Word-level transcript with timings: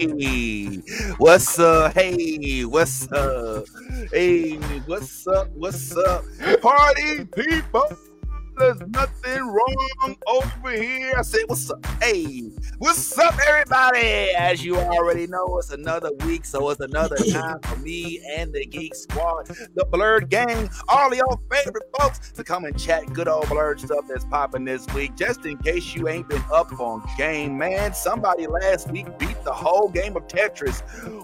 Hey, 0.00 0.76
what's 1.16 1.58
up? 1.58 1.92
Hey, 1.92 2.64
what's 2.64 3.10
up? 3.10 3.66
Hey, 4.12 4.54
what's 4.86 5.26
up? 5.26 5.48
What's 5.56 5.96
up? 5.96 6.24
Party 6.62 7.24
people! 7.24 7.82
There's 8.58 8.80
nothing 8.88 9.46
wrong 9.46 10.16
over 10.26 10.70
here. 10.72 11.14
I 11.16 11.22
say, 11.22 11.44
what's 11.46 11.70
up? 11.70 11.86
Hey, 12.02 12.50
what's 12.78 13.16
up, 13.16 13.38
everybody? 13.46 14.30
As 14.36 14.64
you 14.64 14.76
already 14.76 15.28
know, 15.28 15.58
it's 15.58 15.70
another 15.70 16.10
week, 16.24 16.44
so 16.44 16.68
it's 16.70 16.80
another 16.80 17.14
time 17.30 17.60
for 17.60 17.76
me 17.76 18.20
and 18.36 18.52
the 18.52 18.66
Geek 18.66 18.96
Squad, 18.96 19.46
the 19.46 19.86
Blerd 19.92 20.28
Gang, 20.28 20.68
all 20.88 21.14
your 21.14 21.38
favorite 21.52 21.84
folks 22.00 22.32
to 22.32 22.42
come 22.42 22.64
and 22.64 22.76
chat 22.76 23.06
good 23.12 23.28
old 23.28 23.44
blerd 23.44 23.78
stuff 23.78 24.04
that's 24.08 24.24
popping 24.24 24.64
this 24.64 24.84
week. 24.92 25.14
Just 25.14 25.46
in 25.46 25.56
case 25.58 25.94
you 25.94 26.08
ain't 26.08 26.28
been 26.28 26.42
up 26.52 26.72
on 26.80 27.00
game, 27.16 27.56
man, 27.56 27.94
somebody 27.94 28.48
last 28.48 28.90
week 28.90 29.06
beat 29.20 29.40
the 29.44 29.52
whole 29.52 29.88
game 29.88 30.16
of 30.16 30.26
Tetris, 30.26 30.80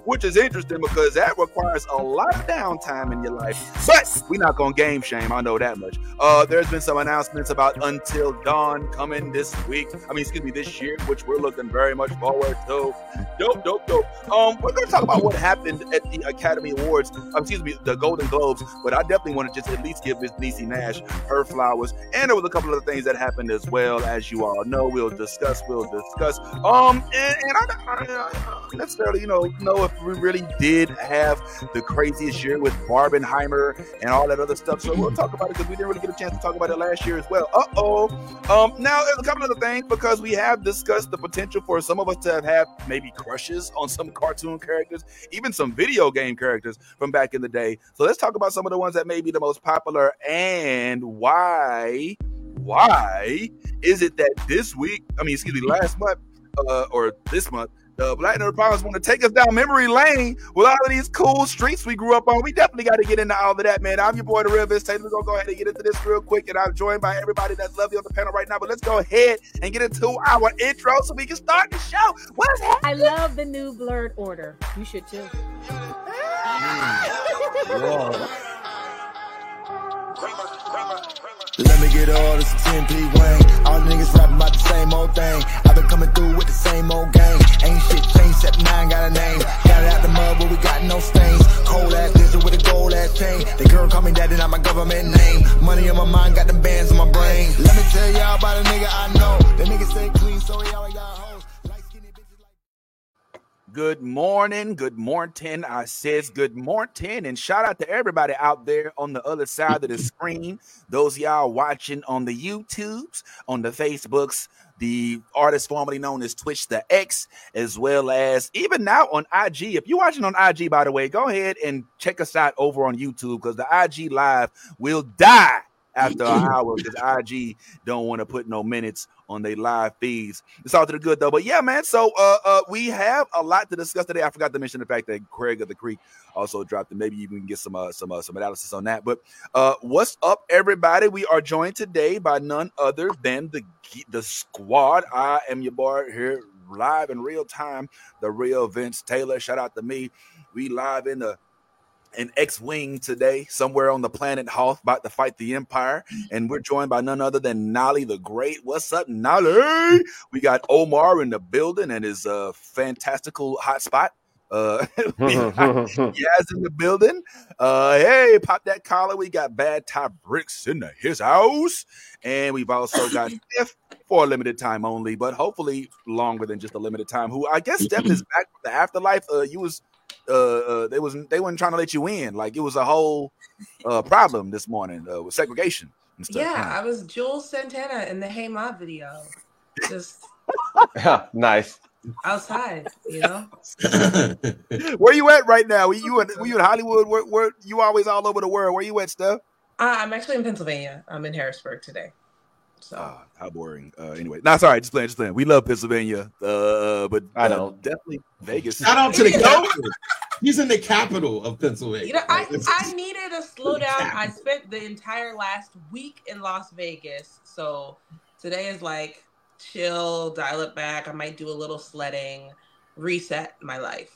which 0.06 0.23
is 0.23 0.37
interesting 0.37 0.78
because 0.80 1.14
that 1.14 1.37
requires 1.37 1.84
a 1.92 1.96
lot 1.96 2.32
of 2.37 2.46
downtime 2.46 3.12
in 3.12 3.24
your 3.24 3.32
life. 3.32 3.84
But 3.88 4.23
we're 4.30 4.38
not 4.38 4.55
gonna 4.55 4.73
game 4.73 5.02
shame, 5.02 5.32
I 5.32 5.41
know 5.41 5.59
that 5.59 5.78
much. 5.78 5.98
Uh, 6.20 6.46
there's 6.46 6.70
been 6.70 6.80
some 6.80 6.98
announcements 6.98 7.23
announcements 7.24 7.48
about 7.48 7.83
Until 7.83 8.33
Dawn 8.42 8.87
coming 8.88 9.33
this 9.33 9.55
week. 9.66 9.88
I 10.10 10.12
mean, 10.12 10.20
excuse 10.20 10.45
me, 10.45 10.51
this 10.51 10.80
year, 10.80 10.96
which 11.06 11.27
we're 11.27 11.38
looking 11.38 11.70
very 11.70 11.95
much 11.95 12.12
forward 12.14 12.56
to. 12.66 12.95
Dope, 13.38 13.64
dope, 13.64 13.87
dope. 13.87 14.05
Um, 14.30 14.60
we're 14.60 14.73
going 14.73 14.84
to 14.84 14.91
talk 14.91 15.02
about 15.02 15.24
what 15.24 15.34
happened 15.34 15.83
at 15.95 16.02
the 16.10 16.23
Academy 16.28 16.70
Awards. 16.70 17.10
Um, 17.16 17.37
excuse 17.38 17.62
me, 17.62 17.77
the 17.84 17.95
Golden 17.95 18.27
Globes. 18.28 18.62
But 18.83 18.92
I 18.92 19.00
definitely 19.02 19.34
want 19.34 19.55
to 19.55 19.59
just 19.59 19.73
at 19.73 19.83
least 19.83 20.05
give 20.05 20.20
Miss 20.20 20.33
Niecy 20.33 20.66
Nash 20.66 21.00
her 21.28 21.45
flowers. 21.45 21.95
And 22.12 22.28
there 22.28 22.37
was 22.37 22.45
a 22.45 22.50
couple 22.50 22.74
of 22.74 22.84
things 22.84 23.05
that 23.05 23.16
happened 23.16 23.50
as 23.50 23.66
well, 23.70 24.05
as 24.05 24.30
you 24.30 24.45
all 24.45 24.64
know. 24.64 24.86
We'll 24.86 25.11
discuss. 25.11 25.62
We'll 25.66 25.91
discuss. 25.91 26.38
Um, 26.62 27.02
and, 27.14 27.36
and 27.42 27.52
I, 27.56 27.64
I, 27.86 28.70
I 28.75 28.77
necessarily, 28.77 29.20
you 29.20 29.27
know, 29.27 29.45
know 29.61 29.84
if 29.84 30.02
we 30.02 30.12
really 30.14 30.47
did 30.59 30.91
have 30.91 31.41
the 31.72 31.80
craziest 31.80 32.45
year 32.45 32.61
with 32.61 32.75
Barbenheimer 32.86 33.83
and 34.02 34.11
all 34.11 34.28
that 34.28 34.41
other 34.41 34.56
stuff. 34.56 34.83
So 34.83 34.95
we'll 34.95 35.12
talk 35.12 35.33
about 35.33 35.50
it 35.50 35.55
because 35.55 35.69
we 35.69 35.77
didn't 35.77 35.89
really 35.89 36.00
get 36.00 36.11
a 36.11 36.19
chance 36.19 36.36
to 36.36 36.42
talk 36.42 36.55
about 36.55 36.70
it 36.70 36.78
last 36.78 37.06
year 37.06 37.14
year 37.15 37.23
as 37.23 37.31
well. 37.31 37.48
Uh 37.53 37.65
oh. 37.77 38.09
Um, 38.48 38.75
now 38.79 39.03
there's 39.05 39.19
a 39.19 39.23
couple 39.23 39.45
of 39.51 39.59
things 39.59 39.87
because 39.89 40.20
we 40.20 40.33
have 40.33 40.65
discussed 40.65 41.11
the 41.11 41.19
potential 41.19 41.62
for 41.62 41.81
some 41.81 42.01
of 42.01 42.09
us 42.09 42.17
to 42.25 42.33
have 42.33 42.45
had 42.45 42.67
maybe 42.89 43.12
crushes 43.17 43.73
on 43.77 43.89
some 43.89 44.11
cartoon 44.11 44.59
characters, 44.59 45.05
even 45.33 45.53
some 45.53 45.73
video 45.73 46.11
game 46.11 46.37
characters 46.37 46.79
from 46.98 47.11
back 47.11 47.35
in 47.35 47.41
the 47.41 47.48
day. 47.48 47.79
So 47.95 48.05
let's 48.05 48.19
talk 48.19 48.37
about 48.37 48.53
some 48.53 48.67
of 48.67 48.70
the 48.70 48.79
ones 48.79 48.95
that 48.95 49.07
may 49.07 49.20
be 49.20 49.31
the 49.31 49.41
most 49.41 49.62
popular 49.62 50.12
and 50.29 51.03
why. 51.03 52.17
Why 52.57 53.51
is 53.83 54.01
it 54.01 54.17
that 54.17 54.33
this 54.48 54.75
week, 54.75 55.05
I 55.19 55.23
mean, 55.23 55.35
excuse 55.35 55.55
me, 55.55 55.67
last 55.67 55.98
month 55.98 56.19
uh, 56.67 56.87
or 56.91 57.12
this 57.31 57.51
month, 57.53 57.70
the 57.97 58.17
Black 58.17 58.39
Nerd 58.39 58.56
Powers 58.56 58.83
want 58.83 58.95
to 58.95 59.00
take 59.00 59.25
us 59.25 59.31
down 59.31 59.55
memory 59.55 59.87
lane 59.89 60.37
with 60.55 60.67
all 60.67 60.77
of 60.84 60.91
these 60.91 61.09
cool 61.09 61.47
streets 61.47 61.87
we 61.87 61.95
grew 61.95 62.17
up 62.17 62.27
on. 62.28 62.42
We 62.42 62.53
definitely 62.53 62.84
got 62.84 62.97
to 62.97 63.05
get 63.05 63.19
into 63.19 63.36
all 63.36 63.53
of 63.53 63.59
that, 63.59 63.83
man. 63.83 64.01
I'm 64.01 64.17
your 64.17 64.25
boy, 64.25 64.42
the 64.42 64.51
Real 64.51 64.67
Vince 64.67 64.83
Taylor. 64.83 65.05
We're 65.05 65.11
going 65.11 65.25
to 65.25 65.27
go 65.27 65.36
ahead 65.36 65.48
and 65.48 65.56
get 65.56 65.69
into 65.69 65.83
this 65.83 66.05
real 66.05 66.20
quick. 66.20 66.48
And 66.48 66.59
I'm 66.59 66.75
joined 66.75 67.01
by 67.01 67.17
everybody 67.17 67.55
that's 67.55 67.77
lovely 67.78 67.97
on 67.97 68.05
the 68.06 68.14
panel 68.14 68.33
right 68.33 68.48
now. 68.48 68.59
But 68.59 68.69
let's 68.69 68.81
go 68.81 68.98
ahead 68.98 69.39
and 69.62 69.73
get 69.73 69.83
into 69.83 70.19
our 70.27 70.53
intro 70.59 71.01
so 71.03 71.14
we 71.14 71.27
can 71.27 71.36
start 71.36 71.70
the 71.70 71.78
show. 71.78 72.14
What 72.34 72.48
is 72.55 72.61
happening? 72.61 73.06
I 73.06 73.17
love 73.17 73.36
the 73.36 73.45
new 73.45 73.75
blerd 73.75 74.12
order. 74.17 74.56
You 74.77 74.84
should 74.84 75.06
too. 75.06 75.23
Whoa. 77.69 78.29
Let 81.59 81.81
me 81.81 81.89
get 81.93 82.09
all 82.09 82.37
this 82.37 82.53
10 82.65 82.87
P 82.87 82.95
Wayne. 82.95 83.43
All 83.67 83.81
the 83.81 83.91
niggas 83.91 84.15
rapping 84.15 84.37
about 84.37 84.53
the 84.53 84.59
same 84.61 84.93
old 84.93 85.15
thing. 85.15 85.43
I've 85.65 85.75
been 85.75 85.89
coming 85.89 86.11
through 86.11 86.37
with 86.37 86.47
the 86.47 86.53
same 86.53 86.91
old 86.93 87.12
game. 87.12 87.41
Ain't 87.65 87.83
shit 87.83 88.03
changed 88.15 88.39
except 88.39 88.62
nine 88.62 88.89
got 88.91 89.11
a 89.11 89.15
name. 89.15 89.39
Got 89.41 89.83
it 89.83 89.91
out 89.91 90.03
the 90.03 90.09
mud, 90.09 90.39
but 90.39 90.51
we 90.51 90.57
got 90.59 90.85
no 90.85 91.01
stains. 91.01 91.42
Cold 91.67 91.92
ass 91.95 92.15
lizard 92.15 92.45
with 92.45 92.55
a 92.55 92.62
gold 92.70 92.92
ass 92.92 93.19
chain. 93.19 93.45
The 93.59 93.65
girl 93.65 93.89
call 93.89 94.03
me 94.03 94.12
daddy, 94.12 94.37
not 94.37 94.51
my 94.51 94.59
government 94.59 95.17
name. 95.17 95.42
Money 95.61 95.89
in 95.89 95.97
my 95.97 96.05
mind, 96.05 96.37
got 96.37 96.47
them 96.47 96.61
bands 96.61 96.92
on 96.92 96.98
my 96.98 97.11
brain. 97.11 97.51
Let 97.58 97.74
me 97.74 97.83
tell 97.91 98.11
y'all 98.13 98.39
about 98.39 98.61
a 98.61 98.69
nigga 98.70 98.89
I 98.89 99.13
know. 99.19 99.39
The 99.57 99.64
nigga 99.64 99.86
stay 99.91 100.11
clean, 100.11 100.39
so 100.41 100.55
always 100.55 100.95
got 100.95 101.23
Good 103.74 104.02
morning, 104.02 104.77
good 104.77 104.96
morning. 104.96 105.64
I 105.64 105.86
says 105.86 106.30
good 106.30 106.57
morning, 106.57 107.27
and 107.27 107.36
shout 107.36 107.64
out 107.64 107.80
to 107.80 107.89
everybody 107.89 108.33
out 108.39 108.67
there 108.67 108.92
on 108.96 109.12
the 109.12 109.23
other 109.24 109.46
side 109.46 109.83
of 109.83 109.90
the 109.90 109.98
screen. 109.98 110.61
Those 110.89 111.18
y'all 111.18 111.52
watching 111.52 112.05
on 112.05 112.24
the 112.24 112.33
YouTubes, 112.33 113.24
on 113.48 113.62
the 113.62 113.70
Facebooks, 113.70 114.46
the 114.79 115.20
artist 115.35 115.68
formerly 115.68 115.98
known 115.98 116.23
as 116.23 116.36
Twitter 116.36 116.67
the 116.68 116.92
X, 116.92 117.27
as 117.52 117.77
well 117.77 118.12
as 118.12 118.48
even 118.55 118.85
now 118.85 119.08
on 119.11 119.27
IG. 119.35 119.74
If 119.74 119.89
you're 119.89 119.98
watching 119.98 120.23
on 120.23 120.36
IG, 120.39 120.70
by 120.70 120.85
the 120.85 120.92
way, 120.92 121.08
go 121.08 121.29
ahead 121.29 121.56
and 121.64 121.83
check 121.98 122.20
us 122.20 122.36
out 122.36 122.55
over 122.56 122.86
on 122.86 122.96
YouTube 122.96 123.42
because 123.42 123.56
the 123.56 123.67
IG 123.73 124.12
live 124.12 124.52
will 124.79 125.02
die 125.02 125.62
after 125.96 126.23
an 126.23 126.45
hour 126.52 126.77
because 126.77 126.95
IG 126.95 127.56
don't 127.85 128.06
want 128.06 128.20
to 128.20 128.26
put 128.26 128.49
no 128.49 128.62
minutes 128.62 129.08
on 129.29 129.43
their 129.43 129.56
live 129.56 129.93
feeds. 130.00 130.43
It's 130.64 130.75
all 130.75 130.87
to 130.87 130.93
the 130.93 130.99
good 130.99 131.20
though. 131.20 131.31
But 131.31 131.44
yeah, 131.44 131.61
man. 131.61 131.85
So 131.85 132.12
uh, 132.19 132.38
uh, 132.44 132.61
we 132.69 132.87
have 132.88 133.26
a 133.35 133.43
lot 133.43 133.70
to 133.70 133.76
discuss 133.76 134.06
today. 134.06 134.23
I 134.23 134.31
forgot 134.31 134.52
to 134.52 134.58
mention 134.58 134.81
the 134.81 134.87
fact 134.87 135.06
that 135.08 135.29
Craig 135.31 135.61
of 135.61 135.69
the 135.69 135.75
Creek 135.75 135.99
also 136.35 136.64
dropped 136.64 136.93
it. 136.93 136.99
Maybe 136.99 137.17
you 137.17 137.29
can 137.29 137.46
get 137.46 137.58
some 137.58 137.76
uh, 137.76 137.93
some 137.93 138.12
uh, 138.12 138.23
some 138.23 138.37
analysis 138.37 138.73
on 138.73 138.85
that. 138.85 139.05
But 139.05 139.20
uh, 139.55 139.75
what's 139.81 140.17
up, 140.23 140.44
everybody? 140.50 141.08
We 141.08 141.25
are 141.26 141.40
joined 141.40 141.76
today 141.76 142.19
by 142.19 142.38
none 142.38 142.70
other 142.79 143.11
than 143.23 143.50
the 143.50 143.62
the 144.08 144.23
squad. 144.23 145.05
I 145.12 145.41
am 145.49 145.62
your 145.62 145.73
boy 145.73 146.11
here 146.12 146.43
live 146.70 147.11
in 147.11 147.20
real 147.20 147.44
time. 147.44 147.88
The 148.20 148.31
real 148.31 148.69
Vince 148.69 149.02
Taylor. 149.02 149.41
Shout 149.41 149.58
out 149.58 149.75
to 149.76 149.82
me. 149.82 150.11
We 150.55 150.69
live 150.69 151.06
in 151.06 151.19
the 151.19 151.38
an 152.17 152.31
X-wing 152.37 152.99
today, 152.99 153.47
somewhere 153.49 153.91
on 153.91 154.02
the 154.02 154.11
planet 154.11 154.49
Hoth, 154.49 154.82
about 154.82 155.02
to 155.05 155.11
fight 155.11 155.37
the 155.37 155.55
Empire, 155.55 156.05
and 156.31 156.49
we're 156.49 156.61
joined 156.61 156.91
by 156.91 157.00
none 157.00 157.20
other 157.20 157.41
than 157.41 157.73
Nolly 157.73 158.05
the 158.05 158.19
Great. 158.19 158.58
What's 158.64 158.93
up, 158.93 159.08
Nolly? 159.08 160.02
We 160.32 160.41
got 160.41 160.64
Omar 160.69 161.23
in 161.23 161.31
the 161.31 161.38
building 161.38 161.91
and 161.91 162.05
his 162.05 162.26
uh, 162.26 162.53
fantastical 162.55 163.58
hotspot. 163.62 164.11
Uh, 164.50 164.87
Yaz 164.97 166.55
in 166.55 166.62
the 166.62 166.70
building. 166.70 167.23
Uh, 167.58 167.99
hey, 167.99 168.38
pop 168.43 168.64
that 168.64 168.85
collar. 168.85 169.17
We 169.17 169.29
got 169.29 169.56
Bad 169.56 169.87
Top 169.87 170.12
Bricks 170.23 170.67
in 170.67 170.81
the, 170.81 170.93
his 171.00 171.19
house, 171.19 171.87
and 172.23 172.55
we've 172.55 172.70
also 172.70 173.08
got 173.08 173.32
Steph 173.50 173.75
for 174.06 174.25
a 174.25 174.26
limited 174.26 174.58
time 174.58 174.85
only, 174.85 175.17
but 175.17 175.35
hopefully 175.35 175.91
longer 176.06 176.47
than 176.47 176.61
just 176.61 176.75
a 176.75 176.79
limited 176.79 177.08
time. 177.08 177.31
Who 177.31 177.49
I 177.49 177.61
guess 177.61 177.82
Steph 177.82 178.05
is 178.05 178.23
back 178.23 178.47
from 178.53 178.61
the 178.64 178.73
afterlife. 178.73 179.25
Uh, 179.32 179.41
you 179.41 179.61
was 179.61 179.82
uh, 180.29 180.32
uh, 180.32 180.88
they 180.88 180.99
wasn't 180.99 181.31
they 181.31 181.41
weren't 181.41 181.58
trying 181.58 181.73
to 181.73 181.76
let 181.76 181.94
you 181.94 182.06
in. 182.06 182.35
Like 182.35 182.56
it 182.56 182.61
was 182.61 182.76
a 182.76 182.85
whole 182.85 183.32
uh, 183.85 184.02
problem 184.02 184.50
this 184.50 184.69
morning 184.69 185.06
uh, 185.11 185.23
with 185.23 185.35
segregation 185.35 185.91
and 186.17 186.26
stuff. 186.26 186.43
Yeah, 186.43 186.79
I 186.79 186.85
was 186.85 187.05
Juelz 187.05 187.43
Santana 187.43 188.06
in 188.11 188.20
the 188.20 188.29
Hey 188.29 188.49
Ma 188.49 188.73
video, 188.73 189.23
just 189.88 190.25
nice 191.32 191.79
outside. 192.25 192.88
You 193.06 193.20
know, 193.20 193.49
where 194.99 195.14
you 195.14 195.29
at 195.31 195.47
right 195.47 195.67
now? 195.67 195.88
Were 195.88 195.94
you 195.94 196.20
in, 196.20 196.29
were 196.38 196.47
you 196.47 196.58
in 196.58 196.64
Hollywood? 196.64 197.08
Where, 197.08 197.25
where 197.25 197.50
you 197.62 197.81
always 197.81 198.06
all 198.06 198.26
over 198.26 198.41
the 198.41 198.49
world? 198.49 198.75
Where 198.75 198.85
you 198.85 198.99
at, 199.00 199.11
Steph? 199.11 199.41
Uh, 199.79 199.97
I'm 199.99 200.12
actually 200.12 200.37
in 200.37 200.44
Pennsylvania. 200.44 201.05
I'm 201.08 201.25
in 201.25 201.35
Harrisburg 201.35 201.82
today. 201.82 202.12
So 202.84 202.99
uh, 202.99 203.20
how 203.38 203.49
boring. 203.49 203.94
Uh, 203.99 204.11
anyway, 204.11 204.40
not 204.44 204.61
sorry, 204.61 204.78
just 204.78 204.93
playing, 204.93 205.08
just 205.08 205.17
playing. 205.17 205.32
We 205.32 205.46
love 205.46 205.64
Pennsylvania, 205.64 206.31
uh, 206.43 207.08
but 207.08 207.25
I 207.34 207.49
know 207.49 207.78
definitely 207.81 208.20
Vegas. 208.43 208.76
Shout 208.76 208.99
out 208.99 209.14
to 209.14 209.25
the 209.25 209.31
governor. 209.43 209.88
He's 210.43 210.58
in 210.58 210.69
the 210.69 210.76
capital 210.76 211.43
of 211.46 211.58
Pennsylvania. 211.58 212.06
You 212.06 212.12
know, 212.12 212.25
I, 212.28 212.46
I 212.69 212.93
needed 212.93 213.32
a 213.32 213.40
slowdown. 213.40 214.14
I 214.14 214.28
spent 214.37 214.70
the 214.70 214.84
entire 214.84 215.34
last 215.34 215.70
week 215.90 216.20
in 216.26 216.43
Las 216.43 216.73
Vegas, 216.73 217.40
so 217.43 217.96
today 218.38 218.67
is 218.67 218.82
like 218.82 219.25
chill, 219.58 220.28
dial 220.34 220.61
it 220.61 220.75
back. 220.75 221.08
I 221.08 221.12
might 221.12 221.38
do 221.38 221.49
a 221.49 221.56
little 221.56 221.78
sledding, 221.78 222.50
reset 222.96 223.56
my 223.62 223.78
life. 223.78 224.11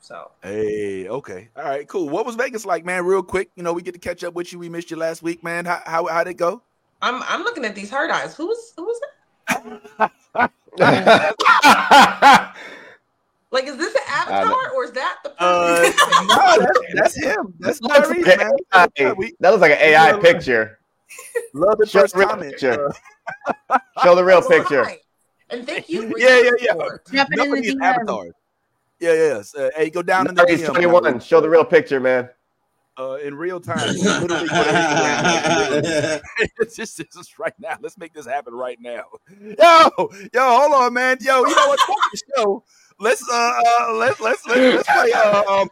So 0.00 0.30
hey, 0.42 1.08
okay, 1.08 1.50
all 1.54 1.64
right, 1.64 1.86
cool. 1.86 2.08
What 2.08 2.24
was 2.24 2.36
Vegas 2.36 2.64
like, 2.64 2.86
man? 2.86 3.04
Real 3.04 3.22
quick, 3.22 3.50
you 3.54 3.62
know, 3.62 3.74
we 3.74 3.82
get 3.82 3.92
to 3.92 4.00
catch 4.00 4.24
up 4.24 4.32
with 4.32 4.50
you. 4.50 4.58
We 4.58 4.70
missed 4.70 4.90
you 4.90 4.96
last 4.96 5.22
week, 5.22 5.44
man. 5.44 5.66
How 5.66 5.82
how 5.84 6.06
how'd 6.06 6.28
it 6.28 6.38
go? 6.38 6.62
I'm 7.04 7.22
I'm 7.24 7.42
looking 7.42 7.66
at 7.66 7.74
these 7.74 7.90
hard 7.90 8.10
eyes. 8.10 8.34
Who's 8.34 8.72
who's 8.78 8.98
that? 9.00 9.10
like, 13.50 13.66
is 13.66 13.76
this 13.76 13.94
an 13.94 14.00
avatar 14.08 14.70
or 14.74 14.84
is 14.84 14.92
that 14.92 15.18
the 15.22 15.34
uh, 15.38 15.82
no, 16.24 16.66
that's, 16.94 16.94
that's, 16.94 17.16
him. 17.22 17.52
That's 17.60 17.82
Larry, 17.82 18.24
like 18.24 18.38
man. 18.38 18.50
that 18.96 19.50
looks 19.50 19.60
like 19.60 19.72
an 19.72 19.78
AI 19.80 20.18
picture. 20.18 20.78
Love 21.52 21.76
the 21.76 21.86
first 21.86 22.14
comment. 22.14 22.52
Picture. 22.52 22.90
Uh, 23.68 23.78
Show 24.02 24.14
the 24.14 24.24
real 24.24 24.40
picture. 24.40 24.86
And 25.50 25.66
thank 25.66 25.90
you. 25.90 26.14
yeah, 26.16 26.40
yeah, 26.40 26.78
yeah. 27.12 27.24
Nobody's 27.32 27.76
avatars. 27.82 28.32
Yeah, 28.98 29.12
yeah. 29.12 29.62
Uh, 29.62 29.70
hey, 29.76 29.90
go 29.90 30.00
down 30.00 30.26
in 30.26 30.34
the 30.34 30.42
DM. 30.42 30.64
21. 30.64 31.20
Show 31.20 31.42
the 31.42 31.50
real 31.50 31.66
picture, 31.66 32.00
man 32.00 32.30
uh, 32.98 33.14
in 33.22 33.34
real 33.34 33.60
time. 33.68 33.78
it's 36.58 36.76
just, 36.76 37.00
it's 37.00 37.16
just 37.16 37.38
right 37.38 37.54
now. 37.58 37.76
Let's 37.80 37.98
make 37.98 38.12
this 38.12 38.26
happen 38.26 38.54
right 38.54 38.78
now. 38.80 39.04
Yo, 39.40 40.10
yo, 40.32 40.58
hold 40.58 40.72
on, 40.72 40.94
man. 40.94 41.18
Yo, 41.20 41.44
you 41.44 41.54
know 41.56 41.68
what? 41.68 41.80
Fuck 41.80 41.96
the 42.12 42.20
show. 42.36 42.64
let's 43.00 43.22
uh, 43.28 43.34
uh 43.34 43.92
let's 43.94 44.20
let's 44.20 44.46
let's, 44.46 44.86
let's 44.86 44.88
play 44.88 45.12
uh, 45.12 45.42
um 45.48 45.68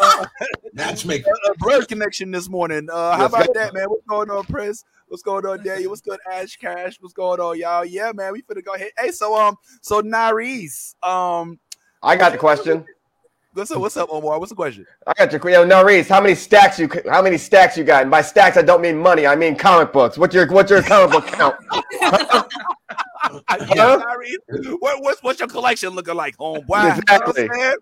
uh, 0.00 0.26
Matchmaker. 0.72 1.30
a 1.48 1.54
blerd 1.58 1.88
connection 1.88 2.30
this 2.30 2.48
morning. 2.48 2.88
Uh, 2.90 3.12
how 3.12 3.22
Let's 3.22 3.34
about 3.34 3.46
go. 3.48 3.52
that, 3.54 3.74
man? 3.74 3.90
What's 3.90 4.06
going 4.06 4.30
on, 4.30 4.44
Prince? 4.44 4.84
What's 5.08 5.22
going 5.22 5.44
on, 5.44 5.64
Daniel? 5.64 5.90
What's 5.90 6.02
good, 6.02 6.20
Ash 6.30 6.56
Cash? 6.56 6.98
What's 7.00 7.14
going 7.14 7.40
on, 7.40 7.58
y'all? 7.58 7.84
Yeah, 7.84 8.12
man, 8.14 8.32
we 8.32 8.42
finna 8.42 8.64
go 8.64 8.74
ahead. 8.74 8.90
Hey, 8.96 9.10
so 9.10 9.36
um, 9.36 9.56
so 9.80 10.00
Nariz, 10.02 10.94
um, 11.02 11.58
I 12.02 12.16
got 12.16 12.32
the 12.32 12.38
question. 12.38 12.84
What's 13.52 13.70
up? 13.70 13.80
What's 13.80 13.96
up, 13.96 14.08
Omar? 14.10 14.38
What's 14.38 14.50
the 14.50 14.56
question? 14.56 14.86
I 15.06 15.12
got 15.16 15.32
your 15.32 15.50
yo, 15.50 15.64
no 15.64 15.82
Reese. 15.82 16.08
How 16.08 16.20
many 16.20 16.34
stacks 16.34 16.78
you 16.78 16.88
how 17.08 17.22
many 17.22 17.38
stacks 17.38 17.76
you 17.76 17.84
got? 17.84 18.02
And 18.02 18.10
by 18.10 18.22
stacks, 18.22 18.56
I 18.56 18.62
don't 18.62 18.80
mean 18.80 18.98
money. 18.98 19.26
I 19.26 19.34
mean 19.36 19.56
comic 19.56 19.92
books. 19.92 20.16
What's 20.18 20.34
your 20.34 20.46
what's 20.48 20.70
your 20.70 20.82
comic 20.82 21.12
book 21.12 21.26
count? 21.26 21.56
Yeah, 23.74 23.96
Nariz, 24.00 24.76
what, 24.80 25.02
what's 25.02 25.22
what's 25.22 25.38
your 25.38 25.48
collection 25.48 25.90
looking 25.90 26.14
like, 26.16 26.36
homeboy? 26.36 26.56
You 26.58 26.64
know 26.66 26.88
what 26.88 26.98
Exactly. 26.98 27.48
saying? 27.48 27.74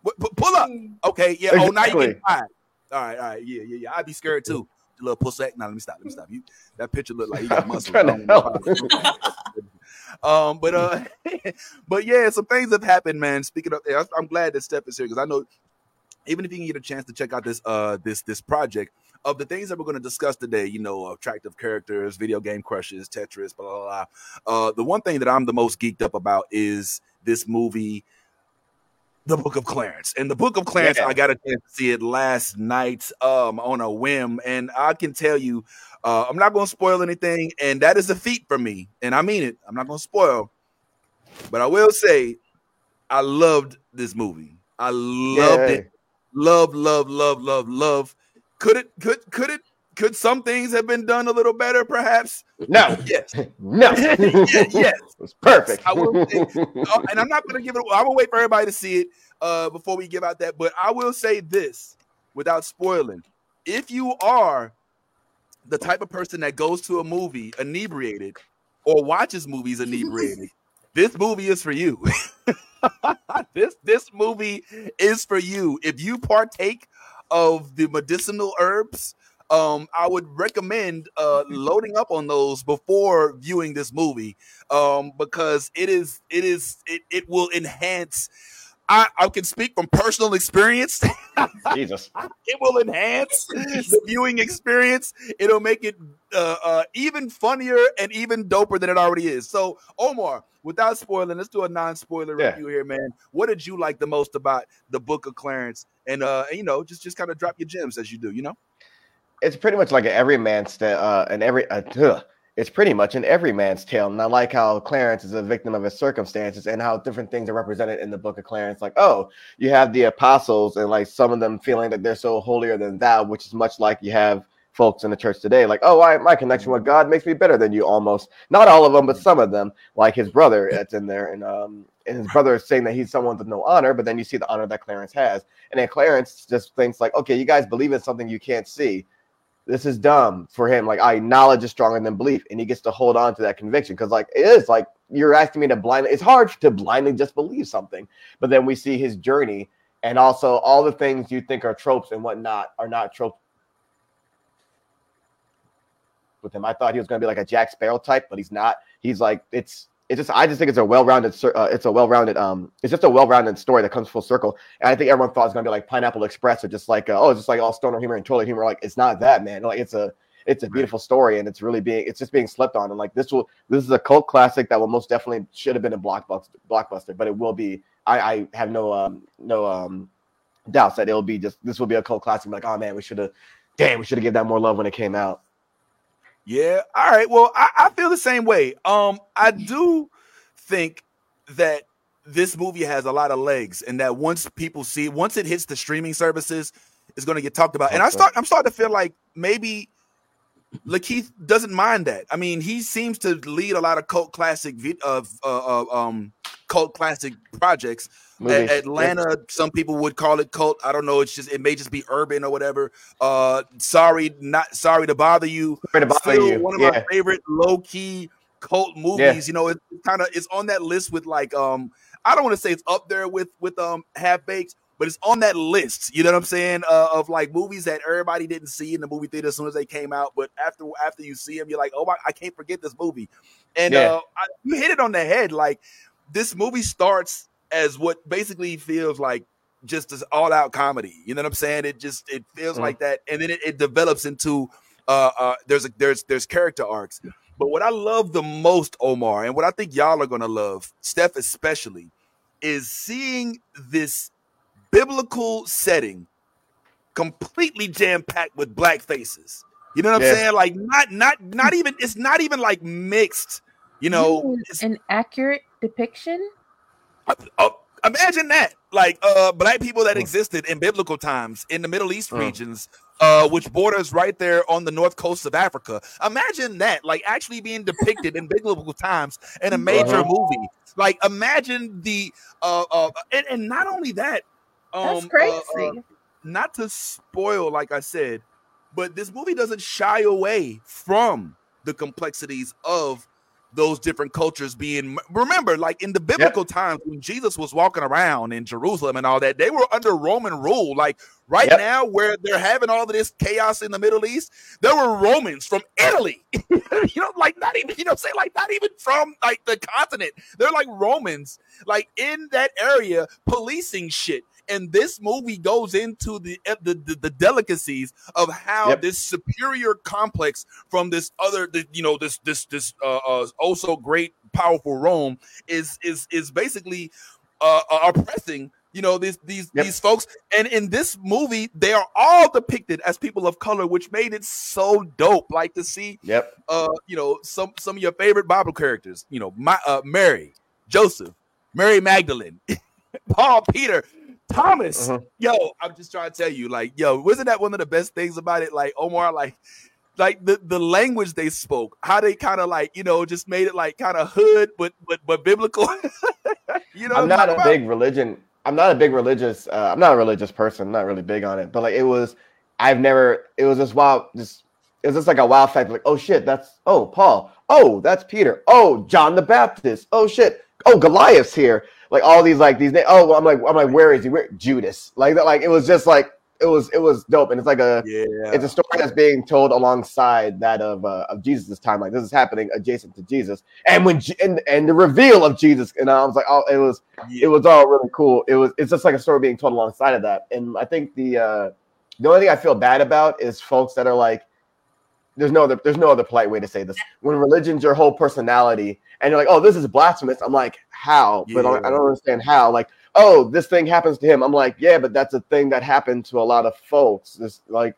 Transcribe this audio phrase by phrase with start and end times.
[0.00, 0.70] What- pu- Pull up.
[1.04, 1.50] Okay, yeah.
[1.52, 2.06] Oh, now you Exactly.
[2.06, 2.20] get.
[2.26, 3.92] All right, all right, yeah, yeah, yeah.
[3.94, 4.66] I'd be scared too.
[4.98, 5.44] You little pussy.
[5.56, 5.96] Now let me stop.
[5.98, 6.26] Let me stop.
[6.30, 6.42] You
[6.78, 7.92] that picture look like you got I'm muscle.
[10.22, 10.50] trying to help.
[10.50, 11.04] um, but uh,
[11.88, 13.42] but yeah, some things have happened, man.
[13.44, 15.44] Speaking of, I'm- I'm glad that Steph is here because I know
[16.26, 18.92] even if you can get a chance to check out this uh this this project
[19.24, 22.62] of the things that we're going to discuss today, you know, attractive characters, video game
[22.62, 24.04] crushes, Tetris, blah blah
[24.46, 24.68] blah.
[24.68, 28.04] Uh, the one thing that I'm the most geeked up about is this movie,
[29.26, 30.12] The Book of Clarence.
[30.18, 31.06] And The Book of Clarence, Yeah.
[31.06, 34.94] I got a chance to see it last night um on a whim, and I
[34.94, 35.64] can tell you,
[36.04, 39.14] uh, I'm not going to spoil anything, and that is a feat for me, and
[39.14, 39.56] I mean it.
[39.66, 40.50] I'm not going to spoil,
[41.50, 42.36] but I will say,
[43.08, 44.58] I loved this movie.
[44.78, 45.74] I loved Yay.
[45.76, 45.90] it.
[46.34, 48.14] Love, love, love, love, love.
[48.58, 48.90] Could it?
[49.00, 49.60] Could could it?
[49.96, 51.84] Could some things have been done a little better?
[51.84, 52.44] Perhaps.
[52.68, 53.34] No, Yes.
[53.58, 53.90] no.
[54.70, 54.94] Yes.
[55.20, 55.86] It's perfect.
[55.86, 56.40] I will say-
[56.76, 57.80] Uh, and I'm not going to give it.
[57.80, 57.90] Away.
[57.96, 59.08] I'm gonna wait for everybody to see it
[59.40, 60.56] uh, before we give out that.
[60.58, 61.96] But I will say this,
[62.34, 63.22] without spoiling:
[63.66, 64.72] if you are
[65.68, 68.36] the type of person that goes to a movie inebriated
[68.84, 70.48] or watches movies inebriated,
[70.94, 72.02] this movie is for you.
[73.54, 74.64] this this movie
[74.98, 75.78] is for you.
[75.82, 76.86] If you partake
[77.30, 79.14] of the medicinal herbs,
[79.54, 84.36] um, I would recommend uh, loading up on those before viewing this movie,
[84.70, 88.28] um, because it is it is it, it will enhance.
[88.88, 91.02] I, I can speak from personal experience.
[91.74, 92.10] Jesus.
[92.46, 95.12] it will enhance the viewing experience.
[95.38, 95.96] It'll make it
[96.34, 99.48] uh, uh, even funnier and even doper than it already is.
[99.48, 102.50] So, Omar, without spoiling, let's do a non-spoiler Yeah.
[102.50, 103.08] review here, man.
[103.30, 105.86] What did you like the most about the Book of Clarence?
[106.06, 108.30] And uh, you know, just just kind of drop your gems as you do.
[108.30, 108.54] You know,
[109.42, 112.24] It's pretty much like an everyman's tale, uh, and every uh, ugh.
[112.56, 114.06] it's pretty much an everyman's tale.
[114.06, 117.48] And I like how Clarence is a victim of his circumstances and how different things
[117.48, 118.80] are represented in the book of Clarence.
[118.80, 119.28] Like, oh,
[119.58, 122.98] you have the apostles and like some of them feeling that they're so holier than
[122.98, 125.66] thou, which is much like you have folks in the church today.
[125.66, 128.28] Like, oh, I, my connection with God makes me better than you almost.
[128.50, 131.32] Not all of them, but some of them, like his brother that's in there.
[131.32, 134.18] And um and his brother is saying that he's someone with no honor, but then
[134.18, 135.44] you see the honor that Clarence has.
[135.70, 139.06] And then Clarence just thinks like, okay, you guys believe in something you can't see
[139.66, 140.86] this is dumb for him.
[140.86, 143.56] Like, I knowledge is stronger than belief, and he gets to hold on to that
[143.56, 146.10] conviction because, like, it is like you're asking me to blindly.
[146.10, 148.06] It's hard to blindly just believe something,
[148.40, 149.70] but then we see his journey,
[150.02, 153.38] and also all the things you think are tropes and whatnot are not tropes
[156.42, 156.64] with him.
[156.64, 158.76] I thought he was going to be like a Jack Sparrow type, but he's not.
[159.00, 159.88] He's like it's.
[160.10, 163.04] It's just I just think it's a well-rounded uh, it's a well-rounded um it's just
[163.04, 164.56] a well-rounded story that comes full circle.
[164.80, 167.08] And I think everyone thought it was gonna be like Pineapple Express or just like
[167.08, 168.64] uh, oh it's just like all stoner humor and toilet humor.
[168.64, 169.62] Like it's not that man.
[169.62, 170.12] Like it's a
[170.46, 172.90] it's a beautiful story and it's really being it's just being slept on.
[172.90, 175.82] And like this will this is a cult classic that will most definitely should have
[175.82, 180.10] been a blockbuster blockbuster but it will be I I have no um no um
[180.70, 182.52] doubts that it'll be just this will be a cult classic.
[182.52, 183.30] Like oh man we should have
[183.78, 185.43] damn we should have given that more love when it came out
[186.44, 186.82] Yeah.
[186.94, 187.28] All right.
[187.28, 188.74] Well, I, I feel the same way.
[188.84, 190.10] Um, I do
[190.56, 191.02] think
[191.50, 191.82] that
[192.26, 195.66] this movie has a lot of legs, and that once people see, once it hits
[195.66, 196.72] the streaming services,
[197.16, 197.92] it's going to get talked about.
[197.92, 199.88] And I start, I'm starting to feel like maybe
[200.86, 202.24] Lakeith doesn't mind that.
[202.30, 206.32] I mean, he seems to lead a lot of cult classic of uh, uh, um
[206.74, 208.08] cult classic projects.
[208.44, 210.78] A- Atlanta, some people would call it cult.
[210.84, 211.20] I don't know.
[211.20, 212.90] It's just it may just be urban or whatever.
[213.20, 215.78] Uh, sorry, not sorry to bother you.
[215.92, 216.58] Sorry to bother Still you.
[216.58, 216.90] one of Yeah.
[216.90, 218.28] my favorite low key
[218.60, 219.46] cult movies.
[219.46, 221.90] You know, it's kind of it's on that list with like um
[222.24, 225.18] I don't want to say it's up there with with um Half Baked, but it's
[225.22, 226.14] on that list.
[226.14, 226.82] You know what I'm saying?
[226.90, 229.74] Uh, of like movies that everybody didn't see in the movie theater as soon as
[229.74, 232.54] they came out, but after after you see them, you're like, oh my, I can't
[232.56, 233.28] forget this movie.
[233.76, 234.00] And Yeah.
[234.14, 235.52] uh, I, you hit it on the head.
[235.52, 235.80] Like
[236.32, 239.44] this movie starts as what basically feels like
[239.84, 241.14] just this all out comedy.
[241.26, 241.84] You know what I'm saying?
[241.84, 242.82] It just it feels Mhm.
[242.82, 244.68] like that, and then it, it develops into
[245.08, 247.20] uh, uh there's a there's there's character arcs.
[247.58, 250.92] But what I love the most, Omar, and what I think y'all are gonna love,
[251.00, 252.10] Steph especially,
[252.60, 254.30] is seeing this
[254.90, 256.26] biblical setting
[257.14, 259.64] completely jam packed with black faces.
[259.96, 260.30] You know what Yeah.
[260.30, 260.54] I'm saying?
[260.54, 263.62] Like not not not even it's not even like mixed.
[264.00, 266.40] You know, Ooh, an accurate depiction.
[267.26, 267.70] uh, uh,
[268.04, 270.20] Imagine that, like uh, black people that Hmm.
[270.20, 272.36] existed in biblical times in the Middle East Hmm.
[272.40, 272.86] regions,
[273.20, 276.02] uh, which borders right there on the north coast of Africa.
[276.24, 280.24] Imagine that, like actually being depicted in biblical times in a major Uh-huh.
[280.24, 280.68] movie.
[280.96, 284.44] Like imagine the uh, uh, and, and not only that,
[284.92, 285.90] um, That's uh, crazy.
[285.90, 285.92] uh,
[286.42, 288.42] not to spoil, like I said,
[288.92, 293.26] but this movie doesn't shy away from the complexities of
[293.74, 298.52] those different cultures being remember like in the biblical times when jesus was walking around
[298.52, 300.96] in jerusalem and all that they were under roman rule.
[300.96, 301.78] Like right Yep.
[301.78, 305.66] now where they're having all of this chaos in the middle east there were romans
[305.66, 306.42] from italy.
[307.14, 310.32] You know like not even you know say like not even from like the continent.
[310.58, 316.60] They're like romans like in that area policing shit and this movie goes into the
[316.82, 319.02] the, the, the delicacies of how Yep.
[319.02, 323.74] this superior complex from this other the, you know this this this uh, uh oh
[323.74, 327.10] so great powerful rome is is is basically
[327.60, 329.84] uh, uh oppressing you know these these Yep.
[329.84, 334.12] these folks and in this movie they are all depicted as people of color which
[334.12, 336.52] made it so dope like to see Yep.
[336.68, 339.26] uh, you know, some some of your favorite Bible characters.
[339.30, 340.52] You know, my uh, Mary,
[340.88, 341.34] Joseph,
[341.74, 342.60] Mary Magdalene,
[343.30, 344.04] Paul, Peter,
[344.54, 345.08] Thomas.
[345.08, 345.24] Mhm.
[345.38, 348.14] Yo, I'm just trying to tell you, like, yo, wasn't that one of the best
[348.14, 348.72] things about it?
[348.72, 349.56] Like Omar, like,
[350.16, 353.66] like the the language they spoke, how they kind of like, you know, just made
[353.66, 355.88] it like kind of hood, but but but biblical.
[356.94, 357.64] you know, I'm not a about?
[357.64, 358.38] big religion.
[358.66, 359.66] I'm not a big religious.
[359.68, 360.86] Uh, I'm not a religious person.
[360.86, 361.70] I'm not really big on it.
[361.72, 362.36] But like it was,
[362.78, 363.46] I've never.
[363.56, 364.26] It was just wild.
[364.36, 364.62] Just
[365.02, 365.90] it was just like a wild fact.
[365.90, 367.52] Like oh shit, that's oh Paul.
[367.68, 368.62] Oh that's Peter.
[368.68, 370.08] Oh John the Baptist.
[370.12, 370.64] Oh shit.
[370.86, 371.84] Oh Goliath's here.
[372.14, 372.92] Like all these like these.
[373.08, 374.30] Oh I'm like I'm like where is he?
[374.30, 375.10] Where Judas?
[375.16, 375.44] Like that.
[375.44, 376.30] Like it was just like
[376.60, 377.50] it was it was dope.
[377.50, 381.26] And it's like a Yeah, it's a story that's being told alongside that of uh,
[381.28, 381.98] of Jesus' time.
[381.98, 385.92] Like this is happening adjacent to Jesus, and when and and the reveal of Jesus,
[385.98, 387.46] and I was like, oh, it was yeah.
[387.46, 388.44] it was all really cool.
[388.46, 390.46] It was it's just like a story being told alongside of that.
[390.52, 391.70] And I think the uh
[392.20, 394.44] the only thing I feel bad about is folks that are like,
[395.36, 396.96] there's no other there's no other polite way to say this.
[397.20, 400.40] When religion's your whole personality, and you're like, oh, this is blasphemous.
[400.40, 401.44] I'm like, how?
[401.52, 402.70] But I don't understand how.
[402.70, 404.42] Like, oh, this thing happens to him.
[404.42, 407.34] I'm like, yeah, but that's a thing that happened to a lot of folks.
[407.34, 407.96] This like,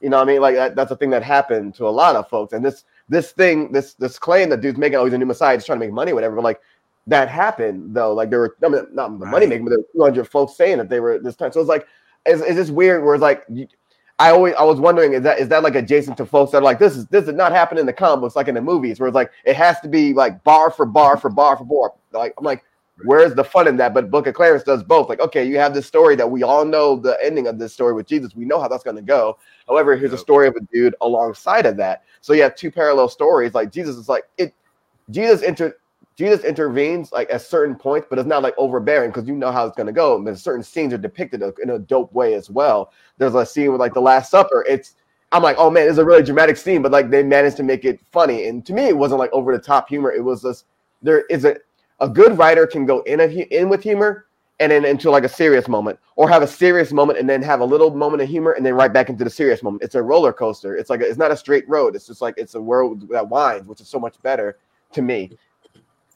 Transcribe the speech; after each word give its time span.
you 0.00 0.10
know, 0.10 0.18
what 0.18 0.28
I 0.28 0.32
mean, 0.32 0.40
like 0.42 0.54
that, 0.56 0.76
that's 0.76 0.90
a 0.90 0.96
thing 0.96 1.10
that 1.10 1.22
happened 1.22 1.74
to 1.76 1.88
a 1.88 1.90
lot 1.90 2.16
of 2.16 2.28
folks. 2.28 2.52
And 2.52 2.64
this 2.64 2.84
this 3.08 3.32
thing, 3.32 3.72
this 3.72 3.94
this 3.94 4.18
claim 4.18 4.48
that 4.50 4.60
dude's 4.60 4.78
making, 4.78 4.96
oh, 4.98 5.04
he's 5.04 5.14
a 5.14 5.18
new 5.18 5.26
messiah, 5.26 5.56
just 5.56 5.66
trying 5.66 5.78
to 5.80 5.84
make 5.86 5.92
money, 5.94 6.12
whatever. 6.12 6.34
But 6.36 6.44
like 6.44 6.60
that 7.06 7.28
happened 7.28 7.94
though. 7.94 8.12
Like 8.14 8.30
there 8.30 8.40
were, 8.40 8.56
I 8.64 8.68
mean, 8.68 8.86
not 8.92 9.18
the 9.18 9.26
money 9.26 9.46
making, 9.46 9.64
but 9.64 9.70
there 9.70 9.78
were 9.78 10.10
200 10.10 10.24
folks 10.28 10.56
saying 10.56 10.78
that 10.78 10.88
they 10.88 11.00
were 11.00 11.18
this 11.18 11.36
time. 11.36 11.52
So 11.52 11.60
it's 11.60 11.68
like, 11.68 11.86
it's, 12.26 12.40
it's 12.42 12.56
just 12.56 12.70
weird. 12.72 13.04
Where 13.04 13.14
it's 13.14 13.22
like, 13.22 13.44
you- 13.48 13.68
I 14.18 14.30
always, 14.30 14.54
I 14.54 14.62
was 14.62 14.78
wondering, 14.78 15.14
is 15.14 15.22
that 15.22 15.40
is 15.40 15.48
that 15.48 15.62
like 15.62 15.74
adjacent 15.74 16.16
to 16.18 16.26
folks 16.26 16.52
that 16.52 16.58
are 16.58 16.62
like, 16.62 16.78
this 16.78 16.96
is 16.96 17.06
this 17.08 17.24
did 17.24 17.34
not 17.34 17.50
happen 17.52 17.78
in 17.78 17.86
the 17.86 17.92
comic 17.92 18.20
books, 18.20 18.36
like 18.36 18.46
in 18.46 18.54
the 18.54 18.62
movies, 18.62 19.00
where 19.00 19.08
it's 19.08 19.14
like 19.14 19.32
it 19.44 19.56
has 19.56 19.80
to 19.80 19.88
be 19.88 20.12
like 20.12 20.42
bar 20.44 20.70
for 20.70 20.86
bar 20.86 21.16
for 21.16 21.30
bar 21.30 21.56
for 21.56 21.64
bar. 21.64 21.92
Like 22.12 22.32
I'm 22.38 22.44
like, 22.44 22.64
where's 23.04 23.34
the 23.34 23.42
fun 23.42 23.66
in 23.66 23.76
that? 23.78 23.92
But 23.92 24.10
Book 24.12 24.28
of 24.28 24.34
Clarence 24.34 24.62
does 24.62 24.84
both. 24.84 25.08
Like, 25.08 25.20
okay, 25.20 25.44
you 25.44 25.58
have 25.58 25.74
this 25.74 25.86
story 25.86 26.14
that 26.16 26.30
we 26.30 26.44
all 26.44 26.64
know 26.64 26.96
the 26.96 27.18
ending 27.22 27.48
of 27.48 27.58
this 27.58 27.72
story 27.72 27.92
with 27.92 28.06
Jesus. 28.06 28.36
We 28.36 28.44
know 28.44 28.60
how 28.60 28.68
that's 28.68 28.84
going 28.84 28.96
to 28.96 29.02
go. 29.02 29.36
However, 29.66 29.96
here's 29.96 30.12
a 30.12 30.18
story 30.18 30.46
of 30.46 30.54
a 30.54 30.60
dude 30.72 30.94
alongside 31.00 31.66
of 31.66 31.76
that. 31.78 32.04
So 32.20 32.34
you 32.34 32.42
have 32.42 32.54
two 32.54 32.70
parallel 32.70 33.08
stories. 33.08 33.52
Like 33.52 33.72
Jesus 33.72 33.96
is 33.96 34.08
like 34.08 34.24
it. 34.38 34.54
Jesus 35.10 35.42
inter 35.42 35.76
Jesus 36.16 36.44
intervenes 36.44 37.10
like 37.10 37.28
at 37.30 37.42
certain 37.42 37.74
points, 37.74 38.06
but 38.08 38.18
it's 38.18 38.28
not 38.28 38.42
like 38.42 38.54
overbearing 38.56 39.10
because 39.10 39.26
you 39.26 39.34
know 39.34 39.50
how 39.50 39.66
it's 39.66 39.76
going 39.76 39.86
to 39.86 39.92
go. 39.92 40.16
And 40.16 40.38
certain 40.38 40.62
scenes 40.62 40.92
are 40.92 40.98
depicted 40.98 41.42
in 41.62 41.70
a 41.70 41.78
dope 41.78 42.12
way 42.12 42.34
as 42.34 42.50
well. 42.50 42.92
There's 43.18 43.34
a 43.34 43.44
scene 43.44 43.72
with 43.72 43.80
like 43.80 43.94
the 43.94 44.00
Last 44.00 44.30
Supper. 44.30 44.64
It's 44.68 44.94
I'm 45.32 45.42
like, 45.42 45.56
oh 45.58 45.70
man, 45.70 45.88
it's 45.88 45.98
a 45.98 46.04
really 46.04 46.22
dramatic 46.22 46.56
scene, 46.56 46.82
but 46.82 46.92
like 46.92 47.10
they 47.10 47.24
managed 47.24 47.56
to 47.56 47.64
make 47.64 47.84
it 47.84 48.00
funny. 48.12 48.46
And 48.46 48.64
to 48.66 48.72
me, 48.72 48.84
it 48.84 48.96
wasn't 48.96 49.18
like 49.18 49.32
over 49.32 49.56
the 49.56 49.62
top 49.62 49.88
humor. 49.88 50.12
It 50.12 50.22
was 50.22 50.42
just 50.42 50.66
there 51.02 51.22
is 51.22 51.44
a 51.44 51.56
a 52.00 52.08
good 52.08 52.38
writer 52.38 52.66
can 52.66 52.86
go 52.86 53.00
in 53.02 53.20
a, 53.20 53.26
in 53.26 53.68
with 53.68 53.82
humor 53.82 54.26
and 54.60 54.70
then 54.70 54.84
into 54.84 55.10
like 55.10 55.24
a 55.24 55.28
serious 55.28 55.66
moment, 55.66 55.98
or 56.14 56.28
have 56.28 56.42
a 56.42 56.46
serious 56.46 56.92
moment 56.92 57.18
and 57.18 57.28
then 57.28 57.42
have 57.42 57.60
a 57.60 57.64
little 57.64 57.90
moment 57.90 58.22
of 58.22 58.28
humor 58.28 58.52
and 58.52 58.64
then 58.64 58.74
right 58.74 58.92
back 58.92 59.08
into 59.08 59.24
the 59.24 59.30
serious 59.30 59.64
moment. 59.64 59.82
It's 59.82 59.96
a 59.96 60.02
roller 60.02 60.32
coaster. 60.32 60.76
It's 60.76 60.90
like 60.90 61.00
a, 61.00 61.08
it's 61.08 61.18
not 61.18 61.32
a 61.32 61.36
straight 61.36 61.68
road. 61.68 61.96
It's 61.96 62.06
just 62.06 62.22
like 62.22 62.34
it's 62.36 62.54
a 62.54 62.60
world 62.60 63.08
that 63.08 63.28
winds, 63.28 63.66
which 63.66 63.80
is 63.80 63.88
so 63.88 63.98
much 63.98 64.20
better 64.22 64.58
to 64.92 65.02
me. 65.02 65.36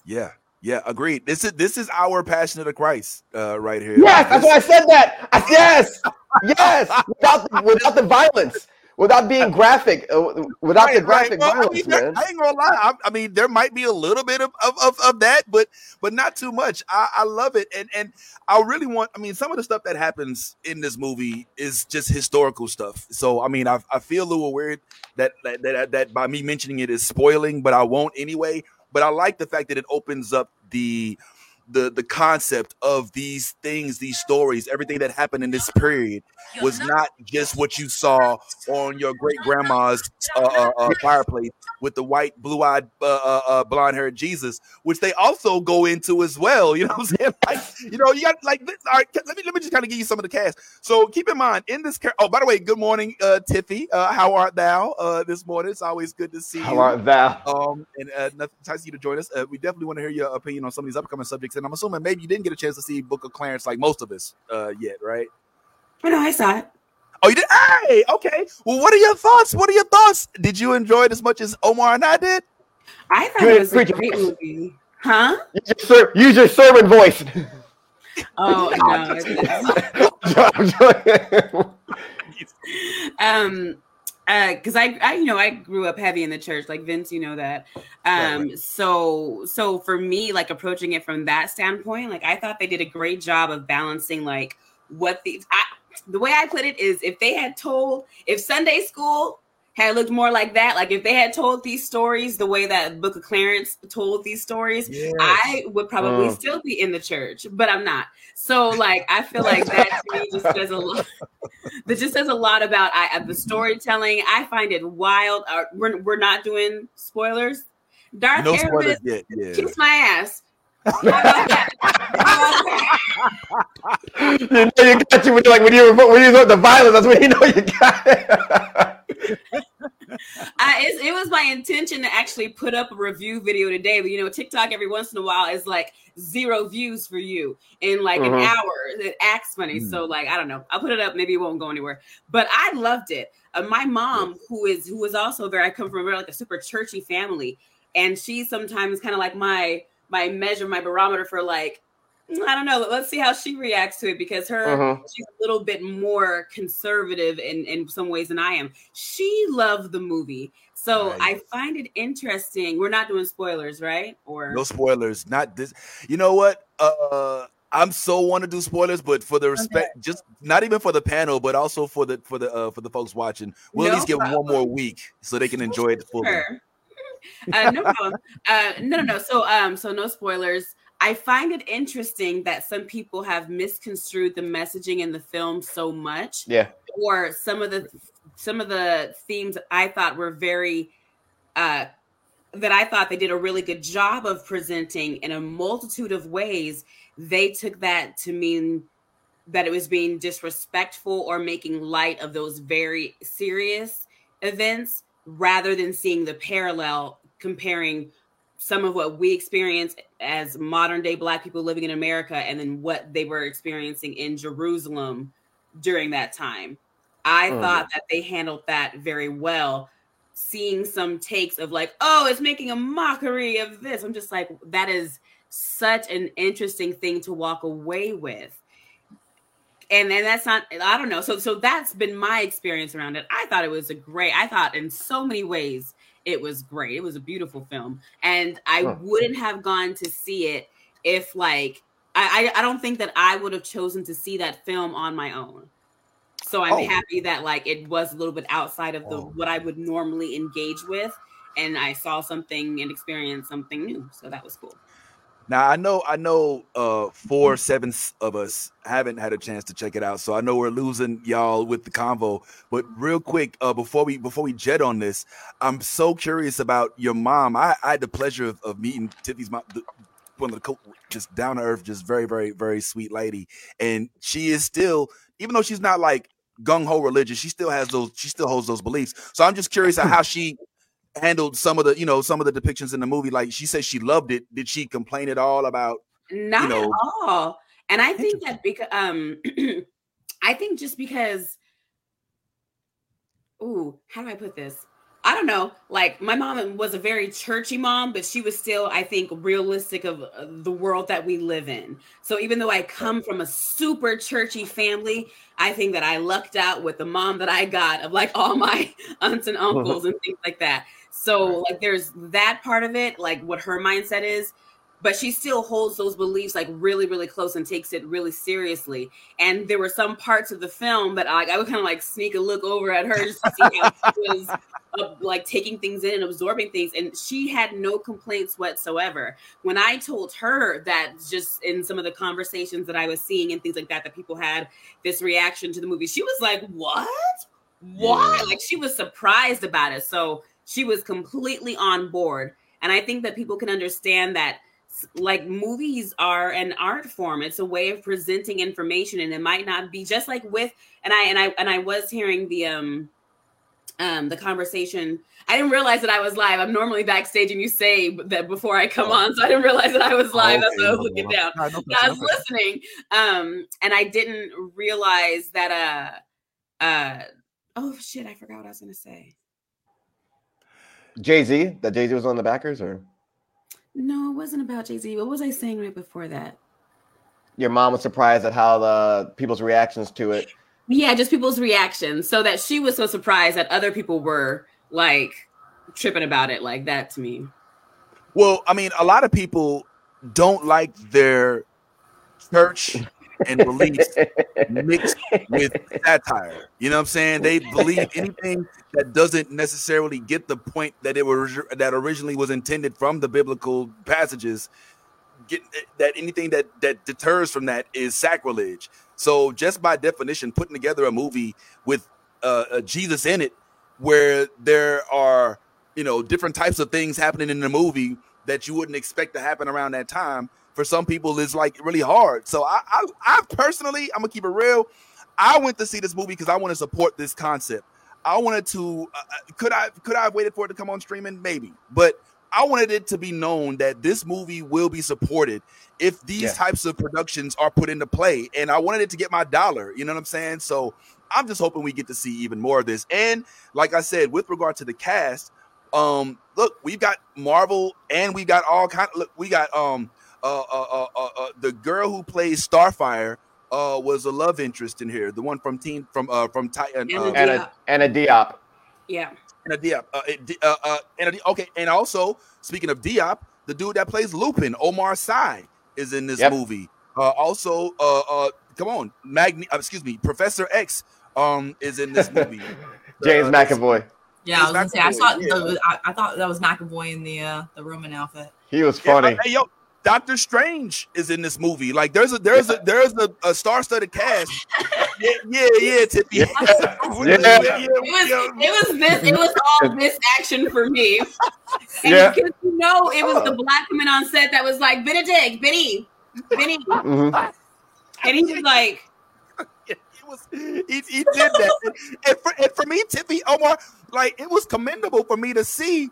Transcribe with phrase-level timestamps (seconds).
[0.09, 0.31] Yeah,
[0.63, 0.81] yeah.
[0.87, 1.27] Agreed.
[1.27, 3.99] This is this is our passion of the Christ, uh, right here.
[3.99, 5.29] Yes, that's why I said that.
[5.33, 6.01] I, yes,
[6.43, 11.05] yes, without the, without the violence, without being graphic, uh, without the Right, right.
[11.05, 12.15] graphic Well, I, violence, mean, man.
[12.17, 12.77] I ain't gonna lie.
[12.81, 15.69] I, I mean, there might be a little bit of, of, of, of that, but
[16.01, 16.83] but not too much.
[16.89, 18.13] I, I love it, and and
[18.49, 19.11] I really want.
[19.15, 23.07] I mean, some of the stuff that happens in this movie is just historical stuff.
[23.11, 24.81] So I mean, I, I feel a little weird
[25.17, 28.65] that that, that that by me mentioning it is spoiling, but I won't anyway.
[28.93, 31.19] But I like the fact that it opens up the
[31.71, 36.23] the the concept of these things, these stories, everything that happened in this period
[36.63, 38.37] was not just what you saw
[38.69, 43.41] on your great grandma's uh, uh, uh, fireplace with the white, blue eyed, uh, uh,
[43.47, 46.77] uh, blonde haired Jesus, which they also go into as well.
[46.77, 47.35] You know what I'm saying?
[47.49, 49.83] Like, you know, you got like, th- all right, let me let me just kind
[49.83, 50.59] of give you some of the cast.
[50.83, 51.99] So keep in mind in this.
[51.99, 53.87] Char- oh, by the way, good morning, uh, Tiffy.
[53.93, 55.71] Uh, how art thou uh, this morning?
[55.73, 56.81] It's always good to see How you.
[56.81, 57.41] art thou?
[57.47, 59.31] Um, and uh, nothing nice you to join us.
[59.35, 61.57] Uh, we definitely want to hear your opinion on some of these upcoming subjects.
[61.59, 63.79] And I'm assuming maybe you didn't get a chance to see Book of Clarence like
[63.79, 65.27] most of us uh, yet, right?
[66.03, 66.67] I know I saw it.
[67.23, 67.45] Oh, you did?
[67.89, 68.47] Hey, okay.
[68.65, 69.55] Well, what are your thoughts?
[69.55, 70.29] What are your thoughts?
[70.41, 72.43] Did you enjoy it as much as Omar and I did?
[73.11, 73.93] I thought it was a preacher.
[73.95, 74.75] great movie.
[75.03, 75.37] Huh?
[75.55, 77.25] Use your, ser- use your sermon voice.
[78.37, 79.15] Oh no.
[79.15, 80.25] it's-
[83.19, 83.77] I'm um
[84.29, 87.19] because I, I, you know, I grew up heavy in the church, like Vince, you
[87.19, 87.67] know that.
[88.05, 92.67] Um, so, so for me, like approaching it from that standpoint, like I thought they
[92.67, 94.59] did a great job of balancing, like
[94.91, 95.63] what the, I,
[96.09, 99.41] the way I put it is, if they had told, if Sunday school
[99.79, 103.01] had looked more like that, like if they had told these stories the way that
[103.01, 105.13] Book of Clarence told these stories, Yes.
[105.21, 106.35] I would probably Mm.
[106.35, 108.07] still be in the church, but I'm not.
[108.35, 111.07] So, like, I feel like that to me just says a lot.
[111.87, 114.23] That just says a lot about I, the storytelling.
[114.27, 115.45] I find it wild.
[115.49, 117.65] Uh, we're, we're not doing spoilers.
[118.19, 118.99] Darth No Aramis.
[119.03, 119.21] Yeah.
[119.55, 120.43] kiss my ass.
[120.93, 121.69] How about that?
[122.19, 122.99] How about that?
[124.41, 126.93] you know you got you when you like when you when you the violence.
[126.95, 129.39] That's when you know you got it.
[130.59, 134.11] I, it's, it was my intention to actually put up a review video today, but
[134.11, 138.03] you know, TikTok every once in a while is like zero views for you in
[138.03, 138.45] like an Mhm.
[138.45, 138.75] hour.
[138.99, 139.91] It acts funny, Mm.
[139.91, 140.65] so like I don't know.
[140.71, 141.15] I'll put it up.
[141.15, 142.01] Maybe it won't go anywhere.
[142.31, 143.33] But I loved it.
[143.55, 146.29] Uh, my mom, who is who is also very, I come from a very like
[146.29, 147.59] a super churchy family,
[147.95, 151.83] and she's sometimes kind of like my my measure, my barometer for like.
[152.31, 152.87] I don't know.
[152.91, 155.03] Let's see how she reacts to it because her Mhm.
[155.11, 158.71] she's a little bit more conservative in in some ways than I am.
[158.93, 161.19] She loved the movie, so Right.
[161.23, 162.79] I find it interesting.
[162.79, 164.19] We're not doing spoilers, right?
[164.27, 165.27] Or No spoilers.
[165.27, 165.73] Not this.
[166.07, 166.67] You know what?
[166.79, 170.91] Uh I'm so want to do spoilers, but for the respect, just not even for
[170.93, 173.95] the panel, but also for the for the uh, for the folks watching, we'll at
[173.95, 176.29] least give them one more week so they can enjoy it fully.
[176.29, 176.61] Sure.
[177.53, 178.15] uh, no problem.
[178.49, 179.19] Uh, no, no, no.
[179.19, 180.75] So, um, so no spoilers.
[181.01, 185.93] I find it interesting that some people have misconstrued the messaging in the film so
[185.93, 186.45] much.
[186.47, 186.69] Yeah.
[187.01, 187.89] or some of the
[188.37, 190.91] some of the themes I thought were very
[191.57, 191.87] uh
[192.55, 196.27] that I thought they did a really good job of presenting in a multitude of
[196.27, 196.85] ways.
[197.19, 198.85] They took that to mean
[199.49, 204.07] that it was being disrespectful or making light of those very serious
[204.43, 208.11] events rather than seeing the parallel comparing
[208.57, 212.83] some of what we experience as modern day black people living in America and then
[212.83, 215.33] what they were experiencing in Jerusalem
[215.81, 216.79] during that time.
[217.25, 217.61] I Mhm.
[217.61, 219.91] thought that they handled that very well.
[220.33, 224.03] Seeing some takes of like, oh, it's making a mockery of this.
[224.03, 225.19] I'm just like, that is
[225.51, 228.61] such an interesting thing to walk away with.
[229.91, 231.23] And then that's not, I don't know.
[231.23, 233.27] So, so that's been my experience around it.
[233.31, 236.97] I thought it was a great, I thought in so many ways it was great.
[236.97, 238.01] It was a beautiful film.
[238.23, 240.69] And I wouldn't have gone to see it
[241.05, 241.83] if like
[242.15, 245.15] I, I I don't think that I would have chosen to see that film on
[245.15, 245.71] my own.
[246.45, 246.79] So I'm Oh.
[246.79, 249.33] happy that like it was a little bit outside of the Oh.
[249.35, 251.13] what I would normally engage with,
[251.57, 254.09] and I saw something and experienced something new.
[254.13, 254.79] So that was cool.
[255.49, 259.75] Now I know I know uh four sevenths of us haven't had a chance to
[259.75, 262.43] check it out, so I know we're losing y'all with the convo.
[262.71, 265.25] But real quick, uh before we before we jet on this,
[265.61, 267.57] I'm so curious about your mom.
[267.57, 269.83] I, I had the pleasure of, of meeting Tiffany's mom, the,
[270.37, 270.81] one of the co-
[271.11, 273.49] just down to earth, just very very very sweet lady,
[273.81, 275.09] and she is still
[275.39, 276.29] even though she's not like
[276.63, 279.15] gung ho religious, she still has those she still holds those beliefs.
[279.35, 280.57] So I'm just curious how she
[281.17, 283.67] handled some of the you know some of the depictions in the movie like she
[283.67, 285.99] said she loved it did she complain at all about
[286.31, 286.91] Not know- at
[287.29, 287.59] all.
[287.89, 289.39] And I think that because um
[290.43, 291.57] I think just because
[293.63, 294.87] ooh, how do I put this?
[295.25, 295.73] I don't know.
[295.89, 300.05] Like my mom was a very churchy mom, but she was still, I think, realistic
[300.05, 301.99] of uh, the world that we live in.
[302.23, 305.27] So even though I come from a super churchy family,
[305.59, 308.57] I think that I lucked out with the mom that I got of like all
[308.57, 310.87] my aunts and uncles and things like that.
[311.19, 314.53] So like there's that part of it, like what her mindset is,
[315.03, 319.11] but she still holds those beliefs like really, really close and takes it really seriously.
[319.39, 322.03] And there were some parts of the film that I, I would kind of like
[322.03, 325.79] sneak a look over at her just to see how she was uh, like taking
[325.79, 326.93] things in and absorbing things.
[326.97, 329.37] And she had no complaints whatsoever.
[329.63, 333.53] When I told her that just in some of the conversations that I was seeing
[333.53, 334.69] and things like that, that people had
[335.05, 337.09] this reaction to the movie, she was like, What?
[337.81, 338.45] Why?
[338.49, 340.03] Like she was surprised about it.
[340.03, 342.55] So she was completely on board.
[342.83, 344.59] And I think that people can understand that
[345.15, 349.67] like movies are an art form it's a way of presenting information and it might
[349.67, 350.73] not be just like with
[351.05, 353.09] and i and i and i was hearing the um
[354.01, 357.69] um the conversation i didn't realize that i was live i'm normally backstage and you
[357.69, 360.77] say that before i come on so i didn't realize that i was live that's
[360.79, 364.53] why i was looking down Nah, no but I was listening, um, and I didn't
[364.75, 366.17] realize that.
[366.81, 367.25] Uh, uh,
[367.77, 368.27] oh shit!
[368.27, 369.35] I forgot what I was gonna say.
[371.21, 373.01] Jay Z, that Jay Z was on the backers, or
[373.95, 375.17] No, it wasn't about Jay Z.
[375.17, 376.59] What was I saying right before that?
[377.57, 380.49] your mom was surprised at how the people's reactions to it
[380.87, 382.29] Yeah, just people's reactions.
[382.29, 385.33] So that she was so surprised that other people were like
[385.95, 387.47] tripping about it like that to me.
[388.35, 389.87] Well, I mean, a lot of people
[390.35, 391.65] don't like their
[392.53, 392.97] church
[393.47, 394.09] and beliefs
[394.69, 395.17] mixed
[395.49, 395.73] with
[396.05, 396.69] satire.
[396.79, 397.43] You know what I'm saying?
[397.43, 402.51] They believe anything that doesn't necessarily get the point that it was that originally was
[402.51, 404.69] intended from the biblical passages.
[405.47, 405.63] Get
[405.99, 408.91] that anything that that deters from that is sacrilege.
[409.17, 412.09] So just by definition, putting together a movie with
[412.43, 413.53] uh, a Jesus in it,
[413.99, 415.59] where there are
[415.97, 419.41] you know different types of things happening in the movie that you wouldn't expect to
[419.41, 422.47] happen around that time for some people is like really hard.
[422.47, 424.87] So I, I, I personally, I'm gonna keep it real.
[425.37, 427.83] I went to see this movie because I want to support this concept.
[428.25, 429.11] I wanted to.
[429.13, 431.43] Uh, uh, could I could I have waited for it to come on streaming?
[431.43, 435.63] Maybe, but I wanted it to be known that this movie will be supported
[435.99, 436.53] if these yeah.
[436.53, 439.93] types of productions are put into play, and I wanted it to get my dollar.
[439.97, 440.61] You know what I'm saying?
[440.61, 440.95] So
[441.33, 443.05] I'm just hoping we get to see even more of this.
[443.11, 445.51] And like I said, with regard to the cast,
[445.93, 449.09] um, look, we've got Marvel, and we've got all kind.
[449.13, 450.09] Of, look, we got um
[450.43, 453.37] uh, uh, uh, uh, the girl who plays Starfire
[453.71, 455.33] uh, was a love interest in here.
[455.33, 457.09] The one from Teen from uh, from Titan.
[457.15, 458.57] Uh, Anna, Anna Diop.
[459.09, 459.31] Yeah.
[459.67, 460.05] Anna Diop.
[460.13, 460.21] Uh,
[460.63, 465.15] uh, uh, Anna, okay, and also speaking of Diop, the dude that plays Lupin, Omar
[465.15, 465.65] Sy,
[465.97, 466.53] is in this yep.
[466.53, 466.89] movie.
[467.17, 469.69] Uh, also, uh, uh, come on, Magni.
[469.71, 471.05] Uh, excuse me, Professor X,
[471.37, 472.61] um, is in this movie.
[473.25, 474.05] James uh, McAvoy.
[474.45, 475.37] Yeah, I was gonna say I saw.
[475.37, 475.55] Yeah.
[475.55, 478.51] The, I, I, thought that was McAvoy in the uh, the Roman outfit.
[478.71, 479.31] He was funny.
[479.31, 479.69] Yeah, hey, yo,
[480.09, 481.93] Doctor Strange is in this movie.
[481.93, 484.51] Like there's a there's a there's a, a star-studded cast.
[485.21, 486.39] yeah, yeah, yeah, Tippy.
[486.39, 486.47] Yeah.
[487.27, 487.61] yeah.
[487.63, 487.79] yeah.
[487.79, 491.19] It was it was this it was all this action for me.
[491.19, 492.33] And yeah.
[492.35, 496.09] because you know it was the black woman on set that was like Benedict, Benny,
[496.49, 496.79] Benny.
[496.79, 498.27] Mm-hmm.
[498.27, 499.03] And he was like
[499.87, 499.95] he
[500.27, 501.95] was he, he did that.
[502.27, 503.77] and, for, and for me, Tippy Omar,
[504.11, 506.09] like it was commendable for me to see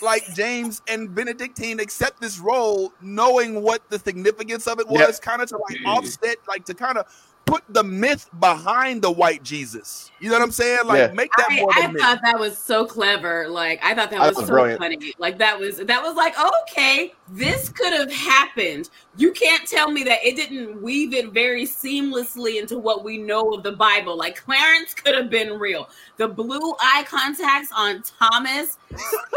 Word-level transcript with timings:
like 0.00 0.34
James 0.34 0.82
and 0.88 1.14
Benedictine 1.14 1.80
accept 1.80 2.20
this 2.20 2.38
role, 2.38 2.92
knowing 3.00 3.62
what 3.62 3.88
the 3.90 3.98
significance 3.98 4.66
of 4.66 4.80
it 4.80 4.88
was, 4.88 5.00
yep. 5.00 5.20
kind 5.20 5.42
of 5.42 5.48
to 5.50 5.58
like 5.58 5.78
mm. 5.78 5.86
offset, 5.86 6.36
like 6.48 6.64
to 6.66 6.74
kind 6.74 6.98
of 6.98 7.06
put 7.52 7.62
the 7.68 7.84
myth 7.84 8.30
behind 8.40 9.02
the 9.02 9.10
white 9.10 9.42
Jesus. 9.42 10.10
You 10.20 10.30
know 10.30 10.36
what 10.36 10.42
I'm 10.42 10.50
saying? 10.52 10.86
Like 10.86 10.98
yeah. 10.98 11.14
make 11.14 11.30
that 11.36 11.48
I, 11.50 11.60
more. 11.60 11.70
I 11.74 11.92
thought 11.92 12.20
that 12.22 12.38
was 12.38 12.56
so 12.56 12.86
clever. 12.86 13.46
Like 13.46 13.78
I 13.84 13.94
thought 13.94 14.10
that 14.10 14.20
was, 14.20 14.36
was 14.36 14.46
so 14.46 14.52
brilliant. 14.54 14.80
funny. 14.80 15.12
Like 15.18 15.36
that 15.38 15.58
was 15.58 15.76
that 15.76 16.02
was 16.02 16.16
like 16.16 16.34
okay, 16.62 17.12
this 17.28 17.68
could 17.68 17.92
have 17.92 18.10
happened. 18.10 18.88
You 19.18 19.32
can't 19.32 19.68
tell 19.68 19.90
me 19.90 20.02
that 20.04 20.24
it 20.24 20.36
didn't 20.36 20.80
weave 20.80 21.12
it 21.12 21.32
very 21.32 21.64
seamlessly 21.64 22.58
into 22.58 22.78
what 22.78 23.04
we 23.04 23.18
know 23.18 23.52
of 23.52 23.62
the 23.62 23.72
Bible. 23.72 24.16
Like 24.16 24.36
Clarence 24.36 24.94
could 24.94 25.14
have 25.14 25.28
been 25.28 25.58
real. 25.58 25.90
The 26.16 26.28
blue 26.28 26.74
eye 26.80 27.04
contacts 27.06 27.70
on 27.76 28.02
Thomas 28.18 28.78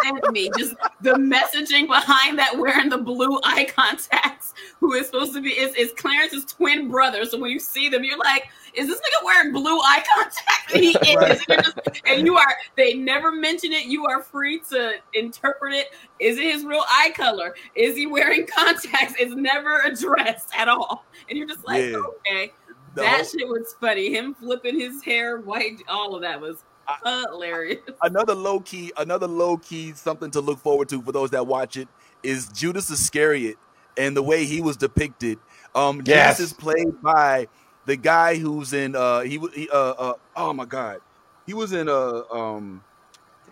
sent 0.04 0.32
me 0.32 0.49
just 0.58 0.75
the 1.01 1.15
messaging 1.15 1.88
behind 1.88 2.39
that 2.39 2.58
wearing 2.58 2.88
the 2.88 2.97
blue 2.97 3.39
eye 3.43 3.67
contacts, 3.75 4.54
who 4.80 4.93
is 4.93 5.08
supposed 5.08 5.34
to 5.34 5.41
be 5.41 5.49
is, 5.49 5.75
is 5.75 5.91
Clarence's 5.97 6.45
twin 6.45 6.89
brother. 6.89 7.25
So 7.25 7.38
when 7.39 7.51
you 7.51 7.60
see 7.60 7.89
them, 7.89 8.05
you're 8.06 8.18
like, 8.18 8.50
is 8.74 8.88
this 8.88 9.00
nigga 9.00 9.26
wearing 9.26 9.52
blue 9.54 9.80
eye 9.80 10.04
contact? 10.15 10.52
And 10.74 10.84
he 10.84 10.89
is. 10.89 11.46
And, 11.48 11.63
just, 11.63 11.78
and 12.06 12.26
you 12.26 12.38
are, 12.38 12.56
they 12.76 12.96
never 12.96 13.32
mention 13.32 13.72
it. 13.72 13.86
You 13.86 14.06
are 14.08 14.22
free 14.22 14.60
to 14.72 14.94
interpret 15.13 15.74
it. 15.74 15.88
Is 16.20 16.38
it 16.38 16.44
his 16.44 16.65
real 16.65 16.84
eye 16.88 17.13
color? 17.15 17.56
Is 17.76 17.96
he 17.96 18.08
wearing 18.08 18.48
contacts? 18.58 19.13
It's 19.20 19.36
never 19.36 19.82
addressed 19.82 20.50
at 20.58 20.68
all. 20.68 21.06
And 21.30 21.38
you're 21.38 21.48
just 21.48 21.65
like, 21.65 21.84
yeah. 21.84 21.98
okay. 21.98 22.52
No. 22.96 23.04
That 23.04 23.28
shit 23.28 23.48
was 23.48 23.76
funny. 23.80 24.13
Him 24.13 24.34
flipping 24.34 24.80
his 24.80 25.04
hair 25.04 25.39
white, 25.39 25.82
all 25.88 26.15
of 26.15 26.22
that 26.24 26.41
was 26.41 26.63
hilarious. 27.04 27.82
Another 28.02 28.34
low 28.34 28.60
key, 28.60 28.91
another 28.98 29.28
low 29.28 29.58
key 29.58 29.94
something 29.94 30.32
to 30.32 30.41
look 30.41 30.60
forward 30.60 30.89
to 30.89 31.02
for 31.02 31.12
those 31.12 31.30
that 31.32 31.46
watch 31.46 31.78
it 31.78 31.88
is 32.24 32.48
Judas 32.50 32.89
Iscariot 32.89 33.58
and 33.98 34.15
the 34.15 34.24
way 34.24 34.46
he 34.46 34.62
was 34.62 34.78
depicted. 34.78 35.39
Um, 35.74 36.02
yes. 36.06 36.38
Judas 36.38 36.52
is 36.52 36.54
played 36.54 37.02
by 37.02 37.48
the 37.86 37.95
guy 37.95 38.36
who's 38.38 38.74
in 38.74 38.95
uh 38.95 39.21
he 39.21 39.39
he 39.54 39.69
uh, 39.69 39.91
uh 39.91 40.13
oh 40.36 40.54
my 40.54 40.65
god. 40.65 41.00
He 41.45 41.54
was 41.54 41.74
in 41.74 41.88
uh 41.89 42.24
um 42.32 42.84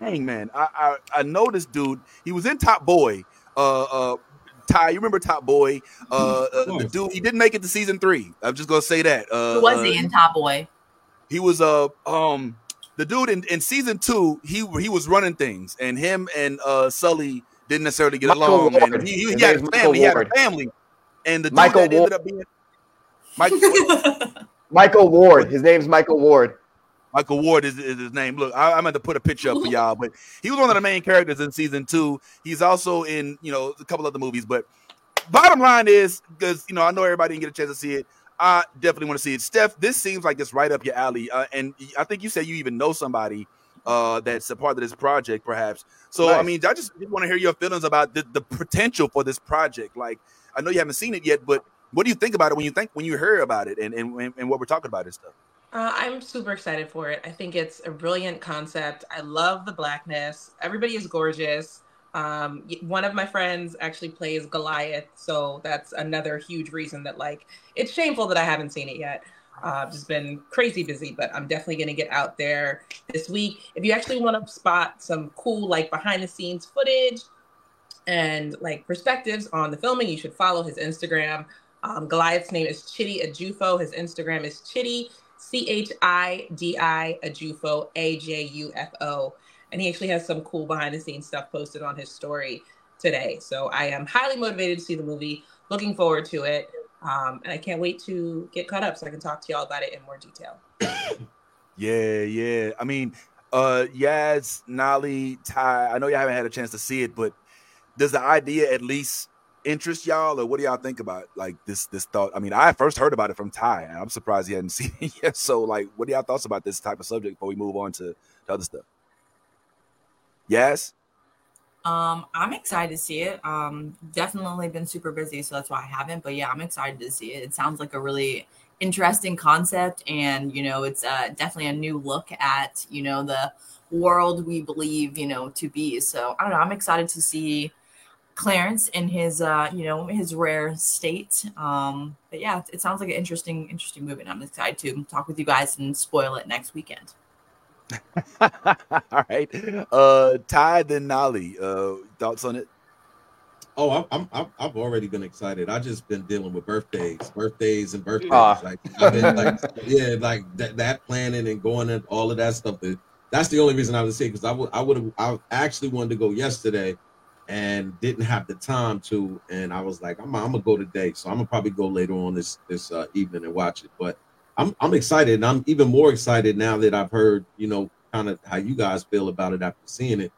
dang 0.00 0.24
man. 0.24 0.50
I, 0.54 0.68
I 0.74 1.20
I 1.20 1.22
know 1.22 1.48
this 1.50 1.66
dude. 1.66 2.00
He 2.24 2.32
was 2.32 2.46
in 2.46 2.58
Top 2.58 2.84
Boy. 2.84 3.24
Uh 3.56 3.82
uh 3.84 4.16
Ty 4.70 4.90
you 4.90 4.96
remember 4.98 5.18
Top 5.18 5.44
Boy? 5.44 5.80
Uh, 6.10 6.44
uh 6.44 6.78
the 6.78 6.88
dude 6.90 7.12
he 7.12 7.20
didn't 7.20 7.38
make 7.38 7.54
it 7.54 7.62
to 7.62 7.68
season 7.68 7.98
three. 7.98 8.32
I'm 8.42 8.54
just 8.54 8.68
gonna 8.68 8.82
say 8.82 9.02
that. 9.02 9.30
Uh 9.30 9.54
who 9.54 9.62
was 9.62 9.84
he 9.84 9.96
uh, 9.96 10.00
in 10.02 10.10
Top 10.10 10.34
Boy. 10.34 10.66
he 11.28 11.38
was 11.38 11.60
uh 11.60 11.88
um 12.06 12.56
the 12.96 13.04
dude 13.04 13.28
in, 13.28 13.44
in 13.44 13.60
season 13.60 13.98
two 13.98 14.40
he 14.44 14.66
he 14.80 14.88
was 14.88 15.06
running 15.08 15.34
things 15.34 15.76
and 15.80 15.98
him 15.98 16.28
and 16.36 16.58
uh 16.64 16.90
Sully 16.90 17.42
didn't 17.68 17.84
necessarily 17.84 18.18
get 18.18 18.28
Michael 18.28 18.46
along 18.48 18.72
Ward. 18.72 18.94
and 18.94 19.06
he, 19.08 19.14
he, 19.14 19.34
he 19.34 19.40
had 19.40 19.56
a 19.56 19.66
family 19.70 19.98
he 19.98 20.04
had 20.04 20.16
a 20.16 20.26
family 20.34 20.68
and 21.26 21.44
the 21.44 21.50
dude 21.50 21.56
Michael 21.56 21.80
that 21.82 21.90
Ward. 21.90 21.94
ended 21.94 22.12
up 22.12 22.24
being 22.24 22.42
Michael 23.36 23.60
Michael 24.70 25.08
Ward. 25.08 25.50
His 25.50 25.62
name's 25.62 25.88
Michael 25.88 26.18
Ward. 26.18 26.58
Michael 27.12 27.40
Ward 27.40 27.64
is, 27.64 27.78
is 27.78 27.98
his 27.98 28.12
name. 28.12 28.36
Look, 28.36 28.52
I, 28.54 28.76
am 28.76 28.82
going 28.82 28.94
to 28.94 29.00
put 29.00 29.16
a 29.16 29.20
picture 29.20 29.50
up 29.50 29.62
for 29.62 29.66
y'all, 29.70 29.94
but 29.94 30.10
he 30.42 30.50
was 30.50 30.58
one 30.58 30.68
of 30.68 30.74
the 30.74 30.80
main 30.80 31.00
characters 31.00 31.38
in 31.40 31.52
season 31.52 31.86
two. 31.86 32.20
He's 32.42 32.60
also 32.60 33.04
in, 33.04 33.38
you 33.40 33.52
know, 33.52 33.72
a 33.78 33.84
couple 33.84 34.04
other 34.04 34.18
movies. 34.18 34.44
But 34.44 34.64
bottom 35.30 35.60
line 35.60 35.86
is, 35.86 36.22
because 36.36 36.64
you 36.68 36.74
know, 36.74 36.82
I 36.82 36.90
know 36.90 37.04
everybody 37.04 37.34
didn't 37.34 37.42
get 37.42 37.50
a 37.50 37.52
chance 37.52 37.70
to 37.70 37.76
see 37.76 37.94
it. 37.94 38.06
I 38.38 38.64
definitely 38.80 39.06
want 39.06 39.18
to 39.18 39.22
see 39.22 39.34
it. 39.34 39.42
Steph, 39.42 39.78
this 39.78 39.96
seems 39.96 40.24
like 40.24 40.40
it's 40.40 40.52
right 40.52 40.72
up 40.72 40.84
your 40.84 40.96
alley, 40.96 41.30
uh, 41.30 41.46
and 41.52 41.72
I 41.96 42.02
think 42.02 42.24
you 42.24 42.28
said 42.28 42.46
you 42.46 42.56
even 42.56 42.76
know 42.76 42.92
somebody 42.92 43.46
uh, 43.86 44.20
that's 44.20 44.50
a 44.50 44.56
part 44.56 44.76
of 44.76 44.82
this 44.82 44.94
project, 44.94 45.44
perhaps. 45.44 45.84
So, 46.10 46.26
nice. 46.26 46.36
I 46.36 46.42
mean, 46.42 46.60
I 46.66 46.74
just 46.74 46.92
want 47.08 47.22
to 47.22 47.28
hear 47.28 47.36
your 47.36 47.52
feelings 47.54 47.84
about 47.84 48.14
the, 48.14 48.24
the 48.32 48.40
potential 48.40 49.08
for 49.08 49.22
this 49.22 49.38
project. 49.38 49.96
Like, 49.96 50.18
I 50.56 50.62
know 50.62 50.70
you 50.70 50.78
haven't 50.78 50.94
seen 50.94 51.14
it 51.14 51.24
yet, 51.24 51.46
but 51.46 51.64
what 51.94 52.04
do 52.04 52.10
you 52.10 52.14
think 52.14 52.34
about 52.34 52.52
it 52.52 52.56
when 52.56 52.64
you 52.64 52.70
think 52.70 52.90
when 52.94 53.06
you 53.06 53.16
hear 53.16 53.40
about 53.40 53.68
it 53.68 53.78
and 53.78 53.94
and, 53.94 54.34
and 54.36 54.50
what 54.50 54.60
we're 54.60 54.66
talking 54.66 54.88
about 54.88 55.04
and 55.04 55.14
stuff? 55.14 55.32
Uh, 55.72 55.92
I'm 55.94 56.20
super 56.20 56.52
excited 56.52 56.88
for 56.88 57.10
it. 57.10 57.20
I 57.24 57.30
think 57.30 57.56
it's 57.56 57.80
a 57.84 57.90
brilliant 57.90 58.40
concept. 58.40 59.04
I 59.10 59.20
love 59.22 59.66
the 59.66 59.72
blackness. 59.72 60.52
Everybody 60.62 60.94
is 60.94 61.08
gorgeous. 61.08 61.82
Um, 62.14 62.62
one 62.82 63.04
of 63.04 63.12
my 63.12 63.26
friends 63.26 63.74
actually 63.80 64.10
plays 64.10 64.46
Goliath, 64.46 65.08
so 65.16 65.60
that's 65.64 65.92
another 65.92 66.38
huge 66.38 66.70
reason 66.70 67.02
that 67.02 67.18
like 67.18 67.46
it's 67.74 67.92
shameful 67.92 68.28
that 68.28 68.36
I 68.36 68.44
haven't 68.44 68.70
seen 68.70 68.88
it 68.88 68.96
yet. 68.96 69.24
Uh, 69.62 69.82
I've 69.84 69.92
just 69.92 70.06
been 70.06 70.40
crazy 70.50 70.84
busy, 70.84 71.12
but 71.16 71.34
I'm 71.34 71.48
definitely 71.48 71.76
going 71.76 71.88
to 71.88 71.94
get 71.94 72.10
out 72.10 72.38
there 72.38 72.82
this 73.12 73.28
week. 73.28 73.72
If 73.74 73.84
you 73.84 73.92
actually 73.92 74.20
want 74.20 74.46
to 74.46 74.52
spot 74.52 75.02
some 75.02 75.30
cool 75.30 75.66
like 75.66 75.90
behind 75.90 76.22
the 76.22 76.28
scenes 76.28 76.66
footage 76.66 77.22
and 78.06 78.54
like 78.60 78.86
perspectives 78.86 79.48
on 79.48 79.72
the 79.72 79.76
filming, 79.76 80.08
you 80.08 80.18
should 80.18 80.34
follow 80.34 80.62
his 80.62 80.76
Instagram. 80.76 81.46
Um, 81.84 82.08
Goliath's 82.08 82.50
name 82.50 82.66
is 82.66 82.82
Chidi 82.82 83.22
Ajufo. 83.28 83.78
His 83.78 83.92
Instagram 83.92 84.44
is 84.44 84.60
Chidi, 84.60 85.10
C 85.36 85.68
H 85.68 85.92
I 86.00 86.48
D 86.54 86.78
I 86.80 87.18
Ajufo, 87.22 87.90
A 87.94 88.16
J 88.18 88.44
U 88.44 88.72
F 88.74 88.90
O. 89.02 89.34
And 89.70 89.82
he 89.82 89.88
actually 89.90 90.08
has 90.08 90.26
some 90.26 90.40
cool 90.42 90.66
behind 90.66 90.94
the 90.94 91.00
scenes 91.00 91.26
stuff 91.26 91.52
posted 91.52 91.82
on 91.82 91.94
his 91.94 92.10
story 92.10 92.62
today. 92.98 93.38
So 93.40 93.68
I 93.68 93.84
am 93.86 94.06
highly 94.06 94.36
motivated 94.36 94.78
to 94.78 94.84
see 94.84 94.94
the 94.94 95.02
movie. 95.02 95.44
Looking 95.68 95.94
forward 95.94 96.24
to 96.26 96.44
it. 96.44 96.70
Um, 97.02 97.40
and 97.44 97.52
I 97.52 97.58
can't 97.58 97.80
wait 97.80 97.98
to 98.04 98.48
get 98.52 98.66
caught 98.66 98.82
up 98.82 98.96
so 98.96 99.06
I 99.06 99.10
can 99.10 99.20
talk 99.20 99.42
to 99.42 99.52
y'all 99.52 99.64
about 99.64 99.82
it 99.82 99.92
in 99.92 100.02
more 100.02 100.16
detail. 100.16 100.56
Yeah, 101.76 102.22
yeah. 102.22 102.70
I 102.78 102.84
mean, 102.84 103.14
uh 103.52 103.86
Yaz, 103.92 104.62
Nolly, 104.68 105.38
Ty, 105.44 105.90
I 105.92 105.98
know 105.98 106.06
y'all 106.06 106.20
haven't 106.20 106.36
had 106.36 106.46
a 106.46 106.48
chance 106.48 106.70
to 106.70 106.78
see 106.78 107.02
it, 107.02 107.16
but 107.16 107.32
does 107.98 108.12
the 108.12 108.20
idea 108.20 108.72
at 108.72 108.80
least 108.80 109.28
interest 109.64 110.06
y'all 110.06 110.38
or 110.38 110.46
what 110.46 110.58
do 110.58 110.64
y'all 110.64 110.76
think 110.76 111.00
about 111.00 111.24
like 111.36 111.56
this 111.66 111.86
this 111.86 112.04
thought? 112.04 112.30
I 112.34 112.38
mean, 112.38 112.52
I 112.52 112.72
first 112.72 112.98
heard 112.98 113.12
about 113.12 113.30
it 113.30 113.36
from 113.36 113.50
Ty 113.50 113.84
and 113.84 113.98
I'm 113.98 114.08
surprised 114.08 114.48
he 114.48 114.54
hadn't 114.54 114.70
seen 114.70 114.92
it 115.00 115.12
yet. 115.22 115.36
So 115.36 115.62
like 115.62 115.88
what 115.96 116.08
are 116.08 116.12
y'all 116.12 116.22
thoughts 116.22 116.44
about 116.44 116.64
this 116.64 116.80
type 116.80 117.00
of 117.00 117.06
subject 117.06 117.36
before 117.36 117.48
we 117.48 117.56
move 117.56 117.76
on 117.76 117.92
to, 117.92 118.14
to 118.46 118.52
other 118.52 118.64
stuff? 118.64 118.84
Yes? 120.48 120.94
Um, 121.84 122.24
I'm 122.34 122.54
excited 122.54 122.92
to 122.92 122.98
see 122.98 123.20
it. 123.22 123.44
Um, 123.44 123.94
definitely 124.12 124.68
been 124.68 124.86
super 124.86 125.12
busy, 125.12 125.42
so 125.42 125.56
that's 125.56 125.68
why 125.68 125.80
I 125.80 125.86
haven't. 125.86 126.22
But 126.22 126.34
yeah, 126.34 126.48
I'm 126.48 126.62
excited 126.62 126.98
to 127.00 127.10
see 127.10 127.34
it. 127.34 127.42
It 127.42 127.54
sounds 127.54 127.78
like 127.78 127.92
a 127.92 128.00
really 128.00 128.46
interesting 128.80 129.36
concept, 129.36 130.02
and 130.08 130.54
you 130.54 130.62
know, 130.62 130.84
it's 130.84 131.04
uh, 131.04 131.28
definitely 131.36 131.66
a 131.66 131.74
new 131.74 131.98
look 131.98 132.32
at 132.40 132.86
you 132.88 133.02
know 133.02 133.22
the 133.22 133.52
world 133.90 134.46
we 134.46 134.62
believe 134.62 135.18
you 135.18 135.26
know 135.26 135.50
to 135.50 135.68
be. 135.68 136.00
So 136.00 136.34
I 136.38 136.44
don't 136.44 136.52
know. 136.52 136.58
I'm 136.58 136.72
excited 136.72 137.08
to 137.08 137.20
see 137.20 137.70
Clarence 138.34 138.88
in 138.88 139.08
his 139.08 139.40
uh, 139.40 139.70
you 139.72 139.84
know 139.84 140.06
his 140.06 140.34
rare 140.34 140.74
state. 140.76 141.44
Um, 141.56 142.16
but 142.30 142.40
yeah, 142.40 142.58
it, 142.58 142.70
it 142.74 142.80
sounds 142.80 143.00
like 143.00 143.10
an 143.10 143.16
interesting 143.16 143.68
interesting 143.68 144.04
movie. 144.04 144.22
And 144.22 144.30
I'm 144.30 144.42
excited 144.42 144.78
to 144.78 145.04
talk 145.04 145.28
with 145.28 145.38
you 145.38 145.44
guys 145.44 145.78
and 145.78 145.96
spoil 145.96 146.34
it 146.36 146.46
next 146.46 146.74
weekend. 146.74 147.14
All 148.40 149.24
right. 149.28 149.50
Uh 149.92 150.38
Ty 150.48 150.82
then 150.84 151.06
Nolly. 151.06 151.56
Uh 151.60 151.96
thoughts 152.18 152.44
on 152.44 152.56
it? 152.56 152.68
Oh, 153.76 153.90
I'm, 153.90 154.04
I'm, 154.12 154.28
I'm, 154.32 154.46
I've 154.58 154.76
already 154.76 155.08
been 155.08 155.24
excited. 155.24 155.68
I 155.68 155.80
just 155.80 156.06
been 156.06 156.22
dealing 156.22 156.52
with 156.52 156.64
birthdays, 156.64 157.30
birthdays 157.30 157.94
and 157.94 158.04
birthdays. 158.04 158.30
Ah. 158.32 158.60
Like, 158.62 158.78
I've 159.00 159.12
been 159.12 159.34
like, 159.34 159.58
yeah, 159.84 160.14
like 160.20 160.44
that, 160.56 160.76
that 160.76 161.04
planning 161.06 161.48
and 161.48 161.60
going 161.60 161.90
and 161.90 162.04
all 162.06 162.30
of 162.30 162.36
that 162.36 162.54
stuff. 162.54 162.78
That, 162.80 162.98
that's 163.32 163.48
the 163.48 163.58
only 163.58 163.74
reason 163.74 163.96
I 163.96 164.02
was 164.02 164.16
saying 164.16 164.30
because 164.30 164.44
I 164.44 164.52
would, 164.52 164.70
I 164.72 164.80
would 164.80 164.96
have, 164.96 165.12
I 165.18 165.38
actually 165.50 165.88
wanted 165.88 166.10
to 166.10 166.16
go 166.16 166.30
yesterday, 166.30 166.96
and 167.48 167.98
didn't 168.00 168.24
have 168.24 168.46
the 168.46 168.54
time 168.54 169.00
to. 169.00 169.40
And 169.50 169.72
I 169.72 169.80
was 169.80 170.00
like, 170.02 170.18
I'm, 170.20 170.34
I'm 170.34 170.52
gonna 170.52 170.60
go 170.60 170.76
today, 170.76 171.12
so 171.14 171.28
I'm 171.30 171.36
gonna 171.36 171.46
probably 171.46 171.70
go 171.70 171.86
later 171.86 172.14
on 172.14 172.34
this 172.34 172.58
this 172.68 172.90
uh, 172.92 173.06
evening 173.14 173.44
and 173.44 173.54
watch 173.54 173.84
it. 173.84 173.90
But 173.98 174.18
I'm, 174.56 174.74
I'm 174.80 174.94
excited, 174.94 175.34
and 175.34 175.46
I'm 175.46 175.64
even 175.66 175.88
more 175.88 176.10
excited 176.10 176.56
now 176.56 176.76
that 176.78 176.94
I've 176.94 177.10
heard, 177.10 177.44
you 177.56 177.66
know, 177.66 177.90
kind 178.12 178.28
of 178.28 178.38
how 178.44 178.56
you 178.56 178.74
guys 178.74 179.04
feel 179.04 179.28
about 179.28 179.52
it 179.52 179.62
after 179.62 179.80
seeing 179.86 180.20
it. 180.20 180.32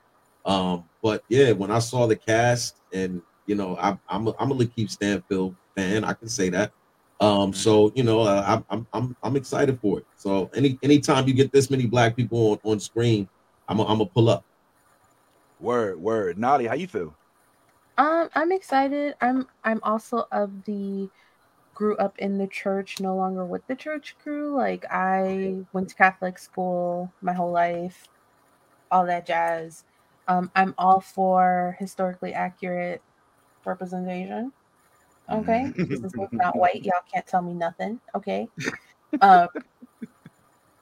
Um, 0.44 0.84
but 1.02 1.22
yeah, 1.28 1.52
when 1.52 1.70
I 1.70 1.80
saw 1.80 2.06
the 2.06 2.16
cast, 2.16 2.80
and 2.92 3.20
you 3.46 3.54
know, 3.54 3.76
I, 3.76 3.98
I'm 4.08 4.28
a, 4.28 4.34
I'm 4.38 4.50
a 4.50 4.54
Lakeith 4.54 4.90
Stanfield 4.90 5.54
fan. 5.76 6.04
I 6.04 6.12
can 6.14 6.28
say 6.28 6.48
that. 6.50 6.72
Um, 7.20 7.52
so 7.52 7.92
you 7.94 8.02
know, 8.02 8.20
uh, 8.20 8.44
I'm 8.46 8.64
I'm 8.70 8.86
I'm 8.92 9.16
I'm 9.22 9.36
excited 9.36 9.80
for 9.80 9.98
it. 9.98 10.06
So 10.16 10.50
any 10.54 10.78
anytime 10.82 11.26
you 11.26 11.34
get 11.34 11.52
this 11.52 11.70
many 11.70 11.86
black 11.86 12.16
people 12.16 12.52
on, 12.52 12.72
on 12.72 12.80
screen, 12.80 13.28
I'm 13.68 13.80
a, 13.80 13.82
I'm 13.82 13.98
gonna 13.98 14.06
pull 14.06 14.28
up. 14.28 14.44
Word, 15.60 16.00
word. 16.00 16.38
Nolly, 16.38 16.66
how 16.66 16.74
you 16.74 16.86
feel? 16.86 17.14
Um, 17.98 18.28
I'm 18.34 18.52
excited. 18.52 19.14
I'm 19.20 19.46
I'm 19.64 19.80
also 19.82 20.26
of 20.30 20.64
the 20.64 21.08
grew 21.74 21.96
up 21.96 22.18
in 22.18 22.38
the 22.38 22.46
church, 22.46 23.00
no 23.00 23.16
longer 23.16 23.44
with 23.44 23.66
the 23.66 23.74
church 23.74 24.16
crew. 24.22 24.54
Like 24.54 24.84
I 24.90 25.56
went 25.72 25.88
to 25.90 25.94
Catholic 25.94 26.38
school 26.38 27.12
my 27.22 27.32
whole 27.32 27.52
life, 27.52 28.08
all 28.90 29.06
that 29.06 29.26
jazz. 29.26 29.84
Um, 30.28 30.50
I'm 30.54 30.74
all 30.76 31.00
for 31.00 31.76
historically 31.78 32.34
accurate 32.34 33.00
representation. 33.64 34.52
Okay, 35.30 35.72
this 35.76 36.04
is 36.04 36.12
not 36.32 36.56
white. 36.56 36.84
Y'all 36.84 36.94
can't 37.12 37.26
tell 37.26 37.42
me 37.42 37.54
nothing. 37.54 38.00
Okay. 38.14 38.48
Um, 39.20 39.48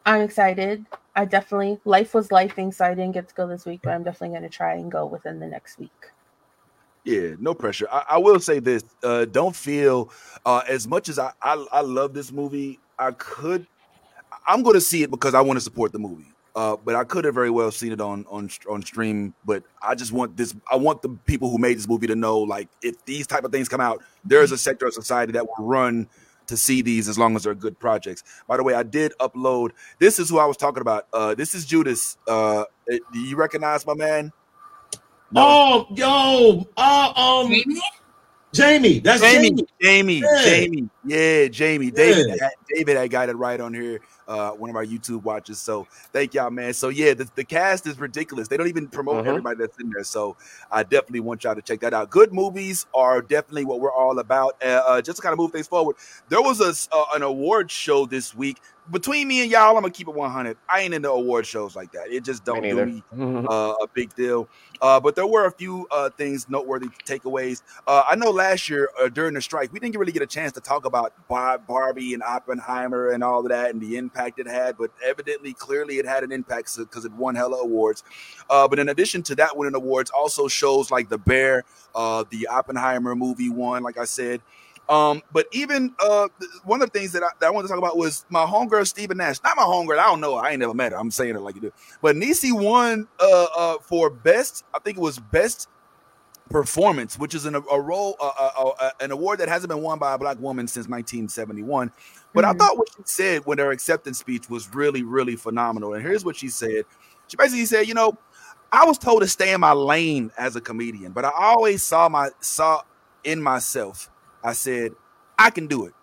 I'm 0.06 0.20
excited. 0.20 0.84
I 1.16 1.24
definitely 1.24 1.78
life 1.84 2.12
was 2.14 2.28
lifing, 2.28 2.74
so 2.74 2.84
I 2.84 2.94
didn't 2.94 3.12
get 3.12 3.28
to 3.28 3.34
go 3.34 3.46
this 3.46 3.64
week, 3.64 3.80
but 3.82 3.94
I'm 3.94 4.02
definitely 4.02 4.36
going 4.36 4.42
to 4.42 4.48
try 4.48 4.74
and 4.74 4.90
go 4.90 5.06
within 5.06 5.40
the 5.40 5.46
next 5.46 5.78
week. 5.78 5.90
Yeah, 7.04 7.34
no 7.38 7.54
pressure. 7.54 7.86
I, 7.90 8.04
I 8.10 8.18
will 8.18 8.40
say 8.40 8.58
this: 8.58 8.82
uh, 9.02 9.26
don't 9.26 9.54
feel 9.54 10.10
uh, 10.44 10.62
as 10.68 10.88
much 10.88 11.08
as 11.08 11.18
I, 11.18 11.32
I 11.42 11.64
I 11.72 11.80
love 11.80 12.14
this 12.14 12.32
movie. 12.32 12.80
I 12.98 13.12
could, 13.12 13.66
I'm 14.46 14.62
going 14.62 14.74
to 14.74 14.80
see 14.80 15.02
it 15.02 15.10
because 15.10 15.34
I 15.34 15.40
want 15.40 15.56
to 15.58 15.60
support 15.60 15.92
the 15.92 15.98
movie. 15.98 16.26
Uh, 16.56 16.76
but 16.76 16.94
I 16.94 17.02
could 17.02 17.24
have 17.24 17.34
very 17.34 17.50
well 17.50 17.70
seen 17.70 17.92
it 17.92 18.00
on 18.00 18.24
on 18.30 18.48
on 18.70 18.82
stream. 18.82 19.34
But 19.44 19.64
I 19.82 19.94
just 19.94 20.12
want 20.12 20.36
this. 20.36 20.54
I 20.70 20.76
want 20.76 21.02
the 21.02 21.10
people 21.26 21.50
who 21.50 21.58
made 21.58 21.76
this 21.76 21.88
movie 21.88 22.06
to 22.06 22.16
know, 22.16 22.38
like, 22.38 22.68
if 22.80 23.04
these 23.04 23.26
type 23.26 23.44
of 23.44 23.52
things 23.52 23.68
come 23.68 23.80
out, 23.80 24.02
there 24.24 24.42
is 24.42 24.52
a 24.52 24.58
sector 24.58 24.86
of 24.86 24.94
society 24.94 25.32
that 25.32 25.46
will 25.46 25.66
run 25.66 26.08
to 26.46 26.56
see 26.56 26.82
these 26.82 27.08
as 27.08 27.18
long 27.18 27.36
as 27.36 27.44
they're 27.44 27.54
good 27.54 27.78
projects. 27.78 28.22
By 28.46 28.56
the 28.56 28.62
way, 28.62 28.74
I 28.74 28.82
did 28.82 29.12
upload. 29.20 29.70
This 29.98 30.18
is 30.18 30.28
who 30.28 30.38
I 30.38 30.46
was 30.46 30.56
talking 30.56 30.80
about. 30.80 31.06
Uh, 31.12 31.34
this 31.34 31.54
is 31.54 31.64
Judas. 31.64 32.16
Uh, 32.28 32.64
do 32.88 33.18
you 33.18 33.36
recognize 33.36 33.86
my 33.86 33.94
man? 33.94 34.32
Oh, 35.36 35.86
yo, 35.94 36.68
uh, 36.76 37.12
um, 37.16 37.50
Jamie? 37.50 37.80
Jamie, 38.52 38.98
that's 39.00 39.20
Jamie, 39.20 39.50
Jamie. 39.50 39.66
Jamie, 39.82 40.22
Yeah. 40.22 40.44
Jamie, 40.44 40.88
yeah, 41.04 41.48
Jamie, 41.48 41.90
David, 41.90 42.26
Yeah. 42.28 42.36
had- 42.44 42.52
David, 42.72 42.96
I 42.96 43.08
got 43.08 43.28
it 43.28 43.34
right 43.36 43.60
on 43.60 43.74
here. 43.74 44.00
Uh, 44.26 44.52
one 44.52 44.70
of 44.70 44.76
our 44.76 44.84
YouTube 44.84 45.22
watchers. 45.22 45.58
So 45.58 45.86
thank 46.12 46.32
y'all, 46.34 46.50
man. 46.50 46.72
So 46.72 46.88
yeah, 46.88 47.12
the, 47.14 47.28
the 47.34 47.44
cast 47.44 47.86
is 47.86 47.98
ridiculous. 47.98 48.48
They 48.48 48.56
don't 48.56 48.68
even 48.68 48.88
promote 48.88 49.24
Mhm. 49.24 49.28
everybody 49.28 49.58
that's 49.58 49.78
in 49.78 49.90
there. 49.90 50.04
So 50.04 50.36
I 50.70 50.82
definitely 50.82 51.20
want 51.20 51.44
y'all 51.44 51.54
to 51.54 51.62
check 51.62 51.80
that 51.80 51.92
out. 51.92 52.08
Good 52.10 52.32
movies 52.32 52.86
are 52.94 53.20
definitely 53.20 53.64
what 53.66 53.80
we're 53.80 53.92
all 53.92 54.18
about. 54.18 54.56
Uh, 54.64 54.82
uh, 54.86 55.02
just 55.02 55.16
to 55.16 55.22
kind 55.22 55.32
of 55.32 55.38
move 55.38 55.52
things 55.52 55.66
forward, 55.66 55.96
there 56.30 56.40
was 56.42 56.60
a 56.60 56.72
uh, 56.96 57.04
an 57.14 57.22
award 57.22 57.70
show 57.70 58.06
this 58.06 58.34
week. 58.34 58.60
Between 58.90 59.28
me 59.28 59.42
and 59.42 59.50
y'all, 59.50 59.76
I'm 59.76 59.82
gonna 59.82 59.90
keep 59.90 60.08
it 60.08 60.14
100. 60.14 60.58
I 60.68 60.80
ain't 60.80 60.92
into 60.92 61.10
award 61.10 61.46
shows 61.46 61.74
like 61.74 61.92
that. 61.92 62.10
It 62.10 62.22
just 62.22 62.44
don't 62.44 62.62
Me 62.62 62.70
do 62.70 62.86
me 63.12 63.46
uh, 63.48 63.74
a 63.82 63.86
big 63.94 64.14
deal. 64.14 64.48
Uh, 64.80 65.00
but 65.00 65.16
there 65.16 65.26
were 65.26 65.46
a 65.46 65.50
few 65.50 65.86
uh, 65.90 66.10
things 66.10 66.48
noteworthy 66.50 66.88
takeaways. 67.06 67.62
Uh, 67.86 68.02
I 68.06 68.14
know 68.16 68.30
last 68.30 68.68
year 68.68 68.90
uh, 69.00 69.08
during 69.08 69.34
the 69.34 69.40
strike, 69.40 69.72
we 69.72 69.80
didn't 69.80 69.96
really 69.96 70.12
get 70.12 70.22
a 70.22 70.26
chance 70.26 70.52
to 70.52 70.60
talk 70.60 70.84
about 70.84 71.14
Bar- 71.28 71.58
Barbie 71.58 72.12
and 72.12 72.22
Oppenheimer 72.22 73.10
and 73.10 73.24
all 73.24 73.40
of 73.40 73.48
that 73.48 73.70
and 73.70 73.80
the 73.80 73.96
impact 73.96 74.38
it 74.38 74.46
had. 74.46 74.76
But 74.76 74.90
evidently, 75.02 75.54
clearly, 75.54 75.98
it 75.98 76.06
had 76.06 76.22
an 76.22 76.30
impact 76.30 76.76
because 76.76 77.04
it 77.06 77.12
won 77.12 77.34
hella 77.34 77.58
awards. 77.58 78.04
Uh, 78.50 78.68
but 78.68 78.78
in 78.78 78.90
addition 78.90 79.22
to 79.24 79.34
that 79.36 79.56
winning 79.56 79.74
awards, 79.74 80.10
also 80.10 80.46
shows 80.48 80.90
like 80.90 81.08
The 81.08 81.18
Bear, 81.18 81.64
uh, 81.94 82.24
the 82.28 82.48
Oppenheimer 82.48 83.14
movie 83.14 83.48
won, 83.48 83.82
like 83.82 83.96
I 83.96 84.04
said. 84.04 84.42
Um, 84.88 85.22
but 85.32 85.46
even 85.52 85.94
uh, 85.98 86.28
one 86.64 86.82
of 86.82 86.90
the 86.92 86.98
things 86.98 87.12
that 87.12 87.22
I, 87.22 87.28
that 87.40 87.46
I 87.46 87.50
wanted 87.50 87.68
to 87.68 87.72
talk 87.72 87.78
about 87.78 87.96
was 87.96 88.26
my 88.28 88.44
homegirl 88.44 88.86
Stephen 88.86 89.16
Nash. 89.16 89.42
Not 89.42 89.56
my 89.56 89.62
homegirl. 89.62 89.98
I 89.98 90.04
don't 90.04 90.20
know. 90.20 90.34
I 90.34 90.50
ain't 90.50 90.60
never 90.60 90.74
met 90.74 90.92
her. 90.92 90.98
I'm 90.98 91.10
saying 91.10 91.34
it 91.34 91.40
like 91.40 91.54
you 91.54 91.62
do. 91.62 91.72
But 92.02 92.16
Niecy 92.16 92.52
won 92.52 93.08
uh, 93.18 93.46
uh, 93.56 93.76
for 93.78 94.10
best. 94.10 94.64
I 94.74 94.78
think 94.80 94.98
it 94.98 95.00
was 95.00 95.18
best 95.18 95.68
performance, 96.50 97.18
which 97.18 97.34
is 97.34 97.46
an, 97.46 97.54
a 97.54 97.80
role, 97.80 98.16
uh, 98.20 98.30
uh, 98.38 98.72
uh, 98.78 98.90
an 99.00 99.10
award 99.10 99.40
that 99.40 99.48
hasn't 99.48 99.70
been 99.70 99.82
won 99.82 99.98
by 99.98 100.14
a 100.14 100.18
black 100.18 100.38
woman 100.38 100.68
since 100.68 100.86
1971. 100.88 101.90
But 102.34 102.44
I 102.44 102.52
Mhm. 102.52 102.58
thought 102.58 102.76
what 102.76 102.88
she 102.94 103.02
said 103.06 103.42
when 103.46 103.58
her 103.58 103.70
acceptance 103.70 104.18
speech 104.18 104.48
was 104.50 104.74
really, 104.74 105.02
really 105.02 105.36
phenomenal. 105.36 105.94
And 105.94 106.02
here's 106.02 106.24
what 106.24 106.36
she 106.36 106.48
said. 106.48 106.84
She 107.28 107.36
basically 107.36 107.64
said, 107.64 107.88
you 107.88 107.94
know, 107.94 108.18
I 108.70 108.84
was 108.84 108.98
told 108.98 109.22
to 109.22 109.28
stay 109.28 109.52
in 109.54 109.60
my 109.60 109.72
lane 109.72 110.30
as 110.36 110.56
a 110.56 110.60
comedian, 110.60 111.12
but 111.12 111.24
I 111.24 111.30
always 111.34 111.82
saw 111.82 112.08
my 112.08 112.30
saw 112.40 112.82
in 113.22 113.42
myself. 113.42 114.10
I 114.44 114.52
said, 114.52 114.92
I 115.38 115.50
can 115.50 115.66
do 115.66 115.86
it. 115.86 115.94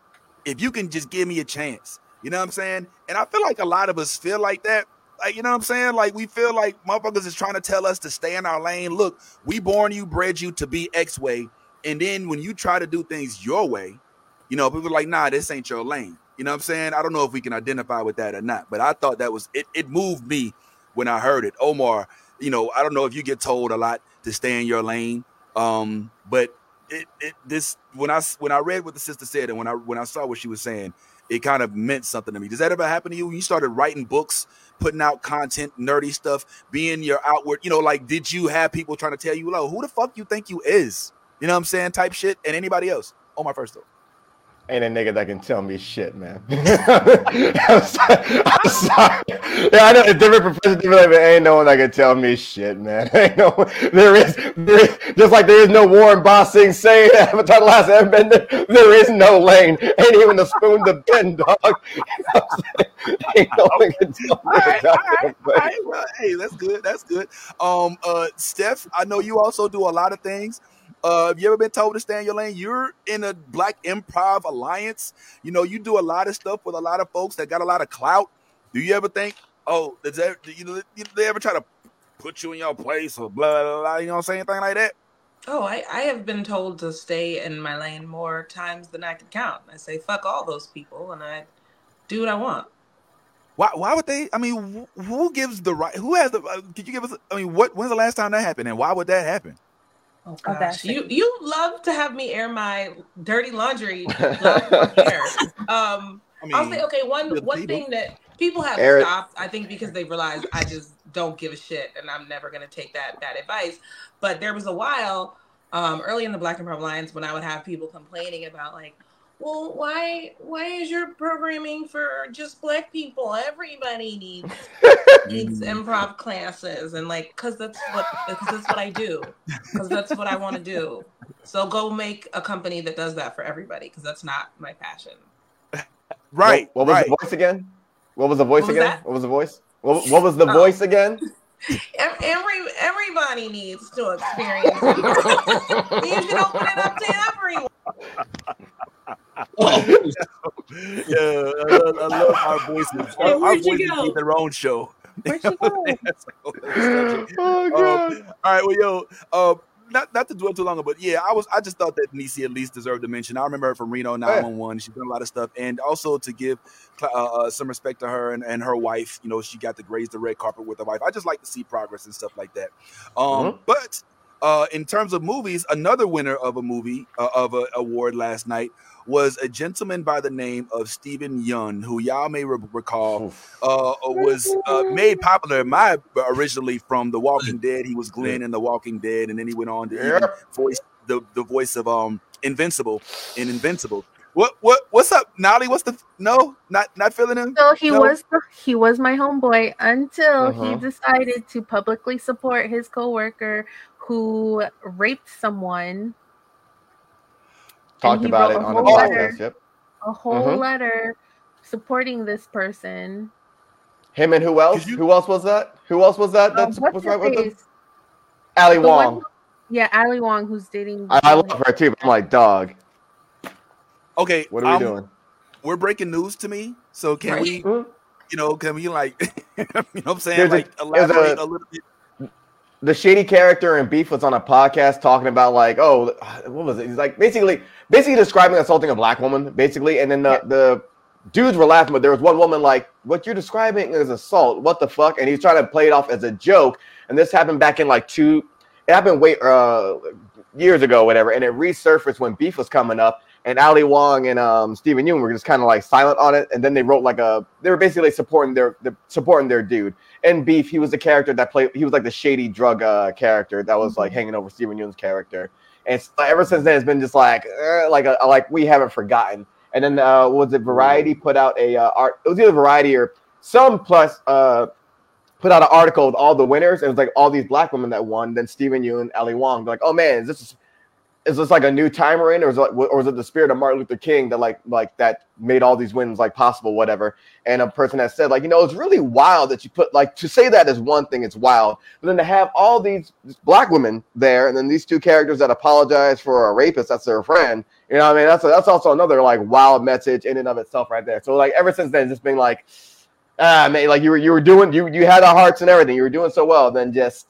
If 0.43 0.59
you 0.59 0.71
can 0.71 0.89
just 0.89 1.09
give 1.09 1.27
me 1.27 1.39
a 1.39 1.45
chance. 1.45 1.99
You 2.23 2.29
know 2.29 2.37
what 2.37 2.45
I'm 2.45 2.51
saying? 2.51 2.87
And 3.07 3.17
I 3.17 3.25
feel 3.25 3.41
like 3.41 3.59
a 3.59 3.65
lot 3.65 3.89
of 3.89 3.97
us 3.97 4.17
feel 4.17 4.39
like 4.39 4.63
that. 4.63 4.85
Like, 5.19 5.35
you 5.35 5.43
know 5.43 5.49
what 5.49 5.55
I'm 5.55 5.61
saying? 5.61 5.95
Like 5.95 6.15
we 6.15 6.25
feel 6.25 6.53
like 6.53 6.83
motherfuckers 6.85 7.25
is 7.27 7.35
trying 7.35 7.53
to 7.53 7.61
tell 7.61 7.85
us 7.85 7.99
to 7.99 8.09
stay 8.09 8.35
in 8.35 8.45
our 8.45 8.61
lane. 8.61 8.91
Look, 8.91 9.19
we 9.45 9.59
born 9.59 9.91
you, 9.91 10.05
bred 10.05 10.41
you 10.41 10.51
to 10.53 10.67
be 10.67 10.89
X 10.93 11.19
way. 11.19 11.47
And 11.85 12.01
then 12.01 12.27
when 12.27 12.39
you 12.39 12.53
try 12.53 12.79
to 12.79 12.87
do 12.87 13.03
things 13.03 13.45
your 13.45 13.67
way, 13.67 13.97
you 14.49 14.57
know, 14.57 14.69
people 14.69 14.87
are 14.87 14.91
like, 14.91 15.07
nah, 15.07 15.29
this 15.29 15.49
ain't 15.51 15.69
your 15.69 15.83
lane. 15.83 16.17
You 16.37 16.43
know 16.43 16.51
what 16.51 16.55
I'm 16.55 16.61
saying? 16.61 16.93
I 16.93 17.01
don't 17.03 17.13
know 17.13 17.23
if 17.23 17.33
we 17.33 17.41
can 17.41 17.53
identify 17.53 18.01
with 18.01 18.15
that 18.17 18.33
or 18.35 18.41
not, 18.41 18.67
but 18.69 18.81
I 18.81 18.93
thought 18.93 19.19
that 19.19 19.31
was 19.31 19.47
it, 19.53 19.67
it 19.75 19.89
moved 19.89 20.25
me 20.25 20.53
when 20.95 21.07
I 21.07 21.19
heard 21.19 21.45
it. 21.45 21.53
Omar, 21.59 22.07
you 22.39 22.49
know, 22.49 22.71
I 22.75 22.81
don't 22.81 22.93
know 22.93 23.05
if 23.05 23.13
you 23.13 23.23
get 23.23 23.39
told 23.39 23.71
a 23.71 23.77
lot 23.77 24.01
to 24.23 24.33
stay 24.33 24.59
in 24.59 24.67
your 24.67 24.81
lane. 24.81 25.23
Um, 25.55 26.11
but 26.29 26.55
it, 26.91 27.07
it 27.21 27.33
this 27.45 27.77
when 27.93 28.11
I 28.11 28.21
when 28.39 28.51
I 28.51 28.59
read 28.59 28.85
what 28.85 28.93
the 28.93 28.99
sister 28.99 29.25
said 29.25 29.49
and 29.49 29.57
when 29.57 29.67
I 29.67 29.73
when 29.73 29.97
I 29.97 30.03
saw 30.03 30.25
what 30.25 30.37
she 30.37 30.47
was 30.47 30.61
saying, 30.61 30.93
it 31.29 31.39
kind 31.39 31.63
of 31.63 31.75
meant 31.75 32.05
something 32.05 32.33
to 32.33 32.39
me. 32.39 32.47
Does 32.49 32.59
that 32.59 32.71
ever 32.71 32.87
happen 32.87 33.11
to 33.11 33.17
you? 33.17 33.27
When 33.27 33.35
you 33.35 33.41
started 33.41 33.69
writing 33.69 34.05
books, 34.05 34.47
putting 34.79 35.01
out 35.01 35.23
content, 35.23 35.73
nerdy 35.79 36.13
stuff, 36.13 36.45
being 36.71 37.03
your 37.03 37.19
outward, 37.25 37.61
you 37.63 37.69
know, 37.71 37.79
like 37.79 38.07
did 38.07 38.31
you 38.31 38.47
have 38.47 38.71
people 38.71 38.95
trying 38.95 39.13
to 39.13 39.17
tell 39.17 39.35
you, 39.35 39.51
"Oh, 39.55 39.69
who 39.69 39.81
the 39.81 39.87
fuck 39.87 40.17
you 40.17 40.25
think 40.25 40.49
you 40.49 40.61
is?" 40.65 41.13
You 41.39 41.47
know 41.47 41.53
what 41.53 41.59
I'm 41.59 41.65
saying? 41.65 41.93
Type 41.93 42.13
shit 42.13 42.37
and 42.45 42.55
anybody 42.55 42.89
else. 42.89 43.13
On 43.37 43.45
my 43.45 43.53
first 43.53 43.73
though. 43.73 43.83
Ain't 44.69 44.85
a 44.85 44.87
nigga 44.87 45.13
that 45.15 45.27
can 45.27 45.39
tell 45.39 45.61
me 45.61 45.77
shit, 45.77 46.15
man. 46.15 46.41
I'm, 46.49 47.83
sorry. 47.83 48.41
I'm 48.45 48.69
sorry. 48.69 49.23
Yeah, 49.27 49.83
I 49.83 49.91
know 49.91 50.03
it's 50.05 50.19
different 50.19 50.43
profession, 50.43 50.79
different, 50.79 51.11
but 51.11 51.19
ain't 51.19 51.43
no 51.43 51.57
one 51.57 51.65
that 51.65 51.77
can 51.77 51.91
tell 51.91 52.15
me 52.15 52.35
shit, 52.35 52.79
man. 52.79 53.09
Ain't 53.13 53.37
no 53.37 53.51
there 53.91 54.15
is 54.15 54.35
there 54.55 54.79
is 54.85 54.97
just 55.17 55.31
like 55.31 55.47
there 55.47 55.61
is 55.61 55.69
no 55.69 55.85
Warren 55.85 56.23
Bossing 56.23 56.71
saying 56.71 57.11
Avatar 57.17 57.59
the 57.59 57.65
Last 57.65 57.89
Airbender, 57.89 58.67
there 58.67 58.93
is 58.93 59.09
no 59.09 59.39
lane. 59.39 59.77
Ain't 59.81 60.15
even 60.15 60.39
a 60.39 60.45
spoon 60.45 60.85
to 60.85 60.93
bend, 61.07 61.39
dog. 61.39 61.57
ain't 63.35 63.49
no 63.57 63.67
one 63.77 63.91
can 63.93 64.13
tell 64.13 64.41
me 64.45 64.51
right, 64.53 64.85
all 64.85 64.93
about 64.93 65.05
right, 65.23 65.35
that, 65.35 65.35
all 65.47 65.53
right. 65.53 65.75
Well, 65.83 66.05
hey, 66.19 66.35
that's 66.35 66.55
good. 66.55 66.81
That's 66.83 67.03
good. 67.03 67.27
Um, 67.59 67.97
uh, 68.05 68.27
Steph, 68.37 68.87
I 68.93 69.05
know 69.05 69.19
you 69.19 69.39
also 69.39 69.67
do 69.67 69.79
a 69.79 69.91
lot 69.91 70.13
of 70.13 70.21
things. 70.21 70.61
Uh, 71.03 71.27
have 71.27 71.39
you 71.39 71.47
ever 71.47 71.57
been 71.57 71.71
told 71.71 71.95
to 71.95 71.99
stay 71.99 72.19
in 72.19 72.25
your 72.25 72.35
lane? 72.35 72.55
You're 72.55 72.93
in 73.07 73.23
a 73.23 73.33
Black 73.33 73.81
Improv 73.83 74.43
Alliance. 74.43 75.13
You 75.41 75.51
know, 75.51 75.63
you 75.63 75.79
do 75.79 75.97
a 75.97 76.01
lot 76.01 76.27
of 76.27 76.35
stuff 76.35 76.61
with 76.63 76.75
a 76.75 76.79
lot 76.79 76.99
of 76.99 77.09
folks 77.09 77.35
that 77.37 77.49
got 77.49 77.61
a 77.61 77.65
lot 77.65 77.81
of 77.81 77.89
clout. 77.89 78.29
Do 78.73 78.79
you 78.79 78.93
ever 78.93 79.09
think, 79.09 79.35
oh, 79.65 79.97
does 80.03 80.17
that, 80.17 80.37
you 80.45 80.63
do 80.63 80.81
they 81.15 81.27
ever 81.27 81.39
try 81.39 81.53
to 81.53 81.63
put 82.19 82.43
you 82.43 82.53
in 82.53 82.59
your 82.59 82.75
place 82.75 83.17
or 83.17 83.29
blah 83.29 83.63
blah 83.63 83.81
blah? 83.81 83.97
You 83.97 84.07
know 84.07 84.13
what 84.13 84.17
I'm 84.17 84.23
saying? 84.23 84.39
Anything 84.41 84.61
like 84.61 84.75
that? 84.75 84.93
Oh, 85.47 85.63
I, 85.63 85.83
I 85.91 86.01
have 86.01 86.23
been 86.23 86.43
told 86.43 86.77
to 86.79 86.93
stay 86.93 87.43
in 87.43 87.59
my 87.59 87.75
lane 87.75 88.05
more 88.05 88.43
times 88.43 88.89
than 88.89 89.03
I 89.03 89.15
can 89.15 89.27
count. 89.29 89.63
I 89.73 89.77
say 89.77 89.97
fuck 89.97 90.23
all 90.23 90.45
those 90.45 90.67
people 90.67 91.13
and 91.13 91.23
I 91.23 91.45
do 92.07 92.19
what 92.19 92.29
I 92.29 92.35
want. 92.35 92.67
Why? 93.55 93.69
Why 93.73 93.95
would 93.95 94.05
they? 94.05 94.29
I 94.31 94.37
mean, 94.37 94.87
wh- 94.97 95.03
who 95.03 95.33
gives 95.33 95.61
the 95.61 95.73
right? 95.73 95.95
Who 95.95 96.13
has 96.13 96.29
the? 96.29 96.41
Uh, 96.41 96.61
could 96.75 96.87
you 96.87 96.93
give 96.93 97.03
us? 97.03 97.15
I 97.31 97.37
mean, 97.37 97.53
what? 97.53 97.75
When's 97.75 97.89
the 97.89 97.95
last 97.95 98.15
time 98.15 98.31
that 98.31 98.41
happened, 98.41 98.67
and 98.67 98.77
why 98.77 98.93
would 98.93 99.07
that 99.07 99.25
happen? 99.25 99.57
Oh 100.25 100.39
Oh, 100.47 100.55
gosh, 100.55 100.83
you 100.83 101.05
you 101.09 101.37
love 101.41 101.81
to 101.83 101.93
have 101.93 102.15
me 102.15 102.33
air 102.33 102.49
my 102.49 102.95
dirty 103.21 103.51
laundry. 103.51 104.15
loud. 104.39 104.73
Um, 105.67 106.21
I 106.41 106.47
mean, 106.47 106.53
I'll 106.53 106.65
say 106.69 106.81
okay. 106.83 107.03
One 107.03 107.43
one 107.45 107.65
people. 107.65 107.67
thing 107.67 107.91
that 107.91 108.09
people 108.37 108.63
have 108.63 108.81
Air 108.81 108.99
it. 108.99 109.07
stopped, 109.07 109.35
I 109.37 109.47
think, 109.47 109.69
because 109.69 109.91
they 109.93 110.03
realize 110.03 110.45
I 110.53 110.65
just 110.65 110.95
don't 111.11 111.37
give 111.39 111.53
a 111.53 111.57
shit, 111.57 111.91
and 111.99 112.09
I'm 112.09 112.27
never 112.27 112.51
gonna 112.51 112.67
take 112.67 112.93
that 112.93 113.19
bad 113.21 113.37
advice. 113.37 113.79
But 114.19 114.41
there 114.41 114.53
was 114.53 114.67
a 114.67 114.73
while 114.73 115.37
um, 115.71 116.01
early 116.01 116.25
in 116.25 116.31
the 116.33 116.39
Black 116.39 116.59
Empower 116.59 116.75
Alliance 116.75 117.13
when 117.13 117.23
I 117.23 117.33
would 117.33 117.43
have 117.43 117.63
people 117.65 117.87
complaining 117.87 118.45
about 118.45 118.73
like, 118.73 118.97
well, 119.41 119.73
why 119.75 120.31
why 120.39 120.65
is 120.65 120.89
your 120.89 121.13
programming 121.15 121.87
for 121.87 122.27
just 122.31 122.61
black 122.61 122.91
people? 122.91 123.33
Everybody 123.35 124.17
needs 124.17 124.53
needs 125.27 125.61
improv 125.61 126.17
classes, 126.17 126.93
and 126.93 127.07
like, 127.07 127.35
cause 127.35 127.57
that's 127.57 127.79
what 127.93 128.05
because 128.27 128.49
that's 128.49 128.69
what 128.69 128.77
I 128.79 128.89
do, 128.89 129.21
because 129.71 129.89
that's 129.89 130.11
what 130.15 130.27
I 130.27 130.35
want 130.35 130.55
to 130.57 130.61
do. 130.63 131.03
So 131.43 131.67
go 131.67 131.89
make 131.89 132.27
a 132.33 132.41
company 132.41 132.81
that 132.81 132.95
does 132.95 133.15
that 133.15 133.35
for 133.35 133.43
everybody, 133.43 133.89
because 133.89 134.03
that's 134.03 134.23
not 134.23 134.51
my 134.59 134.73
passion. 134.73 135.13
right, 136.31 136.69
What, 136.73 136.87
what 136.87 136.87
was 136.87 136.93
right. 136.95 137.05
the 137.09 137.15
voice 137.21 137.33
again? 137.33 137.67
What 138.15 138.29
was 138.29 138.37
the 138.37 138.45
voice 138.45 138.61
What 138.63 138.67
was 138.69 138.77
again? 138.77 138.89
that? 138.89 139.05
What 139.05 139.13
was 139.13 139.21
the 139.23 139.27
voice? 139.27 139.61
What, 139.81 140.07
what 140.09 140.21
was 140.21 140.37
the 140.37 140.47
Oh. 140.47 140.53
voice 140.53 140.81
again? 140.81 141.19
Every 142.23 142.53
everybody 142.79 143.47
needs 143.49 143.89
to 143.91 144.11
experience. 144.11 144.77
it. 144.81 144.97
you 146.05 146.21
should 146.23 146.37
open 146.37 146.67
it 146.67 146.77
up 146.77 146.97
to 146.97 147.05
everyone. 147.37 147.67
yeah, 149.59 151.51
I 151.69 151.77
love, 151.77 151.97
I 151.99 152.07
love 152.07 152.35
our 152.35 152.59
voices. 152.67 153.15
Our, 153.17 153.43
our 153.43 153.55
you 153.55 153.63
voices 153.63 153.89
go? 153.89 154.03
need 154.03 154.15
their 154.15 154.37
own 154.37 154.51
show. 154.51 154.93
Where'd 155.25 155.41
she 155.41 155.49
go? 155.49 155.85
oh 157.37 157.69
god. 157.69 158.13
Um, 158.13 158.23
all 158.43 158.53
right, 158.53 158.65
well, 158.65 158.75
yo, 158.79 159.07
uh, 159.33 159.55
not 159.91 160.13
not 160.13 160.27
to 160.29 160.33
dwell 160.33 160.53
too 160.53 160.63
long, 160.63 160.81
but 160.83 160.99
yeah, 161.01 161.19
I 161.27 161.33
was 161.33 161.47
I 161.53 161.61
just 161.61 161.77
thought 161.77 161.95
that 161.97 162.07
Niecy 162.13 162.43
at 162.43 162.51
least 162.51 162.73
deserved 162.73 163.03
a 163.03 163.07
mention. 163.07 163.37
I 163.37 163.43
remember 163.43 163.67
her 163.67 163.75
from 163.75 163.91
Reno 163.91 164.15
911. 164.15 164.79
She's 164.79 164.93
done 164.95 165.05
a 165.05 165.09
lot 165.09 165.21
of 165.21 165.27
stuff, 165.27 165.51
and 165.57 165.79
also 165.79 166.17
to 166.17 166.31
give 166.31 166.59
uh, 167.01 167.07
uh, 167.07 167.49
some 167.49 167.67
respect 167.67 167.99
to 167.99 168.07
her 168.07 168.33
and, 168.33 168.43
and 168.43 168.63
her 168.63 168.75
wife. 168.75 169.19
You 169.23 169.29
know, 169.29 169.41
she 169.41 169.57
got 169.57 169.75
to 169.77 169.83
graze 169.83 170.09
the 170.09 170.19
red 170.19 170.37
carpet 170.37 170.65
with 170.65 170.79
her 170.79 170.85
wife. 170.85 171.01
I 171.01 171.11
just 171.11 171.25
like 171.25 171.41
to 171.41 171.45
see 171.45 171.63
progress 171.63 172.05
and 172.05 172.15
stuff 172.15 172.31
like 172.37 172.53
that. 172.53 172.69
Um, 173.17 173.59
But 173.65 174.01
uh, 174.41 174.67
in 174.71 174.85
terms 174.85 175.13
of 175.13 175.23
movies, 175.23 175.65
another 175.69 176.07
winner 176.07 176.35
of 176.35 176.57
a 176.57 176.61
movie 176.61 177.07
uh, 177.17 177.29
of 177.35 177.53
an 177.53 177.65
award 177.75 178.15
last 178.15 178.47
night 178.47 178.71
was 179.05 179.37
a 179.37 179.49
gentleman 179.49 180.03
by 180.03 180.21
the 180.21 180.29
name 180.29 180.67
of 180.71 180.89
Steven 180.89 181.43
Yeun, 181.43 181.83
who 181.83 181.99
y'all 182.01 182.29
may 182.29 182.45
re- 182.45 182.57
recall 182.71 183.33
uh, 183.61 183.93
was 184.07 184.47
uh, 184.67 184.83
made 184.91 185.19
popular 185.21 185.63
my 185.63 185.97
originally 186.29 186.77
from 186.79 187.11
The 187.11 187.19
Walking 187.19 187.59
Dead. 187.59 187.85
He 187.85 187.95
was 187.95 188.09
Glenn 188.09 188.41
in 188.41 188.51
The 188.51 188.59
Walking 188.59 188.99
Dead, 188.99 189.29
and 189.29 189.37
then 189.39 189.47
he 189.47 189.53
went 189.53 189.69
on 189.69 189.89
to 189.89 189.95
even 189.95 190.21
Yep. 190.21 190.35
voice 190.55 190.79
the, 191.07 191.21
the 191.33 191.43
voice 191.43 191.75
of 191.75 191.87
um 191.87 192.21
Invincible 192.43 193.03
in 193.35 193.49
Invincible. 193.49 194.05
What 194.33 194.53
what 194.61 194.81
what's 194.91 195.11
up, 195.11 195.27
Nolly? 195.37 195.67
What's 195.67 195.83
the 195.83 195.97
no? 196.19 196.55
Not 196.69 196.87
not 196.95 197.13
feeling 197.13 197.37
him? 197.37 197.57
So 197.57 197.75
he 197.75 197.91
No. 197.91 197.99
was 197.99 198.23
he 198.63 198.75
was 198.75 198.99
my 198.99 199.17
homeboy 199.17 199.73
until 199.79 200.51
he 200.51 200.73
Uh-huh. 200.73 200.77
decided 200.77 201.47
to 201.49 201.61
publicly 201.61 202.17
support 202.17 202.69
his 202.69 202.87
coworker 202.87 203.65
who 204.07 204.63
raped 204.83 205.29
someone. 205.29 206.13
Talked 208.01 208.25
about 208.25 208.51
it 208.51 208.57
on 208.57 208.73
the 208.75 208.81
whole 208.83 208.95
letter. 208.95 209.29
podcast. 209.33 209.39
Yep. 209.39 209.55
A 210.07 210.11
whole 210.11 210.47
Mhm. 210.47 210.57
letter 210.57 211.15
supporting 211.61 212.25
this 212.25 212.47
person. 212.47 213.31
Him 214.13 214.33
and 214.33 214.43
who 214.43 214.59
else? 214.59 214.85
You- 214.87 214.97
Who 214.97 215.11
else 215.11 215.27
was 215.27 215.43
that? 215.43 215.75
Who 215.87 216.03
else 216.03 216.17
was 216.17 216.31
that? 216.33 216.51
Um, 216.51 216.55
That's 216.57 216.79
what's 216.79 216.95
was 216.95 217.05
right 217.05 217.19
with 217.19 217.33
him. 217.33 217.43
face? 217.51 217.63
Ali 218.57 218.77
The 218.77 218.81
Wong. 218.87 219.15
who- 219.21 219.25
yeah, 219.69 219.87
Ali 219.93 220.19
Wong, 220.19 220.47
who's 220.47 220.67
dating. 220.67 221.07
I, 221.09 221.19
I 221.23 221.33
love 221.35 221.51
her 221.65 221.71
too, 221.71 221.91
but 221.91 221.99
I'm 222.03 222.09
like, 222.09 222.29
dog, 222.29 222.73
Okay, 224.17 224.45
what 224.49 224.63
are 224.63 224.77
we 224.77 224.85
um, 224.85 224.93
doing? 224.93 225.09
We're 225.63 225.77
breaking 225.77 226.11
news 226.11 226.35
to 226.37 226.49
me, 226.49 226.75
so 226.91 227.15
can 227.15 227.33
Right. 227.33 227.41
we? 227.41 227.63
Mhm. 227.63 227.85
You 228.29 228.37
know, 228.37 228.55
can 228.57 228.75
we 228.75 228.89
like? 228.89 229.19
you 229.57 229.65
know 229.73 229.83
what 230.03 230.07
I'm 230.07 230.19
saying? 230.19 230.37
There's 230.37 230.51
like 230.51 230.75
there's 230.75 231.09
elaborate 231.09 231.37
a- 231.39 231.43
a 231.43 231.45
little 231.45 231.67
bit. 231.71 231.81
The 232.81 232.93
shady 232.93 233.23
character 233.23 233.77
in 233.77 233.87
Beef 233.87 234.09
was 234.09 234.23
on 234.23 234.33
a 234.33 234.41
podcast 234.41 235.01
talking 235.01 235.27
about 235.27 235.53
like, 235.53 235.77
oh, 235.77 236.15
what 236.45 236.65
was 236.65 236.79
it? 236.79 236.87
He's 236.87 236.97
like 236.97 237.17
basically, 237.17 237.61
basically 237.89 238.15
describing 238.15 238.57
assaulting 238.57 238.89
a 238.89 238.95
black 238.95 239.19
woman, 239.19 239.51
basically, 239.51 239.99
and 239.99 240.09
then 240.09 240.23
the 240.23 240.41
the 240.45 240.83
dudes 241.31 241.55
were 241.55 241.65
laughing, 241.65 241.93
but 241.93 242.01
there 242.01 242.09
was 242.09 242.19
one 242.19 242.37
woman 242.39 242.61
like, 242.61 242.89
what 243.03 243.25
you're 243.25 243.35
describing 243.35 243.93
is 243.93 244.09
assault. 244.09 244.63
What 244.63 244.79
the 244.79 244.87
fuck? 244.87 245.19
And 245.19 245.29
he's 245.29 245.39
trying 245.39 245.57
to 245.57 245.67
play 245.67 245.85
it 245.85 245.93
off 245.93 246.09
as 246.09 246.23
a 246.23 246.31
joke. 246.31 246.79
And 247.09 247.17
this 247.17 247.31
happened 247.31 247.59
back 247.59 247.79
in 247.79 247.87
like 247.87 248.07
two, 248.07 248.43
it 248.87 248.93
happened 248.93 249.21
way 249.21 249.35
uh 249.41 249.95
years 250.57 250.81
ago, 250.81 251.05
whatever, 251.05 251.31
and 251.31 251.43
it 251.43 251.53
resurfaced 251.53 252.19
when 252.19 252.33
Beef 252.33 252.57
was 252.57 252.67
coming 252.67 252.99
up. 252.99 253.21
And 253.45 253.57
Ali 253.57 253.83
Wong 253.83 254.27
and 254.27 254.37
um, 254.37 254.75
Steven 254.75 255.03
Yeun 255.05 255.19
were 255.19 255.33
just 255.33 255.45
kind 255.45 255.63
of 255.63 255.67
like 255.67 255.81
silent 255.81 256.19
on 256.19 256.35
it, 256.35 256.47
and 256.53 256.63
then 256.63 256.75
they 256.75 256.83
wrote 256.83 257.01
like 257.01 257.17
a. 257.17 257.43
They 257.63 257.71
were 257.71 257.77
basically 257.77 258.11
supporting 258.11 258.53
their, 258.53 258.77
the 258.83 258.95
supporting 259.07 259.47
their 259.47 259.63
dude. 259.63 259.95
And 260.23 260.45
Beef, 260.45 260.69
he 260.69 260.77
was 260.77 260.91
the 260.91 260.97
character 260.97 261.33
that 261.33 261.51
played. 261.51 261.71
He 261.73 261.83
was 261.83 261.91
like 261.91 262.03
the 262.03 262.11
shady 262.11 262.47
drug 262.47 262.83
uh, 262.83 263.11
character 263.13 263.63
that 263.63 263.77
was 263.77 263.97
like 263.97 264.11
hanging 264.11 264.35
over 264.35 264.49
Steven 264.49 264.77
Yeun's 264.77 264.95
character. 264.95 265.49
And 265.87 266.07
ever 266.19 266.45
since 266.45 266.63
then, 266.63 266.75
it's 266.75 266.85
been 266.85 267.01
just 267.01 267.15
like, 267.15 267.45
uh, 267.59 267.89
like 267.89 268.05
a, 268.05 268.15
like 268.27 268.49
we 268.51 268.65
haven't 268.65 268.91
forgotten. 268.91 269.47
And 269.73 269.83
then 269.83 269.99
uh, 269.99 270.27
was 270.29 270.53
it 270.53 270.61
Variety 270.61 271.15
put 271.15 271.35
out 271.35 271.57
a 271.57 271.77
uh, 271.77 271.91
art? 271.95 272.19
It 272.25 272.29
was 272.29 272.39
either 272.39 272.51
Variety 272.51 272.95
or 272.95 273.13
some 273.39 273.83
plus 273.83 274.21
uh, 274.27 274.67
put 275.39 275.51
out 275.51 275.63
an 275.63 275.69
article 275.71 276.05
with 276.05 276.15
all 276.15 276.35
the 276.35 276.45
winners. 276.45 276.81
And 276.81 276.89
It 276.89 276.89
was 276.89 276.97
like 276.97 277.09
all 277.15 277.31
these 277.31 277.45
black 277.45 277.73
women 277.73 277.89
that 277.89 278.05
won. 278.05 278.33
Then 278.33 278.45
Steven 278.45 278.83
Yeun, 278.83 279.09
Ali 279.15 279.33
Wong, 279.33 279.65
like, 279.65 279.79
oh 279.81 279.93
man, 279.93 280.19
is 280.19 280.27
this 280.27 280.55
is 281.25 281.37
this 281.37 281.51
like 281.51 281.63
a 281.63 281.71
new 281.71 281.87
timer 281.87 282.33
in, 282.33 282.43
or 282.43 282.49
is 282.49 282.57
it, 282.57 282.61
or 282.61 282.99
is 282.99 283.05
it 283.05 283.15
the 283.15 283.23
spirit 283.23 283.51
of 283.51 283.57
Martin 283.57 283.77
Luther 283.77 283.95
King 283.95 284.27
that 284.29 284.39
like 284.39 284.59
like 284.65 284.95
that 284.97 285.27
made 285.37 285.61
all 285.61 285.75
these 285.75 285.93
wins 285.93 286.17
like 286.17 286.33
possible, 286.33 286.73
whatever? 286.73 287.15
And 287.45 287.61
a 287.61 287.67
person 287.67 287.99
has 287.99 288.15
said 288.15 288.31
like, 288.31 288.41
you 288.41 288.49
know, 288.49 288.63
it's 288.63 288.73
really 288.73 288.99
wild 288.99 289.51
that 289.51 289.63
you 289.63 289.69
put 289.69 289.93
like 289.93 290.15
to 290.15 290.27
say 290.27 290.49
that 290.49 290.67
is 290.67 290.79
one 290.79 291.05
thing, 291.05 291.23
it's 291.23 291.35
wild, 291.35 291.77
but 291.99 292.07
then 292.07 292.17
to 292.17 292.23
have 292.23 292.49
all 292.55 292.79
these 292.79 293.13
black 293.43 293.69
women 293.69 294.03
there, 294.15 294.47
and 294.47 294.57
then 294.57 294.67
these 294.67 294.83
two 294.83 294.99
characters 294.99 295.37
that 295.39 295.51
apologize 295.51 296.19
for 296.19 296.49
a 296.49 296.53
rapist 296.53 296.89
that's 296.89 297.05
their 297.05 297.21
friend, 297.21 297.63
you 297.89 297.97
know, 297.97 298.11
I 298.11 298.15
mean, 298.15 298.25
that's 298.25 298.43
that's 298.43 298.67
also 298.67 298.91
another 298.91 299.21
like 299.21 299.41
wild 299.43 299.85
message 299.85 300.25
in 300.25 300.37
and 300.37 300.47
of 300.47 300.57
itself 300.57 300.89
right 300.89 301.05
there. 301.05 301.21
So 301.23 301.35
like 301.35 301.53
ever 301.55 301.71
since 301.71 301.91
then, 301.91 302.09
just 302.09 302.23
been 302.23 302.37
like, 302.37 302.65
ah 303.37 303.69
man, 303.71 303.87
like 303.89 304.01
you 304.01 304.09
were 304.09 304.17
you 304.17 304.31
were 304.31 304.41
doing 304.41 304.73
you 304.73 304.87
you 304.87 305.05
had 305.05 305.21
our 305.21 305.35
hearts 305.35 305.61
and 305.61 305.69
everything, 305.69 305.95
you 305.95 306.01
were 306.01 306.09
doing 306.09 306.31
so 306.31 306.45
well, 306.45 306.71
then 306.71 306.91
just 306.91 307.27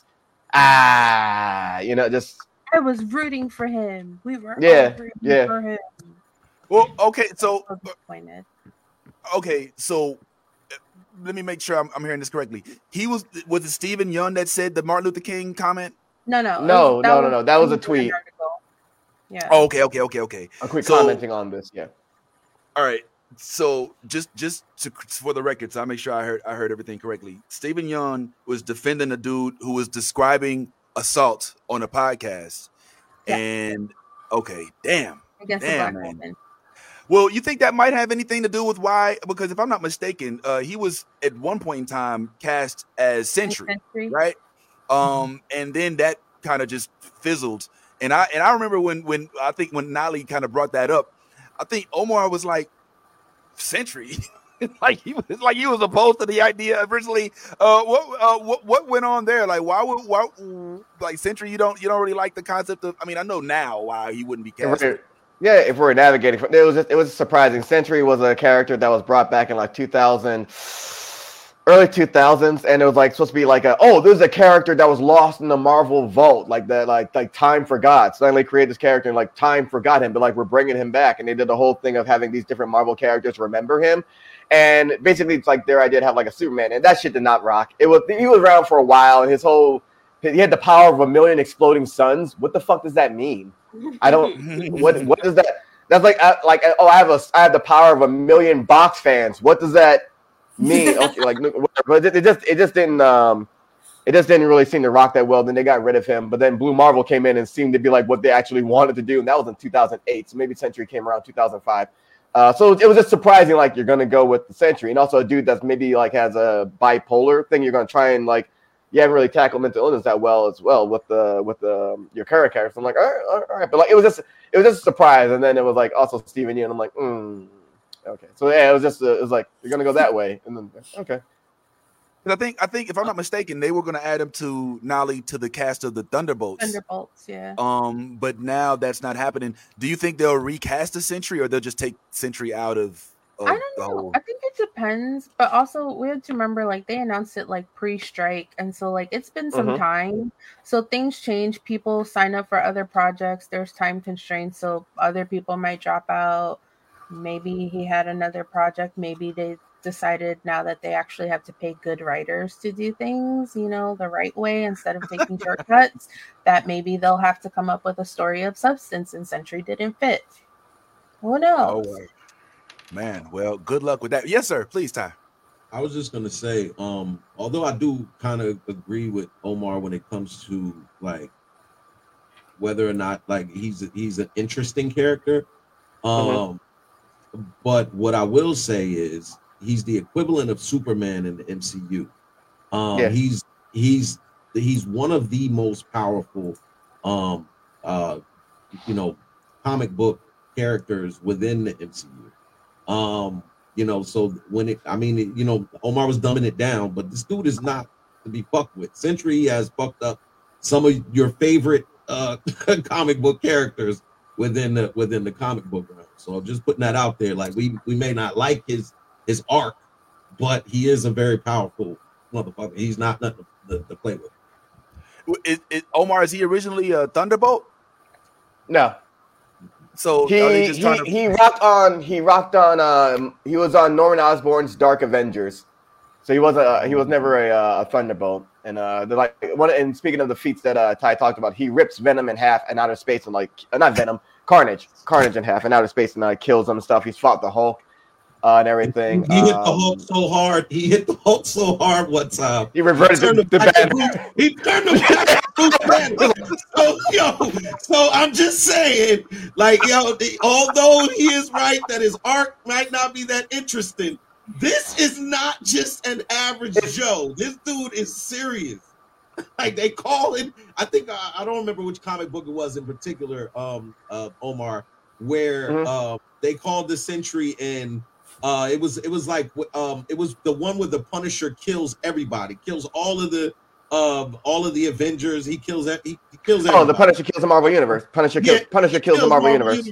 ah, 0.53 1.79
you 1.79 1.95
know, 1.95 2.07
just 2.07 2.37
I 2.73 2.79
was 2.79 3.03
rooting 3.05 3.49
for 3.49 3.67
him. 3.67 4.19
We 4.23 4.37
were 4.37 4.55
all 4.55 4.63
Yeah, 4.63 4.89
rooting 4.93 5.11
yeah. 5.21 5.45
for 5.45 5.61
him. 5.61 5.77
Well, 6.69 6.87
okay, 6.99 7.27
so 7.35 7.65
So 7.67 7.75
disappointed. 7.83 8.45
okay, 9.35 9.73
so 9.75 10.17
uh, 10.71 10.75
let 11.23 11.35
me 11.35 11.41
make 11.41 11.59
sure 11.61 11.77
I'm, 11.77 11.89
I'm 11.95 12.03
hearing 12.03 12.19
this 12.19 12.29
correctly. 12.29 12.63
He 12.91 13.07
was 13.07 13.25
was 13.47 13.65
it 13.65 13.71
Steven 13.71 14.11
Yeun 14.11 14.35
that 14.35 14.47
said 14.47 14.75
the 14.75 14.83
Martin 14.83 15.05
Luther 15.05 15.19
King 15.19 15.53
comment? 15.53 15.93
No, 16.27 16.41
no, 16.41 16.63
No, 16.63 16.95
was- 16.97 17.03
no, 17.03 17.21
no, 17.21 17.29
no, 17.29 17.43
that 17.43 17.57
was 17.57 17.71
a 17.71 17.77
tweet. 17.77 18.11
Yeah. 19.29 19.47
Oh, 19.49 19.63
okay, 19.65 19.83
okay, 19.83 20.01
okay, 20.01 20.19
okay. 20.21 20.49
a 20.61 20.67
quick 20.67 20.85
So- 20.85 20.97
commenting 20.97 21.31
on 21.31 21.49
this, 21.49 21.69
yeah. 21.73 21.87
All 22.75 22.83
right. 22.85 23.01
So 23.37 23.95
just 24.07 24.33
just 24.35 24.65
to, 24.79 24.91
for 25.07 25.33
the 25.33 25.41
record, 25.41 25.71
so 25.71 25.81
I 25.81 25.85
make 25.85 25.99
sure 25.99 26.13
I 26.13 26.23
heard 26.25 26.41
I 26.45 26.53
heard 26.55 26.69
everything 26.71 26.99
correctly. 26.99 27.39
Steven 27.47 27.85
Yeun 27.85 28.29
was 28.45 28.61
defending 28.61 29.11
a 29.13 29.17
dude 29.17 29.55
who 29.61 29.71
was 29.73 29.87
describing 29.87 30.73
assault 30.97 31.55
on 31.69 31.81
a 31.81 31.87
podcast, 31.87 32.67
Yeah. 33.31 33.73
and 33.73 33.93
okay, 34.31 34.67
damn. 34.83 35.21
against 35.41 35.65
Damn, 35.65 35.95
a 35.95 35.99
black 35.99 36.17
man. 36.17 36.35
Well, 37.07 37.29
you 37.29 37.41
think 37.41 37.59
that 37.59 37.73
might 37.73 37.93
have 37.93 38.11
anything 38.11 38.43
to 38.43 38.49
do 38.49 38.63
with 38.63 38.79
why? 38.79 39.17
Because 39.27 39.51
if 39.51 39.59
I'm 39.59 39.67
not 39.67 39.81
mistaken, 39.81 40.39
uh, 40.45 40.59
he 40.59 40.77
was 40.77 41.05
at 41.21 41.35
one 41.37 41.59
point 41.59 41.79
in 41.79 41.85
time 41.85 42.31
cast 42.39 42.85
as 42.97 43.29
Sentry, 43.29 43.67
Sentry. 43.67 44.09
right? 44.09 44.35
Um, 44.89 45.41
and 45.53 45.73
then 45.73 45.97
that 45.97 46.19
kind 46.41 46.61
of 46.61 46.69
just 46.69 46.89
fizzled. 47.19 47.67
And 47.99 48.13
I 48.13 48.27
and 48.33 48.41
I 48.41 48.53
remember 48.53 48.79
when 48.79 49.03
when 49.03 49.29
I 49.41 49.51
think 49.51 49.73
when 49.73 49.91
Nolly 49.91 50.23
kind 50.23 50.45
of 50.45 50.51
brought 50.51 50.71
that 50.73 50.89
up, 50.89 51.13
I 51.59 51.65
think 51.65 51.87
Omar 51.91 52.29
was 52.29 52.45
like, 52.45 52.69
Sentry. 53.55 54.11
like 54.81 55.01
he 55.01 55.13
was 55.13 55.41
like 55.41 55.57
he 55.57 55.67
was 55.67 55.81
opposed 55.81 56.19
to 56.19 56.25
the 56.25 56.41
idea 56.41 56.85
originally. 56.89 57.31
Uh, 57.59 57.83
what 57.83 58.21
uh, 58.21 58.39
what 58.39 58.65
what 58.65 58.87
went 58.87 59.05
on 59.05 59.25
there? 59.25 59.47
Like 59.47 59.63
why 59.63 59.83
would 59.83 60.05
why 60.05 60.27
like 60.99 61.17
Sentry? 61.17 61.49
You 61.49 61.57
don't 61.57 61.81
you 61.81 61.87
don't 61.87 62.01
really 62.01 62.13
like 62.13 62.35
the 62.35 62.43
concept 62.43 62.83
of? 62.83 62.95
I 63.01 63.05
mean, 63.05 63.17
I 63.17 63.23
know 63.23 63.39
now 63.39 63.81
why 63.81 64.13
he 64.13 64.23
wouldn't 64.23 64.45
be 64.45 64.51
cast. 64.51 64.83
yeah, 65.39 65.55
if 65.55 65.77
we're 65.77 65.93
navigating, 65.93 66.39
from, 66.39 66.53
it 66.53 66.63
was 66.63 66.75
just, 66.75 66.91
it 66.91 66.95
was 66.95 67.13
surprising. 67.13 67.63
Sentry 67.63 68.03
was 68.03 68.21
a 68.21 68.35
character 68.35 68.77
that 68.77 68.87
was 68.87 69.01
brought 69.01 69.31
back 69.31 69.49
in 69.49 69.57
like 69.57 69.73
2000, 69.73 70.47
early 71.67 71.87
2000s, 71.87 72.63
and 72.65 72.81
it 72.81 72.85
was 72.85 72.95
like 72.95 73.13
supposed 73.13 73.29
to 73.29 73.35
be 73.35 73.45
like 73.45 73.65
a 73.65 73.75
oh, 73.79 73.99
there's 74.01 74.21
a 74.21 74.29
character 74.29 74.75
that 74.75 74.87
was 74.87 74.99
lost 74.99 75.41
in 75.41 75.47
the 75.47 75.57
Marvel 75.57 76.07
vault, 76.07 76.47
like 76.47 76.67
that, 76.67 76.87
like 76.87 77.13
like 77.15 77.33
time 77.33 77.65
forgot. 77.65 78.15
So 78.15 78.25
then 78.25 78.35
they 78.35 78.43
created 78.43 78.69
this 78.69 78.77
character 78.77 79.09
and 79.09 79.15
like 79.15 79.33
time 79.33 79.67
forgot 79.67 80.03
him, 80.03 80.13
but 80.13 80.19
like 80.19 80.35
we're 80.35 80.43
bringing 80.43 80.75
him 80.75 80.91
back, 80.91 81.19
and 81.19 81.27
they 81.27 81.33
did 81.33 81.47
the 81.47 81.57
whole 81.57 81.73
thing 81.73 81.97
of 81.97 82.05
having 82.05 82.31
these 82.31 82.45
different 82.45 82.71
Marvel 82.71 82.95
characters 82.95 83.39
remember 83.39 83.81
him. 83.81 84.03
And 84.51 84.97
basically, 85.01 85.35
it's 85.35 85.47
like 85.47 85.65
their 85.65 85.81
idea 85.81 86.01
to 86.01 86.05
have 86.05 86.15
like 86.15 86.27
a 86.27 86.31
Superman, 86.31 86.73
and 86.73 86.83
that 86.83 86.99
shit 86.99 87.13
did 87.13 87.23
not 87.23 87.43
rock. 87.43 87.73
It 87.79 87.87
was 87.87 88.01
he 88.09 88.27
was 88.27 88.39
around 88.39 88.65
for 88.67 88.79
a 88.79 88.83
while, 88.83 89.23
and 89.23 89.31
his 89.31 89.41
whole 89.41 89.81
he 90.21 90.37
had 90.37 90.51
the 90.51 90.57
power 90.57 90.93
of 90.93 90.99
a 90.99 91.07
million 91.07 91.39
exploding 91.39 91.85
suns. 91.85 92.37
What 92.37 92.53
the 92.53 92.59
fuck 92.59 92.83
does 92.83 92.93
that 92.93 93.15
mean? 93.15 93.53
I 94.01 94.11
don't. 94.11 94.71
what 94.81 95.03
what 95.05 95.21
does 95.21 95.35
that? 95.35 95.63
That's 95.87 96.03
like 96.03 96.19
I, 96.21 96.35
like 96.45 96.63
oh 96.79 96.87
I 96.87 96.97
have 96.97 97.09
a 97.09 97.19
I 97.33 97.43
have 97.43 97.53
the 97.53 97.59
power 97.61 97.93
of 97.93 98.01
a 98.01 98.07
million 98.07 98.63
box 98.63 98.99
fans. 98.99 99.41
What 99.41 99.59
does 99.59 99.73
that 99.73 100.09
mean? 100.57 100.97
Okay, 101.01 101.21
like 101.21 101.37
but 101.87 102.05
it, 102.05 102.17
it 102.17 102.23
just 102.23 102.45
it 102.45 102.57
just 102.57 102.73
didn't 102.73 102.99
um 102.99 103.47
it 104.05 104.11
just 104.11 104.27
didn't 104.27 104.47
really 104.47 104.65
seem 104.65 104.83
to 104.83 104.89
rock 104.89 105.13
that 105.13 105.25
well. 105.25 105.43
Then 105.43 105.55
they 105.55 105.63
got 105.63 105.83
rid 105.83 105.95
of 105.95 106.05
him. 106.05 106.29
But 106.29 106.39
then 106.39 106.57
Blue 106.57 106.73
Marvel 106.73 107.03
came 107.03 107.25
in 107.25 107.37
and 107.37 107.47
seemed 107.47 107.73
to 107.73 107.79
be 107.79 107.89
like 107.89 108.07
what 108.07 108.21
they 108.21 108.31
actually 108.31 108.63
wanted 108.63 108.95
to 108.97 109.01
do, 109.01 109.19
and 109.19 109.27
that 109.27 109.37
was 109.37 109.47
in 109.47 109.55
2008. 109.55 110.29
So 110.29 110.37
maybe 110.37 110.55
Sentry 110.55 110.85
came 110.85 111.07
around 111.07 111.23
2005. 111.23 111.87
Uh, 112.33 112.53
so 112.53 112.71
it 112.71 112.87
was 112.87 112.95
just 112.95 113.09
surprising, 113.09 113.55
like 113.55 113.75
you're 113.75 113.85
gonna 113.85 114.05
go 114.05 114.23
with 114.23 114.47
the 114.47 114.53
Sentry, 114.53 114.89
and 114.89 114.97
also 114.97 115.17
a 115.17 115.23
dude 115.23 115.45
that's 115.45 115.63
maybe 115.63 115.95
like 115.95 116.13
has 116.13 116.35
a 116.35 116.71
bipolar 116.81 117.47
thing. 117.47 117.61
You're 117.61 117.73
gonna 117.73 117.87
try 117.87 118.11
and 118.11 118.25
like 118.25 118.49
you 118.91 119.01
haven't 119.01 119.13
really 119.13 119.29
tackled 119.29 119.61
mental 119.61 119.85
illness 119.85 120.03
that 120.03 120.19
well 120.19 120.47
as 120.47 120.61
well 120.61 120.87
with 120.87 121.05
the 121.07 121.41
with 121.43 121.59
the 121.59 121.93
um, 121.93 122.09
your 122.13 122.25
current 122.25 122.53
character. 122.53 122.79
I'm 122.79 122.85
like, 122.85 122.95
all 122.95 123.03
right, 123.03 123.45
all 123.49 123.59
right, 123.59 123.69
but 123.69 123.77
like 123.77 123.89
it 123.89 123.95
was 123.95 124.03
just 124.03 124.19
it 124.51 124.57
was 124.57 124.65
just 124.65 124.79
a 124.79 124.83
surprise, 124.83 125.31
and 125.31 125.43
then 125.43 125.57
it 125.57 125.63
was 125.63 125.75
like 125.75 125.91
also 125.97 126.21
Steven 126.25 126.55
Yeun. 126.55 126.65
And 126.65 126.71
I'm 126.71 126.77
like, 126.77 126.93
mm, 126.93 127.47
okay, 128.07 128.27
so 128.35 128.49
yeah, 128.49 128.69
it 128.69 128.73
was 128.73 128.81
just 128.81 129.01
it 129.01 129.21
was 129.21 129.31
like 129.31 129.47
you're 129.61 129.71
gonna 129.71 129.83
go 129.83 129.93
that 129.93 130.13
way, 130.13 130.41
and 130.45 130.55
then 130.55 130.71
okay, 130.99 131.19
'Cause 132.23 132.33
I 132.33 132.35
think 132.35 132.57
I 132.61 132.67
think 132.67 132.89
if 132.89 132.97
I'm 132.97 133.07
not 133.07 133.15
mistaken, 133.15 133.59
they 133.59 133.71
were 133.71 133.81
going 133.81 133.95
to 133.95 134.05
add 134.05 134.21
him 134.21 134.29
to 134.31 134.79
Nolly 134.83 135.21
to 135.23 135.37
the 135.39 135.49
cast 135.49 135.83
of 135.83 135.95
the 135.95 136.03
Thunderbolts. 136.03 136.63
Thunderbolts, 136.63 137.25
yeah. 137.27 137.55
Um, 137.57 138.17
but 138.17 138.39
now 138.39 138.75
that's 138.75 139.01
not 139.01 139.15
happening. 139.15 139.55
Do 139.79 139.87
you 139.87 139.95
think 139.95 140.17
they'll 140.19 140.35
recast 140.37 140.93
the 140.93 141.01
Sentry, 141.01 141.39
or 141.39 141.47
they'll 141.47 141.59
just 141.59 141.79
take 141.79 141.95
Sentry 142.11 142.53
out 142.53 142.77
of, 142.77 143.07
of 143.39 143.47
I 143.47 143.53
the 143.75 143.81
don't 143.81 143.89
know. 143.89 143.95
whole? 143.97 144.11
I 144.13 144.19
think 144.19 144.39
it 144.43 144.55
depends, 144.55 145.29
but 145.39 145.51
also 145.51 145.91
we 145.93 146.09
have 146.09 146.21
to 146.23 146.33
remember 146.33 146.63
like 146.65 146.85
they 146.85 146.99
announced 146.99 147.37
it 147.37 147.49
like 147.49 147.65
pre-strike, 147.73 148.49
and 148.59 148.75
so 148.75 148.91
like 148.91 149.07
it's 149.11 149.31
been 149.31 149.51
some 149.51 149.69
Mhm. 149.69 149.77
time. 149.77 150.31
So 150.63 150.83
things 150.83 151.19
change. 151.19 151.63
People 151.63 152.05
sign 152.05 152.35
up 152.35 152.49
for 152.49 152.61
other 152.61 152.85
projects. 152.85 153.47
There's 153.47 153.71
time 153.71 153.99
constraints, 153.99 154.59
so 154.59 154.85
other 154.99 155.25
people 155.25 155.57
might 155.57 155.81
drop 155.81 156.07
out. 156.09 156.59
Maybe 157.09 157.67
he 157.67 157.85
had 157.85 158.07
another 158.07 158.43
project. 158.43 158.95
Maybe 158.97 159.31
they 159.31 159.57
decided 159.81 160.39
now 160.43 160.63
that 160.63 160.81
they 160.81 160.93
actually 160.93 161.27
have 161.27 161.43
to 161.43 161.53
pay 161.53 161.75
good 161.81 162.01
writers 162.01 162.55
to 162.57 162.71
do 162.71 162.93
things, 162.93 163.55
you 163.55 163.69
know, 163.69 163.95
the 163.95 164.07
right 164.07 164.35
way 164.37 164.63
instead 164.63 164.95
of 164.95 165.09
taking 165.09 165.37
shortcuts. 165.43 166.09
That 166.45 166.67
maybe 166.67 166.97
they'll 166.97 167.17
have 167.17 167.39
to 167.41 167.49
come 167.49 167.69
up 167.69 167.83
with 167.85 167.99
a 167.99 168.05
story 168.05 168.43
of 168.43 168.57
substance, 168.57 169.13
and 169.13 169.27
Sentry 169.27 169.61
didn't 169.61 169.99
fit. 169.99 170.25
Who 171.21 171.37
knows? 171.39 171.85
Oh, 171.87 172.95
man. 172.95 173.27
Well, 173.31 173.57
good 173.57 173.83
luck 173.83 174.01
with 174.01 174.11
that. 174.11 174.27
Yes, 174.27 174.47
sir. 174.47 174.65
Please, 174.65 174.91
Ty. 174.91 175.13
I 175.73 175.79
was 175.79 175.93
just 175.93 176.11
gonna 176.11 176.29
say, 176.29 176.71
um, 176.77 177.23
although 177.37 177.63
I 177.63 177.71
do 177.71 178.07
kind 178.19 178.41
of 178.41 178.59
agree 178.67 179.09
with 179.09 179.29
Omar 179.43 179.79
when 179.79 179.93
it 179.93 180.07
comes 180.09 180.43
to 180.45 180.75
like 180.99 181.31
whether 182.59 182.87
or 182.87 182.93
not 182.93 183.21
like 183.27 183.49
he's 183.49 183.89
he's 183.93 184.19
an 184.19 184.29
interesting 184.35 184.91
character. 184.91 185.45
Um, 186.03 186.59
but 187.63 187.93
what 187.93 188.15
I 188.15 188.23
will 188.23 188.55
say 188.55 188.89
is 188.89 189.37
he's 189.61 189.83
the 189.83 189.97
equivalent 189.97 190.49
of 190.49 190.59
Superman 190.59 191.25
in 191.25 191.37
the 191.37 191.49
MCU. 191.49 192.09
Um, 192.71 192.99
Yeah. 192.99 193.09
he's 193.09 193.43
he's 193.73 194.19
he's 194.53 194.85
one 194.85 195.11
of 195.11 195.29
the 195.29 195.49
most 195.49 195.89
powerful, 195.91 196.55
um, 197.03 197.47
uh, 197.83 198.19
you 198.85 198.93
know, 198.93 199.17
comic 199.63 199.91
book 199.91 200.21
characters 200.55 201.21
within 201.21 201.63
the 201.63 201.73
MCU. 201.81 202.31
Um, 202.87 203.43
you 203.75 203.85
know, 203.85 204.03
so 204.03 204.29
when 204.49 204.69
it, 204.69 204.81
I 204.85 204.97
mean, 204.97 205.17
you 205.35 205.45
know, 205.45 205.67
Omar 205.83 206.07
was 206.07 206.19
dumbing 206.19 206.45
it 206.45 206.57
down, 206.57 206.91
but 206.91 207.09
this 207.09 207.23
dude 207.23 207.47
is 207.47 207.61
not 207.61 207.87
to 208.25 208.29
be 208.29 208.45
fucked 208.51 208.75
with. 208.75 208.95
Sentry 208.95 209.45
has 209.45 209.71
fucked 209.77 210.03
up 210.03 210.19
some 210.59 210.85
of 210.85 210.93
your 211.13 211.29
favorite 211.29 211.85
uh 212.07 212.37
comic 212.83 213.21
book 213.21 213.41
characters 213.41 214.01
within 214.37 214.73
the 214.73 214.91
within 214.95 215.23
the 215.23 215.31
comic 215.31 215.65
book 215.65 215.85
realm. 215.89 216.07
So 216.17 216.35
I'm 216.35 216.45
just 216.45 216.65
putting 216.65 216.81
that 216.81 216.95
out 216.95 217.17
there. 217.19 217.35
Like 217.35 217.55
we 217.55 217.77
we 217.85 217.95
may 217.95 218.13
not 218.13 218.37
like 218.37 218.63
his 218.67 218.93
his 219.27 219.43
arc, 219.49 219.75
but 220.39 220.67
he 220.67 220.89
is 220.89 221.05
a 221.05 221.11
very 221.11 221.37
powerful 221.37 221.97
motherfucker. 222.33 222.77
He's 222.77 222.97
not 222.97 223.21
nothing 223.21 223.45
to, 223.69 223.79
to 223.79 223.95
play 223.95 224.15
with. 224.15 224.31
Is, 225.45 225.59
is, 225.69 225.83
Omar 225.93 226.23
is 226.23 226.31
he 226.31 226.43
originally 226.43 226.91
a 226.91 227.07
Thunderbolt? 227.07 227.65
no, 228.69 228.95
So 229.95 230.27
he 230.27 230.71
he, 230.73 230.97
to? 230.97 231.05
he 231.05 231.27
rocked 231.27 231.61
on 231.61 232.01
he 232.01 232.21
rocked 232.21 232.55
on 232.55 232.79
um 232.79 233.35
he 233.45 233.57
was 233.57 233.75
on 233.75 233.95
Norman 233.95 234.19
Osborn's 234.19 234.75
Dark 234.75 235.01
Avengers, 235.01 235.65
so 236.23 236.33
he 236.33 236.39
was 236.39 236.57
a 236.57 236.87
he 236.87 236.95
was 236.95 237.07
never 237.07 237.47
a, 237.47 237.51
uh, 237.51 237.85
a 237.87 237.91
Thunderbolt. 237.91 238.47
And 238.63 238.77
uh, 238.77 239.05
they're 239.05 239.17
like 239.17 239.35
one. 239.55 239.71
And 239.71 239.95
speaking 239.95 240.21
of 240.21 240.27
the 240.29 240.35
feats 240.35 240.61
that 240.63 240.77
uh, 240.77 240.95
Ty 240.95 241.15
talked 241.15 241.37
about, 241.39 241.53
he 241.55 241.69
rips 241.69 241.97
Venom 241.97 242.29
in 242.29 242.37
half 242.37 242.61
in 242.69 242.79
outer 242.79 242.95
space 242.95 243.25
and 243.25 243.33
like 243.33 243.51
uh, 243.73 243.77
not 243.79 243.95
Venom, 243.95 244.19
Carnage, 244.45 244.89
Carnage 245.05 245.37
in 245.37 245.43
half 245.43 245.65
in 245.65 245.73
outer 245.73 245.87
space 245.87 246.15
and 246.15 246.23
uh, 246.23 246.35
kills 246.35 246.69
him 246.69 246.77
and 246.77 246.83
stuff. 246.83 247.03
He's 247.03 247.17
fought 247.17 247.41
the 247.41 247.51
Hulk 247.51 247.81
uh, 248.43 248.57
and 248.57 248.67
everything. 248.67 249.23
He 249.29 249.39
hit 249.39 249.47
the 249.49 249.59
Um, 249.59 249.79
Hulk 249.79 249.99
so 250.01 250.27
hard. 250.27 250.65
He 250.69 250.87
hit 250.87 251.07
the 251.07 251.13
Hulk 251.15 251.45
so 251.45 251.77
hard 251.77 252.09
one 252.09 252.29
time. 252.29 252.67
He 252.73 252.81
reverted 252.81 253.19
Turned 253.19 253.37
the, 253.39 253.43
the 253.43 253.59
bad. 253.59 254.31
He 254.37 254.55
turned 254.55 254.87
to 254.87 255.79
Banner. 255.87 256.33
So 256.75 256.97
yo, 257.11 257.37
so 257.79 258.09
I'm 258.13 258.33
just 258.33 258.59
saying, 258.63 259.25
like 259.57 259.85
yo, 259.85 260.15
the, 260.15 260.39
although 260.41 261.07
he 261.15 261.25
is 261.25 261.51
right 261.51 261.81
that 261.89 262.01
his 262.01 262.17
arc 262.23 262.55
might 262.65 262.91
not 262.91 263.13
be 263.13 263.23
that 263.25 263.45
interesting, 263.51 264.17
this 264.59 264.97
is 264.97 265.19
not 265.19 265.61
just 265.63 266.07
an 266.07 266.23
average 266.31 266.77
Joe. 266.95 267.33
This 267.37 267.57
dude 267.65 267.93
is 267.93 268.15
serious. 268.15 268.79
Like 269.59 269.75
they 269.75 269.89
call 269.89 270.35
it. 270.35 270.53
I 270.77 270.85
think 270.85 271.09
I, 271.09 271.31
I 271.39 271.45
don't 271.45 271.57
remember 271.57 271.83
which 271.83 272.01
comic 272.01 272.31
book 272.31 272.47
it 272.47 272.51
was 272.51 272.77
in 272.77 272.85
particular, 272.85 273.51
um, 273.55 273.93
uh, 274.09 274.29
Omar, 274.41 274.85
where 275.19 275.69
Mhm. 275.71 275.85
uh, 275.87 276.17
they 276.41 276.53
called 276.53 276.87
the 276.87 276.97
Sentry 276.97 277.55
and 277.59 278.01
uh, 278.43 278.69
it 278.71 278.79
was 278.79 278.97
it 278.99 279.09
was 279.09 279.27
like 279.27 279.51
um, 279.73 280.05
it 280.09 280.17
was 280.17 280.35
the 280.43 280.51
one 280.51 280.77
where 280.77 280.87
the 280.87 280.99
Punisher 280.99 281.51
kills 281.51 281.97
everybody, 282.03 282.57
kills 282.65 282.85
all 282.93 283.19
of 283.21 283.31
the 283.31 283.53
um, 283.91 284.37
all 284.43 284.65
of 284.65 284.73
the 284.73 284.87
Avengers. 284.87 285.45
He 285.45 285.57
kills 285.57 285.85
that. 285.85 286.01
He, 286.03 286.17
he 286.31 286.37
kills. 286.45 286.65
Oh, 286.67 286.85
the. 286.85 286.93
Punisher 286.93 287.23
kills 287.23 287.41
the 287.41 287.47
Marvel 287.47 287.69
Universe. 287.69 288.05
Punisher 288.13 288.41
kills. 288.41 288.59
Yeah, 288.61 288.65
Punisher 288.71 288.99
kills 288.99 289.19
the 289.19 289.27
Marvel 289.27 289.51
Universe. 289.51 289.89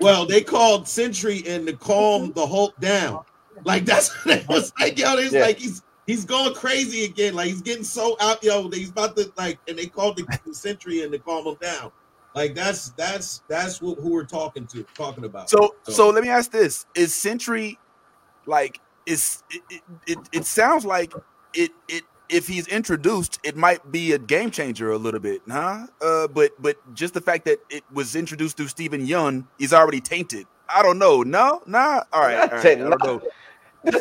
Well, 0.00 0.26
they 0.26 0.42
called 0.42 0.86
Sentry 0.86 1.38
in 1.38 1.66
to 1.66 1.72
calm 1.72 2.32
the 2.32 2.46
Hulk 2.46 2.78
down. 2.80 3.24
Like 3.64 3.84
that's 3.84 4.12
what 4.24 4.38
it 4.38 4.48
was 4.48 4.72
like 4.78 4.98
yo, 4.98 5.16
it's 5.16 5.32
Yeah. 5.32 5.42
like 5.42 5.58
he's 5.58 5.82
he's 6.06 6.24
going 6.24 6.54
crazy 6.54 7.04
again. 7.04 7.34
Like 7.34 7.48
he's 7.48 7.62
getting 7.62 7.84
so 7.84 8.16
out, 8.20 8.42
yo. 8.42 8.68
He's 8.70 8.90
about 8.90 9.16
to 9.16 9.32
like, 9.36 9.58
and 9.68 9.78
they 9.78 9.86
called 9.86 10.16
the, 10.16 10.26
the 10.44 10.54
Sentry 10.54 11.02
in 11.02 11.10
to 11.12 11.18
calm 11.18 11.46
him 11.46 11.56
down. 11.60 11.92
Like 12.34 12.54
that's 12.54 12.90
that's 12.90 13.42
that's 13.48 13.80
what 13.80 13.98
who 13.98 14.10
we're 14.10 14.24
talking 14.24 14.66
to 14.68 14.82
talking 14.94 15.24
about. 15.24 15.48
So 15.48 15.76
so 15.84 16.10
let 16.10 16.22
me 16.22 16.30
ask 16.30 16.50
this: 16.50 16.86
Is 16.94 17.14
Sentry 17.14 17.78
like 18.46 18.80
is 19.06 19.42
it? 19.50 19.62
It, 19.70 19.82
it, 20.06 20.18
it 20.32 20.44
sounds 20.44 20.84
like 20.84 21.12
it 21.54 21.70
it 21.88 22.02
if 22.28 22.48
he's 22.48 22.66
introduced, 22.68 23.38
it 23.44 23.56
might 23.56 23.92
be 23.92 24.12
a 24.12 24.18
game 24.18 24.50
changer 24.50 24.90
a 24.90 24.98
little 24.98 25.20
bit, 25.20 25.42
huh? 25.48 25.86
Uh, 26.00 26.26
but 26.28 26.50
but 26.60 26.76
just 26.94 27.14
the 27.14 27.20
fact 27.20 27.44
that 27.44 27.60
it 27.70 27.84
was 27.92 28.16
introduced 28.16 28.56
through 28.56 28.68
Steven 28.68 29.06
Yeun 29.06 29.46
is 29.58 29.72
already 29.72 30.00
tainted. 30.00 30.46
I 30.68 30.82
don't 30.82 30.98
know. 30.98 31.22
No, 31.22 31.62
nah. 31.66 32.02
All 32.12 32.22
right, 32.22 32.40
all 32.40 32.58
right. 32.58 32.66
I 32.66 32.74
don't 32.74 33.04
know. 33.04 33.22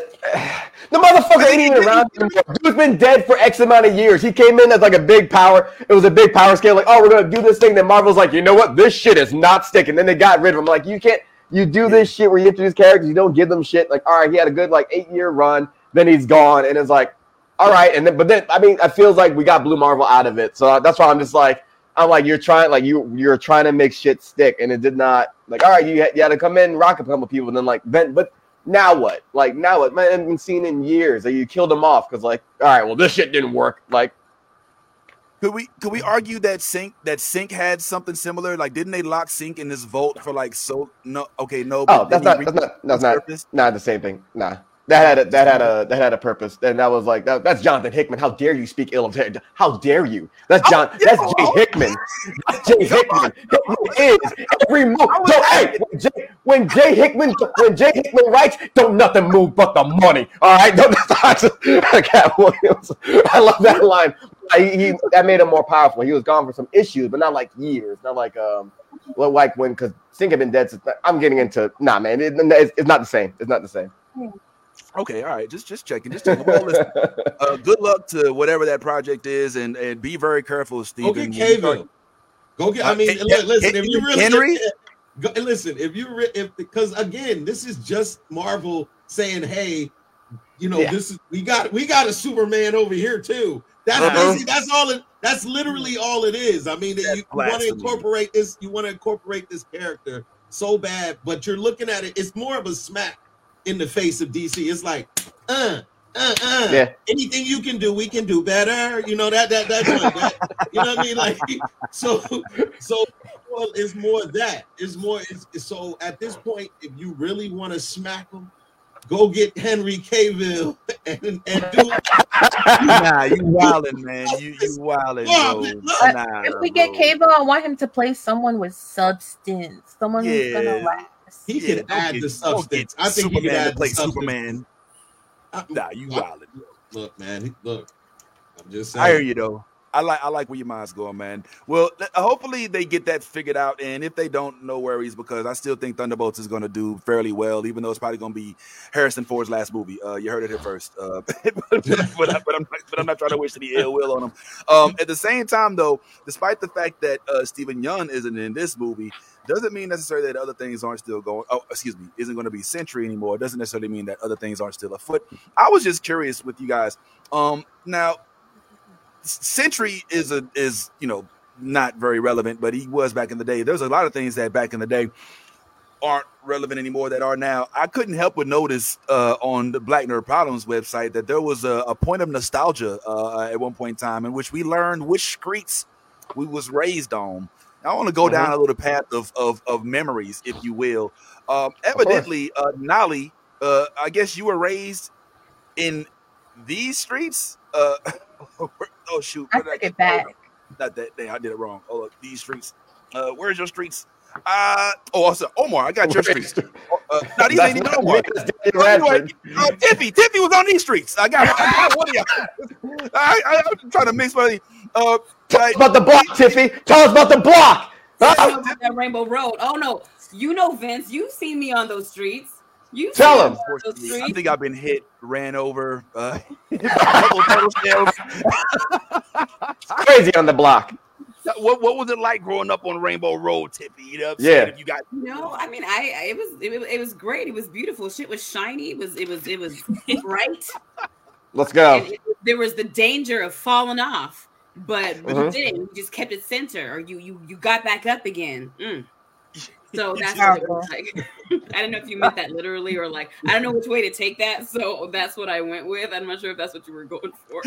The 0.90 1.00
motherfucker 1.00 1.52
ain't 1.52 1.62
even 1.62 1.84
around 1.84 2.12
anymore. 2.16 2.44
Dude's 2.62 2.78
been 2.78 2.98
dead 2.98 3.26
for 3.26 3.36
X 3.40 3.60
amount 3.62 3.88
of 3.88 3.96
years. 3.96 4.22
He 4.22 4.32
came 4.32 4.60
in 4.60 4.72
as 4.72 4.82
like 4.82 4.94
a 4.94 5.00
big 5.00 5.28
power. 5.28 5.72
It 5.90 5.94
was 5.94 6.04
a 6.04 6.12
big 6.12 6.34
power 6.34 6.56
scale. 6.56 6.76
Like, 6.76 6.86
oh, 6.88 7.02
we're 7.02 7.10
gonna 7.10 7.30
do 7.30 7.42
this 7.42 7.58
thing. 7.58 7.74
Then 7.74 7.88
Marvel's 7.88 8.16
like, 8.16 8.32
you 8.32 8.44
know 8.44 8.54
what? 8.54 8.76
This 8.76 8.94
shit 8.94 9.18
is 9.18 9.34
not 9.34 9.66
sticking. 9.66 9.96
Then 9.96 10.06
they 10.06 10.14
got 10.14 10.40
rid 10.40 10.54
of 10.54 10.60
him. 10.60 10.66
Like, 10.66 10.86
you 10.86 11.00
can't. 11.00 11.20
you 11.50 11.66
do 11.66 11.90
this 11.90 12.12
shit 12.12 12.30
where 12.30 12.40
you 12.40 12.48
introduce 12.48 12.74
characters, 12.74 13.08
you 13.08 13.16
don't 13.16 13.34
give 13.34 13.50
them 13.50 13.64
shit. 13.64 13.90
Like, 13.90 14.06
all 14.06 14.20
right, 14.20 14.30
he 14.30 14.38
had 14.38 14.48
a 14.48 14.52
good 14.52 14.70
like 14.70 14.88
eight 14.92 15.10
year 15.10 15.30
run, 15.30 15.68
then 15.94 16.08
he's 16.08 16.26
gone, 16.26 16.66
and 16.66 16.78
it's 16.78 16.90
like, 16.90 17.16
all 17.60 17.72
right, 17.72 17.96
and 17.96 18.06
then 18.06 18.18
but 18.18 18.28
then 18.28 18.46
I 18.50 18.60
mean, 18.60 18.78
it 18.84 18.90
feels 18.90 19.16
like 19.18 19.36
we 19.36 19.44
got 19.44 19.64
Blue 19.64 19.78
Marvel 19.78 20.06
out 20.06 20.28
of 20.28 20.38
it, 20.38 20.58
so 20.58 20.68
uh, 20.68 20.80
that's 20.80 21.00
why 21.00 21.08
I'm 21.08 21.20
just 21.20 21.34
like, 21.34 21.64
I'm 21.96 22.10
like, 22.10 22.26
you're 22.26 22.38
trying, 22.38 22.72
like 22.72 22.84
you 22.84 23.12
you're 23.16 23.38
trying 23.38 23.66
to 23.66 23.72
make 23.72 23.94
shit 23.94 24.22
stick, 24.22 24.58
and 24.60 24.72
it 24.72 24.82
did 24.82 24.98
not. 24.98 25.30
Like, 25.48 25.64
all 25.64 25.72
right, 25.72 25.86
you 25.86 26.02
had, 26.02 26.12
you 26.16 26.22
had 26.22 26.30
to 26.30 26.38
come 26.38 26.58
in, 26.58 26.76
rock 26.76 27.00
a 27.00 27.04
couple 27.04 27.26
people, 27.28 27.48
and 27.48 27.58
then 27.58 27.66
like 27.66 27.82
then, 27.86 28.14
but 28.14 28.34
now 28.66 28.96
what? 28.96 29.24
Like 29.34 29.56
now 29.56 29.80
what? 29.80 29.98
I 29.98 30.04
haven't 30.04 30.28
been 30.28 30.38
seen 30.38 30.66
in 30.66 30.84
years. 30.84 31.26
Like, 31.26 31.34
you 31.34 31.46
killed 31.46 31.72
him 31.72 31.84
off 31.84 32.10
because 32.10 32.24
like, 32.24 32.42
all 32.62 32.68
right, 32.68 32.84
well 32.84 32.96
this 32.96 33.14
shit 33.14 33.32
didn't 33.32 33.54
work. 33.54 33.82
Like, 33.90 34.14
Could 35.42 35.54
we 35.54 35.70
could 35.82 35.92
we 35.92 36.02
argue 36.02 36.40
that 36.40 36.60
Synch 36.60 36.94
that 37.04 37.20
Synch 37.20 37.52
had 37.52 37.82
something 37.82 38.16
similar? 38.16 38.56
Like, 38.56 38.74
didn't 38.74 38.92
they 38.92 39.02
lock 39.02 39.28
Synch 39.28 39.60
in 39.60 39.68
this 39.68 39.84
vault 39.84 40.24
for 40.24 40.32
like 40.32 40.56
so 40.56 40.90
no? 41.04 41.28
Okay, 41.40 41.64
no. 41.64 41.86
oh, 41.88 42.08
that's 42.10 42.24
not 42.24 42.40
that's 42.40 42.54
not 42.54 42.82
that's 42.84 43.04
not 43.04 43.16
purpose? 43.16 43.46
not 43.52 43.74
the 43.74 43.80
same 43.80 44.00
thing. 44.02 44.24
Nah. 44.34 44.58
That 44.88 45.06
had 45.06 45.18
a 45.18 45.30
that 45.30 45.48
had 45.48 45.62
a 45.62 45.86
that 45.88 45.96
had 45.96 46.12
a 46.12 46.18
purpose, 46.18 46.58
and 46.62 46.78
that 46.78 46.88
was 46.92 47.06
like 47.06 47.24
that, 47.24 47.42
that's 47.46 47.62
Jonathan 47.62 47.94
Hickman. 47.94 48.20
How 48.20 48.32
dare 48.32 48.54
you 48.54 48.68
speak 48.68 48.90
ill 48.92 49.06
of 49.06 49.16
him? 49.16 49.36
How 49.54 49.78
dare 49.78 50.06
you? 50.06 50.30
That's 50.50 50.70
John. 50.70 50.90
Oh, 50.92 50.98
That's 51.00 51.22
Jay. 51.22 51.52
Hickman. 51.56 51.96
That's 52.50 52.68
Jay 52.68 52.86
Hickman. 52.88 53.32
Hickman 53.50 53.78
is 53.98 54.34
every 54.68 54.84
move. 54.84 55.00
So 55.28 55.42
hey, 55.44 55.78
when 55.80 56.00
Jay, 56.02 56.30
when 56.44 56.70
Jay 56.70 56.96
Hickman 56.96 57.34
when 57.60 57.78
Jay 57.78 57.94
Hickman 57.96 58.26
writes, 58.28 58.58
don't 58.74 58.98
nothing 58.98 59.30
move 59.30 59.56
but 59.56 59.74
the 59.74 59.86
money. 59.86 60.28
All 60.42 60.58
right, 60.58 60.76
don't 60.76 60.94
Katt 62.04 62.38
Williams. 62.38 62.92
I 63.32 63.40
love 63.40 63.64
that 63.64 63.86
line. 63.86 64.14
He, 64.58 64.88
he 64.88 64.94
that 65.14 65.26
made 65.26 65.40
him 65.40 65.48
more 65.48 65.64
powerful. 65.64 66.04
He 66.04 66.12
was 66.12 66.24
gone 66.24 66.46
for 66.46 66.52
some 66.52 66.68
issues, 66.74 67.08
but 67.08 67.22
not 67.22 67.32
like 67.32 67.52
years. 67.58 67.98
Not 68.04 68.16
like 68.16 68.36
um, 68.36 68.70
well, 69.16 69.32
like 69.32 69.56
when 69.56 69.72
because 69.72 69.94
Synch 70.14 70.32
had 70.32 70.40
been 70.40 70.52
dead. 70.52 70.70
Since, 70.70 70.84
I'm 71.06 71.20
getting 71.20 71.38
into 71.38 71.72
nah, 71.80 72.00
man. 72.00 72.20
It, 72.20 72.34
it's, 72.38 72.72
it's 72.76 72.88
not 72.88 73.00
the 73.00 73.06
same. 73.06 73.34
It's 73.40 73.48
not 73.50 73.62
the 73.62 73.70
same. 73.70 73.90
Okay, 74.96 75.24
all 75.24 75.36
right. 75.36 75.50
Just 75.50 75.68
just 75.68 75.86
checking. 75.86 76.12
Just 76.12 76.26
checking. 76.26 76.46
Well, 76.46 76.66
listen, 76.66 76.86
uh, 77.40 77.58
good 77.58 77.80
luck 77.80 78.06
to 78.08 78.32
whatever 78.32 78.66
that 78.66 78.80
project 78.82 79.26
is, 79.26 79.56
and 79.56 79.76
and 79.76 80.02
be 80.02 80.18
very 80.18 80.44
careful, 80.44 80.84
Stephen. 80.86 81.14
Go 81.14 81.26
get 81.26 81.62
when 81.64 81.78
Cavill. 81.78 81.90
Go 82.58 82.72
get. 82.72 82.86
I 82.86 82.92
Uh, 82.92 82.96
mean, 82.96 83.08
Hen- 83.18 83.26
li- 83.26 83.42
listen. 83.44 83.76
If 83.76 83.86
you 83.86 84.00
really 84.02 84.22
Henry? 84.22 84.60
Go, 85.20 85.32
listen, 85.42 85.78
if 85.78 85.96
you 85.96 86.08
re, 86.16 86.28
if 86.36 86.56
because 86.58 86.94
again, 86.94 87.46
this 87.46 87.66
is 87.66 87.78
just 87.78 88.20
Marvel 88.30 88.88
saying, 89.08 89.44
"Hey, 89.44 89.92
you 90.60 90.70
know, 90.70 90.80
Yeah. 90.80 90.92
this 90.92 91.12
is 91.12 91.20
we 91.32 91.42
got 91.42 91.72
we 91.74 91.86
got 91.88 92.08
a 92.08 92.14
Superman 92.14 92.76
over 92.76 92.94
here 92.94 93.20
too." 93.20 93.64
That's 93.86 94.00
Uh-huh. 94.02 94.16
basically 94.16 94.46
that's 94.46 94.70
all 94.72 94.90
it. 94.92 95.04
That's 95.22 95.46
literally 95.46 95.98
all 95.98 96.26
it 96.26 96.36
is. 96.36 96.68
I 96.68 96.76
mean, 96.76 96.96
that 96.98 97.04
That's 97.04 97.18
you, 97.20 97.26
want 97.32 97.62
to 97.62 97.68
incorporate 97.68 98.34
this. 98.34 98.58
You 98.60 98.70
want 98.70 98.86
to 98.88 98.92
incorporate 98.92 99.50
this 99.50 99.66
character 99.74 100.26
so 100.50 100.78
bad, 100.78 101.18
but 101.26 101.48
you're 101.48 101.58
looking 101.58 101.90
at 101.90 102.04
it. 102.04 102.18
It's 102.18 102.36
more 102.36 102.58
of 102.58 102.66
a 102.68 102.76
smack 102.76 103.20
in 103.66 103.78
the 103.78 103.88
face 103.88 104.22
of 104.22 104.30
DC. 104.30 104.58
It's 104.72 104.84
like, 104.84 105.08
uh, 105.50 105.82
uh, 106.16 106.36
uh. 106.44 106.68
Yeah. 106.72 106.94
Anything 107.08 107.46
you 107.46 107.60
can 107.62 107.78
do, 107.78 107.94
we 107.94 108.08
can 108.08 108.26
do 108.26 108.44
better. 108.44 109.00
You 109.08 109.16
know 109.16 109.30
that 109.30 109.50
that 109.50 109.68
that. 109.68 109.86
joint, 109.86 110.02
that 110.16 110.70
you 110.72 110.82
know 110.84 110.96
what 110.96 111.00
I 111.00 111.04
mean? 111.04 111.18
Like, 111.18 111.38
so 111.92 112.20
so 112.80 113.04
well, 113.52 113.68
it's 113.76 113.96
more 113.96 114.26
that. 114.28 114.66
It's 114.78 114.96
more. 114.96 115.20
It's, 115.22 115.48
it's- 115.54 115.64
so 115.64 115.98
at 116.02 116.20
this 116.20 116.36
point, 116.36 116.70
if 116.82 116.92
you 116.98 117.14
really 117.14 117.50
want 117.50 117.74
to 117.74 117.80
smack 117.80 118.30
them, 118.32 118.52
go 119.08 119.28
get 119.28 119.58
Henry 119.58 119.98
Cavill 119.98 120.78
and 121.06 121.42
and 121.48 121.68
do. 121.72 121.92
Nah, 122.82 123.24
you 123.24 123.38
wildin', 123.38 124.00
man. 124.04 124.28
You 124.40 124.56
you 124.60 124.78
wildin', 124.80 125.26
bro. 125.82 126.12
Nah, 126.12 126.42
If 126.44 126.56
we 126.62 126.70
get 126.70 126.92
Cavill, 126.92 127.32
I 127.38 127.42
want 127.42 127.64
him 127.66 127.76
to 127.78 127.88
play 127.88 128.14
someone 128.14 128.60
with 128.60 128.74
substance, 128.74 129.96
someone 130.00 130.26
who's 130.26 130.54
gonna 130.54 130.78
last. 130.78 131.06
He 131.48 131.60
Yeah, 131.60 131.76
can 131.82 131.92
add 131.92 132.14
get- 132.14 132.22
the 132.22 132.30
substance. 132.30 132.96
I 132.98 133.10
think 133.10 133.32
he 133.34 133.42
can 133.42 133.50
add 133.52 133.70
to 133.72 133.76
play 133.76 133.90
substance. 133.90 134.14
Superman. 134.14 134.66
I- 135.52 135.66
Nah, 135.70 135.90
you 135.92 136.12
I- 136.14 136.22
wildin'. 136.22 136.62
Look, 136.94 137.20
man. 137.20 137.56
Look, 137.64 137.88
I'm 138.64 138.72
just 138.72 138.92
saying. 138.92 139.04
I 139.04 139.10
hear 139.10 139.22
you 139.22 139.34
though. 139.34 139.66
I 139.94 140.02
like 140.02 140.24
I 140.24 140.30
like 140.30 140.50
where 140.50 140.58
your 140.58 140.66
mind's 140.66 140.92
going, 140.92 141.18
man. 141.18 141.44
Well, 141.68 141.92
hopefully 142.16 142.68
they 142.68 142.84
get 142.86 143.06
that 143.06 143.24
figured 143.24 143.56
out, 143.56 143.82
and 143.82 144.04
if 144.04 144.16
they 144.16 144.28
don't, 144.28 144.64
no 144.64 144.80
worries 144.80 145.16
because 145.16 145.46
I 145.46 145.54
still 145.54 145.76
think 145.76 145.98
Thunderbolts 145.98 146.40
is 146.40 146.48
going 146.48 146.64
to 146.64 146.70
do 146.70 146.98
fairly 147.06 147.32
well, 147.32 147.66
even 147.66 147.84
though 147.84 147.90
it's 147.90 148.00
probably 148.00 148.18
going 148.18 148.34
to 148.34 148.40
be 148.40 148.56
Harrison 148.92 149.24
Ford's 149.24 149.50
last 149.50 149.74
movie. 149.74 150.02
Uh, 150.02 150.16
you 150.16 150.32
heard 150.32 150.44
it 150.44 150.50
here 150.50 150.60
first. 150.60 150.94
Uh, 151.00 151.22
but, 151.44 151.70
but, 151.70 151.90
I, 152.36 152.40
but 152.46 152.56
I'm 152.56 152.68
but 152.90 153.00
I'm 153.00 153.06
not 153.06 153.20
trying 153.20 153.32
to 153.32 153.38
wish 153.38 153.56
any 153.56 153.76
ill 153.76 153.94
will 153.94 154.14
on 154.14 154.24
him. 154.24 154.34
Um, 154.68 154.96
at 155.00 155.08
the 155.08 155.16
same 155.16 155.46
time, 155.46 155.76
though, 155.76 156.02
despite 156.26 156.60
the 156.60 156.68
fact 156.70 157.02
that 157.02 157.20
uh, 157.28 157.46
Steven 157.46 157.84
Yeun 157.84 158.10
isn't 158.10 158.38
in 158.38 158.54
this 158.54 158.78
movie, 158.78 159.12
doesn't 159.48 159.74
mean 159.74 159.90
necessarily 159.90 160.28
that 160.28 160.38
other 160.38 160.54
things 160.54 160.84
aren't 160.84 161.00
still 161.00 161.22
going. 161.22 161.44
Oh, 161.50 161.62
excuse 161.70 161.98
me, 161.98 162.08
isn't 162.18 162.34
going 162.34 162.46
to 162.46 162.52
be 162.52 162.62
Sentry 162.62 163.06
anymore. 163.06 163.36
It 163.36 163.40
doesn't 163.40 163.60
necessarily 163.60 163.90
mean 163.90 164.06
that 164.06 164.20
other 164.22 164.36
things 164.36 164.62
aren't 164.62 164.74
still 164.74 164.94
afoot. 164.94 165.28
I 165.58 165.70
was 165.70 165.84
just 165.84 166.04
curious 166.04 166.44
with 166.44 166.60
you 166.60 166.68
guys. 166.68 166.98
Um, 167.32 167.66
now 167.86 168.18
Sentry 169.24 170.04
is 170.10 170.32
a 170.32 170.46
is 170.56 170.92
you 171.00 171.08
know 171.08 171.28
not 171.60 171.96
very 171.96 172.20
relevant, 172.20 172.60
but 172.60 172.74
he 172.74 172.88
was 172.88 173.14
back 173.14 173.32
in 173.32 173.38
the 173.38 173.44
day. 173.46 173.64
There's 173.64 173.82
a 173.82 173.90
lot 173.90 174.06
of 174.06 174.14
things 174.14 174.36
that 174.36 174.52
back 174.52 174.74
in 174.74 174.80
the 174.80 174.88
day 174.88 175.10
aren't 176.02 176.26
relevant 176.44 176.80
anymore 176.80 177.10
that 177.10 177.22
are 177.22 177.38
now. 177.38 177.68
I 177.74 177.88
couldn't 177.88 178.16
help 178.16 178.36
but 178.36 178.48
notice 178.48 178.98
uh, 179.08 179.36
on 179.42 179.72
the 179.72 179.80
Black 179.80 180.08
Nerd 180.08 180.26
Problems 180.26 180.66
website 180.66 181.14
that 181.14 181.28
there 181.28 181.40
was 181.40 181.64
a, 181.64 181.84
a 181.88 181.96
point 181.96 182.22
of 182.22 182.30
nostalgia 182.30 183.00
uh, 183.08 183.48
at 183.50 183.60
one 183.60 183.74
point 183.74 183.92
in 183.92 183.96
time 184.08 184.26
in 184.26 184.34
which 184.34 184.52
we 184.52 184.64
learned 184.64 185.08
which 185.08 185.22
streets 185.22 185.86
we 186.36 186.46
was 186.46 186.70
raised 186.70 187.14
on. 187.14 187.48
I 187.86 187.94
want 187.96 188.08
to 188.08 188.14
go 188.14 188.30
down 188.30 188.52
a 188.52 188.58
little 188.58 188.76
path 188.76 189.12
of, 189.12 189.32
of 189.36 189.62
of 189.68 189.84
memories, 189.84 190.42
if 190.46 190.64
you 190.64 190.74
will. 190.74 191.12
Um, 191.50 191.74
evidently, 191.84 192.52
uh, 192.56 192.72
Nolly, 192.78 193.32
uh, 193.62 193.86
I 194.02 194.10
guess 194.10 194.38
you 194.38 194.46
were 194.46 194.58
raised 194.58 195.12
in 195.76 196.06
these 196.66 196.98
streets. 196.98 197.58
Uh, 197.74 197.96
oh 199.10 199.22
shoot! 199.22 199.48
I 199.54 199.58
took 199.60 199.66
get- 199.82 199.92
it 199.92 199.98
back. 199.98 200.36
Not 200.80 200.96
that 200.96 201.16
day. 201.18 201.30
I 201.30 201.38
did 201.38 201.52
it 201.52 201.58
wrong. 201.60 201.82
Oh, 201.90 201.98
look, 202.00 202.14
these 202.22 202.40
streets. 202.40 202.74
Uh, 203.14 203.30
where's 203.32 203.58
your 203.60 203.68
streets? 203.68 204.08
Uh, 204.48 204.92
oh, 205.14 205.24
also 205.26 205.48
Omar. 205.58 205.86
I 205.86 205.92
got 205.92 206.14
your 206.14 206.24
streets. 206.24 206.54
Uh, 207.10 207.20
no, 207.38 207.48
these 207.48 207.60
ain't 207.60 207.70
even 207.78 207.84
That's 207.84 207.98
Omar. 207.98 208.22
That's 208.34 208.50
Danny 208.64 208.72
Oh, 208.74 208.88
anyway, 208.88 209.10
Radford. 209.20 209.34
oh, 209.56 209.70
Tiffy. 209.78 210.12
Tiffy 210.12 210.40
was 210.40 210.52
on 210.52 210.66
these 210.66 210.82
streets. 210.82 211.16
I 211.20 211.30
got, 211.30 211.48
I 211.48 211.72
got 211.72 211.96
one 211.96 212.10
of 212.10 212.16
y'all. 212.16 213.10
I, 213.14 213.40
I, 213.46 213.62
I'm 213.84 213.92
trying 213.92 214.08
to 214.08 214.14
mix 214.14 214.34
money. 214.34 214.60
Uh, 214.96 215.20
Tell 215.48 215.62
us 215.62 215.76
about 215.76 215.94
the 215.94 216.02
block, 216.02 216.26
Tiffy. 216.30 216.84
Tell 216.86 217.02
us 217.02 217.12
about 217.12 217.30
the 217.30 217.38
block. 217.40 217.94
Tell 218.18 218.34
Huh? 218.36 218.60
about 218.62 218.80
that 218.82 218.96
Rainbow 218.96 219.28
Road. 219.28 219.58
Oh 219.60 219.74
no, 219.76 220.02
you 220.32 220.56
know 220.56 220.72
Vince. 220.72 221.12
You've 221.12 221.32
seen 221.32 221.60
me 221.60 221.72
on 221.72 221.88
those 221.88 222.10
streets. 222.10 222.53
You 222.94 223.12
Tell 223.14 223.48
him. 223.48 223.54
me 223.54 223.58
on 223.60 223.80
those 223.84 223.84
unfortunately, 223.84 224.22
I 224.22 224.32
think 224.32 224.48
I've 224.48 224.60
been 224.60 224.74
hit, 224.74 225.04
ran 225.22 225.56
over, 225.56 226.04
uh, 226.16 226.40
couple 226.80 227.42
turtle 227.44 227.70
shells. 227.84 228.10
Crazy 229.88 230.34
on 230.36 230.46
the 230.46 230.54
block. 230.54 230.94
What, 231.58 231.82
what 231.82 231.98
was 231.98 232.10
it 232.10 232.18
like 232.20 232.42
growing 232.42 232.72
up 232.72 232.86
on 232.86 233.02
Rainbow 233.02 233.36
Road, 233.36 233.74
Tiffy? 233.74 234.04
You 234.06 234.20
know 234.20 234.36
Yeah. 234.40 234.60
saying? 234.64 234.70
If 234.70 234.80
you 234.80 234.86
got 234.86 235.02
No, 235.12 235.52
I 235.54 235.68
mean, 235.68 235.84
I, 235.84 236.14
I 236.16 236.24
it 236.30 236.38
was 236.38 236.62
it, 236.62 236.80
was- 236.80 236.88
it 236.90 237.00
was 237.00 237.14
great. 237.14 237.48
It 237.48 237.54
was 237.54 237.68
beautiful. 237.68 238.10
Shit 238.10 238.30
was 238.30 238.42
shiny. 238.48 238.92
It 238.92 238.98
was 238.98 239.16
it 239.18 239.28
was 239.28 239.46
it 239.48 239.60
was 239.60 239.82
bright. 240.22 240.66
Let's 241.54 241.74
go. 241.74 241.98
And 241.98 242.14
it- 242.14 242.22
there 242.44 242.58
was 242.58 242.76
the 242.76 242.84
danger 242.86 243.42
of 243.42 243.54
falling 243.54 244.00
off, 244.00 244.48
but, 244.76 245.22
but 245.24 245.36
Mhm. 245.36 245.46
you 245.46 245.52
didn't. 245.52 245.82
You 245.82 245.90
just 245.96 246.12
kept 246.14 246.32
it 246.32 246.44
center, 246.46 246.94
or 246.94 247.00
you 247.00 247.18
you 247.20 247.42
you 247.48 247.58
got 247.58 247.84
back 247.84 248.06
up 248.06 248.26
again. 248.26 248.72
Mm. 248.80 249.06
So 249.96 250.16
that's 250.20 250.38
what 250.40 250.58
it 250.64 250.70
was 250.70 250.90
like. 250.90 251.30
I 251.76 251.82
don't 251.82 251.92
know 251.92 252.00
if 252.00 252.10
you 252.10 252.18
meant 252.18 252.36
that 252.38 252.50
literally 252.52 252.98
or 252.98 253.08
like 253.08 253.30
I 253.48 253.54
don't 253.54 253.62
know 253.62 253.72
which 253.72 253.86
way 253.88 254.02
to 254.02 254.10
take 254.10 254.40
that. 254.40 254.68
So 254.68 255.10
that's 255.12 255.38
what 255.38 255.50
I 255.50 255.62
went 255.62 255.86
with. 255.86 256.10
I'm 256.12 256.26
not 256.28 256.42
sure 256.42 256.52
if 256.52 256.58
that's 256.58 256.74
what 256.74 256.88
you 256.88 256.94
were 256.96 257.06
going 257.06 257.32
for, 257.48 257.62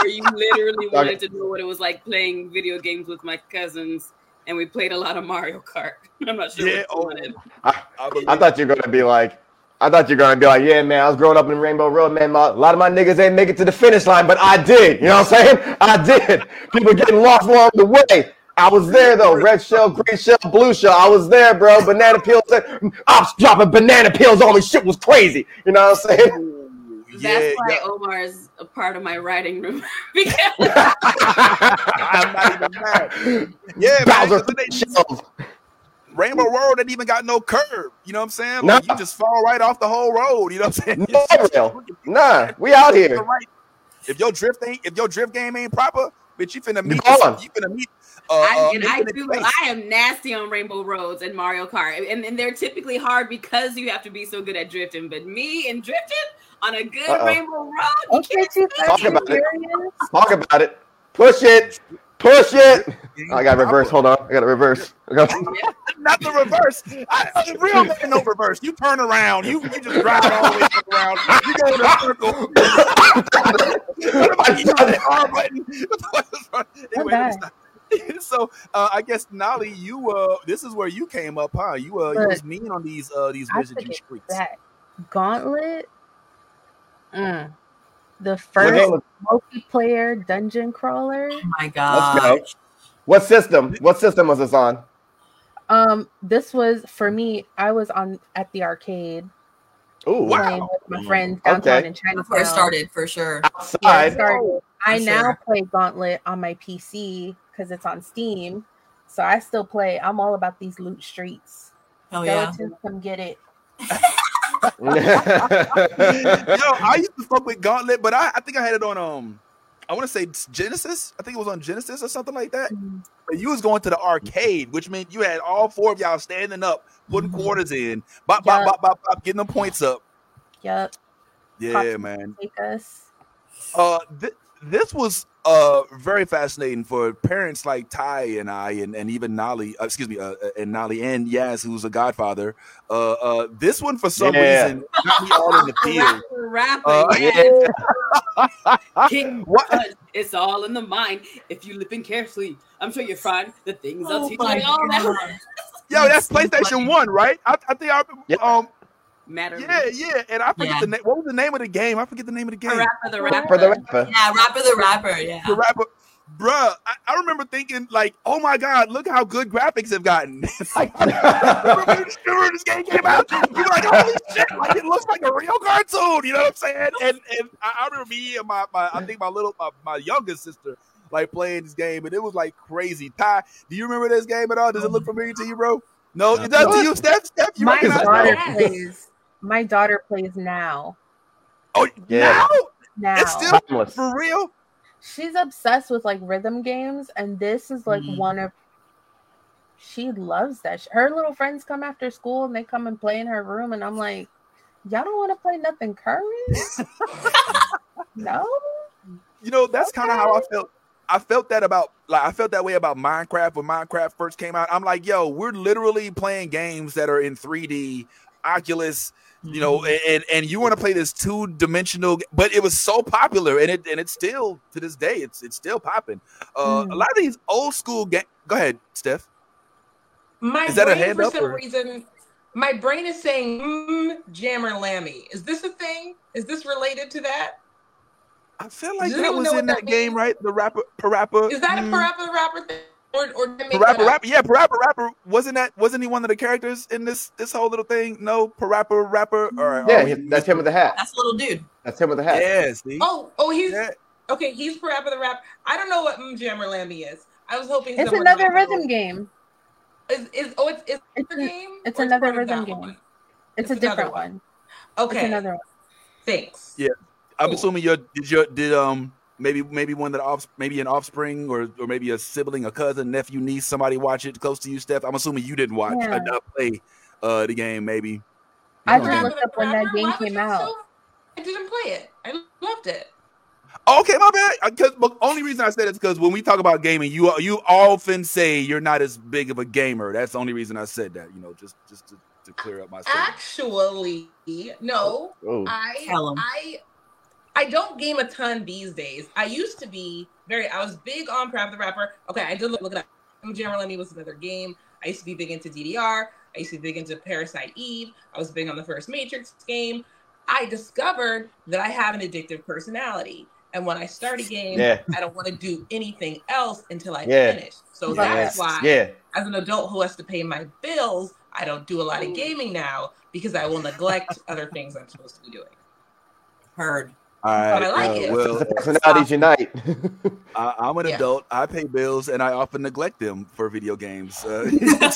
or 0.00 0.06
you 0.06 0.22
literally 0.22 0.88
wanted 0.92 1.20
to 1.20 1.28
know 1.28 1.44
what 1.44 1.60
it 1.60 1.64
was 1.64 1.78
like 1.78 2.04
playing 2.04 2.50
video 2.50 2.78
games 2.78 3.06
with 3.06 3.22
my 3.22 3.36
cousins, 3.52 4.12
and 4.46 4.56
we 4.56 4.64
played 4.64 4.92
a 4.92 4.96
lot 4.96 5.18
of 5.18 5.24
Mario 5.24 5.60
Kart. 5.60 5.92
I'm 6.26 6.36
not 6.36 6.52
sure 6.52 6.66
Yeah, 6.66 6.76
what 6.76 6.80
you 6.80 6.86
oh. 6.90 7.02
wanted. 7.02 7.34
I 7.64 7.82
I 8.26 8.36
thought 8.36 8.56
you 8.58 8.66
were 8.66 8.74
gonna 8.74 8.90
be 8.90 9.02
like, 9.02 9.38
I 9.80 9.90
thought 9.90 10.08
you 10.08 10.16
were 10.16 10.20
gonna 10.20 10.40
be 10.40 10.46
like, 10.46 10.62
yeah, 10.62 10.82
man. 10.82 11.02
I 11.02 11.08
was 11.08 11.16
growing 11.16 11.36
up 11.36 11.50
in 11.50 11.58
Rainbow 11.58 11.88
Road, 11.88 12.12
man. 12.12 12.32
My, 12.32 12.48
a 12.48 12.52
lot 12.52 12.74
of 12.74 12.78
my 12.78 12.88
niggas 12.88 13.18
ain't 13.18 13.34
make 13.34 13.50
it 13.50 13.56
to 13.58 13.66
the 13.66 13.72
finish 13.72 14.06
line, 14.06 14.26
but 14.26 14.38
I 14.38 14.62
did. 14.62 15.00
You 15.00 15.08
know 15.08 15.18
what 15.22 15.32
I'm 15.32 15.58
saying? 15.58 15.76
I 15.82 16.02
did. 16.02 16.42
People 16.72 16.94
getting 16.94 17.20
lost 17.20 17.46
along 17.46 17.70
the 17.74 17.84
way. 17.84 18.32
I 18.58 18.68
was 18.68 18.90
there 18.90 19.16
though. 19.16 19.34
Red 19.40 19.62
shell, 19.62 19.88
green 19.90 20.18
shell, 20.18 20.36
blue 20.50 20.74
shell. 20.74 20.92
I 20.96 21.08
was 21.08 21.28
there, 21.28 21.54
bro. 21.54 21.84
Banana 21.86 22.18
peels. 22.20 22.42
Eh, 22.52 22.60
ops 23.06 23.32
dropping 23.38 23.70
banana 23.70 24.10
peels 24.10 24.42
on 24.42 24.54
me. 24.54 24.60
Shit 24.60 24.84
was 24.84 24.96
crazy. 24.96 25.46
You 25.64 25.72
know 25.72 25.90
what 25.90 26.04
I'm 26.10 26.16
saying? 26.18 26.32
Ooh, 26.38 27.04
That's 27.12 27.22
yeah, 27.22 27.52
why 27.54 27.68
yeah. 27.70 27.78
Omar 27.84 28.20
is 28.22 28.48
a 28.58 28.64
part 28.64 28.96
of 28.96 29.02
my 29.04 29.16
writing 29.16 29.62
room 29.62 29.82
because 30.14 30.34
I'm 30.58 32.32
not 32.32 32.54
even 32.56 32.72
mad. 32.82 33.54
Yeah, 33.78 34.04
man. 34.06 34.28
Bowser 34.28 34.40
'cause 34.40 34.54
they- 34.56 34.76
shells. 34.76 35.22
Rainbow 36.14 36.44
Road 36.50 36.74
didn't 36.78 36.90
even 36.90 37.06
got 37.06 37.24
no 37.24 37.40
curb. 37.40 37.92
You 38.04 38.12
know 38.12 38.18
what 38.18 38.24
I'm 38.24 38.30
saying? 38.30 38.66
No. 38.66 38.74
Like, 38.74 38.88
you 38.88 38.96
just 38.96 39.14
fall 39.14 39.42
right 39.44 39.60
off 39.60 39.78
the 39.78 39.86
whole 39.86 40.12
road. 40.12 40.52
You 40.52 40.58
know 40.58 40.66
what 40.66 40.78
I'm 40.88 40.96
saying? 40.96 41.06
No 41.08 41.24
rail. 41.54 41.82
Nah, 42.06 42.50
we 42.58 42.74
out 42.74 42.92
here. 42.94 43.24
If 44.08 44.18
your 44.18 44.32
drift 44.32 44.58
ain't, 44.66 44.80
if 44.84 44.96
your 44.96 45.06
drift 45.06 45.32
game 45.32 45.54
ain't 45.54 45.72
proper, 45.72 46.10
bitch, 46.36 46.56
you 46.56 46.60
finna 46.60 46.84
meet, 46.84 46.94
you 47.06 47.50
finna 47.50 47.72
meet 47.72 47.88
Uh, 48.30 48.34
I, 48.34 48.56
uh, 48.58 48.70
and 48.74 48.84
I 48.86 49.02
do. 49.14 49.24
Space. 49.32 49.52
I 49.62 49.68
am 49.68 49.88
nasty 49.88 50.34
on 50.34 50.50
Rainbow 50.50 50.82
Roads 50.84 51.22
and 51.22 51.34
Mario 51.34 51.66
Kart, 51.66 52.10
and, 52.10 52.24
and 52.24 52.38
they're 52.38 52.52
typically 52.52 52.98
hard 52.98 53.28
because 53.28 53.76
you 53.76 53.88
have 53.90 54.02
to 54.02 54.10
be 54.10 54.24
so 54.26 54.42
good 54.42 54.56
at 54.56 54.68
drifting. 54.70 55.08
But 55.08 55.26
me 55.26 55.70
and 55.70 55.82
drifting 55.82 56.16
on 56.62 56.74
a 56.74 56.84
good 56.84 57.08
Uh-oh. 57.08 57.24
Rainbow 57.26 57.56
Road, 57.64 57.72
you 58.12 58.18
Okay, 58.18 58.34
can't 58.34 58.50
too 58.52 58.68
Talk 58.84 59.00
me. 59.02 59.08
about 59.08 59.22
it. 59.22 59.28
serious? 59.28 59.92
Talk 60.10 60.30
about 60.32 60.60
it. 60.62 60.78
Push 61.14 61.42
it. 61.42 61.80
Push 62.18 62.52
it. 62.52 62.96
I 63.32 63.42
got 63.44 63.54
to 63.54 63.64
reverse. 63.64 63.88
Hold 63.90 64.06
on. 64.06 64.18
I 64.28 64.32
got 64.32 64.40
to 64.40 64.46
reverse. 64.46 64.92
Gotta- 65.14 65.34
not 66.00 66.20
the 66.20 66.32
reverse. 66.32 66.82
I, 67.08 67.30
I- 67.34 67.54
real 67.60 67.84
man, 67.84 67.96
no 68.10 68.20
reverse. 68.22 68.58
You 68.62 68.72
turn 68.72 68.98
around. 69.00 69.46
You 69.46 69.62
you 69.62 69.80
just 69.80 70.00
drive 70.02 70.24
all 70.24 70.52
the 70.52 70.58
way 70.58 70.68
around. 70.92 71.18
You 71.46 71.54
go 71.54 71.66
in 71.74 71.80
a 71.80 71.98
circle. 72.00 72.32
what 74.20 74.32
about 74.34 74.48
you 74.50 74.56
use 74.58 74.64
the 74.64 75.00
R 75.10 75.28
button? 75.28 75.64
anyway, 76.96 77.12
let 77.12 77.26
me 77.26 77.32
stop. 77.32 77.52
so 78.20 78.50
uh, 78.74 78.88
I 78.92 79.02
guess 79.02 79.26
Nolly, 79.30 79.72
you 79.72 80.10
uh, 80.10 80.36
this 80.46 80.64
is 80.64 80.74
where 80.74 80.88
you 80.88 81.06
came 81.06 81.38
up, 81.38 81.50
huh? 81.54 81.74
You 81.74 82.00
uh, 82.02 82.12
you 82.12 82.28
was 82.28 82.44
mean 82.44 82.70
on 82.70 82.82
these 82.82 83.10
uh 83.12 83.32
these 83.32 83.48
I 83.54 83.58
wizardry 83.58 83.84
took 83.84 83.94
streets. 83.94 84.26
back. 84.28 84.58
Gauntlet. 85.10 85.88
Mm. 87.14 87.52
The 88.20 88.36
first 88.36 88.74
game 88.74 89.00
multiplayer 89.24 90.26
dungeon 90.26 90.72
crawler. 90.72 91.30
Oh 91.32 91.40
my 91.58 91.64
Let's 91.64 91.74
god. 91.74 92.20
go. 92.38 92.44
What 93.04 93.22
system? 93.22 93.74
What 93.80 93.98
system 93.98 94.26
was 94.28 94.38
this 94.38 94.52
on? 94.52 94.82
Um, 95.68 96.08
this 96.22 96.52
was 96.52 96.84
for 96.88 97.10
me. 97.10 97.46
I 97.56 97.72
was 97.72 97.90
on 97.90 98.18
at 98.36 98.50
the 98.52 98.62
arcade 98.62 99.28
Ooh, 100.06 100.22
Wow. 100.24 100.68
with 100.88 101.00
my 101.00 101.06
friends 101.06 101.40
downtown 101.44 101.78
Okay. 101.78 101.86
in 101.86 101.92
That's 101.92 102.00
Chinatown. 102.00 102.24
where 102.28 102.40
it 102.42 102.46
started 102.46 102.90
for 102.90 103.06
sure. 103.06 103.40
Yeah, 103.44 103.48
it 103.48 103.52
outside. 103.84 104.12
started. 104.14 104.60
I 104.84 104.98
now 104.98 105.20
sure. 105.20 105.38
play 105.44 105.60
Gauntlet 105.62 106.20
on 106.26 106.40
my 106.40 106.54
PC 106.54 107.36
because 107.58 107.72
it's 107.72 107.84
on 107.84 108.00
Steam. 108.00 108.64
So 109.06 109.22
I 109.22 109.38
still 109.40 109.64
play. 109.64 109.98
I'm 110.00 110.20
all 110.20 110.34
about 110.34 110.58
these 110.58 110.78
loot 110.78 111.02
streets. 111.02 111.72
Oh 112.12 112.22
yeah. 112.22 112.52
Come 112.82 113.00
get 113.00 113.18
it. 113.18 113.38
Yo, 113.80 113.86
I 114.80 116.94
used 116.98 117.16
to 117.18 117.24
fuck 117.28 117.44
with 117.46 117.60
Gauntlet, 117.60 118.02
but 118.02 118.14
I, 118.14 118.30
I 118.34 118.40
think 118.40 118.56
I 118.56 118.64
had 118.64 118.74
it 118.74 118.82
on 118.82 118.96
um 118.96 119.40
I 119.88 119.94
want 119.94 120.02
to 120.02 120.08
say 120.08 120.26
Genesis. 120.52 121.14
I 121.18 121.22
think 121.22 121.36
it 121.36 121.38
was 121.38 121.48
on 121.48 121.60
Genesis 121.60 122.02
or 122.02 122.08
something 122.08 122.34
like 122.34 122.52
that. 122.52 122.70
Mm. 122.70 123.02
But 123.26 123.38
you 123.38 123.48
was 123.48 123.62
going 123.62 123.80
to 123.82 123.90
the 123.90 123.98
arcade, 123.98 124.70
which 124.70 124.90
meant 124.90 125.12
you 125.12 125.22
had 125.22 125.40
all 125.40 125.68
four 125.68 125.92
of 125.92 125.98
y'all 125.98 126.18
standing 126.18 126.62
up, 126.62 126.86
putting 127.10 127.30
Mhm. 127.30 127.34
quarters 127.34 127.72
in, 127.72 128.02
bop, 128.26 128.44
bop, 128.44 128.60
Yeah. 128.60 128.64
bop, 128.66 128.82
bop, 128.82 129.00
bop, 129.02 129.24
getting 129.24 129.38
the 129.38 129.46
points 129.46 129.80
up. 129.80 130.02
Yep. 130.60 130.92
Yeah, 131.58 131.72
Pops 131.72 131.98
man. 131.98 132.36
Take 132.40 132.52
us. 132.60 133.04
Uh, 133.74 133.98
th- 134.20 134.34
this 134.62 134.92
was 134.92 135.26
uh 135.44 135.82
very 136.00 136.24
fascinating 136.24 136.84
for 136.84 137.14
parents 137.14 137.64
like 137.64 137.88
Ty 137.90 138.22
and 138.38 138.50
I, 138.50 138.72
and, 138.72 138.94
and 138.94 139.10
even 139.10 139.34
Nolly. 139.34 139.76
Uh, 139.78 139.84
excuse 139.84 140.08
me, 140.08 140.18
uh, 140.18 140.32
uh, 140.42 140.50
and 140.58 140.72
Nolly 140.72 141.02
and 141.02 141.26
Yaz, 141.26 141.64
who's 141.64 141.84
a 141.84 141.90
Godfather. 141.90 142.56
Uh, 142.90 143.12
uh, 143.12 143.48
this 143.52 143.80
one 143.80 143.98
for 143.98 144.10
some 144.10 144.34
Yeah. 144.34 144.64
reason 144.64 144.84
got 145.04 145.20
me 145.20 145.30
all 145.32 145.56
in 145.58 145.66
the 145.66 145.74
field. 145.82 146.22
Rapper, 146.32 146.48
rapper, 146.48 146.90
Uh, 146.90 147.16
yeah. 148.36 148.76
King 149.08 149.42
What? 149.46 149.68
It's 150.14 150.34
all 150.34 150.64
in 150.64 150.74
the 150.74 150.82
mind. 150.82 151.22
If 151.48 151.64
you 151.64 151.78
listen 151.78 152.02
carefully, 152.02 152.58
I'm 152.80 152.92
sure 152.92 153.02
you'll 153.02 153.16
find 153.16 153.52
the 153.64 153.74
things 153.74 154.10
I'll 154.10 154.24
Oh 154.24 154.28
teach 154.28 154.38
my 154.38 154.56
you 154.56 154.62
all 154.66 154.88
that 154.90 155.02
God. 155.02 155.16
Yo, 155.90 156.06
that's 156.08 156.28
PlayStation. 156.28 156.86
One, 156.86 157.08
right? 157.08 157.38
I, 157.46 157.56
I 157.68 157.74
think 157.74 157.90
I 157.90 158.02
Yep. 158.28 158.42
um 158.42 158.68
matter. 159.28 159.58
yeah 159.58 159.86
yeah, 159.92 160.22
and 160.28 160.42
I 160.42 160.52
forget 160.52 160.68
Yeah. 160.68 160.80
the 160.80 160.86
name. 160.88 161.00
What 161.04 161.16
was 161.18 161.26
the 161.26 161.32
name 161.32 161.54
of 161.54 161.60
the 161.60 161.68
game? 161.68 161.98
I 161.98 162.04
forget 162.04 162.26
the 162.26 162.32
name 162.32 162.48
of 162.48 162.52
the 162.52 162.56
The 162.56 162.68
game. 162.68 162.78
rapper, 162.78 163.10
the 163.10 163.22
rapper. 163.22 163.48
For 163.48 163.58
the 163.58 163.70
rapper. 163.70 164.08
Yeah, 164.10 164.32
rapper 164.32 164.60
the 164.60 164.74
rapper. 164.76 165.20
Yeah. 165.20 165.42
The 165.46 165.54
rapper, 165.54 165.84
bruh. 166.38 166.74
I, 166.86 166.94
I 167.06 167.14
remember 167.16 167.44
thinking 167.44 167.88
like, 167.90 168.14
oh 168.26 168.40
my 168.40 168.56
god, 168.56 168.90
look 168.90 169.08
how 169.08 169.24
good 169.24 169.48
graphics 169.48 169.90
have 169.92 170.02
gotten. 170.02 170.42
like, 170.76 170.98
remember 171.00 171.84
when 171.84 172.04
this- 172.04 172.18
remember 172.26 172.52
this 172.52 172.64
game 172.64 172.84
came 172.84 173.06
out? 173.06 173.30
You 173.30 173.38
were 173.54 173.62
like, 173.64 173.84
holy 173.84 174.14
shit! 174.34 174.46
Like 174.58 174.76
it 174.76 174.84
looks 174.84 175.06
like 175.06 175.22
a 175.22 175.32
real 175.32 175.58
cartoon. 175.58 176.20
You 176.24 176.32
know 176.32 176.40
what 176.40 176.48
I'm 176.48 176.54
saying? 176.54 176.90
And 177.02 177.20
and 177.38 177.50
I, 177.62 177.72
I 177.80 177.88
remember 177.90 178.08
me 178.10 178.36
and 178.36 178.46
my, 178.46 178.64
my 178.72 178.90
I 178.92 179.04
think 179.04 179.20
my 179.20 179.28
little 179.28 179.54
my, 179.58 179.70
my 179.84 179.96
youngest 179.96 180.44
sister 180.44 180.76
like 181.10 181.32
playing 181.32 181.64
this 181.64 181.74
game, 181.74 182.04
and 182.04 182.14
it 182.14 182.22
was 182.22 182.34
like 182.34 182.54
crazy. 182.56 183.10
Ty, 183.16 183.42
do 183.68 183.76
you 183.76 183.84
remember 183.84 184.08
this 184.08 184.26
game 184.26 184.50
at 184.50 184.58
all? 184.58 184.72
Does 184.72 184.84
it 184.84 184.90
look 184.90 185.04
oh. 185.04 185.12
familiar 185.12 185.32
to 185.34 185.44
you, 185.44 185.56
bro? 185.56 185.80
No, 186.14 186.36
uh, 186.36 186.44
it 186.44 186.50
does 186.50 186.74
to 186.74 186.82
you, 186.82 186.96
Steph. 186.96 187.26
Steph, 187.26 187.50
you 187.56 187.66
My 187.66 187.74
recognize 187.74 188.02
daughter 188.02 188.36
plays. 188.46 189.07
My 189.40 189.62
daughter 189.62 190.02
plays 190.08 190.34
now. 190.36 190.96
Oh, 191.74 191.88
Yeah. 192.08 192.32
now 192.32 192.48
Now 192.96 193.22
it's 193.22 193.32
still 193.32 193.60
Timeless. 193.68 193.94
for 193.94 194.16
real. 194.18 194.50
she's 195.00 195.34
obsessed 195.36 195.90
with 195.90 196.04
like 196.04 196.18
rhythm 196.22 196.62
games, 196.62 197.10
and 197.16 197.38
this 197.38 197.70
is 197.70 197.86
like 197.86 198.02
Mhm. 198.02 198.16
one 198.16 198.38
of. 198.38 198.52
She 199.76 200.10
loves 200.10 200.60
that. 200.62 200.86
Her 200.90 201.08
little 201.10 201.34
friends 201.34 201.62
come 201.62 201.84
after 201.84 202.10
school 202.10 202.44
and 202.44 202.54
they 202.54 202.64
come 202.64 202.88
and 202.88 203.00
play 203.00 203.20
in 203.20 203.28
her 203.28 203.44
room, 203.44 203.72
and 203.72 203.84
I'm 203.84 203.96
like, 203.96 204.28
y'all 204.88 205.04
don't 205.04 205.16
want 205.16 205.30
to 205.30 205.36
play 205.40 205.56
nothing 205.56 205.94
current? 205.94 206.24
no. 208.16 208.44
You 209.40 209.50
know, 209.52 209.66
that's 209.68 209.92
kind 209.92 210.10
of 210.10 210.16
how 210.16 210.34
I 210.34 210.40
felt. 210.50 210.70
I 211.08 211.18
felt 211.20 211.48
that 211.48 211.62
about 211.62 211.92
like 212.08 212.22
I 212.22 212.32
felt 212.32 212.50
that 212.50 212.64
way 212.64 212.74
about 212.74 212.96
Minecraft 212.98 213.54
when 213.54 213.66
Minecraft 213.66 214.12
first 214.14 214.36
came 214.36 214.54
out. 214.56 214.68
I'm 214.70 214.82
like, 214.82 215.06
yo, 215.06 215.28
we're 215.28 215.52
literally 215.52 216.10
playing 216.10 216.48
games 216.50 216.94
that 216.94 217.08
are 217.08 217.20
in 217.20 217.34
3D, 217.36 218.06
Oculus, 218.44 219.12
you 219.44 219.60
know, 219.60 219.84
and 219.84 220.24
and 220.32 220.50
you 220.50 220.58
want 220.60 220.72
to 220.72 220.76
play 220.80 220.92
this 220.92 221.12
two 221.12 221.46
dimensional, 221.46 222.18
but 222.32 222.52
it 222.52 222.62
was 222.62 222.76
so 222.78 223.02
popular, 223.02 223.58
and 223.58 223.70
it 223.70 223.86
and 223.86 224.00
it's 224.00 224.12
still 224.12 224.58
to 224.72 224.80
this 224.80 224.96
day, 224.96 225.16
it's 225.16 225.42
it's 225.42 225.56
still 225.56 225.78
popping. 225.80 226.20
Uh, 226.56 226.84
Mm. 226.84 226.92
A 226.92 226.94
lot 226.96 227.08
of 227.10 227.16
these 227.16 227.38
old 227.48 227.74
school 227.74 228.04
game. 228.04 228.24
Go 228.46 228.56
ahead, 228.56 228.78
Steph. 228.94 229.28
My 230.40 230.66
Is 230.66 230.74
that 230.76 230.88
a 230.88 230.92
brain, 230.92 230.98
hand 231.04 231.16
for 231.16 231.24
up, 231.24 231.32
some 231.32 231.44
or- 231.44 231.54
reason, 231.54 232.04
my 232.54 232.72
brain 232.72 233.06
is 233.06 233.20
saying 233.20 233.60
mm, 233.60 234.16
Jammer 234.32 234.70
Lammy. 234.78 235.28
Is 235.32 235.42
this 235.44 235.62
a 235.64 235.70
thing? 235.70 236.14
Is 236.34 236.44
this 236.44 236.64
related 236.66 237.10
to 237.12 237.20
that? 237.22 237.52
I 238.60 238.68
feel 238.68 238.96
like 238.98 239.12
that 239.12 239.32
was 239.34 239.52
in 239.52 239.66
that 239.66 239.78
that 239.78 239.86
game, 239.86 240.14
right? 240.14 240.34
The 240.42 240.52
rapper, 240.52 240.82
Parappa. 241.00 241.50
Is 241.52 241.60
that 241.60 241.78
a 241.78 241.82
mm, 241.82 241.90
Parappa 241.90 242.32
Rapper 242.32 242.60
thing? 242.66 242.78
Or, 243.18 243.28
or 243.34 243.46
did 243.48 243.62
I 243.66 243.68
make 243.68 243.72
Parappa? 243.80 244.06
Rapper, 244.06 244.26
yeah, 244.26 244.42
Parappa 244.42 244.78
Rapper. 244.86 245.10
Wasn't 245.26 245.54
that? 245.56 245.76
Wasn't 245.76 246.02
he 246.02 246.06
one 246.06 246.24
of 246.24 246.28
the 246.28 246.36
characters 246.36 246.86
in 246.90 247.04
this 247.04 247.32
this 247.36 247.52
whole 247.52 247.68
little 247.68 247.84
thing? 247.84 248.16
No, 248.20 248.48
Parappa 248.48 249.10
Rapper. 249.10 249.50
All 249.58 249.64
right, 249.68 249.84
Yeah, 249.88 250.02
oh, 250.02 250.06
he- 250.06 250.28
that's 250.28 250.46
him 250.46 250.56
with 250.58 250.66
the 250.66 250.72
hat. 250.72 250.94
That's 250.96 251.12
a 251.12 251.16
little 251.16 251.32
dude. 251.36 251.64
That's 251.82 252.00
him 252.00 252.08
with 252.10 252.18
the 252.18 252.24
hat. 252.24 252.40
Yeah, 252.42 252.72
see? 252.72 252.98
Oh, 253.00 253.32
oh, 253.38 253.50
he's 253.50 253.72
Yeah. 253.72 253.90
okay. 254.30 254.52
He's 254.52 254.78
Parappa 254.78 255.10
the 255.10 255.18
Rapper. 255.18 255.40
I 255.66 255.76
don't 255.76 255.90
know 255.90 256.02
what 256.02 256.18
mm, 256.18 256.38
Jammer 256.38 256.66
Lammy 256.66 257.00
is. 257.02 257.26
I 257.48 257.58
was 257.58 257.66
hoping 257.68 257.98
It's 257.98 258.12
another 258.12 258.50
might 258.50 258.68
know. 258.68 258.74
rhythm 258.76 258.86
game. 258.86 259.30
Is, 260.10 260.28
is 260.32 260.54
oh, 260.56 260.68
it's 260.68 260.82
it's 260.86 261.02
It's, 261.16 261.26
another 261.30 261.42
a- 261.42 261.48
game. 261.48 261.70
it's 261.84 261.98
another 261.98 262.26
part 262.26 262.36
rhythm 262.36 262.64
game. 262.64 262.78
one? 262.78 262.96
It's, 263.56 263.70
It's 263.70 263.78
a 263.78 263.80
different 263.80 264.12
one. 264.12 264.40
one. 264.96 265.06
Okay, 265.08 265.16
It's 265.18 265.24
another 265.26 265.50
one. 265.50 265.58
thanks. 266.24 266.74
Yeah. 266.78 266.88
I'm 267.38 267.48
Cool. 267.50 267.54
assuming 267.56 267.82
your 267.82 267.96
did 267.96 268.30
your 268.30 268.46
did 268.46 268.72
um 268.74 269.12
maybe 269.38 269.62
maybe 269.62 269.94
one 269.94 270.12
that 270.12 270.20
off 270.20 270.46
maybe 270.58 270.80
an 270.80 270.86
offspring 270.86 271.48
or 271.48 271.70
or 271.78 271.86
maybe 271.86 272.10
a 272.10 272.18
sibling, 272.18 272.64
a 272.64 272.70
cousin, 272.70 273.10
nephew, 273.10 273.40
niece, 273.40 273.66
somebody 273.66 273.96
watch 273.96 274.24
it 274.26 274.38
close 274.40 274.58
to 274.60 274.70
you, 274.70 274.78
Steph. 274.78 275.04
I'm 275.04 275.14
assuming 275.14 275.44
you 275.44 275.56
didn't 275.56 275.76
watch 275.76 275.96
Yeah. 276.00 276.16
uh, 276.16 276.20
not 276.24 276.42
play 276.56 276.80
uh 277.22 277.46
the 277.46 277.54
game, 277.54 277.84
maybe. 277.84 278.22
I 278.86 278.98
No, 278.98 279.04
just 279.04 279.16
he- 279.16 279.22
looked 279.24 279.42
up 279.44 279.56
when 279.56 279.72
that 279.72 279.86
game 279.94 280.12
came 280.14 280.36
out. 280.36 280.60
so- 280.62 280.74
I 281.36 281.42
didn't 281.42 281.68
play 281.68 281.92
it. 281.92 282.10
I 282.24 282.32
loved 282.60 282.86
it. 282.88 283.06
Okay, 283.86 284.14
my 284.18 284.30
bad. 284.32 284.70
Because 284.74 284.92
the 284.98 285.10
only 285.20 285.42
reason 285.42 285.64
I 285.64 285.70
said 285.70 285.86
it 285.86 285.92
is 285.92 285.98
because 285.98 286.18
when 286.18 286.32
we 286.32 286.42
talk 286.42 286.58
about 286.58 286.82
gaming, 286.82 287.12
you 287.12 287.32
you 287.38 287.60
often 287.66 288.24
say 288.24 288.58
you're 288.60 288.80
not 288.80 289.02
as 289.02 289.16
big 289.16 289.50
of 289.50 289.58
a 289.58 289.64
gamer. 289.64 290.12
That's 290.12 290.32
the 290.32 290.38
only 290.38 290.52
reason 290.52 290.76
I 290.76 290.84
said 290.84 291.14
that. 291.14 291.28
You 291.34 291.40
know, 291.40 291.54
just 291.54 291.76
just 291.88 292.06
to, 292.08 292.16
to 292.46 292.52
clear 292.54 292.82
up 292.82 292.90
my 292.90 293.02
statement. 293.02 293.28
Actually, 293.28 294.28
no. 294.80 295.32
Oh, 295.46 295.64
I 295.66 296.06
I 296.10 296.80
I 297.58 297.64
don't 297.64 297.98
game 297.98 298.20
a 298.20 298.24
ton 298.24 298.64
these 298.64 298.92
days. 298.92 299.28
I 299.34 299.46
used 299.46 299.80
to 299.80 299.88
be 299.88 300.28
very. 300.48 300.68
I 300.68 300.80
was 300.84 300.96
big 300.98 301.28
on 301.28 301.50
Crab 301.50 301.72
the 301.72 301.76
Rapper. 301.76 302.12
Okay, 302.30 302.42
I 302.42 302.54
did 302.54 302.70
look, 302.70 302.80
look 302.82 302.92
it 302.92 302.98
up. 302.98 303.06
Jammer 303.52 303.76
Lammy 303.76 303.96
was 303.96 304.12
another 304.12 304.34
game. 304.34 304.76
I 305.04 305.08
used 305.08 305.18
to 305.20 305.24
be 305.24 305.34
big 305.34 305.50
into 305.50 305.68
DDR. 305.68 306.26
I 306.54 306.58
used 306.58 306.70
to 306.70 306.78
be 306.78 306.88
big 306.88 306.98
into 306.98 307.16
Parasite 307.16 307.72
Eve. 307.74 308.12
I 308.32 308.38
was 308.38 308.52
big 308.52 308.68
on 308.68 308.76
the 308.76 308.84
first 308.84 309.08
Matrix 309.08 309.56
game. 309.66 310.04
I 310.46 310.66
discovered 310.66 311.50
that 311.66 311.80
I 311.80 311.88
have 311.88 312.14
an 312.14 312.20
addictive 312.20 312.64
personality. 312.64 313.48
And 313.74 313.84
when 313.84 313.96
I 313.96 314.06
start 314.06 314.38
a 314.40 314.44
game, 314.44 314.78
Yeah. 314.78 315.00
I 315.16 315.18
don't 315.18 315.34
want 315.34 315.48
to 315.48 315.52
do 315.54 315.84
anything 315.90 316.40
else 316.48 316.84
until 316.90 317.16
I 317.16 317.24
Yeah. 317.24 317.54
finish. 317.54 317.74
So 317.92 318.14
Yeah. 318.14 318.34
that's 318.34 318.56
why 318.56 318.80
yeah. 318.84 319.10
as 319.34 319.48
an 319.48 319.56
adult 319.56 319.90
who 319.90 320.00
has 320.02 320.14
to 320.16 320.24
pay 320.24 320.44
my 320.44 320.66
bills, 320.80 321.34
I 321.52 321.64
don't 321.64 321.86
do 321.88 322.00
a 322.00 322.04
lot 322.04 322.22
of 322.22 322.34
gaming 322.34 322.72
now 322.72 323.12
because 323.32 323.56
I 323.56 323.66
will 323.66 323.82
neglect 323.82 324.38
other 324.46 324.66
things 324.72 324.96
I'm 324.96 325.08
supposed 325.08 325.34
to 325.36 325.42
be 325.42 325.50
doing. 325.50 325.68
Heard. 326.76 327.12
All 327.44 327.52
right. 327.52 327.82
I 327.82 327.90
like 327.92 328.10
uh, 328.10 328.20
it. 328.22 328.32
Well, 328.32 328.58
the 328.58 328.66
personalities 328.66 329.30
unite. 329.30 329.70
I, 330.56 330.74
I'm 330.78 330.96
an 330.98 331.06
Yeah. 331.06 331.16
adult. 331.16 331.44
I 331.50 331.66
pay 331.66 331.84
bills, 331.84 332.28
and 332.28 332.42
I 332.42 332.52
often 332.52 332.82
neglect 332.82 333.20
them 333.20 333.46
for 333.54 333.68
video 333.68 333.96
games. 333.96 334.44
Uh, 334.44 334.68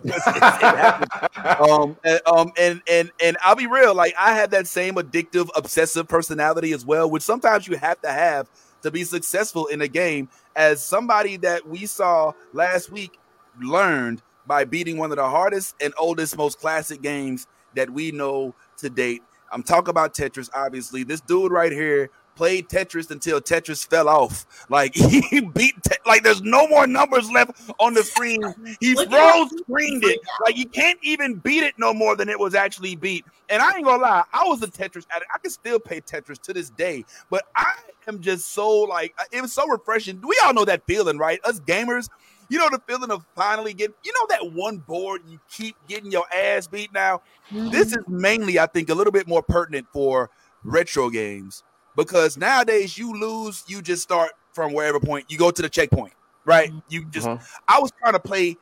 um, 1.60 1.96
and, 2.04 2.20
um, 2.26 2.52
and 2.58 2.80
and 2.88 3.10
and 3.22 3.36
I'll 3.42 3.54
be 3.56 3.66
real. 3.66 3.94
Like 3.94 4.14
I 4.18 4.32
had 4.34 4.50
that 4.52 4.66
same 4.66 4.94
addictive, 4.94 5.48
obsessive 5.54 6.08
personality 6.08 6.72
as 6.72 6.86
well, 6.86 7.10
which 7.10 7.22
sometimes 7.22 7.66
you 7.68 7.76
have 7.76 8.00
to 8.00 8.10
have 8.10 8.48
to 8.82 8.90
be 8.90 9.04
successful 9.04 9.66
in 9.66 9.82
a 9.82 9.88
game 9.88 10.28
as 10.56 10.84
somebody 10.84 11.36
that 11.38 11.66
we 11.66 11.84
saw 11.86 12.32
last 12.52 12.90
week 12.90 13.18
learned 13.60 14.22
by 14.46 14.64
beating 14.64 14.96
one 14.96 15.10
of 15.10 15.16
the 15.16 15.28
hardest 15.28 15.74
and 15.80 15.92
oldest, 15.98 16.36
most 16.36 16.58
classic 16.58 17.02
games 17.02 17.46
that 17.74 17.90
we 17.90 18.10
know 18.10 18.54
to 18.78 18.88
date. 18.88 19.22
I'm 19.52 19.62
talking 19.62 19.90
about 19.90 20.14
Tetris, 20.14 20.50
obviously. 20.54 21.02
This 21.02 21.20
dude 21.20 21.52
right 21.52 21.72
here 21.72 22.10
played 22.38 22.68
Tetris 22.68 23.10
until 23.10 23.40
Tetris 23.40 23.84
fell 23.84 24.08
off. 24.08 24.46
Like 24.70 24.94
he 24.94 25.40
beat, 25.40 25.82
te- 25.82 25.96
like 26.06 26.22
there's 26.22 26.40
no 26.40 26.68
more 26.68 26.86
numbers 26.86 27.30
left 27.30 27.60
on 27.80 27.94
the 27.94 28.04
screen. 28.04 28.40
He 28.80 28.94
froze 28.94 29.50
screened 29.58 30.04
it. 30.04 30.20
Like 30.46 30.56
you 30.56 30.66
can't 30.66 30.98
even 31.02 31.34
beat 31.34 31.64
it 31.64 31.74
no 31.78 31.92
more 31.92 32.14
than 32.14 32.28
it 32.28 32.38
was 32.38 32.54
actually 32.54 32.94
beat. 32.94 33.24
And 33.48 33.60
I 33.60 33.76
ain't 33.76 33.84
gonna 33.84 34.02
lie, 34.02 34.24
I 34.32 34.44
was 34.44 34.62
a 34.62 34.68
Tetris 34.68 35.06
addict. 35.10 35.30
I 35.34 35.38
can 35.38 35.50
still 35.50 35.80
play 35.80 36.00
Tetris 36.00 36.40
to 36.42 36.52
this 36.52 36.70
day, 36.70 37.04
but 37.28 37.44
I 37.56 37.72
am 38.06 38.20
just 38.20 38.52
so 38.52 38.70
like 38.82 39.14
it 39.32 39.42
was 39.42 39.52
so 39.52 39.66
refreshing. 39.66 40.20
We 40.22 40.38
all 40.44 40.54
know 40.54 40.64
that 40.64 40.86
feeling, 40.86 41.18
right? 41.18 41.40
Us 41.44 41.58
gamers. 41.60 42.08
You 42.50 42.58
know 42.58 42.68
the 42.70 42.80
feeling 42.86 43.10
of 43.10 43.26
finally 43.36 43.74
getting, 43.74 43.94
you 44.04 44.12
know, 44.12 44.26
that 44.30 44.52
one 44.52 44.78
board 44.78 45.22
you 45.28 45.38
keep 45.50 45.76
getting 45.86 46.10
your 46.10 46.24
ass 46.34 46.66
beat 46.66 46.92
now. 46.92 47.20
This 47.50 47.88
is 47.92 47.98
mainly, 48.08 48.58
I 48.58 48.66
think, 48.66 48.88
a 48.88 48.94
little 48.94 49.12
bit 49.12 49.28
more 49.28 49.42
pertinent 49.42 49.86
for 49.92 50.30
retro 50.64 51.10
games 51.10 51.62
because 51.96 52.36
nowadays 52.36 52.96
you 52.96 53.12
lose, 53.12 53.64
you 53.68 53.82
just 53.82 54.02
start 54.02 54.32
from 54.52 54.72
wherever 54.72 54.98
point 54.98 55.26
you 55.28 55.36
go 55.38 55.50
to 55.50 55.62
the 55.62 55.68
checkpoint, 55.68 56.14
right? 56.44 56.72
You 56.88 57.04
just. 57.06 57.26
Mhm. 57.26 57.40
I 57.68 57.78
was 57.80 57.92
trying 58.00 58.14
to 58.14 58.20
play 58.20 58.56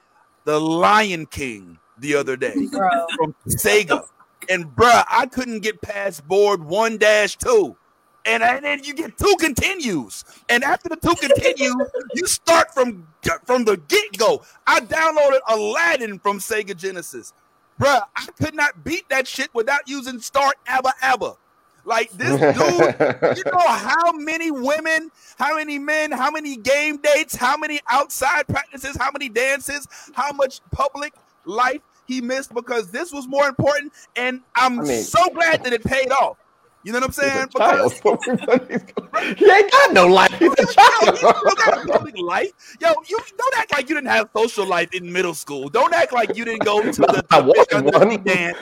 the 0.44 0.60
Lion 0.60 1.26
King 1.26 1.78
the 1.98 2.14
other 2.16 2.36
day 2.36 2.54
Bro. 2.70 3.06
from 3.16 3.34
Sega, 3.48 4.06
and 4.48 4.66
bruh, 4.66 5.04
I 5.08 5.26
couldn't 5.26 5.60
get 5.60 5.80
past 5.80 6.26
board 6.26 6.62
one 6.62 6.98
dash 6.98 7.36
two. 7.36 7.76
And, 8.26 8.42
and 8.42 8.64
then 8.64 8.82
you 8.82 8.92
get 8.92 9.16
two 9.16 9.34
continues, 9.38 10.24
and 10.48 10.64
after 10.64 10.88
the 10.88 10.96
two 10.96 11.14
continues, 11.14 11.76
you 12.14 12.26
start 12.26 12.74
from 12.74 13.06
from 13.44 13.64
the 13.64 13.76
get 13.88 14.18
go. 14.18 14.42
I 14.66 14.80
downloaded 14.80 15.38
Aladdin 15.48 16.18
from 16.18 16.40
Sega 16.40 16.76
Genesis, 16.76 17.32
bruh. 17.80 18.02
I 18.16 18.26
could 18.42 18.54
not 18.54 18.82
beat 18.82 19.08
that 19.10 19.28
shit 19.28 19.48
without 19.54 19.88
using 19.88 20.18
Start 20.18 20.56
Abba 20.66 20.92
Abba. 21.02 21.34
Like 21.84 22.10
this 22.10 22.30
dude, 22.58 23.36
you 23.38 23.44
know 23.52 23.68
how 23.68 24.10
many 24.12 24.50
women, 24.50 25.10
how 25.38 25.54
many 25.54 25.78
men, 25.78 26.10
how 26.10 26.32
many 26.32 26.56
game 26.56 26.96
dates, 26.96 27.36
how 27.36 27.56
many 27.56 27.80
outside 27.88 28.48
practices, 28.48 28.96
how 28.96 29.10
many 29.12 29.28
dances, 29.28 29.86
how 30.14 30.32
much 30.32 30.60
public 30.72 31.14
life 31.44 31.80
he 32.06 32.20
missed 32.20 32.52
because 32.54 32.90
this 32.90 33.12
was 33.12 33.28
more 33.28 33.46
important. 33.48 33.92
And 34.16 34.40
I'm 34.56 34.80
I 34.80 34.82
mean- 34.82 35.02
so 35.02 35.28
glad 35.30 35.62
that 35.64 35.72
it 35.72 35.84
paid 35.84 36.10
off. 36.10 36.38
You 36.86 36.92
know 36.92 37.00
what 37.00 37.06
I'm 37.06 37.12
saying? 37.14 37.32
He's 37.32 37.54
a 37.56 37.58
child. 37.58 37.94
Because 38.00 39.34
he 39.38 39.50
ain't 39.50 39.72
got 39.72 39.92
no 39.92 40.06
life. 40.06 40.30
He's 40.38 40.52
a 40.52 40.54
Yo, 40.54 41.16
you 41.16 41.56
got 41.56 41.84
a 41.84 41.88
public 41.92 42.16
life. 42.16 42.52
Yo, 42.80 42.92
you 43.08 43.18
don't 43.36 43.58
act 43.58 43.72
like 43.72 43.88
you 43.88 43.96
didn't 43.96 44.10
have 44.10 44.30
social 44.36 44.64
life 44.64 44.94
in 44.94 45.12
middle 45.12 45.34
school. 45.34 45.68
Don't 45.68 45.92
act 45.92 46.12
like 46.12 46.36
you 46.36 46.44
didn't 46.44 46.64
go 46.64 46.80
to 46.80 46.92
the, 46.92 47.24
the 47.28 47.42
big 47.42 47.72
wanted 47.72 47.72
undersea 47.74 48.16
one. 48.16 48.22
dance. 48.24 48.58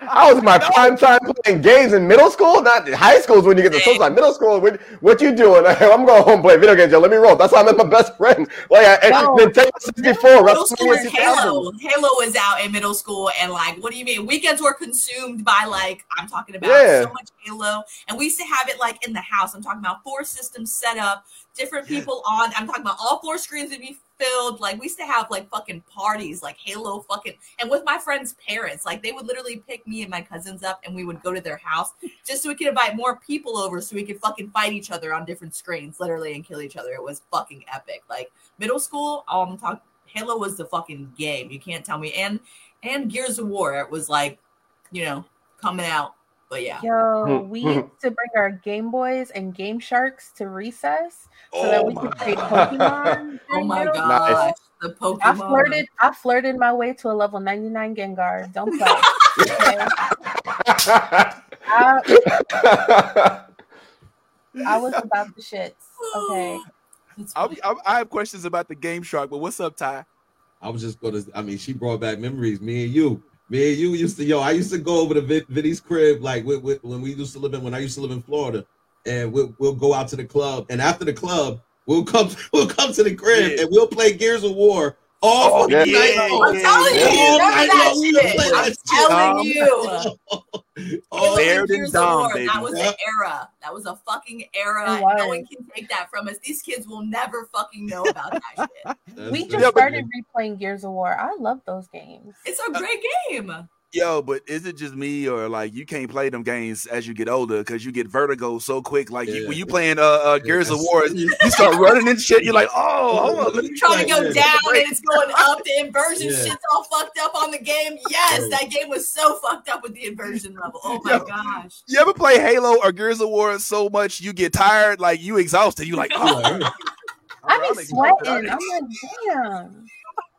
I 0.00 0.32
was 0.32 0.42
my 0.42 0.58
prime 0.58 0.96
time 0.96 1.20
playing 1.44 1.62
games 1.62 1.92
in 1.92 2.06
middle 2.06 2.30
school, 2.30 2.62
not 2.62 2.88
high 2.88 3.20
school. 3.20 3.38
is 3.38 3.44
when 3.44 3.56
you 3.56 3.62
get 3.62 3.72
to 3.72 3.80
social 3.80 4.00
life. 4.00 4.12
Middle 4.12 4.32
school, 4.32 4.60
what, 4.60 4.80
what 5.00 5.20
you 5.20 5.34
doing? 5.34 5.64
I'm 5.80 6.06
going 6.06 6.22
home 6.22 6.34
and 6.34 6.42
play 6.42 6.56
video 6.56 6.74
games. 6.74 6.92
Yo, 6.92 6.98
let 7.00 7.10
me 7.10 7.16
roll. 7.16 7.36
That's 7.36 7.54
how 7.54 7.60
I 7.62 7.64
met 7.64 7.76
my 7.76 7.84
best 7.84 8.16
friend. 8.16 8.48
Like 8.70 9.02
I, 9.02 9.10
No. 9.10 9.36
Nintendo 9.36 9.70
64, 9.80 10.44
Middle 10.44 10.66
school 10.66 10.92
is 10.92 11.06
Halo. 11.10 11.72
Halo 11.72 12.08
was 12.18 12.36
out 12.36 12.64
in 12.64 12.72
middle 12.72 12.94
school, 12.94 13.30
and 13.40 13.52
like, 13.52 13.82
what 13.82 13.92
do 13.92 13.98
you 13.98 14.04
mean? 14.04 14.26
Weekends 14.26 14.62
were 14.62 14.74
consumed 14.74 15.44
by 15.44 15.64
like, 15.68 16.04
I'm 16.16 16.28
talking 16.28 16.56
about 16.56 16.70
Yeah. 16.70 17.02
so 17.02 17.12
much 17.12 17.28
Halo, 17.44 17.82
and 18.08 18.16
we 18.18 18.24
used 18.24 18.38
to 18.38 18.46
have 18.46 18.68
it 18.68 18.78
like 18.80 19.06
in 19.06 19.12
the 19.12 19.20
house. 19.20 19.54
I'm 19.54 19.62
talking 19.62 19.80
about 19.80 20.02
four 20.02 20.24
systems 20.24 20.72
set 20.72 20.98
up, 20.98 21.26
different 21.54 21.86
people 21.86 22.22
on. 22.26 22.52
I'm 22.56 22.66
talking 22.66 22.82
about 22.82 22.96
all 23.00 23.20
four 23.20 23.38
screens 23.38 23.70
would 23.70 23.80
be 23.80 23.98
filled. 24.18 24.60
Like 24.60 24.78
we 24.78 24.84
used 24.84 24.98
to 24.98 25.04
have 25.04 25.30
like 25.30 25.48
fucking 25.48 25.82
parties, 25.82 26.42
like 26.42 26.56
Halo 26.58 27.00
fucking, 27.00 27.34
and 27.58 27.70
with 27.70 27.84
my 27.84 27.98
friends' 27.98 28.34
parents, 28.46 28.84
like 28.84 29.02
they 29.02 29.12
would 29.12 29.26
literally 29.26 29.62
pick 29.68 29.86
me 29.86 30.02
and 30.02 30.10
my 30.10 30.20
cousins 30.20 30.62
up, 30.62 30.80
and 30.84 30.94
we 30.94 31.04
would 31.04 31.22
go 31.22 31.32
to 31.32 31.40
their 31.40 31.58
house 31.58 31.92
just 32.26 32.42
so 32.42 32.48
we 32.48 32.54
could 32.54 32.68
invite 32.68 32.96
more 32.96 33.16
people 33.16 33.56
over, 33.58 33.80
so 33.80 33.96
we 33.96 34.04
could 34.04 34.20
fucking 34.20 34.50
fight 34.50 34.72
each 34.72 34.90
other 34.90 35.14
on 35.14 35.24
different 35.24 35.54
screens, 35.54 36.00
literally, 36.00 36.34
and 36.34 36.44
kill 36.44 36.60
each 36.60 36.76
other. 36.76 36.92
It 36.92 37.02
was 37.02 37.22
fucking 37.30 37.64
epic. 37.72 38.02
Like 38.08 38.30
middle 38.58 38.78
school, 38.78 39.24
um, 39.28 39.36
all 39.36 39.42
I'm 39.50 39.58
talking. 39.58 39.80
Halo 40.06 40.38
was 40.38 40.56
the 40.56 40.64
fucking 40.64 41.12
game. 41.18 41.50
You 41.50 41.60
can't 41.60 41.84
tell 41.84 41.98
me. 41.98 42.12
And 42.14 42.40
and 42.82 43.10
Gears 43.10 43.38
of 43.38 43.48
War, 43.48 43.78
it 43.80 43.90
was 43.90 44.08
like, 44.08 44.38
you 44.92 45.04
know, 45.04 45.24
coming 45.60 45.86
out. 45.86 46.14
But 46.48 46.62
yeah. 46.62 46.80
Yo, 46.82 47.40
we 47.50 47.60
used 47.60 48.00
to 48.00 48.10
bring 48.10 48.30
our 48.36 48.50
Game 48.50 48.90
Boys 48.90 49.30
and 49.30 49.54
Game 49.54 49.78
Sharks 49.78 50.30
to 50.36 50.48
recess 50.48 51.28
so 51.62 51.70
that 51.70 51.80
Oh 51.80 51.84
we 51.84 51.94
my 51.94 52.00
could 52.02 52.12
play 52.16 52.34
God. 52.36 52.70
Pokemon. 52.70 53.40
Oh 53.52 53.64
my 53.64 53.78
middle 53.84 53.94
school. 53.94 54.08
gosh. 54.08 54.54
The 54.82 54.88
Pokemon. 54.90 55.18
I 55.22 55.34
flirted. 55.34 55.86
I 56.00 56.12
flirted 56.14 56.56
my 56.56 56.72
way 56.72 56.92
to 56.94 57.10
a 57.10 57.14
level 57.14 57.40
99 57.40 57.94
Gengar. 57.96 58.52
Don't 58.52 58.76
play. 58.78 58.88
Okay? 59.40 59.86
I, 61.68 63.44
I 64.66 64.78
was 64.78 64.94
about 64.96 65.34
the 65.34 65.42
shits. 65.42 65.74
Okay. 66.16 66.58
I'll. 67.36 67.50
I'll, 67.64 67.80
I 67.86 67.98
have 67.98 68.10
questions 68.10 68.44
about 68.44 68.68
the 68.68 68.74
Game 68.74 69.02
Shark, 69.02 69.30
but 69.30 69.38
what's 69.38 69.58
up, 69.60 69.76
Ty? 69.76 70.04
I 70.60 70.68
was 70.68 70.82
just 70.82 71.00
gonna. 71.00 71.22
I 71.34 71.42
mean, 71.42 71.58
she 71.58 71.72
brought 71.72 72.00
back 72.00 72.18
memories. 72.18 72.60
Me 72.60 72.84
and 72.84 72.92
you, 72.94 73.22
me 73.48 73.70
and 73.70 73.78
you 73.78 73.90
used 73.94 74.16
to. 74.18 74.24
Yo, 74.24 74.40
I 74.40 74.50
used 74.52 74.70
to 74.72 74.78
go 74.78 75.00
over 75.00 75.14
to 75.14 75.20
Vin, 75.22 75.42
Vinny's 75.48 75.80
crib, 75.80 76.22
like 76.22 76.44
with, 76.44 76.62
with, 76.62 76.82
when 76.84 77.00
we 77.00 77.14
used 77.14 77.32
to 77.32 77.38
live 77.38 77.54
in 77.54 77.62
when 77.62 77.74
I 77.74 77.78
used 77.78 77.94
to 77.94 78.00
live 78.02 78.10
in 78.10 78.22
Florida, 78.22 78.66
and 79.06 79.32
we'll, 79.32 79.54
we'll 79.58 79.74
go 79.74 79.94
out 79.94 80.08
to 80.08 80.16
the 80.16 80.24
club, 80.24 80.66
and 80.70 80.80
after 80.80 81.04
the 81.04 81.12
club, 81.12 81.60
we'll 81.86 82.04
come 82.04 82.30
we'll 82.52 82.66
come 82.68 82.92
to 82.92 83.02
the 83.02 83.14
crib, 83.14 83.52
Yeah. 83.52 83.62
and 83.62 83.68
we'll 83.70 83.86
play 83.88 84.12
Gears 84.12 84.44
of 84.44 84.52
War 84.54 84.96
all 85.22 85.62
Oh, 85.64 85.68
fucking 85.68 85.92
yeah. 85.92 85.98
night 85.98 86.14
Yeah, 86.14 86.28
long. 86.30 86.42
I'm 86.56 86.60
telling 86.62 86.94
you, 86.94 87.00
Yeah. 87.00 87.12
you 87.12 87.20
All 87.20 87.38
remember 87.38 87.56
night 87.56 87.68
that 87.72 87.92
long, 87.94 88.04
shit. 88.04 88.36
play 88.36 88.50
I'm 88.54 88.74
telling 89.08 89.38
Um, 89.38 89.46
you. 89.46 90.52
Oh, 91.10 91.36
Baird 91.36 91.62
and 91.62 91.70
and 91.70 91.78
Gears 91.78 91.92
Dom, 91.92 92.12
of 92.12 92.18
War, 92.20 92.34
baby. 92.34 92.46
that 92.48 92.62
was 92.62 92.78
Yeah. 92.78 92.90
the 92.90 92.96
era. 93.24 93.48
That 93.62 93.72
was 93.72 93.86
a 93.86 93.96
fucking 94.06 94.44
era. 94.54 94.96
It 94.98 95.16
No 95.16 95.28
one 95.28 95.46
can 95.46 95.66
take 95.74 95.88
that 95.88 96.10
from 96.10 96.28
us. 96.28 96.36
These 96.44 96.60
kids 96.60 96.86
will 96.86 97.02
never 97.02 97.48
fucking 97.52 97.86
know 97.86 98.04
about 98.04 98.32
that 98.32 98.68
shit. 98.84 98.96
We 99.32 99.46
just 99.48 99.66
started 99.68 100.04
replaying 100.14 100.58
Gears 100.58 100.84
of 100.84 100.90
War. 100.92 101.16
I 101.18 101.34
love 101.38 101.60
those 101.66 101.88
games. 101.88 102.34
It's 102.44 102.60
a 102.60 102.70
great 102.70 103.02
game. 103.30 103.50
Yo, 103.92 104.20
but 104.20 104.42
is 104.46 104.66
it 104.66 104.76
just 104.76 104.94
me 104.94 105.28
or 105.28 105.48
like 105.48 105.72
you 105.72 105.86
can't 105.86 106.10
play 106.10 106.28
them 106.28 106.42
games 106.42 106.86
as 106.86 107.06
you 107.06 107.14
get 107.14 107.28
older 107.28 107.58
because 107.58 107.84
you 107.84 107.92
get 107.92 108.06
vertigo 108.08 108.58
so 108.58 108.82
quick? 108.82 109.10
Like 109.10 109.28
you, 109.28 109.48
when 109.48 109.56
you 109.56 109.64
playing 109.64 109.98
uh, 109.98 110.02
uh 110.02 110.38
Gears 110.38 110.68
of 110.70 110.78
War, 110.80 111.06
you 111.06 111.30
start 111.48 111.76
running 111.76 112.06
and 112.08 112.20
shit. 112.20 112.42
You're 112.44 112.52
like, 112.52 112.68
oh, 112.74 113.16
hold 113.16 113.38
on, 113.38 113.54
let 113.54 113.62
me 113.64 113.68
You're 113.70 113.78
trying 113.78 114.04
to 114.06 114.12
go 114.12 114.20
Yeah. 114.22 114.32
down 114.32 114.58
and 114.68 114.90
it's 114.90 115.00
going 115.00 115.30
up. 115.38 115.62
The 115.64 115.78
inversion 115.86 116.28
Yeah. 116.30 116.36
shit's 116.44 116.64
all 116.74 116.82
fucked 116.84 117.18
up 117.20 117.34
on 117.36 117.52
the 117.52 117.58
game. 117.58 117.96
Yes, 118.10 118.48
that 118.50 118.68
game 118.70 118.88
was 118.90 119.08
so 119.08 119.36
fucked 119.36 119.68
up 119.68 119.82
with 119.82 119.94
the 119.94 120.04
inversion 120.06 120.54
level. 120.60 120.80
Oh 120.84 121.00
my 121.04 121.12
Yo. 121.12 121.24
gosh. 121.24 121.82
You 121.86 121.98
ever 122.00 122.12
play 122.12 122.38
Halo 122.40 122.78
or 122.82 122.92
Gears 122.92 123.20
of 123.20 123.28
War 123.30 123.58
so 123.60 123.88
much 123.88 124.20
you 124.20 124.32
get 124.32 124.52
tired, 124.52 125.00
like 125.00 125.22
you 125.22 125.38
exhausted? 125.38 125.86
You 125.86 125.96
like, 125.96 126.10
oh, 126.16 126.58
Yeah. 126.58 126.70
I 127.44 127.66
I'm 127.70 127.76
be 127.76 127.84
sweating. 127.84 128.50
I'm 128.50 128.58
like, 128.68 128.82
damn. 129.24 129.86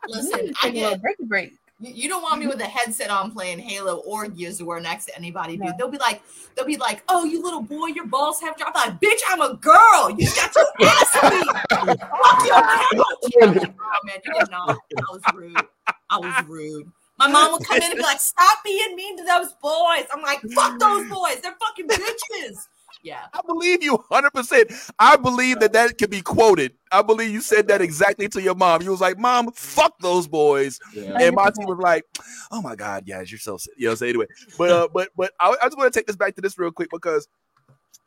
Listen, 0.09 0.31
Listen, 0.31 0.53
I 0.61 0.69
take 0.69 0.71
a 0.75 0.89
get 0.91 1.01
break 1.01 1.17
break. 1.19 1.53
You 1.79 2.09
don't 2.09 2.23
want 2.23 2.39
me 2.39 2.47
with 2.47 2.59
a 2.59 2.63
mm-hmm. 2.63 2.71
headset 2.71 3.09
on 3.09 3.31
playing 3.31 3.59
Halo 3.59 3.97
or 3.97 4.27
Gears 4.27 4.59
of 4.59 4.65
War 4.65 4.79
next 4.79 5.05
to 5.05 5.15
anybody, 5.15 5.57
dude. 5.57 5.77
They'll 5.77 5.89
be 5.89 5.99
like, 5.99 6.23
they'll 6.55 6.65
be 6.65 6.77
like, 6.77 7.03
oh, 7.07 7.23
you 7.23 7.43
little 7.43 7.61
boy, 7.61 7.87
your 7.87 8.07
balls 8.07 8.41
have 8.41 8.57
dropped. 8.57 8.75
I'm 8.75 8.91
like, 8.91 9.01
bitch, 9.01 9.19
I'm 9.29 9.41
a 9.41 9.55
girl. 9.55 10.09
You 10.17 10.27
got 10.35 10.55
your 10.55 10.89
ass 10.89 11.17
beat. 11.29 11.47
Fuck 11.69 12.45
your 12.45 12.61
couch. 12.61 13.73
Oh 13.79 13.99
man, 14.03 14.17
you 14.25 14.33
did 14.39 14.49
not. 14.49 14.69
I 14.69 15.11
was 15.11 15.21
rude. 15.33 15.61
I 16.09 16.17
was 16.17 16.47
rude. 16.47 16.91
My 17.19 17.27
mom 17.27 17.51
would 17.51 17.65
come 17.65 17.77
in 17.77 17.83
and 17.83 17.95
be 17.95 18.01
like, 18.01 18.19
stop 18.19 18.63
being 18.63 18.95
mean 18.95 19.17
to 19.17 19.23
those 19.23 19.53
boys. 19.61 20.05
I'm 20.13 20.21
like, 20.21 20.39
fuck 20.53 20.79
those 20.79 21.09
boys. 21.09 21.41
They're 21.41 21.55
fucking 21.59 21.87
bitches. 21.87 22.67
Yeah. 23.03 23.25
I 23.33 23.41
believe 23.45 23.83
you 23.83 23.97
100%. 24.11 24.91
I 24.99 25.15
believe 25.15 25.59
that 25.59 25.73
that 25.73 25.97
could 25.97 26.09
be 26.09 26.21
quoted. 26.21 26.73
I 26.91 27.01
believe 27.01 27.31
you 27.31 27.41
said 27.41 27.67
that 27.67 27.81
exactly 27.81 28.27
to 28.29 28.41
your 28.41 28.55
mom. 28.55 28.81
You 28.81 28.91
was 28.91 29.01
like, 29.01 29.17
Mom, 29.17 29.51
fuck 29.53 29.93
those 29.99 30.27
boys. 30.27 30.79
Yeah. 30.93 31.17
And 31.19 31.35
Monty 31.35 31.65
was 31.65 31.77
like, 31.79 32.03
"Oh 32.51 32.61
my 32.61 32.75
God, 32.75 33.03
yes, 33.05 33.31
you're 33.31 33.39
so 33.39 33.57
sick." 33.57 33.73
You 33.77 33.89
know. 33.89 33.95
So 33.95 34.05
anyway, 34.05 34.25
but 34.57 34.69
uh, 34.71 34.87
but 34.93 35.09
but 35.15 35.31
I, 35.39 35.55
I 35.61 35.65
just 35.65 35.77
want 35.77 35.91
to 35.93 35.97
take 35.99 36.07
this 36.07 36.15
back 36.15 36.35
to 36.35 36.41
this 36.41 36.57
real 36.57 36.71
quick 36.71 36.89
because 36.91 37.27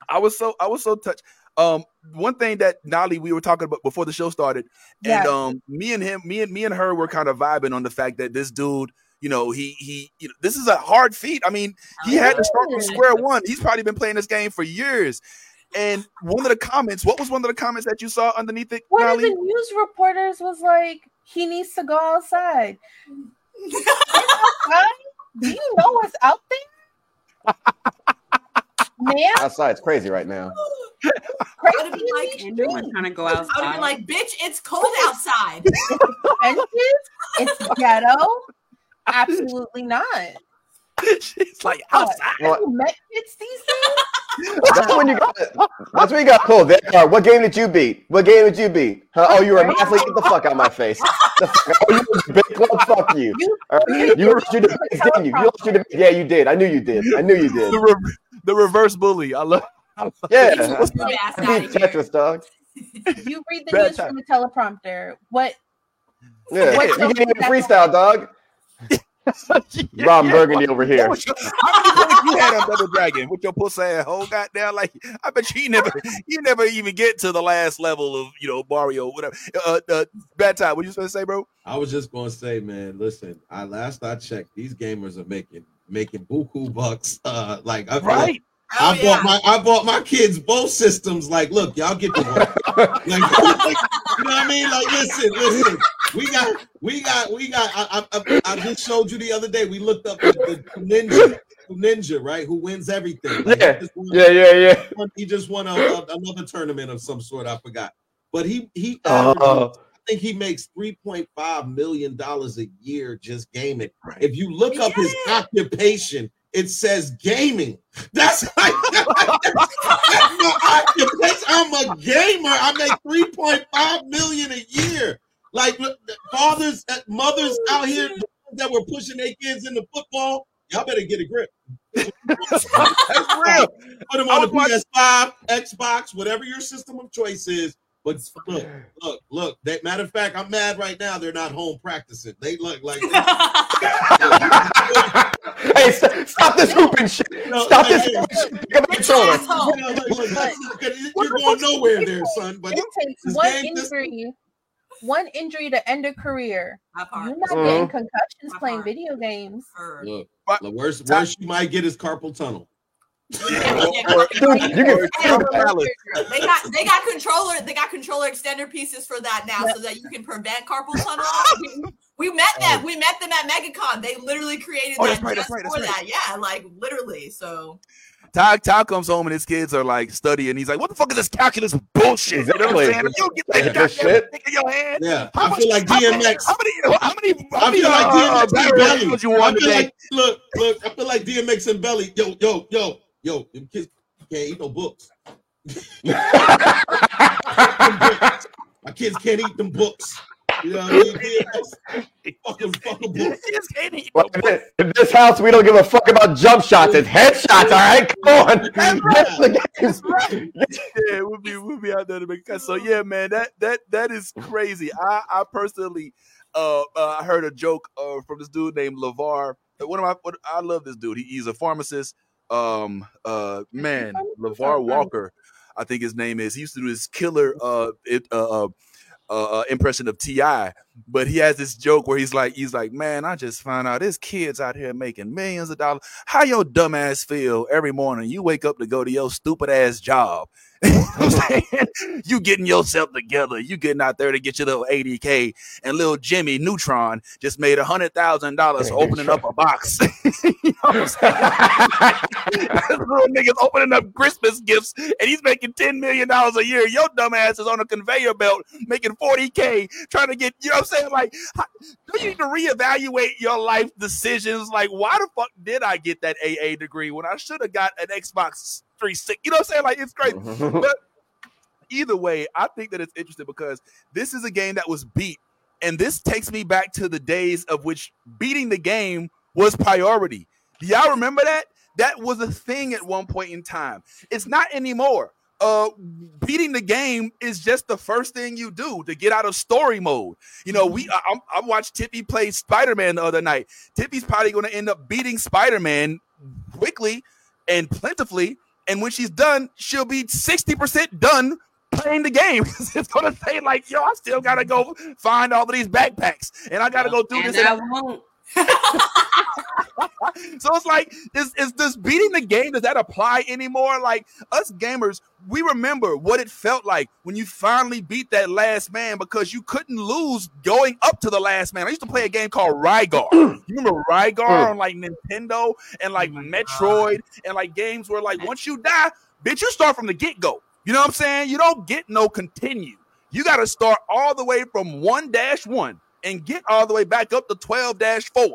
I 0.09 0.19
was 0.19 0.37
so 0.37 0.55
I 0.61 0.67
was 0.67 0.83
so 0.83 0.97
touched. 0.97 1.23
Um, 1.57 1.85
one 2.15 2.35
thing 2.37 2.59
that 2.59 2.77
Nolly 2.85 3.19
we 3.19 3.33
were 3.33 3.41
talking 3.41 3.67
about 3.67 3.83
before 3.83 4.05
the 4.05 4.13
show 4.13 4.31
started, 4.31 4.65
and 5.05 5.25
Yeah. 5.25 5.31
um, 5.31 5.63
me 5.69 5.93
and 5.93 6.03
him, 6.03 6.23
me 6.25 6.41
and 6.41 6.51
me 6.53 6.65
and 6.65 6.75
her 6.75 6.95
were 6.95 7.09
kind 7.09 7.29
of 7.29 7.39
vibing 7.39 7.75
on 7.75 7.83
the 7.83 7.91
fact 7.91 8.19
that 8.19 8.33
this 8.33 8.51
dude, 8.51 8.93
you 9.21 9.29
know, 9.29 9.51
he 9.51 9.73
he, 9.79 10.11
you 10.19 10.29
know, 10.29 10.35
this 10.41 10.57
is 10.57 10.67
a 10.67 10.77
hard 10.77 11.15
feat. 11.15 11.43
I 11.47 11.51
mean, 11.51 11.75
he 12.07 12.15
had 12.15 12.37
to 12.37 12.45
start 12.45 12.71
from 12.71 12.81
square 12.81 13.15
one. 13.15 13.43
He's 13.45 13.61
probably 13.61 13.83
been 13.83 13.95
playing 13.95 14.17
this 14.17 14.27
game 14.27 14.51
for 14.51 14.63
years. 14.63 15.21
And 15.77 16.07
one 16.23 16.45
of 16.45 16.49
the 16.51 16.57
comments, 16.57 17.05
what 17.05 17.21
was 17.21 17.31
one 17.31 17.45
of 17.45 17.49
the 17.49 17.55
comments 17.55 17.87
that 17.87 18.03
you 18.03 18.09
saw 18.09 18.33
underneath 18.37 18.73
it, 18.73 18.83
One 18.89 19.07
of 19.07 19.21
the 19.21 19.29
news 19.29 19.73
reporters 19.79 20.41
was 20.41 20.61
like, 20.61 21.03
he 21.25 21.47
needs 21.47 21.75
to 21.75 21.85
go 21.85 21.97
outside. 22.17 22.77
Outside? 23.65 24.85
Do 25.41 25.49
you 25.49 25.75
know 25.77 25.93
what's 25.93 26.15
out 26.23 26.41
there? 27.45 27.55
Man, 29.01 29.31
outside 29.39 29.71
it's 29.71 29.81
crazy 29.81 30.11
right 30.11 30.27
now. 30.27 30.51
I 31.05 31.71
would 31.83 31.95
have 31.95 32.01
like, 32.15 32.45
Andrew 32.45 32.67
trying 32.67 33.05
to 33.05 33.11
go 33.11 33.27
I 33.27 33.31
would 33.31 33.39
have 33.39 33.49
outside. 33.51 33.81
like, 33.81 34.07
bitch, 34.07 34.35
it's 34.43 34.61
cold 34.61 34.85
outside. 35.05 35.65
Expensive? 35.65 36.67
It's 37.39 37.69
ghetto? 37.77 38.27
Absolutely 39.13 39.83
not. 39.83 40.05
She's 41.21 41.65
like 41.65 41.83
What? 41.91 42.03
outside. 42.09 42.33
Well, 42.41 42.61
You 42.61 42.73
met 42.77 42.95
kids 43.13 43.37
these 43.41 43.49
days? 43.49 44.61
that's 44.75 44.95
when 44.97 45.09
you 45.09 45.19
got. 45.19 45.35
That's 45.95 46.13
when 46.13 46.21
you 46.21 46.27
got 46.27 46.45
pulled. 46.45 46.69
That 46.69 46.85
card. 46.93 47.11
What 47.11 47.25
game 47.25 47.43
did 47.43 47.57
you 47.57 47.69
beat? 47.69 48.05
What 48.09 48.25
game 48.27 48.45
did 48.45 48.59
you 48.59 48.69
beat? 48.69 49.05
Huh? 49.15 49.27
Oh, 49.31 49.41
you 49.43 49.55
were 49.55 49.61
an 49.61 49.75
athlete. 49.81 50.03
Get 50.05 50.15
the 50.15 50.23
fuck 50.23 50.45
out 50.47 50.53
of 50.53 50.59
my 50.59 50.69
face. 50.69 50.99
The 51.39 51.47
fuck- 51.47 51.77
oh, 51.89 51.95
you 51.95 52.07
was 52.13 52.29
a 52.29 52.33
big 52.35 52.45
club. 52.45 52.81
Fuck 52.87 53.17
you. 53.17 53.35
You, 53.39 53.59
All 53.71 53.81
right? 53.89 54.17
You 54.19 54.33
lost 54.33 54.53
your 54.53 54.61
debate, 54.63 54.79
didn't 54.93 55.25
you? 55.25 55.33
You 55.37 55.45
lost 55.45 55.65
your 55.65 55.73
debate. 55.73 55.87
Yeah, 55.91 56.09
you 56.11 56.25
did. 56.25 56.47
I 56.49 56.55
knew 56.55 56.67
you 56.67 56.81
did. 56.81 57.05
I 57.15 57.23
knew 57.23 57.35
you 57.35 57.49
did. 57.53 57.73
The, 57.73 57.79
re- 57.81 58.13
the 58.45 58.55
reverse 58.55 58.95
bully. 58.95 59.35
I 59.35 59.43
love. 59.43 59.65
I 59.97 60.05
love 60.05 60.15
Yeah. 60.31 60.55
Get 60.55 60.71
I 60.71 60.75
outta 60.75 61.61
beat. 61.61 61.71
Tetris, 61.71 62.11
dog. 62.13 62.45
you 63.27 63.43
read 63.51 63.67
the 63.67 63.73
Bad 63.73 63.87
news 63.89 63.97
time. 63.97 64.09
from 64.09 64.19
a 64.19 64.23
teleprompter. 64.23 65.17
What? 65.31 65.55
Yeah, 66.53 66.77
Wait, 66.79 66.91
you 66.91 66.97
can't 67.15 67.21
even 67.21 67.35
freestyle, 67.43 67.91
dog. 67.91 68.29
Yeah, 69.27 69.35
Ron 70.07 70.27
yeah. 70.27 70.33
Burgundy 70.33 70.69
over 70.69 70.85
here. 70.85 70.97
Your- 70.97 71.07
How 71.63 71.83
many 71.83 72.05
points 72.05 72.25
you 72.25 72.39
had 72.39 72.55
on 72.61 72.69
Double 72.69 72.87
Dragon 72.89 73.29
with 73.29 73.43
your 73.43 73.53
pussy 73.53 73.83
ass 73.83 74.05
whole 74.05 74.27
goddamn 74.27 74.75
like? 74.75 74.93
I 75.23 75.31
bet 75.31 75.55
you 75.55 75.69
never, 75.69 75.91
you 76.27 76.41
never 76.43 76.65
even 76.65 76.95
get 76.95 77.19
to 77.19 77.33
the 77.33 77.43
last 77.43 77.81
level 77.81 78.17
of 78.17 78.33
you 78.41 78.49
know 78.49 78.65
Mario, 78.69 79.11
whatever. 79.11 79.37
Uh, 79.67 79.81
uh 79.89 80.05
bad 80.37 80.57
time. 80.57 80.77
What 80.77 80.85
you 80.87 80.93
supposed 80.93 81.13
to 81.13 81.19
say, 81.19 81.25
bro? 81.25 81.47
I 81.67 81.77
was 81.77 81.91
just 81.91 82.11
gonna 82.11 82.31
say, 82.31 82.61
man, 82.61 82.99
listen. 82.99 83.39
I 83.51 83.65
last 83.65 84.03
I 84.05 84.17
checked, 84.17 84.55
these 84.55 84.75
gamers 84.75 85.19
are 85.19 85.25
making 85.29 85.65
making 85.89 86.25
buku 86.27 86.73
bucks. 86.73 87.21
Uh, 87.25 87.61
like 87.65 87.91
I 87.91 87.99
feel 87.99 88.09
like 88.09 88.17
Right. 88.19 88.43
Oh, 88.79 88.93
I 88.93 88.95
yeah. 88.97 89.03
bought 89.03 89.25
my 89.25 89.41
I 89.45 89.63
bought 89.63 89.85
my 89.85 90.01
kids 90.03 90.39
both 90.39 90.71
systems. 90.71 91.29
Like, 91.29 91.51
look, 91.51 91.77
y'all 91.77 91.97
get 91.97 92.15
the 92.15 92.23
one. 92.23 92.37
like, 92.87 93.07
like, 93.09 93.77
you 94.19 94.25
know 94.25 94.31
what 94.31 94.45
I 94.45 94.49
mean? 94.49 94.71
Like, 94.71 94.87
listen, 94.93 95.31
listen. 95.33 95.79
We 96.15 96.31
got, 96.31 96.67
we 96.81 97.01
got, 97.03 97.33
we 97.33 97.49
got. 97.49 97.71
I, 97.75 98.07
I, 98.13 98.23
I- 98.29 98.41
I 98.53 98.57
just 98.57 98.87
showed 98.87 99.11
you 99.11 99.19
the 99.19 99.33
other 99.33 99.49
day. 99.49 99.65
We 99.65 99.79
looked 99.81 100.07
up 100.07 100.21
the, 100.21 100.33
the 100.75 100.81
ninja, 100.81 101.39
ninja, 101.71 102.23
right? 102.23 102.47
Who 102.47 102.57
wins 102.57 102.89
everything? 102.89 103.43
Like, 103.45 103.61
Yeah. 103.61 103.83
won- 103.95 104.09
Yeah, 104.13 104.29
yeah, 104.31 104.53
yeah. 104.53 105.05
He 105.17 105.25
just 105.27 105.49
won 105.51 105.67
a, 105.67 105.73
a- 105.75 106.07
another 106.09 106.47
tournament 106.47 106.91
of 106.91 107.01
some 107.01 107.21
sort. 107.21 107.47
I 107.47 107.57
forgot. 107.59 107.93
But 108.33 108.47
he 108.47 108.71
he 108.75 109.01
oh. 109.05 109.31
averages- 109.33 109.79
I 109.95 110.13
think 110.13 110.21
he 110.21 110.33
makes 110.33 110.69
three 110.75 110.97
point 111.05 111.29
five 111.37 111.69
million 111.69 112.17
dollars 112.17 112.59
a 112.59 112.67
year 112.81 113.17
just 113.21 113.53
gaming. 113.53 113.91
If 114.21 114.35
you 114.37 114.51
look 114.51 114.79
up 114.79 114.93
his 114.95 115.15
Yeah. 115.27 115.39
occupation, 115.41 116.31
it 116.53 116.69
says 116.69 117.13
gaming. 117.13 117.79
That's 118.13 118.45
like 118.57 118.73
that's 118.93 119.07
my 120.39 120.85
occupation. 120.89 121.45
I'm 121.49 121.75
a 121.75 121.97
gamer. 121.97 122.49
I 122.49 122.73
make 122.79 123.35
3.5 123.35 124.07
million 124.07 124.53
a 124.53 124.65
year. 124.69 125.19
Like 125.53 125.79
fathers, 126.31 126.85
uh, 126.89 126.99
mothers 127.09 127.59
out 127.71 127.89
here 127.89 128.09
that 128.53 128.71
were 128.71 128.85
pushing 128.85 129.17
their 129.17 129.35
kids 129.43 129.67
into 129.67 129.85
football. 129.93 130.47
Y'all 130.71 130.85
better 130.85 131.03
get 131.03 131.21
a 131.21 131.27
grip. 131.27 131.51
That's 131.95 132.67
real. 133.45 133.67
Put 134.11 134.19
them 134.19 134.29
on 134.29 134.43
the 134.43 134.51
was 134.53 134.85
PS5, 134.97 135.33
Xbox, 135.49 136.15
whatever 136.15 136.45
your 136.45 136.61
system 136.61 137.01
of 137.01 137.11
choice 137.11 137.49
is. 137.49 137.77
But 138.05 138.17
look, 138.47 138.67
look, 139.03 139.21
look. 139.31 139.59
They, 139.63 139.79
matter 139.85 140.05
of 140.05 140.11
fact, 140.11 140.35
I'm 140.35 140.51
mad 140.51 140.79
right 140.79 140.99
now. 140.99 141.19
They're 141.19 141.35
not 141.35 141.53
home 141.53 141.79
practicing. 141.83 142.35
They 142.41 142.57
look 142.57 142.83
like 142.83 143.01
hey, 145.77 145.93
st- 145.93 146.10
stop 146.31 146.57
this 146.57 146.73
hooping 146.73 147.07
shit. 147.07 147.27
No, 147.49 147.65
Stop 147.67 147.87
hey, 147.87 147.95
this 147.95 148.05
hey. 148.07 148.15
hooping 148.19 148.37
shit. 148.37 148.69
Pick 148.69 148.77
up 148.77 148.89
the 148.89 148.95
controller. 148.97 149.33
You 149.33 149.47
know, 149.47 149.89
look, 149.89 150.09
look, 150.09 150.19
look, 150.19 150.53
look, 151.17 151.29
you're 151.29 151.39
going 151.39 151.61
nowhere 151.61 152.05
there, 152.05 152.23
son. 152.37 152.59
But 152.61 152.73
It 152.79 152.85
takes 153.01 153.35
one 153.35 153.53
injury, 153.65 154.33
one 155.03 155.27
injury 155.29 155.71
to 155.71 155.89
end 155.89 156.07
a 156.07 156.15
career. 156.15 156.79
You're 156.97 157.37
not 157.37 157.51
Mhm. 157.51 157.65
getting 157.65 157.89
concussions 157.89 158.53
playing 158.59 158.83
video 158.83 159.17
games. 159.17 159.65
Look, 160.03 160.29
the 160.61 160.71
worst, 160.71 161.07
worst 161.09 161.41
you 161.41 161.47
might 161.47 161.71
get 161.71 161.85
is 161.85 161.97
carpal 161.97 162.37
tunnel. 162.37 162.69
Yeah, 163.49 164.03
Or- 164.17 164.27
Dude, 164.33 164.61
you 164.61 164.85
can- 164.85 165.09
They 166.31 166.41
got 166.41 166.73
they 166.73 166.85
got 166.85 167.07
controller 167.09 167.61
they 167.65 167.75
got 167.75 167.89
controller 167.91 168.29
extender 168.29 168.69
pieces 168.69 169.07
for 169.07 169.21
that 169.21 169.45
now, 169.47 169.73
so 169.73 169.81
that 169.83 169.95
you 169.97 170.09
can 170.11 170.25
prevent 170.25 170.67
carpal 170.67 170.95
tunnel. 171.05 171.25
We, 172.21 172.29
we 172.29 172.37
met 172.37 172.47
them. 172.61 172.83
We 172.85 172.97
met 172.97 173.19
them 173.21 173.31
at 173.33 173.49
MegaCon. 173.51 174.03
They 174.03 174.15
literally 174.17 174.59
created 174.59 174.97
Oh, 175.01 175.07
that 175.07 175.13
that's 175.15 175.23
right, 175.23 175.35
that's 175.37 175.49
just 175.49 175.51
right, 175.51 175.63
that's 175.65 175.75
for 175.75 175.81
right. 175.81 175.91
that. 175.91 176.05
Yeah, 176.07 176.37
like 176.37 176.65
literally. 176.79 177.31
So 177.31 177.81
Ty, 178.33 178.59
Ty 178.59 178.85
comes 178.85 179.09
home 179.09 179.27
and 179.27 179.33
his 179.33 179.45
kids 179.47 179.73
are 179.75 179.83
like 179.83 180.11
studying. 180.13 180.57
He's 180.57 180.69
like, 180.69 180.79
"What 180.79 180.91
the 180.91 180.95
fuck 180.95 181.11
is 181.11 181.17
this 181.17 181.29
calculus 181.29 181.75
bullshit?" 181.95 182.47
You 182.47 182.53
know 182.59 182.73
what 182.73 182.85
I'm 182.87 182.93
saying? 182.93 183.07
If 183.07 183.13
you 183.19 183.31
get 183.35 183.47
that 183.49 183.75
this 183.75 183.97
goddamn 183.97 184.15
shit? 184.15 184.31
thing 184.31 184.41
in 184.47 184.53
your 184.53 184.71
hand. 184.71 184.99
Yeah, 185.03 185.31
How 185.35 185.47
I 185.47 185.49
much- 185.49 185.59
feel 185.59 185.69
like 185.71 185.89
how 185.89 185.99
many- 186.01 186.23
DMX. 186.25 186.45
How 186.47 186.57
many? 186.63 186.99
How 187.01 187.15
many? 187.15 187.49
How 187.51 187.59
I 187.59 187.71
many? 187.71 187.81
feel 187.81 187.91
like 187.91 188.07
uh, 188.07 188.13
DMX 188.13 188.43
and 188.43 188.53
Belly. 188.77 189.07
rounds 189.09 189.23
you 189.25 189.35
I 189.35 189.39
won 189.39 189.55
feel 189.57 189.61
today? 189.69 189.83
like, 189.83 189.95
look, 190.13 190.41
look. 190.57 190.87
I 190.87 190.89
feel 190.91 191.07
like 191.07 191.23
DMX 191.23 191.67
and 191.71 191.81
Belly. 191.81 192.13
Yo, 192.15 192.37
yo, 192.41 192.67
yo, 192.71 192.99
yo. 193.23 193.47
Them 193.55 193.67
kids 193.73 193.89
can't 194.31 194.49
eat 194.51 194.61
no 194.61 194.69
books. 194.69 195.09
My 198.85 198.93
kids 198.95 199.17
can't 199.19 199.41
eat 199.41 199.57
them 199.57 199.71
books. 199.71 200.21
You 200.65 200.71
know 200.71 200.79
what 200.81 200.91
I 200.91 200.93
mean? 200.93 201.15
DMX, 202.25 202.37
fucking 202.47 202.73
fucking 202.75 203.13
books. 203.13 203.41
Kids 203.49 203.69
can't 203.69 203.95
eat 203.95 204.11
Well, 204.15 204.27
in 204.35 204.41
this- 204.43 204.63
in 204.79 204.93
this 204.97 205.11
house, 205.13 205.41
we 205.41 205.51
don't 205.51 205.65
give 205.65 205.75
a 205.75 205.85
fuck 205.85 206.09
about 206.09 206.37
jump 206.37 206.63
shots. 206.65 206.95
It's 206.95 207.09
headshots, 207.09 207.65
all 207.65 207.71
right? 207.71 208.13
Come 208.25 208.49
on. 208.49 208.59
Get 208.63 208.73
the 208.75 209.61
games. 209.81 210.03
yeah, 211.11 211.21
we'll 211.23 211.41
be 211.41 211.57
we'll 211.57 211.81
be 211.81 211.93
out 211.93 212.09
there 212.09 212.19
to 212.19 212.27
make 212.27 212.45
cuts. 212.45 212.65
So 212.65 212.75
yeah, 212.75 213.03
man, 213.03 213.31
that 213.31 213.51
that 213.59 213.81
that 213.91 214.11
is 214.11 214.33
crazy. 214.41 214.91
I 214.93 215.23
I 215.31 215.45
personally 215.53 216.13
uh, 216.55 216.81
uh 216.97 217.17
I 217.21 217.25
heard 217.25 217.45
a 217.45 217.51
joke 217.51 217.89
uh 217.97 218.21
from 218.27 218.39
this 218.39 218.49
dude 218.49 218.77
named 218.77 218.97
Lavar. 218.97 219.55
One 219.81 219.99
of 219.99 220.05
my 220.05 220.15
what, 220.23 220.35
I 220.45 220.61
love 220.61 220.85
this 220.85 220.97
dude. 220.97 221.19
He, 221.19 221.25
he's 221.25 221.47
a 221.47 221.55
pharmacist. 221.55 222.15
Um 222.51 223.07
uh 223.25 223.63
man, 223.73 224.15
Lavar 224.39 224.83
Walker, 224.83 225.33
I 225.77 225.85
think 225.85 226.03
his 226.03 226.15
name 226.15 226.41
is. 226.41 226.55
He 226.55 226.61
used 226.63 226.75
to 226.75 226.81
do 226.81 226.89
this 226.89 227.07
killer 227.07 227.55
uh 227.63 227.93
it 228.05 228.27
uh 228.33 228.69
uh, 229.31 229.61
uh 229.61 229.65
impression 229.71 230.09
of 230.09 230.19
Ti, 230.19 230.43
but 231.09 231.27
he 231.27 231.39
has 231.39 231.57
this 231.57 231.75
joke 231.75 232.07
where 232.07 232.19
he's 232.19 232.35
like 232.35 232.55
he's 232.55 232.75
like, 232.75 232.93
man, 232.93 233.25
I 233.25 233.37
just 233.37 233.63
found 233.63 233.89
out 233.89 234.01
there's 234.01 234.19
kids 234.19 234.61
out 234.61 234.77
here 234.77 234.95
making 234.95 235.35
millions 235.35 235.71
of 235.71 235.79
dollars. 235.79 236.03
How 236.27 236.45
your 236.45 236.65
dumb 236.65 236.95
ass 236.95 237.25
feel 237.25 237.67
every 237.71 237.93
morning 237.93 238.31
you 238.31 238.43
wake 238.43 238.65
up 238.65 238.79
to 238.79 238.87
go 238.87 239.05
to 239.05 239.11
your 239.11 239.31
stupid 239.31 239.71
ass 239.71 240.01
job. 240.01 240.49
You 240.83 240.93
know 240.93 241.05
I'm 241.19 241.31
saying? 241.65 242.23
You 242.25 242.41
getting 242.41 242.65
yourself 242.65 243.13
together. 243.13 243.59
You 243.59 243.77
getting 243.77 244.01
out 244.01 244.17
there 244.17 244.33
to 244.33 244.41
get 244.41 244.59
your 244.59 244.67
little 244.67 244.87
80K. 244.91 245.53
And 245.83 245.97
little 245.99 246.17
Jimmy 246.17 246.59
Neutron 246.59 247.21
just 247.41 247.59
made 247.59 247.79
a 247.79 247.85
hundred 247.85 248.15
thousand 248.15 248.57
dollars 248.57 248.91
opening 248.91 249.29
up 249.29 249.45
a 249.45 249.53
box. 249.53 249.99
you 250.45 250.55
know 250.65 250.73
what 250.81 250.97
I'm 250.97 251.09
saying? 251.09 251.35
This 252.53 252.99
little 252.99 253.29
nigga's 253.29 253.59
opening 253.61 253.93
up 253.93 254.15
Christmas 254.15 254.61
gifts 254.61 254.95
and 254.97 255.29
he's 255.29 255.43
making 255.43 255.75
$10 255.75 255.99
million 255.99 256.31
a 256.31 256.63
year. 256.63 256.87
Your 256.89 257.09
dumb 257.17 257.35
ass 257.35 257.59
is 257.59 257.67
on 257.67 257.81
a 257.81 257.85
conveyor 257.85 258.35
belt 258.35 258.63
making 258.87 259.17
40K 259.17 259.89
trying 260.09 260.29
to 260.29 260.37
get, 260.37 260.55
you 260.61 260.71
know 260.71 260.83
saying? 260.91 261.11
Like, 261.11 261.35
how, 261.57 261.65
do 262.13 262.21
you 262.21 262.31
need 262.31 262.39
to 262.39 262.45
reevaluate 262.45 263.41
your 263.41 263.59
life 263.59 263.91
decisions? 263.99 264.69
Like, 264.69 264.91
why 264.91 265.17
the 265.19 265.29
fuck 265.37 265.51
did 265.63 265.83
I 265.83 265.97
get 265.97 266.21
that 266.23 266.37
AA 266.45 266.77
degree 266.77 267.11
when 267.11 267.27
I 267.27 267.37
should 267.37 267.61
have 267.63 267.73
got 267.73 267.93
an 268.01 268.07
Xbox 268.09 268.83
360? 268.99 269.41
You 269.45 269.51
know 269.51 269.57
what 269.57 269.61
I'm 269.61 269.65
saying? 269.65 269.83
Like, 269.85 269.99
it's 269.99 270.13
crazy 270.13 270.37
mm-hmm. 270.37 270.81
but 270.81 270.97
either 271.91 272.17
way, 272.17 272.47
I 272.55 272.69
think 272.77 272.91
that 272.93 273.01
it's 273.01 273.13
interesting 273.17 273.47
because 273.47 273.81
this 274.15 274.33
is 274.35 274.45
a 274.45 274.51
game 274.51 274.77
that 274.77 274.89
was 274.89 275.05
beat, 275.05 275.39
and 275.83 275.99
this 275.99 276.21
takes 276.23 276.51
me 276.51 276.65
back 276.65 276.93
to 276.95 277.09
the 277.09 277.21
days 277.21 277.65
of 277.65 277.85
which 277.85 278.13
beating 278.39 278.69
the 278.69 278.79
game 278.79 279.31
was 279.55 279.77
priority. 279.77 280.47
Do 280.81 280.87
y'all 280.87 281.11
remember 281.11 281.43
that? 281.45 281.65
That 281.99 282.21
was 282.21 282.41
a 282.41 282.51
thing 282.51 282.95
at 282.95 283.05
one 283.05 283.27
point 283.27 283.51
in 283.51 283.63
time. 283.63 284.03
It's 284.31 284.47
not 284.47 284.69
anymore. 284.73 285.33
Uh, 285.61 285.91
beating 286.47 286.73
the 286.73 286.81
game 286.81 287.31
is 287.41 287.61
just 287.61 287.87
the 287.87 287.97
first 287.97 288.35
thing 288.35 288.57
you 288.57 288.71
do 288.71 289.03
to 289.05 289.15
get 289.15 289.31
out 289.33 289.45
of 289.45 289.55
story 289.55 290.01
mode. 290.01 290.37
You 290.65 290.73
know, 290.73 290.87
we 290.87 291.09
I, 291.11 291.21
I 291.27 291.59
I 291.59 291.61
watched 291.61 291.95
Tippy 291.95 292.23
play 292.23 292.51
Spider 292.51 292.95
Man 292.95 293.17
the 293.17 293.23
other 293.23 293.43
night. 293.43 293.69
Tippy's 293.95 294.25
probably 294.25 294.53
going 294.53 294.65
to 294.65 294.75
end 294.75 294.89
up 294.89 295.09
beating 295.09 295.37
Spider 295.37 295.79
Man 295.79 296.19
quickly 296.73 297.23
and 297.69 297.91
plentifully 297.91 298.57
and 298.91 299.01
when 299.01 299.13
she's 299.13 299.31
done, 299.31 299.71
she'll 299.77 300.05
be 300.05 300.25
60% 300.25 301.21
done 301.21 301.59
playing 301.93 302.25
the 302.25 302.31
game. 302.31 302.65
it's 302.81 303.07
gonna 303.07 303.35
say, 303.47 303.61
like, 303.61 303.89
yo, 303.89 304.03
I 304.03 304.15
still 304.15 304.41
gotta 304.41 304.65
go 304.65 304.97
find 305.17 305.53
all 305.53 305.63
of 305.63 305.71
these 305.71 305.87
backpacks 305.87 306.51
and 306.71 306.83
I 306.83 306.91
gotta 306.91 307.09
go 307.09 307.23
through 307.23 307.43
And 307.45 307.55
this. 307.55 307.65
I 307.65 307.75
won't. 307.75 308.23
so 310.59 310.75
it's 310.75 310.87
like, 310.87 311.13
is, 311.35 311.55
is 311.57 311.73
this 311.73 311.97
beating 311.97 312.33
the 312.33 312.41
game? 312.41 312.73
Does 312.73 312.83
that 312.83 312.97
apply 312.97 313.45
anymore? 313.49 314.01
Like 314.01 314.27
us 314.53 314.71
gamers, 314.73 315.21
we 315.49 315.63
remember 315.63 316.17
what 316.17 316.41
it 316.41 316.51
felt 316.51 316.85
like 316.85 317.09
when 317.23 317.37
you 317.37 317.47
finally 317.47 318.01
beat 318.01 318.31
that 318.31 318.51
last 318.51 318.93
man 318.93 319.19
because 319.19 319.53
you 319.53 319.63
couldn't 319.63 319.97
lose 319.97 320.49
going 320.63 320.97
up 321.03 321.21
to 321.21 321.31
the 321.31 321.41
last 321.41 321.75
man. 321.75 321.87
I 321.87 321.91
used 321.91 322.03
to 322.03 322.07
play 322.07 322.25
a 322.25 322.29
game 322.29 322.51
called 322.51 322.77
Rygar. 322.77 323.29
you 323.33 323.77
remember 323.77 324.03
Rygar 324.11 324.35
mm. 324.37 324.71
on 324.71 324.77
like 324.77 324.97
Nintendo 324.97 325.75
and 326.01 326.13
like 326.13 326.31
oh 326.31 326.39
Metroid 326.39 327.21
and 327.45 327.55
like 327.55 327.75
games 327.75 328.09
where 328.09 328.23
like 328.23 328.45
once 328.47 328.67
you 328.67 328.79
die, 328.79 329.11
bitch, 329.45 329.63
you 329.63 329.71
start 329.71 329.97
from 329.97 330.07
the 330.07 330.15
get 330.15 330.41
go. 330.41 330.63
You 330.85 330.93
know 330.93 331.01
what 331.01 331.09
I'm 331.09 331.15
saying? 331.15 331.51
You 331.51 331.59
don't 331.59 331.87
get 331.87 332.09
no 332.09 332.29
continue. 332.29 332.97
You 333.31 333.45
got 333.45 333.57
to 333.57 333.67
start 333.67 333.99
all 334.09 334.35
the 334.35 334.45
way 334.45 334.65
from 334.73 335.01
1 335.01 335.33
1 335.67 336.01
and 336.25 336.45
get 336.45 336.63
all 336.69 336.87
the 336.87 336.95
way 336.95 337.05
back 337.05 337.33
up 337.33 337.49
to 337.49 337.55
12 337.55 337.99
4. 338.35 338.49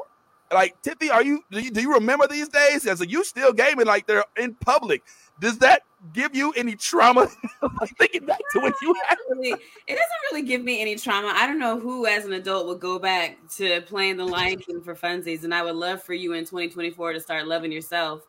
Like, 0.53 0.79
Tiffy, 0.81 1.09
are 1.11 1.23
you 1.23 1.43
do, 1.51 1.59
you 1.59 1.71
do 1.71 1.81
you 1.81 1.93
remember 1.93 2.27
these 2.27 2.47
days? 2.47 2.85
As 2.85 3.03
you 3.05 3.23
still 3.23 3.53
gaming 3.53 3.87
like 3.87 4.07
they're 4.07 4.25
in 4.37 4.53
public. 4.55 5.03
Does 5.39 5.57
that 5.59 5.81
give 6.13 6.35
you 6.35 6.51
any 6.53 6.75
trauma? 6.75 7.27
thinking 7.97 8.25
back 8.25 8.39
to 8.53 8.59
when 8.59 8.73
you 8.81 8.95
had 9.07 9.17
Really, 9.29 9.49
it 9.49 9.59
doesn't 9.87 10.21
really 10.31 10.43
give 10.43 10.63
me 10.63 10.81
any 10.81 10.95
trauma. 10.95 11.33
I 11.35 11.47
don't 11.47 11.59
know 11.59 11.79
who, 11.79 12.05
as 12.05 12.25
an 12.25 12.33
adult, 12.33 12.67
would 12.67 12.79
go 12.79 12.99
back 12.99 13.37
to 13.57 13.81
playing 13.81 14.17
the 14.17 14.25
Lion 14.25 14.59
King 14.59 14.81
for 14.81 14.95
funsies, 14.95 15.43
and 15.43 15.53
I 15.53 15.63
would 15.63 15.75
love 15.75 16.01
for 16.03 16.13
you 16.13 16.33
in 16.33 16.45
2024 16.45 17.13
to 17.13 17.19
start 17.19 17.47
loving 17.47 17.71
yourself. 17.71 18.27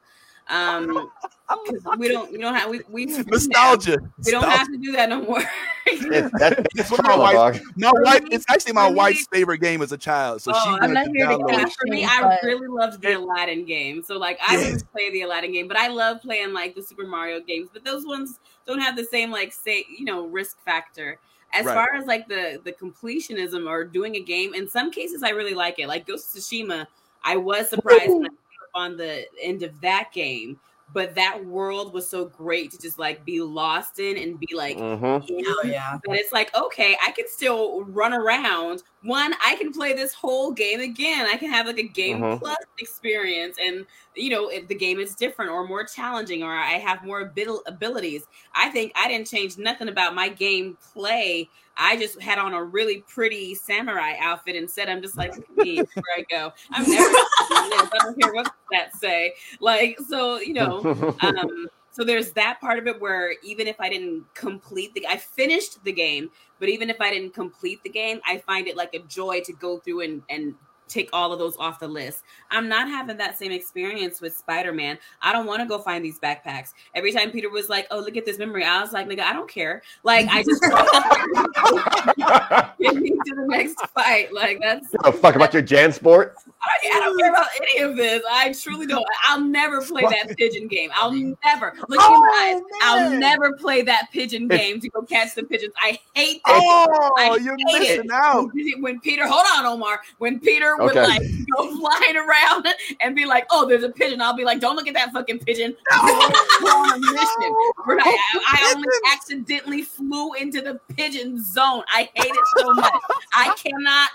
Um, 0.49 1.11
'cause 1.49 1.85
we 1.99 2.09
don't, 2.09 2.31
we 2.33 2.39
don't 2.39 2.55
have, 2.55 2.71
we, 2.71 2.81
we 2.89 3.07
nostalgia. 3.07 3.99
We 4.25 4.31
don't 4.33 4.49
have 4.49 4.67
to 4.69 4.79
do 4.79 4.93
that 4.93 5.09
no 5.09 5.23
more. 5.23 5.43
It's, 5.87 6.31
that's, 6.39 6.57
It's 6.75 7.03
my 7.03 7.17
wife, 7.17 7.33
dog. 7.35 7.59
my 7.77 7.93
wife, 7.95 8.23
it's 8.31 8.45
actually 8.49 8.73
my 8.73 8.89
wife's 8.89 9.27
favorite 9.33 9.59
game 9.59 9.83
as 9.83 9.93
a 9.93 9.97
child. 9.99 10.43
So 10.43 10.53
she 10.53 10.59
Oh, 10.59 10.73
wanted 10.73 10.87
I'm 10.89 10.95
not 10.95 11.05
to 11.05 11.11
here 11.13 11.27
to 11.27 11.35
download 11.35 11.53
Yeah, 11.53 11.59
it. 11.59 11.63
bash 11.65 11.77
for 11.77 11.87
me, 11.87 12.05
I 12.05 12.39
really 12.43 12.69
loved 12.69 13.01
the 13.03 13.13
Aladdin 13.13 13.65
game. 13.65 14.03
So 14.03 14.19
like 14.19 14.39
I 14.47 14.57
Yes. 14.57 14.73
would 14.73 14.93
play 14.93 15.11
the 15.11 15.23
Aladdin 15.23 15.53
game, 15.53 15.69
but 15.69 15.77
I 15.77 15.89
love 15.89 16.21
playing 16.23 16.53
like 16.53 16.75
the 16.75 16.83
Super 16.83 17.07
Mario 17.07 17.41
games. 17.41 17.69
But 17.73 17.85
those 17.85 18.05
ones 18.05 18.39
don't 18.67 18.81
have 18.81 18.97
the 18.97 19.05
same 19.05 19.31
like 19.31 19.53
say 19.53 19.85
you 19.89 20.05
know 20.05 20.27
risk 20.27 20.59
factor. 20.65 21.19
As 21.53 21.65
Right. 21.65 21.75
far 21.75 21.95
as 21.95 22.07
like 22.07 22.29
the 22.29 22.61
the 22.65 22.73
completionism 22.73 23.69
or 23.69 23.85
doing 23.85 24.17
a 24.17 24.21
game, 24.21 24.55
in 24.55 24.69
some 24.69 24.91
cases 24.91 25.23
I 25.23 25.31
really 25.31 25.55
like 25.55 25.79
it. 25.79 25.87
Like 25.89 26.07
Ghost 26.07 26.37
of 26.37 26.43
Tsushima, 26.43 26.87
I 27.25 27.37
was 27.37 27.71
surprised 27.71 28.09
when 28.09 28.27
I 28.27 28.29
came 28.29 28.35
up 28.35 28.46
on 28.77 28.97
the 28.97 29.27
end 29.43 29.63
of 29.65 29.81
that 29.83 30.11
game. 30.13 30.61
But 30.93 31.17
that 31.17 31.45
world 31.45 31.93
was 31.95 32.09
so 32.11 32.27
great 32.27 32.71
to 32.73 32.79
just 32.79 32.99
like 32.99 33.25
be 33.25 33.41
lost 33.41 33.99
in 33.99 34.17
and 34.19 34.39
be 34.39 34.55
like 34.55 34.79
Mhm. 34.79 35.25
in 35.29 35.45
Oh 35.47 35.63
yeah. 35.65 35.99
but 36.05 36.17
it's 36.17 36.33
like 36.33 36.55
okay 36.55 36.97
i 37.05 37.11
can 37.13 37.27
still 37.29 37.85
run 37.85 38.13
around 38.13 38.83
one 39.03 39.35
i 39.45 39.57
can 39.57 39.73
play 39.73 39.93
this 39.93 40.15
whole 40.15 40.53
game 40.53 40.81
again 40.81 41.27
i 41.27 41.37
can 41.37 41.51
have 41.51 41.67
like 41.67 41.79
a 41.79 41.89
game 41.89 42.23
Mhm. 42.23 42.39
plus 42.39 42.57
experience 42.79 43.57
and 43.61 43.87
you 44.15 44.31
know 44.31 44.49
if 44.49 44.69
the 44.69 44.75
game 44.75 45.01
is 45.01 45.17
different 45.17 45.51
or 45.51 45.67
more 45.67 45.85
challenging 45.85 46.43
or 46.45 46.53
i 46.55 46.73
have 46.73 47.05
more 47.05 47.23
abil- 47.23 47.63
abilities 47.67 48.27
i 48.55 48.71
think 48.71 48.93
i 48.95 49.09
didn't 49.09 49.27
change 49.27 49.59
nothing 49.59 49.89
about 49.89 50.15
my 50.15 50.29
game 50.29 50.77
play 50.93 51.51
I 51.77 51.97
just 51.97 52.21
had 52.21 52.39
on 52.39 52.55
a 52.55 52.63
really 52.63 53.05
pretty 53.09 53.55
samurai 53.55 54.15
outfit 54.19 54.57
and 54.57 54.71
said, 54.71 54.89
I'm 54.89 55.03
just 55.03 55.17
like, 55.17 55.35
where 55.55 55.85
I 56.17 56.25
go. 56.31 56.53
I'm 56.71 56.89
never. 56.89 57.05
I 57.05 57.89
don't 58.01 58.21
care 58.21 58.33
what 58.33 58.53
that 58.73 58.97
say. 58.97 59.35
Like, 59.61 59.99
so 60.09 60.39
you 60.39 60.55
know, 60.55 61.17
um, 61.21 61.69
so 61.91 62.05
there's 62.05 62.33
that 62.33 62.61
part 62.61 62.79
of 62.79 62.87
it 62.87 63.01
where 63.01 63.35
even 63.43 63.67
if 63.67 63.81
I 63.81 63.89
didn't 63.89 64.25
complete 64.35 64.95
the, 64.95 65.07
I 65.07 65.17
finished 65.17 65.83
the 65.85 65.93
game, 65.93 66.31
but 66.61 66.69
even 66.69 66.91
if 66.91 67.01
I 67.01 67.11
didn't 67.11 67.35
complete 67.35 67.83
the 67.83 67.91
game, 67.91 68.21
I 68.27 68.39
find 68.39 68.69
it 68.69 68.77
like 68.77 68.95
a 68.95 69.01
joy 69.01 69.41
to 69.43 69.53
go 69.53 69.79
through 69.79 70.03
and 70.03 70.23
and 70.29 70.55
take 70.89 71.11
all 71.13 71.33
of 71.33 71.39
those 71.39 71.57
off 71.57 71.81
the 71.81 71.89
list. 71.89 72.23
I'm 72.51 72.69
not 72.69 72.89
having 72.89 73.17
that 73.19 73.39
same 73.39 73.53
experience 73.53 74.21
with 74.21 74.37
Spider-Man. 74.37 74.99
I 75.23 75.33
don't 75.33 75.47
want 75.47 75.61
to 75.61 75.67
go 75.67 75.79
find 75.79 76.05
these 76.05 76.19
backpacks. 76.19 76.73
Every 76.95 77.13
time 77.13 77.31
Peter 77.31 77.51
was 77.51 77.69
like, 77.69 77.87
"Oh, 77.91 77.99
look 77.99 78.17
at 78.17 78.25
this 78.25 78.39
memory," 78.39 78.65
I 78.65 78.81
was 78.81 78.93
like, 78.93 79.09
"Nigga, 79.09 79.21
I 79.21 79.33
don't 79.33 79.49
care." 79.49 79.83
Like, 80.03 80.27
I 80.29 80.43
just 80.43 80.63
get 82.81 82.97
me 82.97 83.11
to 83.11 83.35
the 83.35 83.47
next 83.47 83.81
fight. 83.89 84.33
Like 84.33 84.61
that's 84.61 84.89
a 85.05 85.13
fuck 85.13 85.37
about 85.37 85.53
your 85.53 85.63
JanSport? 85.63 86.33
I, 86.63 86.91
I 86.95 87.01
don't 87.01 87.19
care 87.19 87.31
about 87.31 87.47
any 87.61 87.83
of 87.83 87.97
this. 87.97 88.23
I 88.31 88.53
truly 88.53 88.87
don't. 88.87 89.05
I'll 89.27 89.41
never 89.41 89.83
play 89.83 90.03
that 90.03 90.37
pigeon 90.37 90.69
game. 90.69 90.91
I'll 90.95 91.13
never 91.13 91.73
look 91.89 91.91
in 91.91 91.99
oh, 92.01 92.21
my 92.21 92.55
eyes. 92.55 92.63
I'll 92.83 93.11
never 93.11 93.53
play 93.55 93.83
that 93.83 94.09
pigeon 94.13 94.49
game 94.49 94.81
to 94.81 94.89
go 94.89 95.03
catch 95.03 95.35
the 95.35 95.45
pigeons. 95.45 95.75
I 95.81 95.99
hate 96.15 96.41
that. 96.47 96.61
Oh, 96.63 97.15
I 97.19 97.37
you're 97.37 97.57
hate 97.57 97.83
it. 97.83 97.97
missing 97.97 98.11
out. 98.13 98.51
When 98.81 99.01
Peter, 99.01 99.27
hold 99.27 99.45
on, 99.57 99.67
Omar. 99.67 100.01
When 100.19 100.41
Peter 100.41 100.76
would 100.81 100.97
Okay. 100.97 101.07
like 101.07 101.23
go 101.57 101.77
flying 101.79 102.17
around 102.17 102.67
and 103.01 103.15
be 103.17 103.25
like, 103.25 103.47
"Oh, 103.51 103.67
there's 103.67 103.83
a 103.85 103.89
pigeon," 103.91 104.21
I'll 104.21 104.37
be 104.37 104.45
like, 104.45 104.61
"Don't 104.61 104.77
look 104.77 104.89
at 104.89 104.95
that 104.95 105.13
fucking 105.13 105.39
pigeon." 105.41 105.77
We're 105.93 106.71
on 106.71 106.95
a 106.95 106.99
mission. 106.99 107.57
We're 107.87 107.97
not- 107.97 108.07
I, 108.09 108.39
I 108.47 108.73
only 108.75 108.89
accidentally 109.13 109.83
flew 109.83 110.35
into 110.35 110.61
the 110.61 110.81
pigeon 110.97 111.43
zone. 111.43 111.83
I 111.89 112.09
hate 112.15 112.33
it 112.33 112.47
so 112.59 112.73
much. 112.75 112.93
I 113.33 113.55
cannot 113.57 114.11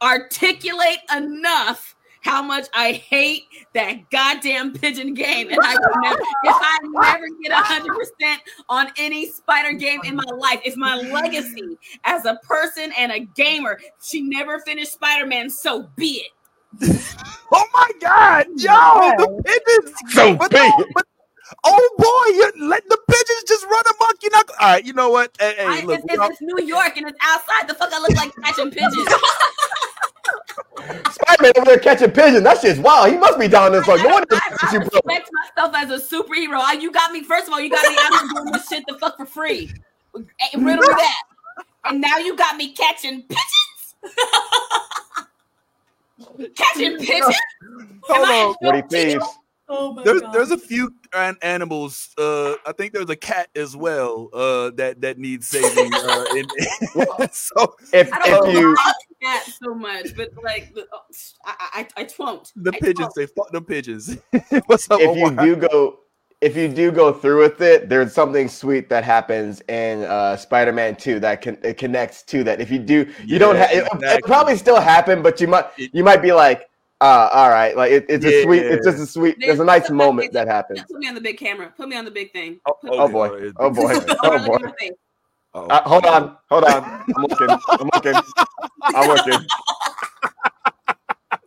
articulate 0.00 0.98
enough 1.16 1.94
how 2.22 2.40
much 2.42 2.66
I 2.74 2.92
hate 2.92 3.44
that 3.74 4.08
goddamn 4.10 4.72
pigeon 4.72 5.14
game. 5.14 5.48
And 5.50 5.58
I 5.62 5.74
will 5.74 6.00
never, 6.00 6.20
if 6.20 6.56
I 6.56 6.78
never 6.82 7.26
get 7.42 7.52
hundred 7.52 7.94
percent 7.96 8.42
on 8.68 8.88
any 8.96 9.26
spider 9.26 9.72
game 9.72 10.00
in 10.04 10.16
my 10.16 10.30
life, 10.36 10.60
if 10.64 10.76
my 10.76 10.96
legacy 10.96 11.76
as 12.04 12.24
a 12.24 12.38
person 12.44 12.92
and 12.96 13.12
a 13.12 13.20
gamer, 13.20 13.78
she 14.00 14.22
never 14.22 14.60
finished 14.60 14.92
Spider-Man, 14.92 15.50
so 15.50 15.88
be 15.96 16.24
it. 16.24 17.00
Oh 17.52 17.66
my 17.74 17.90
God, 18.00 18.46
yo, 18.56 18.72
the 19.18 19.42
pigeons. 19.44 20.14
So 20.14 20.36
but, 20.36 20.50
big. 20.50 20.58
no, 20.58 20.86
but 20.94 21.04
oh 21.64 21.88
boy, 21.98 22.36
you 22.36 22.68
let 22.68 22.82
the 22.88 22.98
pigeons 23.08 23.44
just 23.46 23.64
run 23.66 23.84
amok. 23.96 24.16
You're 24.22 24.32
not. 24.32 24.50
All 24.58 24.68
right, 24.68 24.84
you 24.84 24.92
know 24.94 25.10
what? 25.10 25.36
Hey, 25.38 25.54
hey, 25.58 25.66
I, 25.66 25.84
look, 25.84 26.00
it's, 26.02 26.18
all- 26.18 26.30
it's, 26.30 26.40
it's 26.40 26.54
New 26.54 26.64
York 26.64 26.96
and 26.96 27.06
it's 27.08 27.18
outside. 27.20 27.68
The 27.68 27.74
fuck 27.74 27.92
I 27.92 28.00
look 28.00 28.16
like 28.16 28.32
catching 28.42 28.70
pigeons. 28.70 29.06
Spider-Man 31.10 31.52
over 31.56 31.66
there 31.66 31.78
catching 31.78 32.10
pigeons. 32.10 32.42
That 32.42 32.60
shit's 32.60 32.78
wild. 32.78 33.10
He 33.12 33.18
must 33.18 33.38
be 33.38 33.48
down 33.48 33.72
this 33.72 33.86
long. 33.86 33.98
No 33.98 34.08
wonder 34.08 34.26
I, 34.34 34.40
I 34.62 34.78
bro. 34.78 34.88
respect 35.04 35.30
myself 35.56 35.74
as 35.76 35.90
a 35.90 35.98
superhero. 36.16 36.58
I- 36.60 36.78
You 36.80 36.90
got 36.90 37.12
me. 37.12 37.22
First 37.22 37.46
of 37.48 37.52
all, 37.52 37.60
you 37.60 37.70
got 37.70 37.86
me 37.88 37.96
out 38.00 38.12
doing 38.34 38.52
this 38.52 38.66
shit 38.68 38.84
the 38.88 38.98
fuck 38.98 39.16
for 39.16 39.26
free. 39.26 39.70
Eh, 40.16 40.20
Riddle 40.54 40.82
me 40.82 40.88
that. 40.88 41.22
And 41.84 42.00
now 42.00 42.18
you 42.18 42.36
got 42.36 42.56
me 42.56 42.72
catching 42.72 43.22
pigeons. 43.22 43.94
catching 46.54 46.98
pigeons. 46.98 47.36
hold 48.04 48.26
Am 48.28 48.32
I 48.32 48.34
on. 48.48 48.54
What 48.60 48.74
he 48.76 48.82
thieves. 48.82 49.24
Oh 49.68 49.92
my 49.94 50.02
There's 50.04 50.20
god. 50.20 50.32
there's 50.34 50.50
a 50.50 50.58
few 50.58 50.92
animals. 51.42 52.10
Uh, 52.18 52.54
I 52.66 52.72
think 52.76 52.92
there's 52.92 53.08
a 53.10 53.16
cat 53.16 53.48
as 53.54 53.76
well. 53.76 54.28
Uh, 54.32 54.70
that 54.76 55.00
that 55.02 55.18
needs 55.18 55.46
saving. 55.46 55.92
Uh, 55.94 56.24
in, 56.36 56.44
so 57.32 57.74
If 57.92 58.12
I 58.12 58.18
don't 58.28 58.48
if 58.48 58.54
you 58.54 58.74
why 58.74 58.92
that 59.22 59.46
so 59.62 59.74
much, 59.74 60.16
but 60.16 60.30
like 60.42 60.74
the- 60.74 60.86
oh, 60.92 61.00
I 61.44 61.86
I, 61.96 62.00
I 62.02 62.04
twon't. 62.04 62.52
the 62.56 62.72
I 62.74 62.78
pigeons 62.80 62.96
twon't. 62.98 63.14
say 63.14 63.26
fuck 63.26 63.50
them 63.52 63.64
pigeons. 63.64 64.18
What's 64.66 64.90
up? 64.90 65.00
if 65.00 65.16
you 65.16 65.26
Omar? 65.26 65.44
do 65.46 65.56
go 65.56 65.98
if 66.40 66.56
you 66.56 66.66
do 66.68 66.90
go 66.90 67.12
through 67.12 67.38
with 67.40 67.60
it, 67.60 67.88
there's 67.88 68.12
something 68.12 68.48
sweet 68.48 68.88
that 68.88 69.04
happens 69.04 69.60
in 69.68 70.02
uh, 70.02 70.36
Spider-Man 70.36 70.96
2 70.96 71.20
that 71.20 71.40
can 71.40 71.56
it 71.62 71.78
connects 71.78 72.24
to 72.24 72.42
that. 72.42 72.60
If 72.60 72.68
you 72.68 72.80
do, 72.80 73.08
you 73.24 73.38
don't 73.38 73.54
Yeah, 73.54 73.60
have 73.66 73.70
it, 73.76 73.84
exactly. 73.84 74.08
it 74.08 74.24
probably 74.24 74.56
still 74.56 74.80
happen, 74.80 75.22
but 75.22 75.40
you 75.40 75.46
might 75.46 75.66
you 75.76 76.02
might 76.02 76.20
be 76.20 76.32
like, 76.32 76.68
uh, 77.02 77.28
all 77.32 77.50
right, 77.50 77.76
like 77.76 77.90
it, 77.90 78.06
it's 78.08 78.24
a 78.24 78.42
sweet, 78.44 78.62
it's 78.62 78.86
just 78.86 78.98
a 79.02 79.06
sweet. 79.06 79.36
There's 79.40 79.48
There's 79.48 79.60
a 79.60 79.64
nice 79.64 79.90
moment 79.90 80.32
that- 80.32 80.46
that 80.46 80.54
happens. 80.54 80.82
Put 80.82 80.98
me 81.00 81.08
on 81.08 81.14
the 81.14 81.20
big 81.20 81.36
camera. 81.36 81.72
Put 81.76 81.88
me 81.88 81.96
on 81.96 82.04
the 82.04 82.12
big 82.12 82.32
thing. 82.32 82.60
Oh, 82.64 82.74
Put- 82.80 82.90
Oh 82.92 83.08
boy, 83.08 83.28
okay. 83.28 83.52
oh 83.58 83.70
boy, 83.70 83.92
oh 84.22 84.46
boy. 84.46 84.54
at 84.54 84.62
my 84.62 84.72
face. 84.78 84.92
Oh. 85.54 85.66
Uh, 85.66 85.82
hold 85.82 86.06
on, 86.06 86.36
hold 86.48 86.64
on. 86.64 86.84
I'm 86.84 87.22
looking. 87.24 87.48
I'm 87.50 87.90
looking. 87.92 88.14
I'm 88.82 89.08
looking. 89.08 89.46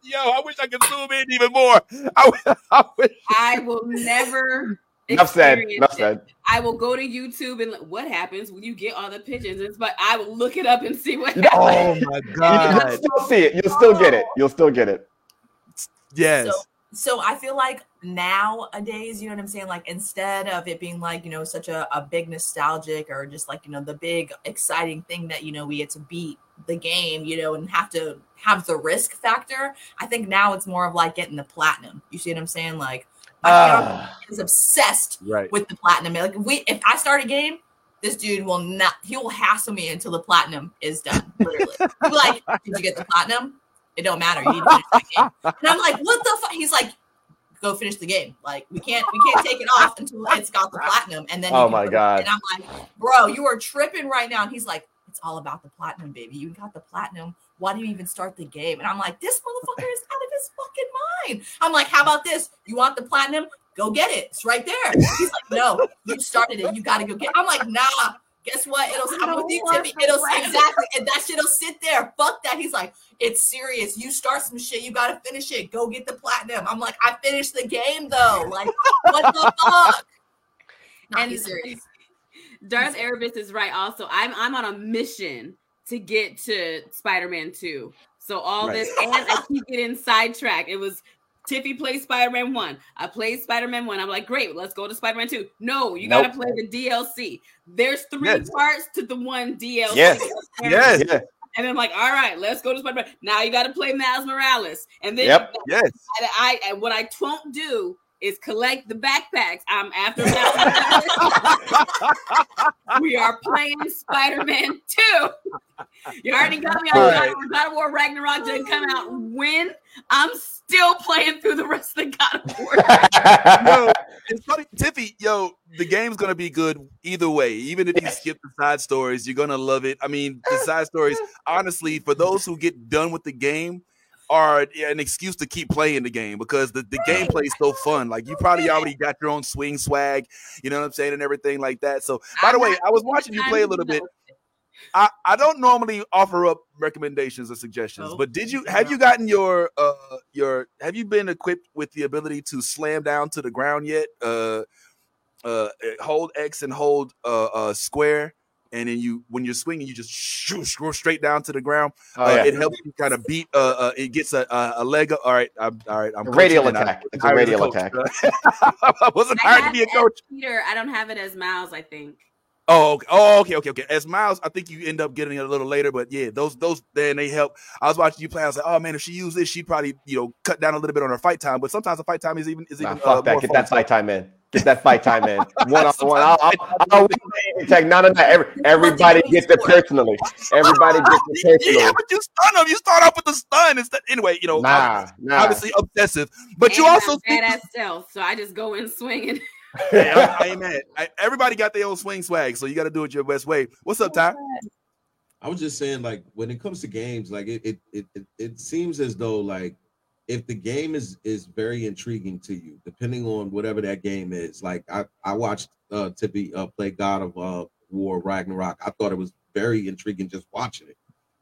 Yo, 0.04 0.20
I 0.20 0.42
wish 0.46 0.60
I 0.60 0.68
could 0.68 0.84
zoom 0.84 1.12
in 1.12 1.26
even 1.32 1.52
more. 1.52 1.82
I, 2.18 2.32
I 2.72 2.86
wish. 2.98 3.12
I 3.30 3.60
will 3.60 3.82
never. 3.86 4.80
Enough 5.08 5.30
said. 5.30 5.60
Enough 5.60 5.94
it. 5.94 5.98
said. 5.98 6.22
I 6.50 6.60
will 6.60 6.74
go 6.78 6.96
to 6.96 7.02
YouTube 7.02 7.62
and 7.62 7.90
what 7.90 8.08
happens 8.08 8.52
when 8.52 8.64
you 8.64 8.76
get 8.76 8.96
all 8.96 9.10
the 9.10 9.20
pigeons. 9.20 9.62
It's 9.62 9.78
but 9.78 9.96
I 10.00 10.18
will 10.18 10.36
look 10.36 10.58
it 10.58 10.66
up 10.66 10.82
and 10.84 10.96
see 10.96 11.16
what 11.16 11.34
happens. 11.34 11.50
Oh 11.54 11.96
my 12.02 12.22
god! 12.22 12.74
You 12.74 12.80
can 12.80 12.90
god! 12.90 12.94
still 12.98 13.28
see 13.28 13.36
it. 13.46 13.54
You'll 13.64 13.76
still 13.76 13.98
get 13.98 14.14
it. 14.14 14.26
You'll 14.36 14.50
still 14.50 14.72
get 14.72 14.90
it. 14.90 15.08
Yes. 16.16 16.48
So, 16.48 16.54
so 16.94 17.20
I 17.22 17.36
feel 17.36 17.56
like 17.56 17.84
nowadays, 18.04 19.22
you 19.22 19.30
know 19.30 19.36
what 19.36 19.42
I'm 19.42 19.48
saying? 19.48 19.68
Like 19.68 19.88
instead 19.88 20.48
of 20.48 20.68
it 20.68 20.80
being 20.80 21.00
like, 21.00 21.26
you 21.26 21.32
know, 21.32 21.44
such 21.44 21.68
a, 21.68 21.88
a 21.96 22.02
big 22.02 22.30
nostalgic 22.30 23.10
or 23.10 23.26
just 23.26 23.50
like, 23.50 23.66
you 23.66 23.72
know, 23.72 23.82
the 23.82 23.96
big 23.96 24.32
exciting 24.46 25.02
thing 25.04 25.28
that, 25.28 25.44
you 25.44 25.52
know, 25.52 25.66
we 25.66 25.78
get 25.78 25.90
to 25.92 26.00
beat 26.00 26.40
the 26.68 26.76
game, 26.78 27.26
you 27.26 27.38
know, 27.38 27.56
and 27.56 27.70
have 27.70 27.90
to 27.92 28.18
have 28.36 28.66
the 28.66 28.78
risk 28.78 29.14
factor. 29.14 29.76
I 30.00 30.06
think 30.06 30.28
now 30.28 30.54
it's 30.54 30.68
more 30.68 30.86
of 30.88 30.96
like 30.96 31.16
getting 31.16 31.36
the 31.36 31.44
platinum. 31.44 32.02
You 32.12 32.20
see 32.20 32.32
what 32.32 32.40
I'm 32.40 32.48
saying? 32.48 32.78
Like 32.78 33.08
my 33.44 33.50
Ah, 33.52 34.20
is 34.30 34.40
obsessed 34.40 35.20
right. 35.22 35.52
with 35.52 35.68
the 35.68 35.76
platinum. 35.76 36.14
Like 36.14 36.36
if 36.36 36.42
we 36.42 36.64
if 36.68 36.80
I 36.86 36.96
start 36.98 37.24
a 37.24 37.28
game, 37.28 37.60
this 38.02 38.16
dude 38.16 38.46
will 38.46 38.60
not 38.60 38.94
he 39.04 39.18
will 39.18 39.30
hassle 39.30 39.74
me 39.74 39.90
until 39.90 40.12
the 40.12 40.20
platinum 40.20 40.74
is 40.82 41.02
done. 41.02 41.34
Literally. 41.40 41.76
Like, 42.12 42.44
did 42.64 42.78
you 42.78 42.84
get 42.84 42.96
the 42.96 43.06
platinum? 43.06 43.60
It 43.96 44.04
don't 44.04 44.20
matter. 44.20 44.44
You 44.44 44.54
need 44.54 44.64
to 44.64 44.70
finish 44.70 44.86
the 44.92 45.02
game. 45.16 45.30
And 45.44 45.70
I'm 45.70 45.80
like, 45.80 45.98
what 46.02 46.24
the 46.24 46.38
fuck? 46.42 46.52
He's 46.52 46.72
like, 46.72 46.92
go 47.62 47.76
finish 47.76 47.96
the 47.96 48.06
game. 48.06 48.36
Like 48.44 48.66
we 48.70 48.80
can't 48.80 49.06
we 49.12 49.20
can't 49.32 49.46
take 49.46 49.62
it 49.62 49.68
off 49.80 50.00
until 50.00 50.24
it's 50.32 50.50
got 50.50 50.72
the 50.72 50.80
platinum. 50.80 51.26
And 51.30 51.44
then 51.44 51.52
Oh 51.54 51.70
my 51.70 51.88
God. 51.88 52.20
And 52.20 52.30
I'm 52.30 52.40
like, 52.60 52.70
bro, 52.98 53.28
you 53.28 53.46
are 53.46 53.58
tripping 53.58 54.08
right 54.10 54.30
now. 54.30 54.44
And 54.44 54.52
he's 54.52 54.66
like, 54.66 54.88
it's 55.08 55.20
all 55.24 55.38
about 55.38 55.64
the 55.64 55.70
platinum, 55.70 56.12
baby. 56.12 56.36
You 56.36 56.50
got 56.50 56.74
the 56.74 56.82
platinum. 56.82 57.36
why 57.60 57.74
do 57.74 57.80
you 57.80 57.86
even 57.86 58.06
start 58.06 58.36
the 58.36 58.46
game? 58.46 58.80
And 58.80 58.88
I'm 58.88 58.98
like, 58.98 59.20
this 59.22 59.40
motherfucker 59.40 59.86
is 59.92 60.02
out 60.12 60.22
of 60.26 60.32
his 60.34 60.52
fucking 60.58 61.38
mind. 61.40 61.46
I'm 61.62 61.72
like, 61.72 61.88
how 61.88 62.02
about 62.02 62.24
this? 62.26 62.50
You 62.66 62.76
want 62.76 62.98
the 62.98 63.04
platinum? 63.04 63.46
Go 63.78 63.92
get 63.92 64.12
it. 64.12 64.26
It's 64.26 64.44
right 64.46 64.66
there. 64.66 64.92
He's 64.94 65.32
like, 65.32 65.52
no, 65.52 65.88
you 66.06 66.20
started 66.20 66.60
it. 66.60 66.76
You 66.76 66.82
got 66.84 66.98
to 67.00 67.06
go 67.06 67.16
get. 67.16 67.30
It. 67.30 67.36
I'm 67.36 67.46
like, 67.46 67.68
nah. 67.68 68.16
Guess 68.46 68.68
what? 68.68 68.90
It'll. 68.90 69.24
I'm 69.28 69.36
with 69.38 69.52
you, 69.52 69.64
Timmy. 69.72 69.94
It'll 70.04 70.24
exactly, 70.24 70.86
and 70.98 71.08
that 71.08 71.24
shit'll 71.28 71.48
sit 71.48 71.82
there. 71.82 72.14
Fuck 72.16 72.44
that. 72.44 72.58
He's 72.58 72.74
like, 72.74 72.94
it's 73.20 73.50
serious. 73.50 73.98
You 73.98 74.12
start 74.12 74.44
some 74.44 74.60
shit. 74.60 74.84
You 74.84 74.92
got 74.92 75.08
to 75.08 75.20
finish 75.30 75.52
it. 75.52 75.72
Go 75.72 75.88
get 75.88 76.06
the 76.06 76.14
platinum. 76.14 76.66
I'm 76.70 76.80
like, 76.80 76.96
I 77.02 77.16
finished 77.24 77.56
the 77.56 77.68
game 77.68 78.08
though. 78.10 78.46
Like, 78.52 78.68
what 79.04 79.34
the 79.34 79.54
fuck? 79.64 80.06
Nah, 81.12 81.20
And- 81.22 81.40
serious. 81.40 81.80
Darth 82.68 82.96
Erebus 82.98 83.34
is 83.36 83.52
right. 83.54 83.74
Also, 83.74 84.08
I'm 84.10 84.34
I'm 84.36 84.56
on 84.56 84.66
a 84.74 84.78
mission 84.78 85.56
to 85.88 86.00
get 86.00 86.38
to 86.40 86.82
Spider-Man 86.92 87.52
2. 87.52 87.94
So 88.18 88.40
all 88.40 88.68
Right. 88.68 88.74
this, 88.74 88.90
and 89.04 89.14
I 89.14 89.44
keep 89.48 89.64
getting 89.68 89.96
sidetracked. 89.96 90.68
It 90.68 90.78
was 90.78 91.04
Tiffy 91.50 91.78
plays 91.78 92.04
Spider-Man 92.04 92.54
1. 92.54 92.78
I 92.98 93.08
played 93.08 93.42
Spider-Man 93.42 93.86
1. 93.86 94.00
I'm 94.00 94.10
like, 94.10 94.26
great, 94.26 94.56
let's 94.56 94.74
go 94.74 94.88
to 94.88 94.96
Spider-Man 94.96 95.28
2. 95.28 95.48
No, 95.60 95.96
you 95.96 96.08
Nope. 96.08 96.26
gotta 96.26 96.38
play 96.38 96.52
the 96.56 96.68
DLC. 96.68 97.42
There's 97.68 98.04
three 98.12 98.30
Yes. 98.30 98.50
parts 98.50 98.90
to 98.96 99.06
the 99.06 99.16
one 99.16 99.56
DLC. 99.58 99.96
Yes. 99.96 100.20
Yes. 100.62 101.22
And 101.58 101.66
I'm 101.66 101.76
like, 101.76 101.92
all 101.92 102.12
right, 102.12 102.38
let's 102.38 102.62
go 102.62 102.74
to 102.74 102.80
Spider-Man. 102.80 103.06
Now 103.22 103.42
you 103.42 103.52
gotta 103.52 103.72
play 103.72 103.94
Miles 103.94 104.26
Morales. 104.26 104.88
And 105.04 105.18
then 105.18 105.28
Yep. 105.28 105.56
Yes. 105.68 105.92
I, 106.22 106.28
I 106.38 106.70
and 106.70 106.82
what 106.82 106.92
I 106.92 107.08
won't 107.22 107.54
do 107.54 107.98
is 108.26 108.40
collect 108.40 108.90
the 108.90 108.96
backpacks. 108.96 109.62
I'm 109.68 109.92
after 109.94 110.26
Miles 110.26 110.46
we 113.02 113.16
are 113.16 113.40
playing 113.44 113.78
Spider-Man 113.88 114.82
2. 114.88 115.30
You 116.24 116.34
already 116.34 116.60
got 116.60 116.82
me 116.82 116.90
on 116.90 116.96
God, 116.96 117.14
right. 117.14 117.30
of- 117.32 117.52
God 117.52 117.68
of 117.68 117.74
War 117.74 117.92
Ragnarok 117.92 118.46
didn't 118.46 118.68
come 118.68 118.86
out 118.90 119.12
when 119.12 119.72
I'm 120.10 120.30
still 120.34 120.96
playing 120.96 121.42
through 121.42 121.56
the 121.56 121.68
rest 121.68 121.98
of 121.98 122.06
the 122.06 122.18
God 122.18 122.42
of 122.44 122.60
War. 122.60 122.76
Yo, 123.86 123.92
it's 124.30 124.46
funny, 124.46 124.66
Tiffy. 124.76 125.16
Yo, 125.20 125.52
the 125.78 125.86
game's 125.86 126.16
gonna 126.16 126.36
be 126.36 126.50
good 126.50 126.80
either 127.04 127.30
way. 127.30 127.54
Even 127.54 127.88
if 127.88 128.02
you 128.02 128.10
skip 128.10 128.40
the 128.44 128.50
side 128.60 128.82
stories, 128.82 129.28
you're 129.28 129.36
gonna 129.36 129.58
love 129.58 129.86
it. 129.86 129.98
I 130.02 130.08
mean, 130.08 130.42
the 130.50 130.58
side 130.60 130.88
stories, 130.88 131.20
honestly, 131.46 132.00
for 132.00 132.16
those 132.16 132.46
who 132.46 132.58
get 132.58 132.90
done 132.90 133.12
with 133.12 133.24
the 133.24 133.34
game, 133.34 133.84
are 134.30 134.62
an 134.62 135.00
excuse 135.00 135.36
to 135.38 135.46
keep 135.46 135.70
playing 135.70 136.04
the 136.04 136.10
game 136.10 136.38
because 136.38 136.72
the, 136.72 136.82
the 136.84 137.00
gameplay 137.08 137.44
is 137.46 137.54
so 137.60 137.74
fun. 137.74 138.10
Like 138.10 138.28
you 138.28 138.36
probably 138.38 138.70
already 138.70 138.96
got 138.96 139.16
your 139.22 139.32
own 139.32 139.44
swing 139.44 139.78
swag, 139.78 140.26
you 140.64 140.70
know 140.70 140.80
what 140.80 140.86
I'm 140.86 140.92
saying, 140.94 141.14
and 141.14 141.22
everything 141.22 141.60
like 141.60 141.82
that. 141.82 142.04
So, 142.04 142.20
by 142.42 142.52
the 142.52 142.58
I'm 142.58 142.62
way, 142.62 142.70
not- 142.72 142.80
I 142.86 142.90
was 142.92 143.04
watching 143.04 143.34
you 143.34 143.44
play 143.50 143.62
a 143.62 143.68
little 143.68 143.86
bit. 143.86 144.02
I, 144.94 145.10
I 145.24 145.36
don't 145.38 145.60
normally 145.62 146.04
offer 146.12 146.46
up 146.46 146.60
recommendations 146.80 147.50
or 147.50 147.56
suggestions, 147.56 148.10
Oh. 148.12 148.18
but 148.18 148.34
did 148.34 148.52
you 148.52 148.66
have 148.68 148.92
you 148.92 148.98
gotten 148.98 149.28
your 149.28 149.70
uh 149.78 149.94
your 150.34 150.68
have 150.82 150.96
you 150.96 151.06
been 151.06 151.30
equipped 151.30 151.70
with 151.74 151.92
the 151.94 152.04
ability 152.04 152.42
to 152.44 152.62
slam 152.62 153.02
down 153.02 153.30
to 153.30 153.42
the 153.42 153.50
ground 153.52 153.88
yet? 153.88 154.08
Uh, 154.22 154.64
uh, 155.46 155.70
hold 156.02 156.32
X 156.36 156.62
and 156.64 156.74
hold 156.74 157.14
uh, 157.24 157.46
uh 157.46 157.74
square, 157.74 158.34
and 158.76 158.90
then 158.90 159.00
you 159.00 159.24
when 159.30 159.46
you're 159.46 159.54
swinging, 159.54 159.88
you 159.88 159.94
just 159.94 160.10
shoot, 160.12 160.66
scroll 160.66 160.94
straight 160.94 161.22
down 161.22 161.42
to 161.44 161.52
the 161.52 161.62
ground. 161.62 161.94
Oh, 162.18 162.26
uh, 162.26 162.36
yeah. 162.36 162.46
It 162.46 162.56
helps 162.56 162.78
you 162.84 162.92
kind 163.00 163.14
of 163.14 163.26
beat. 163.26 163.48
Uh, 163.54 163.76
uh, 163.78 163.92
it 163.98 164.10
gets 164.10 164.34
a 164.34 164.46
a, 164.50 164.74
a 164.78 164.84
leg. 164.84 165.12
up. 165.12 165.20
All 165.24 165.34
right, 165.34 165.50
I'm 165.60 165.80
all 165.88 166.00
right. 166.00 166.14
I'm 166.18 166.28
A 166.28 166.32
radial 166.32 166.64
coaching 166.64 166.78
and 166.78 166.90
I 166.90 166.92
attack. 166.94 167.04
It's 167.14 167.24
a 167.24 167.36
radial 167.36 167.60
coach. 167.72 167.76
attack. 167.76 167.94
I 169.02 169.12
wasn't 169.16 169.40
I 169.46 169.60
hired 169.60 169.66
to 169.66 169.72
be 169.72 169.80
a 169.80 169.84
it 169.84 169.90
as 169.90 169.96
coach. 169.96 170.20
Peter. 170.30 170.62
I 170.68 170.74
don't 170.76 170.90
have 170.90 171.10
it 171.10 171.18
as 171.18 171.36
Miles, 171.36 171.74
I 171.74 171.82
think. 171.82 172.16
Oh, 172.68 172.94
okay. 172.94 173.06
oh, 173.12 173.42
okay, 173.42 173.56
okay, 173.58 173.70
okay. 173.70 173.86
As 173.92 174.08
Miles, 174.08 174.40
I 174.42 174.50
think 174.50 174.72
you 174.72 174.88
end 174.88 175.00
up 175.00 175.14
getting 175.14 175.38
it 175.38 175.46
a 175.46 175.48
little 175.48 175.68
later, 175.68 175.92
but 175.92 176.12
yeah, 176.12 176.32
those, 176.34 176.56
those, 176.56 176.82
then 176.96 177.16
they 177.18 177.30
help. 177.30 177.56
I 177.80 177.88
was 177.88 177.96
watching 177.98 178.24
you 178.24 178.28
play. 178.30 178.42
I 178.42 178.48
was 178.48 178.58
like, 178.58 178.66
oh 178.68 178.80
man, 178.80 178.96
if 178.96 179.02
she 179.02 179.12
used 179.12 179.38
this, 179.38 179.50
she'd 179.50 179.68
probably, 179.68 179.94
you 180.08 180.18
know, 180.18 180.34
cut 180.44 180.60
down 180.60 180.74
a 180.74 180.80
little 180.80 180.94
bit 180.96 181.04
on 181.04 181.12
her 181.12 181.20
fight 181.20 181.40
time. 181.40 181.60
But 181.60 181.70
sometimes 181.70 182.00
the 182.00 182.04
fight 182.04 182.22
time 182.22 182.40
is 182.40 182.50
even, 182.50 182.66
is 182.72 182.82
Nah, 182.82 182.94
even. 182.94 183.04
fuck 183.04 183.18
uh, 183.18 183.22
that. 183.22 183.32
more 183.34 183.42
Get 183.42 183.48
fun. 183.50 183.54
that 183.54 183.70
fight 183.70 183.88
time 183.88 184.10
in. 184.10 184.32
Get 184.56 184.64
that 184.64 184.82
fight 184.84 185.04
time 185.04 185.26
in. 185.26 185.46
One 185.68 185.86
on 185.86 185.94
one. 186.00 186.22
I'll, 186.22 186.38
I'll, 186.42 186.52
I'll 186.92 187.02
win 187.02 187.68
the. 187.68 187.82
None 187.82 188.06
of 188.06 188.16
that. 188.16 188.30
Every, 188.30 188.46
everybody 188.64 189.22
gets 189.30 189.48
it 189.50 189.60
personally. 189.64 190.18
Everybody 190.54 191.00
gets 191.00 191.22
it 191.28 191.62
Yeah, 191.66 191.74
personally. 191.74 191.94
but 191.94 192.06
you 192.10 192.22
stun 192.22 192.54
them. 192.56 192.66
You 192.70 192.78
start 192.78 193.04
off 193.04 193.18
with 193.18 193.26
the 193.26 193.34
stun 193.34 193.78
instead. 193.78 194.00
Anyway, 194.08 194.40
you 194.42 194.48
know, 194.48 194.62
Nah, 194.62 195.08
nah. 195.20 195.44
obviously 195.44 195.72
obsessive, 195.78 196.30
but 196.58 196.78
you 196.78 196.86
also 196.88 197.18
I'm 197.28 197.42
badass 197.44 197.60
stealth, 197.70 198.12
so 198.14 198.22
I 198.22 198.34
just 198.36 198.54
go 198.54 198.74
in 198.76 198.90
swinging. 198.90 199.40
Hey, 199.92 200.10
I, 200.10 200.38
I 200.40 200.46
ain't 200.48 200.60
mad. 200.62 200.82
I, 200.98 201.10
everybody 201.18 201.58
got 201.58 201.74
their 201.74 201.86
own 201.86 201.98
swing 201.98 202.24
swag, 202.24 202.56
so 202.56 202.66
you 202.66 202.76
got 202.76 202.86
to 202.86 202.90
do 202.90 203.04
it 203.04 203.14
your 203.14 203.26
best 203.26 203.46
way. 203.46 203.68
What's 203.84 204.00
up, 204.00 204.14
Ty? 204.14 204.34
I 205.42 205.50
was 205.50 205.60
just 205.60 205.78
saying, 205.78 206.02
like, 206.02 206.24
when 206.34 206.50
it 206.50 206.62
comes 206.62 206.80
to 206.80 206.88
games, 206.88 207.30
like 207.30 207.48
it 207.48 207.62
it 207.66 207.80
it 207.92 208.06
it, 208.16 208.26
it 208.40 208.60
seems 208.62 209.02
as 209.02 209.18
though 209.18 209.42
like 209.42 209.76
if 210.28 210.46
the 210.48 210.56
game 210.56 210.96
is 210.96 211.18
is 211.24 211.46
very 211.46 211.86
intriguing 211.86 212.40
to 212.40 212.54
you, 212.54 212.80
depending 212.86 213.26
on 213.26 213.52
whatever 213.52 213.82
that 213.82 214.04
game 214.04 214.34
is. 214.34 214.64
Like 214.64 214.84
I 214.92 215.06
I 215.24 215.34
watched 215.34 215.70
uh 215.92 216.10
Tiffy 216.10 216.52
uh 216.56 216.68
play 216.68 216.92
God 216.92 217.22
of 217.22 217.38
uh 217.38 217.66
War 217.90 218.20
Ragnarok. 218.20 218.78
I 218.86 218.92
thought 218.92 219.12
it 219.12 219.18
was 219.18 219.34
very 219.54 219.88
intriguing 219.88 220.28
just 220.30 220.48
watching 220.52 220.88
it. 220.90 220.98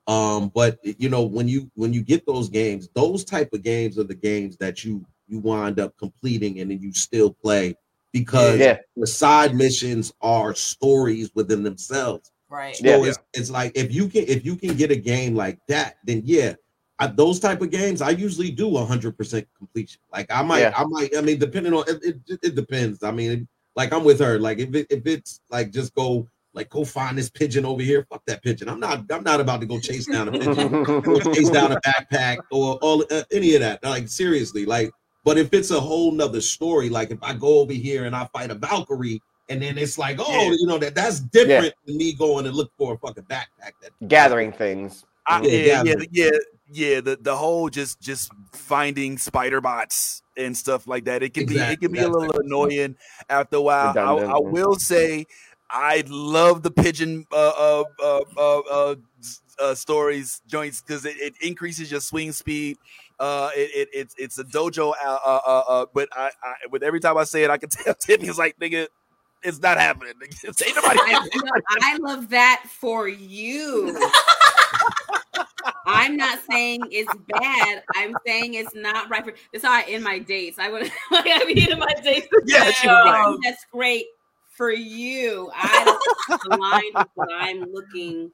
Um, 0.05 0.51
but 0.53 0.79
you 0.83 1.09
know, 1.09 1.23
when 1.23 1.47
you 1.47 1.71
when 1.75 1.93
you 1.93 2.01
get 2.01 2.25
those 2.25 2.49
games, 2.49 2.89
those 2.93 3.23
type 3.23 3.53
of 3.53 3.63
games 3.63 3.97
are 3.97 4.03
the 4.03 4.15
games 4.15 4.57
that 4.57 4.83
you 4.83 5.05
you 5.27 5.39
wind 5.39 5.79
up 5.79 5.97
completing 5.97 6.59
and 6.59 6.69
then 6.69 6.81
you 6.81 6.91
still 6.93 7.31
play 7.31 7.75
because 8.11 8.59
Yeah. 8.59 8.77
the 8.97 9.07
side 9.07 9.55
missions 9.55 10.13
are 10.21 10.53
stories 10.53 11.31
within 11.33 11.63
themselves. 11.63 12.31
Right. 12.49 12.75
So 12.75 12.85
Yeah. 12.85 13.09
it's, 13.09 13.19
it's 13.33 13.49
like 13.49 13.71
if 13.75 13.93
you 13.93 14.09
can 14.09 14.25
if 14.27 14.45
you 14.45 14.57
can 14.57 14.75
get 14.75 14.91
a 14.91 14.95
game 14.95 15.35
like 15.35 15.59
that, 15.69 15.97
then 16.05 16.21
yeah, 16.25 16.55
I, 16.99 17.07
those 17.07 17.39
type 17.39 17.61
of 17.61 17.71
games 17.71 18.01
I 18.01 18.11
usually 18.11 18.51
do 18.51 18.69
100% 18.69 19.45
completion. 19.57 20.01
Like 20.11 20.27
I 20.31 20.41
might 20.43 20.59
Yeah. 20.59 20.73
I 20.75 20.83
might 20.85 21.15
I 21.17 21.21
mean 21.21 21.39
depending 21.39 21.73
on 21.73 21.83
it, 21.87 22.03
it, 22.27 22.39
it 22.43 22.55
depends. 22.55 23.03
I 23.03 23.11
mean 23.11 23.47
like 23.75 23.91
I'm 23.91 24.03
with 24.03 24.19
her. 24.19 24.39
Like 24.39 24.59
if 24.59 24.73
it, 24.75 24.87
if 24.89 25.05
it's 25.05 25.41
like 25.49 25.71
just 25.71 25.93
go 25.95 26.27
like 26.53 26.69
go 26.69 26.85
find 26.85 27.17
this 27.17 27.29
pigeon 27.29 27.65
over 27.65 27.81
here. 27.81 28.05
Fuck 28.09 28.23
that 28.27 28.43
pigeon. 28.43 28.69
I'm 28.69 28.79
not 28.79 29.05
I'm 29.11 29.23
not 29.23 29.41
about 29.41 29.59
to 29.61 29.65
go 29.65 29.79
chase 29.79 30.05
down 30.05 30.27
a 30.27 30.31
pigeon 30.31 30.73
or 30.85 31.19
chase 31.33 31.49
down 31.49 31.71
a 31.71 31.81
backpack 31.81 32.37
or 32.51 32.75
all 32.81 33.03
uh, 33.09 33.23
any 33.31 33.55
of 33.55 33.61
that. 33.61 33.83
Like 33.83 34.07
seriously, 34.07 34.65
like. 34.65 34.91
But 35.25 35.37
if 35.37 35.53
it's 35.53 35.71
a 35.71 35.79
whole 35.79 36.11
nother 36.11 36.41
story, 36.41 36.89
like 36.89 37.09
if 37.09 37.17
I 37.23 37.33
go 37.33 37.61
over 37.61 37.71
here 37.71 38.03
and 38.03 38.13
I 38.13 38.25
fight 38.33 38.51
a 38.51 38.55
Valkyrie, 38.55 39.21
and 39.47 39.61
then 39.61 39.77
it's 39.77 39.97
like, 39.97 40.17
oh, 40.19 40.25
Yeah. 40.29 40.55
you 40.59 40.67
know 40.67 40.77
that 40.79 40.95
that's 40.95 41.21
different 41.21 41.73
than 41.85 41.95
me 41.95 42.11
going 42.11 42.45
and 42.45 42.53
look 42.53 42.71
for 42.77 42.95
a 42.95 42.97
fucking 42.97 43.23
backpack. 43.23 43.71
That 43.81 44.07
Gathering 44.09 44.51
things. 44.51 45.05
I, 45.27 45.41
Yeah, 45.43 45.83
yeah, 45.83 45.95
yeah, 46.11 46.23
gathering. 46.23 46.39
Yeah, 46.73 46.95
yeah. 46.95 47.01
The 47.01 47.17
the 47.21 47.35
whole 47.35 47.69
just 47.69 48.01
just 48.01 48.31
finding 48.51 49.17
spider 49.17 49.61
bots 49.61 50.23
and 50.35 50.55
stuff 50.55 50.87
like 50.87 51.05
that. 51.05 51.23
It 51.23 51.33
can 51.33 51.45
be 51.45 51.59
it 51.59 51.79
can 51.79 51.91
be 51.91 51.99
a 51.99 52.07
little 52.09 52.31
type 52.31 52.41
annoying 52.43 52.95
after 53.29 53.57
a 53.57 53.61
while. 53.61 53.97
I, 53.97 54.35
I 54.35 54.39
will 54.39 54.75
say 54.75 55.25
I 55.69 56.03
love 56.07 56.63
the 56.63 56.71
pigeon 56.71 57.25
uh 57.31 57.35
uh 57.35 57.83
uh 58.01 58.21
uh, 58.37 58.59
uh, 58.59 58.95
uh 59.59 59.75
stories 59.75 60.41
joints 60.47 60.81
because 60.81 61.05
it, 61.05 61.15
it 61.17 61.33
increases 61.41 61.91
your 61.91 62.01
swing 62.01 62.31
speed. 62.31 62.77
Uh, 63.19 63.49
it, 63.55 63.71
it 63.75 63.89
it's 63.93 64.15
it's 64.17 64.39
a 64.39 64.43
dojo. 64.43 64.93
Uh, 65.03 65.17
uh, 65.25 65.39
uh, 65.45 65.63
uh 65.67 65.85
but 65.93 66.09
I, 66.11 66.31
I 66.43 66.53
with 66.71 66.83
every 66.83 66.99
time 66.99 67.17
I 67.17 67.23
say 67.23 67.43
it, 67.43 67.49
I 67.49 67.57
can 67.57 67.69
tell 67.71 67.93
Tiffany 67.93 68.29
is 68.29 68.37
like, 68.37 68.57
nigga, 68.59 68.87
it's 69.43 69.59
not 69.59 69.77
happening. 69.77 70.13
Ain't 70.45 70.75
nobody. 70.75 70.99
I 71.81 71.97
love 72.01 72.29
that 72.29 72.63
for 72.67 73.07
you. 73.07 73.97
I'm 75.85 76.15
not 76.15 76.39
saying 76.49 76.81
it's 76.91 77.13
bad. 77.27 77.83
I'm 77.95 78.15
saying 78.25 78.53
it's 78.53 78.75
not 78.75 79.09
right 79.09 79.23
for. 79.23 79.33
That's 79.51 79.65
how 79.65 79.73
I 79.73 79.83
end 79.87 80.03
my 80.03 80.19
dates. 80.19 80.59
I 80.59 80.69
would 80.69 80.83
like 81.11 81.27
I 81.27 81.43
mean 81.45 81.71
in 81.71 81.79
my 81.79 81.93
dates. 82.03 82.27
Yeah, 82.45 82.71
she 82.71 82.87
was 82.87 83.05
right. 83.05 83.25
Oh. 83.27 83.39
That's 83.43 83.65
great 83.71 84.05
for 84.55 84.71
you. 84.71 85.49
I 85.53 85.97
align 86.51 86.91
with 86.95 87.07
what 87.15 87.29
I'm 87.31 87.71
looking 87.71 88.31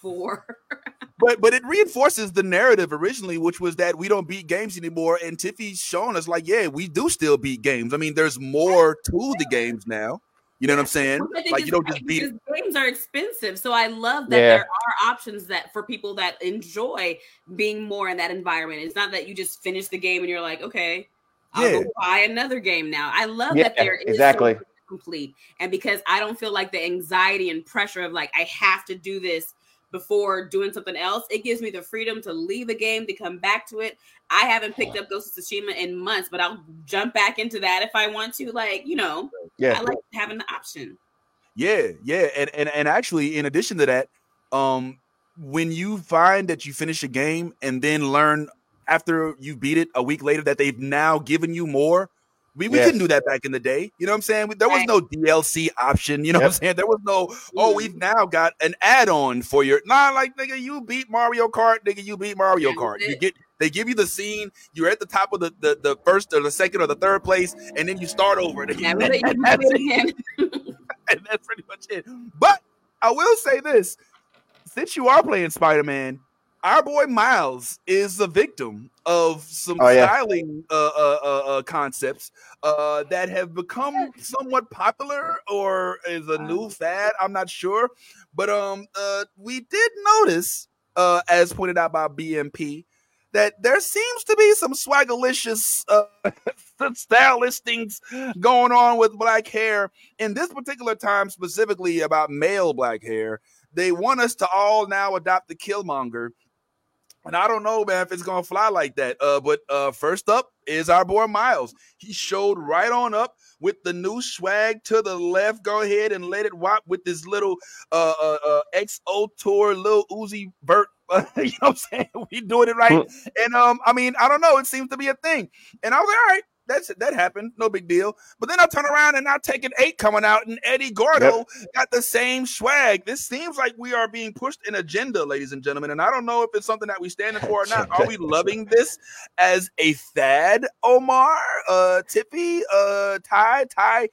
for. 0.00 0.44
but 1.18 1.40
but 1.40 1.54
it 1.54 1.62
reinforces 1.66 2.32
the 2.32 2.42
narrative 2.42 2.92
originally, 2.92 3.38
which 3.38 3.60
was 3.60 3.76
that 3.76 3.96
we 3.96 4.08
don't 4.08 4.28
beat 4.28 4.46
games 4.46 4.76
anymore. 4.76 5.18
And 5.22 5.38
Tiffy's 5.38 5.80
shown 5.80 6.16
us 6.16 6.28
like, 6.28 6.46
yeah, 6.46 6.68
we 6.68 6.88
do 6.88 7.08
still 7.08 7.36
beat 7.36 7.62
games. 7.62 7.92
I 7.92 7.96
mean, 7.96 8.14
there's 8.14 8.40
more 8.40 8.96
to 9.06 9.34
the 9.38 9.46
games 9.50 9.86
now. 9.86 10.20
You 10.58 10.68
know 10.68 10.74
what 10.74 10.80
I'm 10.80 10.86
saying? 10.86 11.20
Which 11.20 11.30
I 11.36 11.42
think 11.42 11.52
Like 11.52 11.60
is 11.62 11.66
you 11.66 11.72
don't 11.72 11.86
just 11.86 12.06
beat 12.06 12.22
it. 12.22 12.34
games 12.54 12.76
are 12.76 12.88
expensive. 12.88 13.58
So 13.58 13.72
I 13.72 13.88
love 13.88 14.30
that 14.30 14.36
Yeah. 14.38 14.48
there 14.48 14.60
are 14.60 15.10
options 15.10 15.46
that 15.48 15.72
for 15.72 15.82
people 15.82 16.14
that 16.14 16.40
enjoy 16.42 17.18
being 17.56 17.82
more 17.82 18.08
in 18.08 18.16
that 18.16 18.30
environment. 18.30 18.80
It's 18.82 18.96
not 18.96 19.10
that 19.12 19.28
you 19.28 19.34
just 19.34 19.62
finish 19.62 19.88
the 19.88 19.98
game 19.98 20.22
and 20.22 20.30
you're 20.30 20.40
like, 20.40 20.62
okay, 20.62 21.08
I'll 21.52 21.64
Yeah. 21.64 21.82
go 21.82 21.92
buy 22.00 22.18
another 22.20 22.58
game 22.58 22.90
now. 22.90 23.10
I 23.12 23.26
love 23.26 23.56
Yeah, 23.56 23.64
that 23.64 23.76
there 23.76 23.96
is 23.96 24.08
exactly. 24.08 24.54
so 24.54 24.58
much 24.58 24.66
to 24.66 24.88
complete. 24.88 25.34
And 25.60 25.70
because 25.70 26.00
I 26.06 26.20
don't 26.20 26.38
feel 26.38 26.52
like 26.52 26.72
the 26.72 26.82
anxiety 26.82 27.50
and 27.50 27.64
pressure 27.64 28.02
of 28.02 28.12
like 28.12 28.30
I 28.34 28.42
have 28.44 28.84
to 28.86 28.94
do 28.94 29.20
this 29.20 29.52
before 29.96 30.46
doing 30.46 30.72
something 30.72 30.96
else, 30.96 31.24
it 31.30 31.42
gives 31.42 31.62
me 31.62 31.70
the 31.70 31.80
freedom 31.80 32.20
to 32.22 32.32
leave 32.32 32.68
a 32.68 32.74
game 32.74 33.06
to 33.06 33.12
come 33.14 33.38
back 33.38 33.66
to 33.68 33.80
it. 33.80 33.98
I 34.30 34.40
haven't 34.42 34.76
picked 34.76 34.98
up 34.98 35.08
Ghost 35.08 35.36
of 35.36 35.44
Tsushima 35.44 35.74
in 35.74 35.96
months, 35.96 36.28
but 36.28 36.40
I'll 36.40 36.62
jump 36.84 37.14
back 37.14 37.38
into 37.38 37.58
that 37.60 37.82
if 37.82 37.90
I 37.94 38.06
want 38.08 38.34
to. 38.34 38.52
Like, 38.52 38.86
you 38.86 38.96
know, 38.96 39.30
Yeah. 39.58 39.78
I 39.78 39.82
like 39.82 39.98
having 40.12 40.38
the 40.38 40.44
option. 40.52 40.98
Yeah, 41.54 41.92
yeah, 42.04 42.28
and 42.36 42.50
and 42.54 42.68
and 42.68 42.86
actually, 42.86 43.38
in 43.38 43.46
addition 43.46 43.78
to 43.78 43.86
that, 43.86 44.08
um, 44.52 44.98
when 45.40 45.72
you 45.72 45.96
find 45.98 46.48
that 46.48 46.66
you 46.66 46.74
finish 46.74 47.02
a 47.02 47.08
game 47.08 47.54
and 47.62 47.80
then 47.80 48.12
learn 48.12 48.48
after 48.88 49.34
you 49.38 49.56
beat 49.56 49.78
it 49.78 49.88
a 49.94 50.02
week 50.02 50.22
later 50.22 50.42
that 50.42 50.58
they've 50.58 50.78
now 50.78 51.18
given 51.18 51.54
you 51.54 51.66
more. 51.66 52.10
We, 52.56 52.68
we 52.68 52.78
Yes. 52.78 52.86
couldn't 52.86 53.00
do 53.00 53.08
that 53.08 53.24
back 53.26 53.44
in 53.44 53.52
the 53.52 53.60
day. 53.60 53.92
You 53.98 54.06
know 54.06 54.12
what 54.12 54.16
I'm 54.16 54.22
saying? 54.22 54.48
There 54.56 54.68
was 54.68 54.84
no 54.86 55.00
DLC 55.00 55.68
option. 55.76 56.24
You 56.24 56.32
know 56.32 56.38
what 56.40 56.46
I'm 56.46 56.52
saying? 56.52 56.76
There 56.76 56.86
was 56.86 57.00
no, 57.04 57.34
oh, 57.56 57.74
we've 57.74 57.90
mm-hmm. 57.90 57.98
now 57.98 58.26
got 58.26 58.54
an 58.60 58.74
add-on 58.80 59.42
for 59.42 59.62
your 59.62 59.80
nah, 59.84 60.10
like 60.10 60.36
nigga, 60.36 60.58
you 60.58 60.80
beat 60.80 61.10
Mario 61.10 61.48
Kart, 61.48 61.78
nigga, 61.86 62.02
you 62.02 62.16
beat 62.16 62.36
Mario 62.36 62.72
Kart. 62.72 63.00
You 63.00 63.16
get 63.16 63.34
they 63.58 63.70
give 63.70 63.88
you 63.88 63.94
the 63.94 64.06
scene, 64.06 64.50
you're 64.74 64.88
at 64.88 65.00
the 65.00 65.06
top 65.06 65.32
of 65.32 65.40
the, 65.40 65.52
the, 65.60 65.78
the 65.82 65.96
first 66.04 66.32
or 66.34 66.42
the 66.42 66.50
second 66.50 66.82
or 66.82 66.86
the 66.86 66.94
third 66.94 67.24
place, 67.24 67.54
and 67.76 67.88
then 67.88 67.98
you 67.98 68.06
start 68.06 68.38
over. 68.38 68.62
And 68.62 68.80
Never 68.80 69.00
that 69.00 69.14
you 69.14 69.34
that's 69.42 69.58
do 69.58 69.70
it 69.70 69.80
it 69.80 70.14
again. 70.38 70.76
and 71.10 71.26
that's 71.30 71.46
pretty 71.46 71.64
much 71.68 71.86
it. 71.88 72.04
But 72.38 72.62
I 73.00 73.10
will 73.12 73.36
say 73.36 73.60
this: 73.60 73.96
since 74.66 74.96
you 74.96 75.08
are 75.08 75.22
playing 75.22 75.50
Spider 75.50 75.84
Man, 75.84 76.20
our 76.64 76.82
boy 76.82 77.06
Miles 77.06 77.78
is 77.86 78.18
a 78.20 78.26
victim 78.26 78.90
of 79.04 79.42
some 79.42 79.78
Oh, 79.80 79.88
yeah. 79.90 80.06
styling 80.06 80.64
uh, 80.70 80.90
uh, 80.96 81.18
uh, 81.22 81.42
uh, 81.58 81.62
concepts 81.62 82.32
uh, 82.62 83.04
that 83.10 83.28
have 83.28 83.54
become 83.54 84.10
somewhat 84.18 84.68
popular 84.70 85.36
or 85.48 85.98
is 86.08 86.28
a 86.28 86.38
new 86.42 86.68
fad. 86.70 87.12
I'm 87.20 87.32
not 87.32 87.48
sure, 87.48 87.90
but 88.34 88.50
um, 88.50 88.86
uh, 88.98 89.24
we 89.36 89.60
did 89.60 89.90
notice, 90.22 90.68
uh, 90.96 91.22
as 91.28 91.52
pointed 91.52 91.78
out 91.78 91.92
by 91.92 92.08
BMP. 92.08 92.84
That 93.32 93.62
there 93.62 93.80
seems 93.80 94.24
to 94.24 94.36
be 94.36 94.54
some 94.54 94.72
swagalicious 94.72 95.84
uh, 95.88 96.30
style 96.94 97.40
listings 97.40 98.00
going 98.40 98.72
on 98.72 98.96
with 98.96 99.12
black 99.18 99.46
hair 99.46 99.90
in 100.18 100.32
this 100.32 100.50
particular 100.50 100.94
time, 100.94 101.28
specifically 101.28 102.00
about 102.00 102.30
male 102.30 102.72
black 102.72 103.02
hair, 103.02 103.40
they 103.74 103.92
want 103.92 104.20
us 104.20 104.34
to 104.36 104.48
all 104.48 104.86
now 104.86 105.16
adopt 105.16 105.48
the 105.48 105.54
Killmonger. 105.54 106.30
And 107.26 107.36
I 107.36 107.48
don't 107.48 107.62
know, 107.62 107.84
man, 107.84 108.06
if 108.06 108.12
it's 108.12 108.22
gonna 108.22 108.42
fly 108.42 108.68
like 108.68 108.96
that. 108.96 109.16
Uh, 109.20 109.40
but 109.40 109.60
uh, 109.68 109.90
first 109.90 110.28
up 110.28 110.48
is 110.66 110.88
our 110.88 111.04
boy 111.04 111.26
Miles. 111.26 111.74
He 111.98 112.12
showed 112.12 112.58
right 112.58 112.90
on 112.90 113.14
up 113.14 113.34
with 113.60 113.82
the 113.82 113.92
new 113.92 114.22
swag 114.22 114.84
to 114.84 115.02
the 115.02 115.16
left. 115.16 115.64
Go 115.64 115.82
ahead 115.82 116.12
and 116.12 116.26
let 116.26 116.46
it 116.46 116.54
wop 116.54 116.84
with 116.86 117.04
this 117.04 117.26
little 117.26 117.56
uh, 117.90 118.14
uh, 118.20 118.38
uh 118.46 118.60
XO 118.74 119.28
tour, 119.36 119.74
little 119.74 120.06
Uzi 120.10 120.52
Vert. 120.62 120.88
you 121.36 121.44
know 121.44 121.50
what 121.60 121.68
I'm 121.68 121.76
saying? 121.76 122.10
We 122.30 122.40
doing 122.40 122.68
it 122.68 122.76
right. 122.76 123.06
And 123.44 123.54
um, 123.54 123.80
I 123.84 123.92
mean, 123.92 124.14
I 124.18 124.28
don't 124.28 124.40
know. 124.40 124.58
It 124.58 124.66
seems 124.66 124.88
to 124.90 124.96
be 124.96 125.08
a 125.08 125.14
thing. 125.14 125.48
And 125.82 125.94
I 125.94 126.00
was 126.00 126.08
like, 126.08 126.16
all 126.16 126.34
right, 126.34 126.42
that's 126.66 126.90
that 126.98 127.14
happened. 127.14 127.52
No 127.56 127.68
big 127.68 127.88
deal. 127.88 128.16
But 128.38 128.48
then 128.48 128.60
I 128.60 128.66
turn 128.66 128.84
around 128.84 129.16
and 129.16 129.28
I 129.28 129.38
Tekken 129.38 129.70
eight 129.78 129.98
coming 129.98 130.24
out, 130.24 130.46
and 130.46 130.58
Eddie 130.64 130.90
Gordo 130.90 131.44
got 131.74 131.90
the 131.90 132.02
same 132.02 132.46
swag. 132.46 133.04
This 133.04 133.24
seems 133.24 133.56
like 133.56 133.74
we 133.78 133.94
are 133.94 134.08
being 134.08 134.32
pushed 134.32 134.66
an 134.66 134.74
agenda, 134.74 135.24
ladies 135.24 135.52
and 135.52 135.62
gentlemen. 135.62 135.90
And 135.90 136.02
I 136.02 136.10
don't 136.10 136.26
know 136.26 136.42
if 136.42 136.50
it's 136.54 136.66
something 136.66 136.88
that 136.88 137.00
we 137.00 137.08
standing 137.08 137.42
for 137.42 137.62
or 137.62 137.66
not. 137.66 137.88
Are 137.90 138.06
we 138.06 138.16
loving 138.16 138.66
this 138.66 138.98
as 139.38 139.70
a 139.78 139.94
fad, 139.94 140.66
Omar, 140.82 141.36
uh, 141.68 142.02
Tiffy, 142.08 142.60
uh, 142.72 143.18
Ty, 143.22 143.64
Ty? 143.64 144.08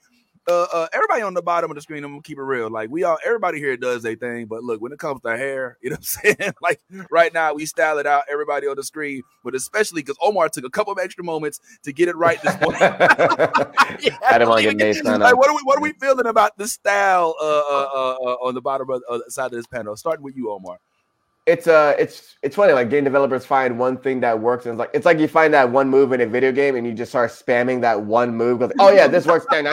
Uh, 0.47 0.67
uh, 0.73 0.87
everybody 0.91 1.21
on 1.21 1.33
the 1.33 1.41
bottom 1.41 1.71
of 1.71 1.75
the 1.75 1.81
screen, 1.81 2.03
I'm 2.03 2.11
gonna 2.11 2.21
keep 2.21 2.37
it 2.37 2.43
real. 2.43 2.69
Like 2.69 2.89
we 2.89 3.03
all, 3.03 3.17
everybody 3.25 3.59
here 3.59 3.77
does 3.77 4.03
their 4.03 4.15
thing, 4.15 4.45
but 4.47 4.61
look, 4.63 4.81
when 4.81 4.91
it 4.91 4.99
comes 4.99 5.21
to 5.21 5.37
hair, 5.37 5.77
you 5.81 5.89
know 5.89 5.93
what 5.95 5.99
I'm 5.99 6.35
saying? 6.35 6.53
like 6.61 6.81
right 7.09 7.33
now, 7.33 7.53
we 7.53 7.65
style 7.65 7.97
it 7.97 8.05
out. 8.05 8.23
Everybody 8.29 8.67
on 8.67 8.75
the 8.75 8.83
screen, 8.83 9.21
but 9.43 9.55
especially 9.55 10.01
because 10.01 10.17
Omar 10.21 10.49
took 10.49 10.65
a 10.65 10.69
couple 10.69 10.91
of 10.91 10.99
extra 10.99 11.23
moments 11.23 11.59
to 11.83 11.93
get 11.93 12.09
it 12.09 12.17
right 12.17 12.41
this 12.41 12.59
morning. 12.59 12.81
I 12.81 13.97
didn't 14.33 14.49
want 14.49 14.63
to 14.63 14.73
get 14.73 14.97
fun 14.97 15.21
Like, 15.21 15.37
what 15.37 15.49
are 15.49 15.55
we 15.55 15.61
what 15.63 15.77
are 15.77 15.81
we 15.81 15.93
feeling 15.93 16.25
about 16.25 16.57
the 16.57 16.67
style 16.67 17.35
uh, 17.41 17.45
uh, 17.71 17.89
uh, 17.93 18.11
uh, 18.13 18.35
on 18.45 18.53
the 18.53 18.61
bottom 18.61 18.89
of 18.89 19.01
uh, 19.09 19.19
side 19.29 19.45
of 19.45 19.51
this 19.53 19.67
panel? 19.67 19.95
Starting 19.95 20.23
with 20.23 20.35
you, 20.35 20.51
Omar. 20.51 20.79
It's 21.45 21.67
uh 21.67 21.93
it's 21.99 22.37
it's 22.41 22.55
funny 22.55 22.71
like 22.71 22.89
game 22.89 23.03
developers 23.03 23.45
find 23.45 23.77
one 23.77 23.97
thing 23.97 24.21
that 24.21 24.39
works 24.39 24.65
and 24.65 24.73
it's 24.73 24.79
like 24.79 24.89
it's 24.93 25.05
like 25.05 25.19
you 25.19 25.27
find 25.27 25.53
that 25.53 25.69
one 25.69 25.89
move 25.89 26.13
in 26.13 26.21
a 26.21 26.25
video 26.25 26.51
game 26.51 26.75
and 26.75 26.87
you 26.87 26.93
just 26.93 27.11
start 27.11 27.29
spamming 27.31 27.81
that 27.81 28.01
one 28.01 28.33
move 28.33 28.59
because 28.59 28.73
oh 28.79 28.91
yeah 28.91 29.07
this 29.07 29.25
works 29.25 29.45
like 29.51 29.65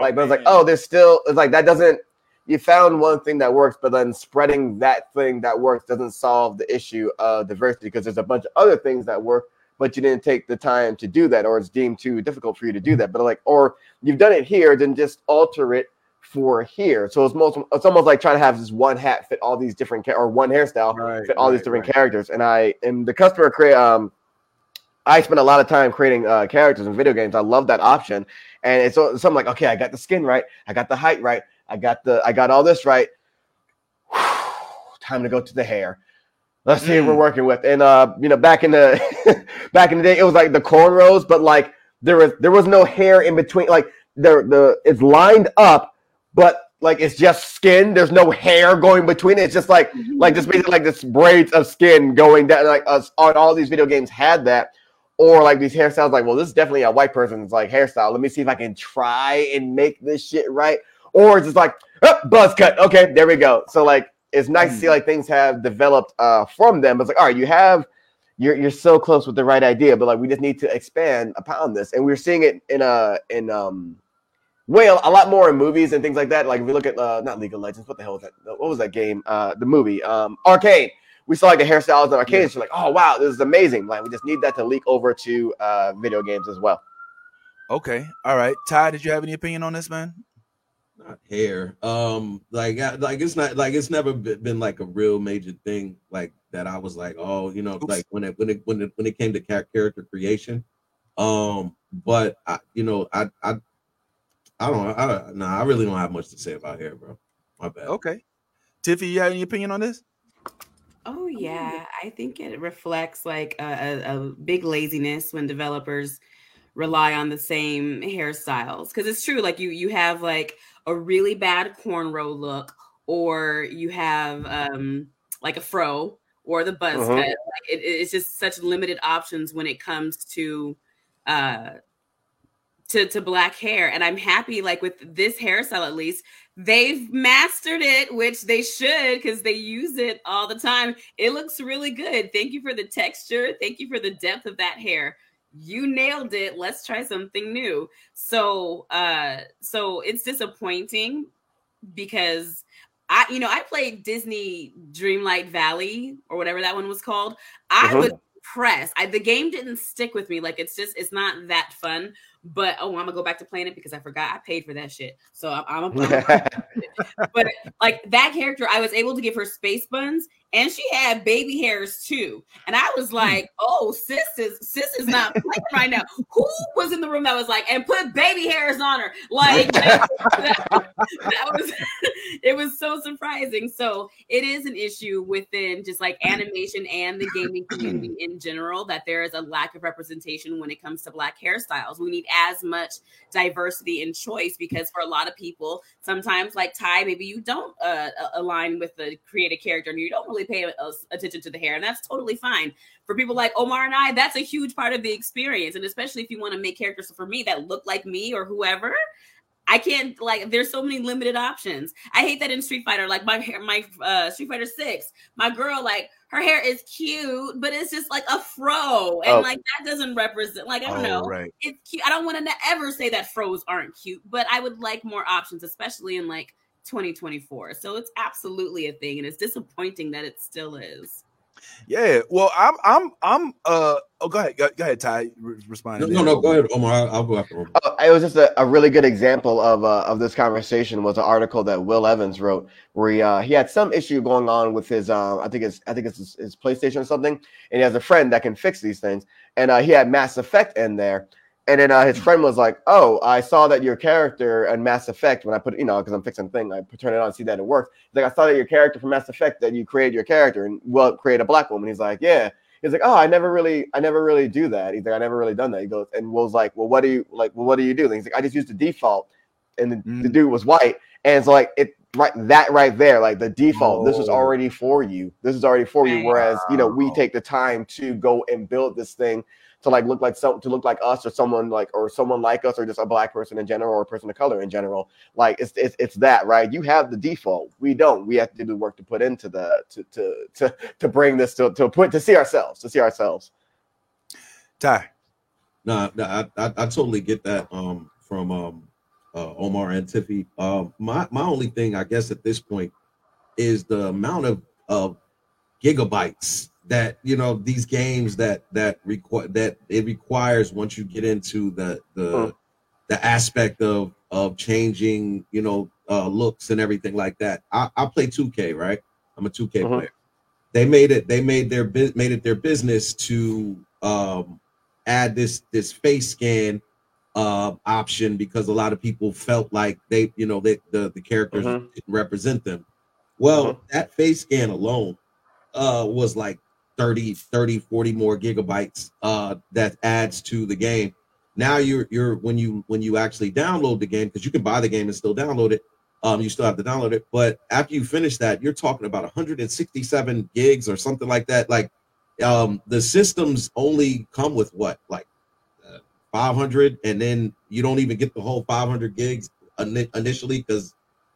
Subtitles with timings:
[0.00, 2.00] like but it's like oh there's still it's like that doesn't
[2.46, 6.56] you found one thing that works but then spreading that thing that works doesn't solve
[6.56, 9.44] the issue of diversity because there's a bunch of other things that work
[9.78, 12.64] but you didn't take the time to do that or it's deemed too difficult for
[12.64, 15.88] you to do that but like or you've done it here then just alter it
[16.28, 17.08] for here.
[17.10, 19.74] So it's most it's almost like trying to have this one hat fit all these
[19.74, 21.94] different or one hairstyle Right, fit all these different right.
[21.94, 22.28] characters.
[22.30, 24.12] And I and the customer create um
[25.06, 27.34] I spend a lot of time creating uh, characters in video games.
[27.34, 28.26] I love that option.
[28.62, 30.96] And it's so, so I'm like, okay, I got the skin right, I got the
[30.96, 33.08] height right, I got the I got all this right.
[35.00, 35.98] Time to go to the hair.
[36.66, 37.64] Let's see what we're working with.
[37.64, 39.00] And uh, you know, back in the
[39.72, 41.72] back in the day, it was like the cornrows, but like
[42.02, 43.68] there was there was no hair in between.
[43.68, 43.86] Like
[44.16, 45.94] the the it's lined up,
[46.38, 47.92] but like it's just skin.
[47.94, 49.42] There's no hair going between it.
[49.42, 52.64] It's just like like just basically like this braids of skin going down.
[52.64, 54.70] Like us on all these video games had that.
[55.16, 58.12] Or like these hairstyles, like, well, this is definitely a white person's like hairstyle.
[58.12, 60.78] Let me see if I can try and make this shit right.
[61.12, 62.78] Or it's just like, oh, buzz cut.
[62.78, 63.64] Okay, there we go.
[63.66, 67.00] So like it's nice to see like things have developed uh from them.
[67.00, 67.84] It's like, all right, you have
[68.36, 71.32] you're you're so close with the right idea, but like we just need to expand
[71.34, 71.94] upon this.
[71.94, 73.96] And we're seeing it in uh in um
[74.68, 76.46] way a, a lot more in movies and things like that.
[76.46, 78.32] Like if we look at uh not League of Legends, what the hell was that?
[78.44, 79.22] What was that game?
[79.26, 80.90] Uh the movie, um Arcane.
[81.26, 82.42] We saw like the hairstyles in Arcane.
[82.42, 83.86] It's like, oh wow, this is amazing.
[83.86, 86.80] Like we just need that to leak over to uh video games as well.
[87.70, 88.54] Okay, all right.
[88.68, 90.14] Ty, did you have any opinion on this, man?
[90.98, 91.76] not hair.
[91.82, 95.52] Um, like I- like it's not like it's never be- been like a real major
[95.64, 96.66] thing like that.
[96.66, 97.86] I was like, oh, you know, Oops.
[97.86, 100.64] like when it when it when it when it came to character creation.
[101.16, 103.56] Um, but I, you know, I I
[104.60, 107.18] I don't I don't I really don't have much to say about hair, bro.
[107.60, 107.88] My bad.
[107.88, 108.24] Okay,
[108.82, 110.02] Tiffy, you have any opinion on this?
[111.06, 113.64] Oh yeah, I think it reflects like a,
[114.04, 116.20] a, a big laziness when developers
[116.74, 119.40] rely on the same hairstyles because it's true.
[119.40, 120.56] Like you, you have like
[120.86, 122.74] a really bad cornrow look,
[123.06, 125.08] or you have um
[125.40, 127.06] like a fro or the buzz Mhm.
[127.08, 127.16] cut.
[127.16, 130.76] Like it, it's just such limited options when it comes to
[131.26, 131.70] uh
[132.88, 133.90] to to black hair.
[133.92, 136.24] And I'm happy like with this hairstyle at least
[136.56, 140.96] they've mastered it, which they should because they use it all the time.
[141.16, 142.32] It looks really good.
[142.32, 143.52] Thank you for the texture.
[143.60, 145.16] Thank you for the depth of that hair.
[145.56, 146.58] You nailed it.
[146.58, 147.88] Let's try something new.
[148.12, 151.26] So, uh, so it's disappointing
[151.94, 152.64] because
[153.08, 157.36] I, you know, I played Disney Dreamlight Valley or whatever that one was called.
[157.70, 158.00] I Mhm.
[158.00, 158.92] was impressed.
[158.96, 160.40] I, the game didn't stick with me.
[160.40, 162.14] Like it's just, it's not that fun.
[162.44, 164.74] But oh, I'm gonna go back to playing it because I forgot I paid for
[164.74, 165.16] that shit.
[165.32, 166.50] So I'm, I'm, a,
[167.34, 167.46] but
[167.82, 171.60] like that character, I was able to give her space buns, and she had baby
[171.60, 172.42] hairs too.
[172.66, 176.02] And I was like, oh, sis is sis is not playing right now.
[176.30, 179.12] Who was in the room that was like, and put baby hairs on her?
[179.30, 181.72] Like that, that was
[182.42, 183.68] it was so surprising.
[183.68, 188.84] So it is an issue within just like animation and the gaming community in general
[188.86, 191.98] that there is a lack of representation when it comes to black hairstyles.
[191.98, 192.94] We need as much
[193.30, 197.74] diversity and choice because for a lot of people, sometimes like Ty, maybe you don't
[197.82, 200.66] uh, align with the creative character and you don't really pay
[201.10, 202.72] attention to the hair, and that's totally fine.
[203.06, 206.22] For people like Omar and I, that's a huge part of the experience, and especially
[206.22, 208.94] if you want to make characters for me that look like me or whoever.
[209.70, 210.50] I can't like.
[210.50, 211.92] There's so many limited options.
[212.14, 213.06] I hate that in Street Fighter.
[213.06, 217.60] Like my hair, my uh, Street Fighter Six, my girl, like her hair is cute,
[217.60, 219.40] but it's just like a fro, and oh.
[219.40, 220.66] like that doesn't represent.
[220.66, 221.52] Like I don't oh, know, right.
[221.60, 222.02] it's cute.
[222.04, 225.28] I don't want to ever say that fros aren't cute, but I would like more
[225.28, 226.54] options, especially in like
[226.88, 227.74] 2024.
[227.74, 231.24] So it's absolutely a thing, and it's disappointing that it still is.
[231.86, 233.52] Yeah, well, I'm, I'm, I'm.
[233.64, 235.30] Uh, oh, go ahead, go, go ahead, Ty.
[235.40, 236.00] respond.
[236.00, 236.92] No, no, no, go ahead, Omar.
[236.92, 237.70] I'll, I'll go after Omar.
[237.82, 241.02] Uh, it was just a, a, really good example of uh, of this conversation.
[241.02, 244.48] Was an article that Will Evans wrote where he uh, he had some issue going
[244.48, 247.32] on with his uh, I think it's I think it's his, his, PlayStation or something,
[247.32, 249.24] and he has a friend that can fix these things,
[249.56, 251.28] and uh, he had Mass Effect in there,
[251.68, 255.08] and then uh, his friend was like, "Oh, I saw that your character in Mass
[255.08, 257.32] Effect when I put, you know, because I'm fixing the thing, I turn it on,
[257.32, 257.90] see that it works.
[258.10, 260.64] He's like, I saw that your character from Mass Effect that you created your character
[260.64, 261.88] and well, create a black woman.
[261.88, 262.50] He's like, yeah.
[262.80, 264.94] He's like, oh, I never really, I never really do that.
[264.94, 265.82] He's like, I never really done that.
[265.82, 267.52] He goes, and Will's like, well, what do you like?
[267.54, 268.04] Well, what do you do?
[268.04, 269.28] And he's like, I just used the default,
[269.76, 270.22] and the, mm.
[270.22, 274.02] the dude was white, and it's like it right that right there, like the default.
[274.06, 274.10] Oh.
[274.10, 275.32] This is already for you.
[275.42, 276.24] This is already for you.
[276.24, 279.44] Whereas you know we take the time to go and build this thing
[279.82, 282.64] to like look like some to look like us or someone like or someone like
[282.64, 285.08] us or just a black person in general or a person of color in general.
[285.36, 286.72] Like it's it's, it's that right.
[286.72, 287.72] You have the default.
[287.78, 288.26] We don't.
[288.26, 291.36] We have to do the work to put into the to to to to bring
[291.36, 293.52] this to to put to see ourselves to see ourselves.
[294.80, 295.10] Ty.
[295.84, 298.88] No, no I, I, I totally get that um from um
[299.34, 300.46] uh, Omar and Tiffy.
[300.58, 302.92] Um, my my only thing I guess at this point
[303.56, 305.16] is the amount of of
[305.84, 311.24] gigabytes that you know these games that that require that it requires once you get
[311.24, 312.52] into the the huh.
[313.08, 318.06] the aspect of of changing you know uh looks and everything like that i, I
[318.06, 319.00] play 2k right
[319.36, 319.88] i'm a 2k uh-huh.
[319.88, 320.12] player
[320.72, 321.84] they made it they made their
[322.14, 324.58] made it their business to um
[325.06, 326.80] add this this face scan
[327.34, 331.20] uh option because a lot of people felt like they you know they, the the
[331.20, 331.80] characters uh-huh.
[331.94, 332.84] didn't represent them
[333.38, 333.78] well uh-huh.
[333.90, 335.16] that face scan alone
[335.74, 336.58] uh was like
[336.98, 341.14] 30 30 40 more gigabytes uh that adds to the game.
[341.56, 344.80] Now you're you're when you when you actually download the game because you can buy
[344.80, 345.82] the game and still download it
[346.22, 349.22] um you still have to download it but after you finish that you're talking about
[349.22, 351.70] 167 gigs or something like that.
[351.70, 351.90] Like
[352.42, 354.98] um the systems only come with what?
[355.08, 355.26] Like
[355.86, 355.98] uh,
[356.32, 360.94] 500 and then you don't even get the whole 500 gigs initially because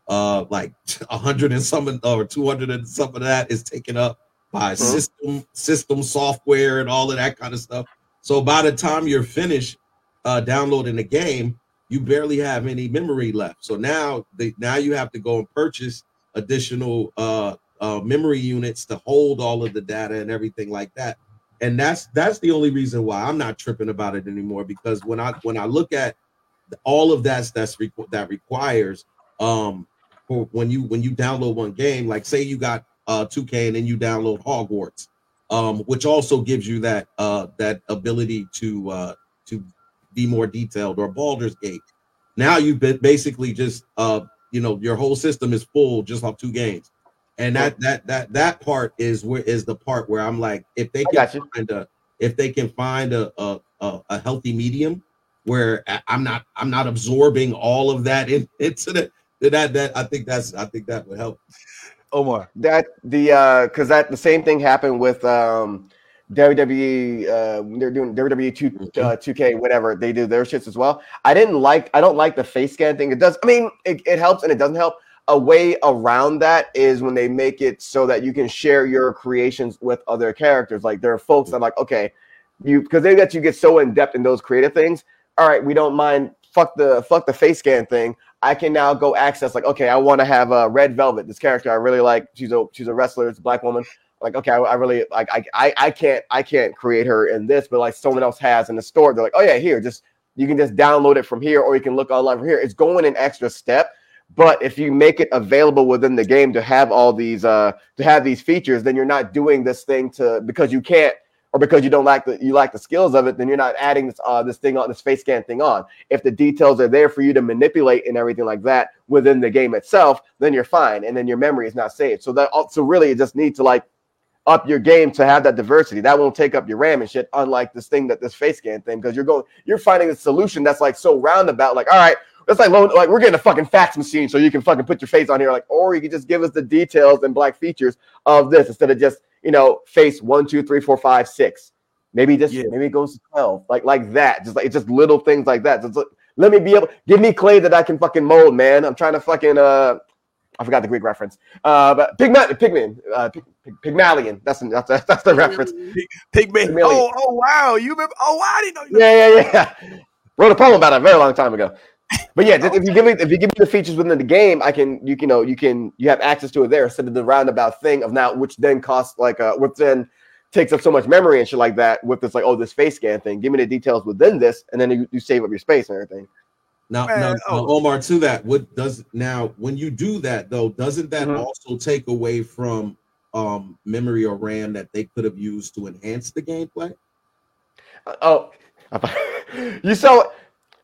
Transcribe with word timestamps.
uh 0.08 0.44
like 0.50 0.72
100 1.08 1.52
and 1.52 1.62
some 1.62 2.00
or 2.02 2.24
200 2.24 2.70
and 2.70 2.86
some 2.86 3.14
of 3.14 3.22
that 3.22 3.50
is 3.50 3.62
taken 3.62 3.96
up 3.96 4.18
by 4.52 4.72
uh-huh. 4.72 4.76
System 5.22 5.46
system 5.52 6.02
software 6.02 6.80
and 6.80 6.88
all 6.88 7.10
of 7.10 7.16
that 7.16 7.38
kind 7.38 7.54
of 7.54 7.60
stuff. 7.60 7.86
So 8.20 8.40
by 8.40 8.62
the 8.62 8.72
time 8.72 9.06
you're 9.06 9.22
finished 9.22 9.78
uh, 10.24 10.40
downloading 10.40 10.96
the 10.96 11.04
game, 11.04 11.58
you 11.88 12.00
barely 12.00 12.38
have 12.38 12.66
any 12.66 12.88
memory 12.88 13.32
left. 13.32 13.64
So 13.64 13.76
now 13.76 14.24
they 14.36 14.54
now 14.58 14.76
you 14.76 14.94
have 14.94 15.10
to 15.12 15.18
go 15.18 15.38
and 15.38 15.50
purchase 15.54 16.04
additional 16.34 17.12
uh, 17.16 17.56
uh, 17.80 18.00
memory 18.00 18.38
units 18.38 18.84
to 18.86 19.00
hold 19.04 19.40
all 19.40 19.64
of 19.64 19.74
the 19.74 19.80
data 19.80 20.20
and 20.20 20.30
everything 20.30 20.70
like 20.70 20.92
that. 20.94 21.18
And 21.60 21.78
that's 21.78 22.06
that's 22.14 22.38
the 22.38 22.50
only 22.50 22.70
reason 22.70 23.04
why 23.04 23.22
I'm 23.22 23.38
not 23.38 23.58
tripping 23.58 23.88
about 23.88 24.16
it 24.16 24.26
anymore. 24.26 24.64
Because 24.64 25.04
when 25.04 25.20
I 25.20 25.34
when 25.42 25.56
I 25.56 25.66
look 25.66 25.92
at 25.92 26.16
all 26.84 27.12
of 27.12 27.22
that 27.24 27.50
that's 27.54 27.76
requ- 27.76 28.10
that 28.10 28.30
requires 28.30 29.04
um 29.40 29.86
for 30.26 30.48
when 30.52 30.70
you 30.70 30.84
when 30.84 31.02
you 31.02 31.10
download 31.10 31.54
one 31.54 31.72
game, 31.72 32.06
like 32.06 32.24
say 32.24 32.42
you 32.42 32.56
got 32.56 32.84
uh, 33.06 33.26
2K, 33.26 33.68
and 33.68 33.76
then 33.76 33.86
you 33.86 33.96
download 33.96 34.42
Hogwarts, 34.44 35.08
um, 35.52 35.80
which 35.80 36.06
also 36.06 36.40
gives 36.40 36.66
you 36.66 36.80
that 36.80 37.06
uh, 37.18 37.48
that 37.58 37.82
ability 37.88 38.46
to 38.54 38.90
uh, 38.90 39.14
to 39.46 39.62
be 40.14 40.26
more 40.26 40.46
detailed, 40.46 40.98
or 40.98 41.08
Baldur's 41.08 41.54
Gate. 41.56 41.82
Now 42.36 42.56
you've 42.56 42.80
been 42.80 42.96
basically 42.96 43.52
just 43.52 43.84
uh, 43.98 44.22
you 44.50 44.62
know 44.62 44.78
your 44.80 44.96
whole 44.96 45.14
system 45.14 45.52
is 45.52 45.62
full 45.62 46.02
just 46.02 46.24
off 46.24 46.38
two 46.38 46.50
games, 46.50 46.90
and 47.36 47.54
that 47.54 47.78
that 47.80 48.06
that 48.06 48.32
that 48.32 48.60
part 48.60 48.94
is 48.96 49.24
where 49.24 49.42
is 49.42 49.66
the 49.66 49.76
part 49.76 50.08
where 50.08 50.22
I'm 50.22 50.40
like, 50.40 50.64
if 50.74 50.90
they 50.90 51.04
can 51.04 51.28
find 51.54 51.70
a 51.70 51.86
if 52.18 52.34
they 52.34 52.50
can 52.50 52.70
find 52.70 53.12
a 53.12 53.30
a, 53.36 53.60
a, 54.08 54.18
healthy 54.20 54.54
medium 54.54 55.02
where 55.44 55.84
I'm 56.08 56.24
not 56.24 56.46
I'm 56.56 56.70
not 56.70 56.86
absorbing 56.86 57.52
all 57.52 57.90
of 57.90 58.04
that 58.04 58.30
in, 58.30 58.48
into 58.58 58.92
the 58.92 59.50
that 59.50 59.74
that 59.74 59.94
I 59.94 60.04
think 60.04 60.26
that's 60.26 60.54
I 60.54 60.64
think 60.64 60.86
that 60.86 61.06
would 61.06 61.18
help. 61.18 61.38
Omar. 62.12 62.50
That 62.56 62.86
the 63.04 63.32
uh 63.32 63.62
because 63.64 63.88
that 63.88 64.10
the 64.10 64.16
same 64.16 64.42
thing 64.42 64.60
happened 64.60 65.00
with 65.00 65.24
um 65.24 65.88
WWE 66.32 67.24
uh 67.28 67.78
they're 67.78 67.90
doing 67.90 68.14
WWE 68.14 68.54
2 68.54 68.66
uh, 69.02 69.16
2K 69.16 69.58
whatever 69.58 69.94
they 69.94 70.12
do 70.12 70.26
their 70.26 70.44
shits 70.44 70.66
as 70.66 70.76
well. 70.76 71.02
I 71.24 71.34
didn't 71.34 71.60
like 71.60 71.90
I 71.94 72.00
don't 72.00 72.16
like 72.16 72.36
the 72.36 72.44
face 72.44 72.72
scan 72.72 72.96
thing. 72.96 73.12
It 73.12 73.18
does 73.18 73.38
I 73.42 73.46
mean 73.46 73.70
it, 73.84 74.02
it 74.06 74.18
helps 74.18 74.42
and 74.42 74.52
it 74.52 74.58
doesn't 74.58 74.76
help. 74.76 74.96
A 75.28 75.38
way 75.38 75.76
around 75.84 76.40
that 76.40 76.66
is 76.74 77.00
when 77.00 77.14
they 77.14 77.28
make 77.28 77.60
it 77.60 77.80
so 77.80 78.06
that 78.06 78.24
you 78.24 78.32
can 78.32 78.48
share 78.48 78.86
your 78.86 79.12
creations 79.12 79.78
with 79.80 80.02
other 80.08 80.32
characters. 80.32 80.82
Like 80.82 81.00
there 81.00 81.12
are 81.12 81.18
folks 81.18 81.50
that 81.50 81.58
are 81.58 81.60
like, 81.60 81.78
okay, 81.78 82.12
you 82.64 82.82
because 82.82 83.02
they 83.02 83.14
let 83.14 83.32
you 83.32 83.40
get 83.40 83.54
so 83.54 83.78
in 83.78 83.94
depth 83.94 84.16
in 84.16 84.22
those 84.22 84.40
creative 84.40 84.74
things. 84.74 85.04
All 85.38 85.48
right, 85.48 85.64
we 85.64 85.74
don't 85.74 85.94
mind 85.94 86.32
fuck 86.52 86.74
the 86.76 87.02
fuck 87.08 87.26
the 87.26 87.32
face 87.32 87.58
scan 87.58 87.86
thing. 87.86 88.14
I 88.42 88.54
can 88.54 88.72
now 88.72 88.94
go 88.94 89.16
access 89.16 89.54
like, 89.54 89.64
okay, 89.64 89.88
I 89.88 89.96
want 89.96 90.20
to 90.20 90.24
have 90.24 90.52
a 90.52 90.68
Red 90.68 90.96
Velvet. 90.96 91.26
This 91.26 91.38
character 91.38 91.70
I 91.70 91.74
really 91.74 92.00
like. 92.00 92.26
She's 92.34 92.52
a 92.52 92.64
she's 92.72 92.88
a 92.88 92.94
wrestler. 92.94 93.28
It's 93.28 93.38
a 93.38 93.42
black 93.42 93.62
woman. 93.62 93.84
Like, 94.20 94.36
okay, 94.36 94.52
I, 94.52 94.58
I 94.58 94.74
really 94.74 95.04
like. 95.10 95.28
I, 95.32 95.44
I 95.54 95.74
I 95.76 95.90
can't 95.90 96.24
I 96.30 96.42
can't 96.42 96.76
create 96.76 97.06
her 97.06 97.28
in 97.28 97.46
this, 97.46 97.66
but 97.68 97.80
like 97.80 97.94
someone 97.94 98.22
else 98.22 98.38
has 98.38 98.68
in 98.68 98.76
the 98.76 98.82
store. 98.82 99.14
They're 99.14 99.24
like, 99.24 99.34
oh 99.34 99.42
yeah, 99.42 99.58
here, 99.58 99.80
just 99.80 100.02
you 100.36 100.46
can 100.46 100.56
just 100.56 100.76
download 100.76 101.16
it 101.16 101.24
from 101.24 101.40
here, 101.40 101.60
or 101.60 101.74
you 101.74 101.82
can 101.82 101.96
look 101.96 102.10
online 102.10 102.38
from 102.38 102.46
here. 102.46 102.58
It's 102.58 102.74
going 102.74 103.04
an 103.04 103.16
extra 103.16 103.50
step. 103.50 103.90
But 104.34 104.62
if 104.62 104.78
you 104.78 104.92
make 104.92 105.20
it 105.20 105.28
available 105.30 105.86
within 105.86 106.16
the 106.16 106.24
game 106.24 106.54
to 106.54 106.62
have 106.62 106.90
all 106.90 107.12
these 107.12 107.44
uh 107.44 107.72
to 107.96 108.04
have 108.04 108.24
these 108.24 108.40
features, 108.40 108.82
then 108.82 108.96
you're 108.96 109.04
not 109.04 109.32
doing 109.32 109.64
this 109.64 109.84
thing 109.84 110.10
to 110.12 110.40
because 110.46 110.72
you 110.72 110.80
can't 110.80 111.14
or 111.52 111.60
because 111.60 111.84
you 111.84 111.90
don't 111.90 112.04
like 112.04 112.24
the 112.24 112.38
you 112.40 112.52
like 112.52 112.72
the 112.72 112.78
skills 112.78 113.14
of 113.14 113.26
it, 113.26 113.36
then 113.36 113.46
you're 113.46 113.56
not 113.56 113.74
adding 113.78 114.06
this 114.06 114.18
uh 114.24 114.42
this 114.42 114.56
thing 114.56 114.76
on 114.76 114.88
this 114.88 115.00
face 115.00 115.20
scan 115.20 115.44
thing 115.44 115.60
on. 115.60 115.84
If 116.10 116.22
the 116.22 116.30
details 116.30 116.80
are 116.80 116.88
there 116.88 117.08
for 117.08 117.22
you 117.22 117.32
to 117.34 117.42
manipulate 117.42 118.06
and 118.06 118.16
everything 118.16 118.44
like 118.44 118.62
that 118.62 118.90
within 119.08 119.40
the 119.40 119.50
game 119.50 119.74
itself, 119.74 120.22
then 120.38 120.52
you're 120.52 120.64
fine, 120.64 121.04
and 121.04 121.16
then 121.16 121.26
your 121.26 121.36
memory 121.36 121.68
is 121.68 121.74
not 121.74 121.92
saved. 121.92 122.22
So 122.22 122.32
that 122.32 122.50
so 122.70 122.82
really 122.82 123.10
you 123.10 123.14
just 123.14 123.36
need 123.36 123.54
to 123.56 123.62
like 123.62 123.84
up 124.46 124.68
your 124.68 124.78
game 124.78 125.10
to 125.12 125.24
have 125.24 125.44
that 125.44 125.54
diversity. 125.54 126.00
That 126.00 126.18
won't 126.18 126.34
take 126.34 126.54
up 126.54 126.68
your 126.68 126.78
RAM 126.78 127.00
and 127.00 127.10
shit. 127.10 127.28
Unlike 127.32 127.74
this 127.74 127.86
thing 127.86 128.08
that 128.08 128.20
this 128.20 128.34
face 128.34 128.58
scan 128.58 128.82
thing, 128.82 129.00
because 129.00 129.14
you're 129.14 129.24
going 129.24 129.44
you're 129.64 129.78
finding 129.78 130.10
a 130.10 130.16
solution 130.16 130.62
that's 130.62 130.80
like 130.80 130.96
so 130.96 131.18
roundabout. 131.18 131.76
Like 131.76 131.92
all 131.92 131.98
right, 131.98 132.16
that's 132.46 132.60
like 132.60 132.70
loan, 132.70 132.88
like 132.94 133.08
we're 133.08 133.20
getting 133.20 133.34
a 133.34 133.38
fucking 133.38 133.66
fax 133.66 133.96
machine 133.96 134.28
so 134.28 134.38
you 134.38 134.50
can 134.50 134.60
fucking 134.62 134.84
put 134.84 135.00
your 135.00 135.08
face 135.08 135.28
on 135.28 135.40
here, 135.40 135.52
like, 135.52 135.64
or 135.68 135.94
you 135.94 136.00
can 136.00 136.10
just 136.10 136.28
give 136.28 136.42
us 136.42 136.50
the 136.50 136.62
details 136.62 137.22
and 137.22 137.34
black 137.34 137.56
features 137.56 137.96
of 138.26 138.50
this 138.50 138.68
instead 138.68 138.90
of 138.90 138.98
just 138.98 139.18
you 139.42 139.50
know 139.50 139.80
face 139.86 140.22
one, 140.22 140.46
two, 140.46 140.62
three, 140.62 140.80
four, 140.80 140.96
five, 140.96 141.28
six. 141.28 141.72
Maybe 142.14 142.36
just 142.36 142.52
Yeah. 142.52 142.64
maybe 142.70 142.86
it 142.86 142.92
goes 142.92 143.14
to 143.14 143.20
twelve, 143.30 143.64
like 143.68 143.84
like 143.84 144.12
that. 144.12 144.44
Just 144.44 144.56
like 144.56 144.66
it's 144.66 144.74
just 144.74 144.88
little 144.88 145.18
things 145.18 145.46
like 145.46 145.62
that. 145.62 145.82
Just, 145.82 145.96
like, 145.96 146.06
let 146.36 146.50
me 146.52 146.58
be 146.60 146.74
able 146.74 146.88
give 147.06 147.20
me 147.20 147.32
clay 147.32 147.58
that 147.58 147.72
I 147.74 147.82
can 147.82 147.98
fucking 147.98 148.24
mold, 148.24 148.54
man. 148.54 148.84
I'm 148.84 148.94
trying 148.94 149.14
to 149.14 149.20
fucking 149.20 149.58
uh. 149.58 149.98
I 150.58 150.64
forgot 150.64 150.82
the 150.82 150.88
Greek 150.88 151.02
reference. 151.02 151.38
Uh, 151.64 151.94
but 151.94 152.18
Pigma- 152.18 152.46
Pigman, 152.58 152.98
uh, 153.16 153.30
Pig- 153.30 153.42
Pig- 153.64 153.74
Pygmalion. 153.82 154.38
That's 154.44 154.60
the, 154.60 154.68
that's 154.68 154.86
the, 154.86 155.02
that's 155.08 155.22
the 155.22 155.34
reference. 155.34 155.72
Pigman. 155.72 156.66
Chameleon. 156.66 156.82
Oh, 156.84 157.10
oh 157.16 157.32
wow. 157.32 157.76
You 157.76 157.90
remember? 157.92 158.14
Oh, 158.20 158.36
wow, 158.36 158.44
I 158.46 158.60
didn't 158.62 158.74
know. 158.92 158.98
You 158.98 159.04
Yeah, 159.04 159.28
yeah, 159.34 159.50
yeah. 159.90 159.98
Wrote 160.36 160.52
a 160.52 160.54
poem 160.54 160.74
about 160.74 160.92
it 160.92 160.96
a 160.96 161.00
very 161.00 161.16
long 161.18 161.32
time 161.32 161.54
ago. 161.54 161.74
But 162.34 162.46
yeah, 162.46 162.56
just 162.56 162.74
if 162.74 162.84
you 162.84 162.94
give 162.94 163.04
me 163.04 163.12
if 163.12 163.30
you 163.30 163.36
give 163.38 163.50
me 163.50 163.54
the 163.58 163.66
features 163.66 163.96
within 163.96 164.16
the 164.16 164.24
game, 164.24 164.62
I 164.62 164.72
can 164.72 165.04
you 165.06 165.16
can 165.16 165.28
know 165.28 165.42
you 165.42 165.56
can 165.56 165.92
you 165.98 166.08
have 166.08 166.20
access 166.20 166.50
to 166.52 166.64
it 166.64 166.68
there 166.68 166.84
instead 166.84 167.06
of 167.06 167.14
the 167.14 167.24
roundabout 167.24 167.80
thing 167.80 168.02
of 168.02 168.12
now 168.12 168.34
which 168.34 168.56
then 168.56 168.80
costs 168.80 169.18
like 169.18 169.38
uh 169.40 169.54
which 169.56 169.72
then 169.76 170.08
takes 170.50 170.72
up 170.72 170.80
so 170.80 170.90
much 170.90 171.06
memory 171.06 171.40
and 171.40 171.48
shit 171.48 171.58
like 171.58 171.76
that 171.76 172.02
with 172.04 172.20
this 172.20 172.34
like 172.34 172.44
oh 172.44 172.56
this 172.56 172.72
face 172.72 172.96
scan 172.96 173.20
thing. 173.20 173.40
Give 173.40 173.52
me 173.52 173.58
the 173.58 173.66
details 173.66 174.04
within 174.04 174.38
this, 174.38 174.64
and 174.72 174.80
then 174.80 174.90
you, 174.90 175.08
you 175.10 175.20
save 175.20 175.44
up 175.44 175.50
your 175.50 175.58
space 175.58 175.88
and 175.88 175.96
everything. 175.96 176.26
Now, 176.90 177.06
Man, 177.06 177.20
now, 177.20 177.30
now, 177.32 177.38
oh. 177.48 177.76
Omar, 177.76 178.00
to 178.02 178.18
that, 178.20 178.44
what 178.44 178.74
does 178.74 179.04
now 179.12 179.54
when 179.56 179.76
you 179.76 179.90
do 179.90 180.18
that 180.20 180.50
though, 180.50 180.70
doesn't 180.70 181.10
that 181.10 181.28
Mhm. 181.28 181.38
also 181.38 181.76
take 181.76 182.08
away 182.08 182.42
from 182.42 182.96
um 183.34 183.78
memory 183.84 184.24
or 184.24 184.36
RAM 184.36 184.72
that 184.74 184.88
they 184.92 185.04
could 185.04 185.24
have 185.24 185.38
used 185.38 185.74
to 185.76 185.86
enhance 185.86 186.30
the 186.30 186.42
gameplay? 186.42 186.92
Uh, 188.06 188.16
Oh, 188.20 188.50
you 189.82 189.94
saw 189.94 190.24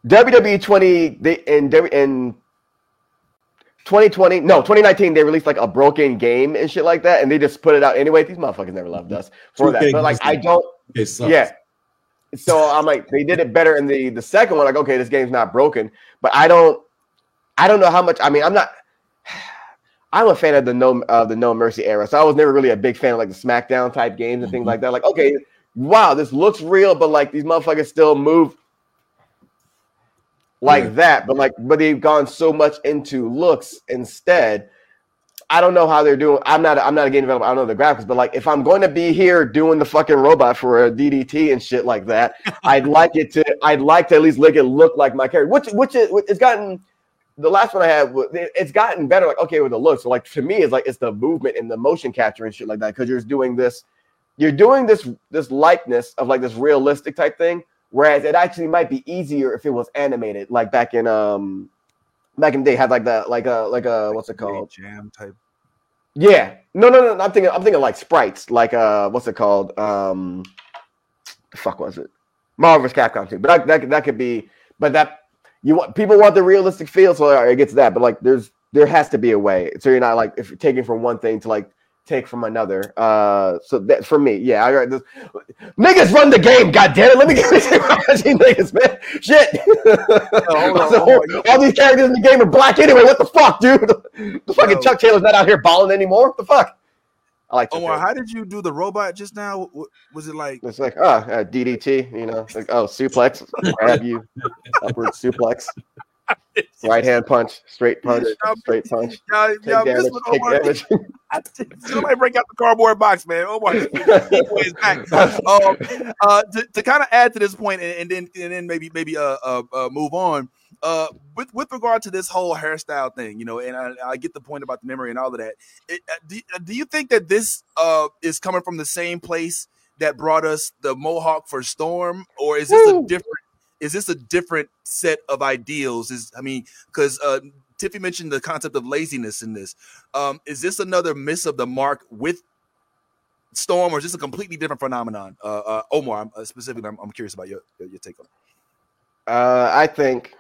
WWE 0.07 0.63
20 0.63 1.09
they 1.21 1.35
in 1.47 1.73
in 1.93 2.35
2020 3.85 4.41
no 4.41 4.57
2019 4.61 5.15
they 5.15 5.25
released 5.25 5.47
like 5.47 5.57
a 5.57 5.67
broken 5.67 6.19
game 6.19 6.57
and 6.57 6.71
shit 6.71 6.85
like 6.85 7.03
that 7.03 7.23
and 7.23 7.31
they 7.33 7.39
just 7.39 7.63
put 7.63 7.75
it 7.75 7.83
out 7.83 7.97
anyway. 7.97 8.23
These 8.23 8.37
motherfuckers 8.37 8.73
never 8.73 8.89
loved 8.89 9.13
us 9.13 9.31
for 9.55 9.73
that 9.73 9.83
2K 9.83 9.93
but 9.93 10.03
like 10.03 10.19
i 10.23 10.37
don't 10.37 10.65
yeah. 11.21 11.51
So 12.37 12.71
i'm 12.71 12.85
like 12.85 13.09
they 13.09 13.25
did 13.25 13.39
it 13.41 13.53
better 13.53 13.77
in 13.77 13.87
the 13.87 14.11
the 14.11 14.21
second 14.23 14.57
one 14.57 14.67
like 14.67 14.77
okay 14.77 14.99
this 14.99 15.09
game's 15.09 15.31
not 15.31 15.53
broken 15.53 15.91
but 16.21 16.31
i 16.35 16.47
don't 16.47 16.83
i 17.57 17.67
don't 17.67 17.81
know 17.81 17.91
how 17.91 18.03
much 18.03 18.19
i 18.21 18.29
mean 18.29 18.43
i'm 18.43 18.53
not 18.55 18.71
i'm 20.13 20.29
a 20.29 20.35
fan 20.35 20.55
of 20.55 20.65
the 20.67 20.75
no 20.75 21.03
of 21.09 21.29
the 21.31 21.37
no 21.37 21.55
mercy 21.55 21.85
era 21.87 22.07
so 22.07 22.21
i 22.21 22.23
was 22.25 22.37
never 22.37 22.53
really 22.53 22.71
a 22.71 22.77
big 22.77 22.97
fan 22.97 23.13
of 23.13 23.19
like 23.19 23.29
the 23.31 23.35
smackdown 23.35 23.91
type 23.93 24.17
games 24.19 24.43
and 24.43 24.53
things 24.53 24.63
Mhm. 24.65 24.67
like 24.67 24.81
that. 24.83 24.93
Like 24.93 25.05
okay 25.05 25.35
wow 25.75 26.13
this 26.13 26.33
looks 26.33 26.61
real 26.61 26.95
but 26.95 27.09
like 27.09 27.33
these 27.33 27.45
motherfuckers 27.45 27.87
still 27.87 28.15
move 28.15 28.55
like 30.61 30.85
Yeah. 30.85 30.91
that 30.91 31.27
but 31.27 31.37
like 31.37 31.53
but 31.59 31.79
they've 31.79 32.01
gone 32.01 32.27
so 32.27 32.53
much 32.53 32.77
into 32.85 33.29
looks 33.29 33.81
instead 33.89 34.69
I 35.51 35.63
don't 35.63 35.73
know 35.73 35.89
how 35.89 36.03
they're 36.03 36.17
doing. 36.17 36.43
I'm 36.45 36.61
not. 36.61 36.79
I'm 36.79 36.95
not 36.95 37.07
a 37.07 37.11
game 37.11 37.23
developer. 37.23 37.47
I 37.47 37.49
don't 37.49 37.57
know 37.57 37.65
the 37.65 37.75
graphics, 37.75 38.07
but 38.07 38.19
like, 38.19 38.35
if 38.35 38.47
I'm 38.47 38.63
going 38.63 38.83
to 38.83 38.89
be 38.89 39.15
here 39.15 39.47
doing 39.47 39.79
the 39.79 39.85
fucking 39.85 40.17
robot 40.17 40.59
for 40.59 40.85
a 40.85 40.91
DDT 40.91 41.53
and 41.53 41.63
shit 41.63 41.87
like 41.87 42.05
that, 42.07 42.35
I'd 42.65 42.87
like 42.87 43.13
it 43.15 43.33
to. 43.33 43.45
I'd 43.63 43.81
like 43.81 44.09
to 44.09 44.17
at 44.17 44.21
least 44.23 44.39
make 44.39 44.57
it 44.57 44.65
look 44.65 44.99
like 44.99 45.15
my 45.15 45.27
character. 45.27 45.51
Which, 45.51 45.69
which 45.73 45.95
is, 45.95 46.11
it's 46.29 46.39
gotten. 46.39 46.81
The 47.39 47.49
last 47.49 47.73
one 47.73 47.83
I 47.83 47.87
had, 47.87 48.13
it's 48.35 48.73
gotten 48.73 49.07
better. 49.07 49.27
Like, 49.27 49.39
okay, 49.39 49.61
with 49.61 49.71
the 49.71 49.79
look. 49.79 50.01
So, 50.01 50.11
like, 50.11 50.25
to 50.33 50.43
me, 50.43 50.57
it's 50.57 50.73
like 50.73 50.87
it's 50.87 50.99
the 50.99 51.13
movement 51.13 51.57
and 51.57 51.71
the 51.71 51.79
motion 51.79 52.13
capture 52.13 52.45
and 52.45 52.55
shit 52.55 52.69
like 52.69 52.81
that. 52.81 52.95
Because 52.95 53.09
you're 53.09 53.21
doing 53.21 53.57
this, 53.57 53.85
you're 54.37 54.53
doing 54.53 54.85
this, 54.85 55.09
this 55.31 55.51
likeness 55.51 56.13
of 56.19 56.27
like 56.27 56.43
this 56.43 56.55
realistic 56.55 57.17
type 57.17 57.39
thing. 57.39 57.63
Whereas 57.91 58.25
it 58.25 58.35
actually 58.35 58.67
might 58.67 58.91
be 58.91 59.11
easier 59.11 59.55
if 59.55 59.65
it 59.65 59.71
was 59.71 59.89
animated, 59.95 60.51
like 60.51 60.71
back 60.71 60.95
in 60.95 61.07
um, 61.07 61.71
back 62.37 62.55
in 62.55 62.63
the 62.63 62.71
day, 62.71 62.77
had 62.77 62.91
like 62.91 63.05
the 63.05 63.25
like 63.29 63.47
a 63.47 63.67
like 63.71 63.87
a 63.87 64.13
what's 64.13 64.29
it 64.29 64.37
called? 64.37 64.71
Jam 64.71 65.11
type. 65.17 65.35
Yeah. 66.15 66.57
No, 66.75 66.89
no, 66.89 67.01
no. 67.01 67.25
I'm 67.25 67.33
thinking. 67.33 67.51
I'm 67.51 67.63
thinking 67.63 67.81
like 67.81 67.97
sprites. 67.97 68.51
Like 68.51 68.75
uh, 68.75 69.09
what's 69.09 69.27
it 69.27 69.37
called? 69.37 69.79
Um, 69.79 70.43
the 71.51 71.57
fuck 71.57 71.81
was 71.81 71.97
it? 71.97 72.11
Marvel 72.59 72.83
vs. 72.83 72.97
Capcom 72.97 73.29
2. 73.29 73.39
But 73.39 73.67
that, 73.67 73.67
that 73.67 73.91
that 73.91 74.05
could 74.05 74.19
be. 74.19 74.51
But 74.79 74.93
that 74.93 75.21
you 75.63 75.77
want 75.77 75.95
people 75.95 76.19
want 76.19 76.35
the 76.35 76.43
realistic 76.43 76.89
feel, 76.89 77.15
so 77.15 77.31
it 77.43 77.57
gets 77.57 77.73
that. 77.75 77.95
But 77.95 78.03
like, 78.03 78.21
there's 78.21 78.51
there 78.73 78.87
has 78.87 79.09
to 79.11 79.19
be 79.19 79.31
a 79.31 79.39
way, 79.39 79.71
so 79.81 79.91
you're 79.91 80.01
not 80.01 80.17
like 80.17 80.35
if 80.37 80.51
you're 80.51 80.59
taking 80.59 80.85
from 80.85 81.03
one 81.03 81.19
thing 81.19 81.41
to 81.41 81.49
like 81.49 81.71
take 82.09 82.27
from 82.27 82.45
another. 82.45 82.93
Uh, 82.97 83.59
so 83.63 83.79
that 83.81 84.05
for 84.05 84.19
me, 84.19 84.37
yeah, 84.37 84.65
I 84.65 84.73
got 84.73 84.91
this. 84.91 85.03
Niggas 85.79 86.13
run 86.13 86.31
the 86.31 86.39
game. 86.39 86.73
God 86.73 86.95
damn 86.95 87.11
it! 87.11 87.19
Let 87.19 87.29
me 87.29 87.35
get 87.35 87.51
these 87.51 87.67
niggas, 88.23 88.73
man. 88.73 88.99
Shit. 89.21 89.61
So, 90.89 91.05
hold 91.05 91.47
all 91.49 91.61
these 91.61 91.75
characters 91.75 92.07
in 92.07 92.13
the 92.13 92.21
game 92.21 92.41
are 92.41 92.47
black 92.47 92.79
anyway. 92.79 93.03
What 93.03 93.19
the 93.19 93.27
fuck, 93.27 93.61
dude? 93.61 93.91
The 94.47 94.55
fucking. 94.55 94.83
Chuck 94.83 94.99
Taylor's 94.99 95.23
not 95.23 95.35
out 95.35 95.47
here 95.47 95.59
balling 95.59 95.91
anymore. 95.91 96.29
What 96.29 96.37
the 96.37 96.45
fuck? 96.45 96.79
I 97.51 97.57
like 97.57 97.71
Chuck 97.71 97.81
Omar, 97.81 97.97
Taylor. 97.97 98.07
how 98.07 98.15
did 98.15 98.31
you 98.31 98.45
do 98.45 98.63
the 98.63 98.73
robot 98.73 99.15
just 99.15 99.37
now? 99.37 99.71
Was 100.15 100.29
it 100.29 100.35
like? 100.35 100.61
It's 100.63 100.79
like, 100.79 100.95
oh, 100.97 101.03
uh, 101.03 101.45
DDT, 101.45 102.13
you 102.13 102.27
know, 102.27 102.47
like, 102.55 102.67
oh, 102.71 102.85
suplex, 102.87 103.49
grab 103.75 104.03
you, 104.03 104.27
upward 104.83 105.11
suplex, 105.11 105.67
right 106.85 107.05
hand 107.05 107.27
punch, 107.27 107.61
straight 107.67 108.03
punch, 108.03 108.27
straight 108.59 108.89
punch, 108.89 109.19
Y'all, 109.31 109.49
take 109.63 109.67
y'all 109.67 109.85
damage, 109.85 110.05
take 110.05 110.43
Omar 110.43 110.59
damage. 110.59 110.85
Somebody 111.81 112.15
break 112.17 112.37
out 112.37 112.45
the 112.49 112.57
cardboard 112.57 112.99
box, 112.99 113.27
man. 113.27 113.47
Omar, 113.47 113.75
is 113.77 114.73
back. 114.75 115.13
Um, 115.13 115.77
uh, 116.23 116.43
to, 116.43 116.67
to 116.73 116.83
kind 116.83 117.03
of 117.03 117.09
add 117.11 117.33
to 117.35 117.39
this 117.39 117.55
point, 117.55 117.83
and, 117.83 117.99
and 117.99 118.11
then 118.11 118.43
and 118.43 118.53
then 118.53 118.67
maybe 118.67 118.91
maybe 118.95 119.17
uh, 119.17 119.37
uh, 119.45 119.63
uh 119.73 119.89
move 119.91 120.15
on. 120.15 120.49
Uh, 120.83 121.09
with 121.37 121.53
with 121.53 121.71
regard 121.73 122.03
to 122.03 122.11
this 122.11 122.29
whole 122.29 122.55
hairstyle 122.55 123.15
thing, 123.15 123.39
you 123.39 123.45
know, 123.45 123.59
and 123.59 123.77
I, 123.77 123.93
I 124.07 124.17
get 124.17 124.33
the 124.33 124.41
point 124.41 124.63
about 124.63 124.81
the 124.81 124.87
memory 124.87 125.11
and 125.11 125.19
all 125.19 125.29
of 125.29 125.39
that. 125.39 125.55
It, 125.89 126.01
uh, 126.09 126.15
do, 126.29 126.41
uh, 126.55 126.59
do 126.59 126.75
you 126.75 126.85
think 126.85 127.11
that 127.11 127.29
this 127.29 127.63
uh 127.77 128.09
is 128.23 128.39
coming 128.39 128.63
from 128.63 128.77
the 128.77 128.85
same 128.85 129.21
place 129.21 129.67
that 129.99 130.17
brought 130.17 130.45
us 130.45 130.73
the 130.81 130.95
Mohawk 130.95 131.49
for 131.49 131.63
Storm, 131.63 132.25
or 132.39 132.57
is 132.57 132.69
this 132.69 132.89
a 132.89 133.03
different? 133.03 133.39
Is 133.81 133.93
this 133.93 134.09
a 134.09 134.15
different 134.15 134.69
set 134.85 135.21
of 135.29 135.43
ideals? 135.43 136.11
Is 136.11 136.33
I 136.37 136.41
mean, 136.41 136.65
because 136.87 137.19
uh, 137.21 137.41
Tiffy 137.79 138.01
mentioned 138.01 138.33
the 138.33 138.41
concept 138.41 138.75
of 138.77 138.87
laziness 138.87 139.43
in 139.43 139.53
this. 139.53 139.75
Um, 140.15 140.41
is 140.47 140.61
this 140.61 140.81
another 140.81 141.15
miss 141.15 141.47
of 141.47 141.57
the 141.57 141.67
mark 141.67 142.05
with 142.11 142.43
Storm, 143.55 143.93
or 143.93 143.99
is 143.99 144.05
this 144.05 144.15
a 144.15 144.19
completely 144.19 144.57
different 144.57 144.81
phenomenon? 144.81 145.37
Uh, 145.43 145.59
uh, 145.61 145.83
Omar, 145.91 146.23
I'm, 146.23 146.31
uh, 146.37 146.45
specifically, 146.45 146.89
I'm, 146.89 146.99
I'm 147.03 147.11
curious 147.11 147.35
about 147.35 147.49
your 147.49 147.63
your 147.79 147.99
take 147.99 148.19
on 148.21 148.27
it. 148.27 148.31
Uh, 149.31 149.71
I 149.73 149.87
think 149.87 150.35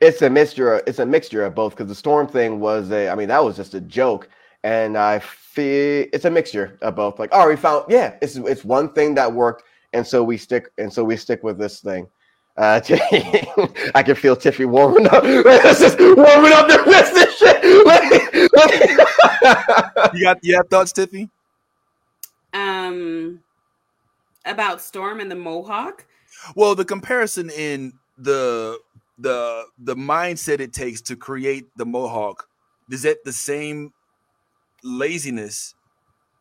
it's 0.00 0.22
a 0.22 0.30
mixture. 0.30 0.82
It's 0.86 0.98
a 0.98 1.06
mixture 1.06 1.44
of 1.44 1.54
both 1.54 1.72
because 1.72 1.88
the 1.88 1.94
storm 1.94 2.26
thing 2.26 2.60
was 2.60 2.90
a. 2.90 3.08
I 3.08 3.14
mean, 3.14 3.28
that 3.28 3.44
was 3.44 3.56
just 3.56 3.74
a 3.74 3.80
joke, 3.80 4.28
and 4.62 4.96
I 4.96 5.18
feel 5.18 6.06
it's 6.12 6.24
a 6.24 6.30
mixture 6.30 6.78
of 6.82 6.96
both. 6.96 7.18
Like, 7.18 7.30
oh, 7.32 7.48
we 7.48 7.56
found, 7.56 7.84
yeah, 7.88 8.16
it's 8.22 8.36
it's 8.36 8.64
one 8.64 8.92
thing 8.92 9.14
that 9.14 9.32
worked, 9.32 9.64
and 9.94 10.06
so 10.06 10.22
we 10.22 10.36
stick, 10.36 10.70
and 10.78 10.92
so 10.92 11.02
we 11.04 11.16
stick 11.16 11.42
with 11.42 11.58
this 11.58 11.80
thing. 11.80 12.06
Uh, 12.56 12.80
I 13.94 14.02
can 14.04 14.14
feel 14.14 14.36
Tiffy 14.36 14.66
warming 14.66 15.06
up. 15.08 15.22
It's 15.26 15.80
just 15.80 15.98
warming 15.98 16.52
up 16.52 16.68
the 16.68 16.82
rest 16.86 17.16
of 17.16 17.30
shit. 17.34 17.64
Let 17.86 18.02
me- 18.10 18.48
let 18.52 18.70
me- 18.70 20.14
You 20.18 20.24
got 20.24 20.38
you 20.42 20.54
have 20.56 20.68
thoughts, 20.68 20.92
Tiffy? 20.92 21.28
Um, 22.52 23.40
about 24.44 24.80
Storm 24.80 25.20
and 25.20 25.30
the 25.30 25.34
Mohawk. 25.36 26.06
Well, 26.54 26.74
the 26.74 26.84
comparison 26.84 27.50
in 27.50 27.94
the 28.18 28.78
the 29.18 29.64
the 29.78 29.96
mindset 29.96 30.60
it 30.60 30.72
takes 30.72 31.00
to 31.02 31.16
create 31.16 31.66
the 31.76 31.86
Mohawk 31.86 32.48
is 32.90 33.02
that 33.02 33.24
the 33.24 33.32
same 33.32 33.92
laziness 34.84 35.74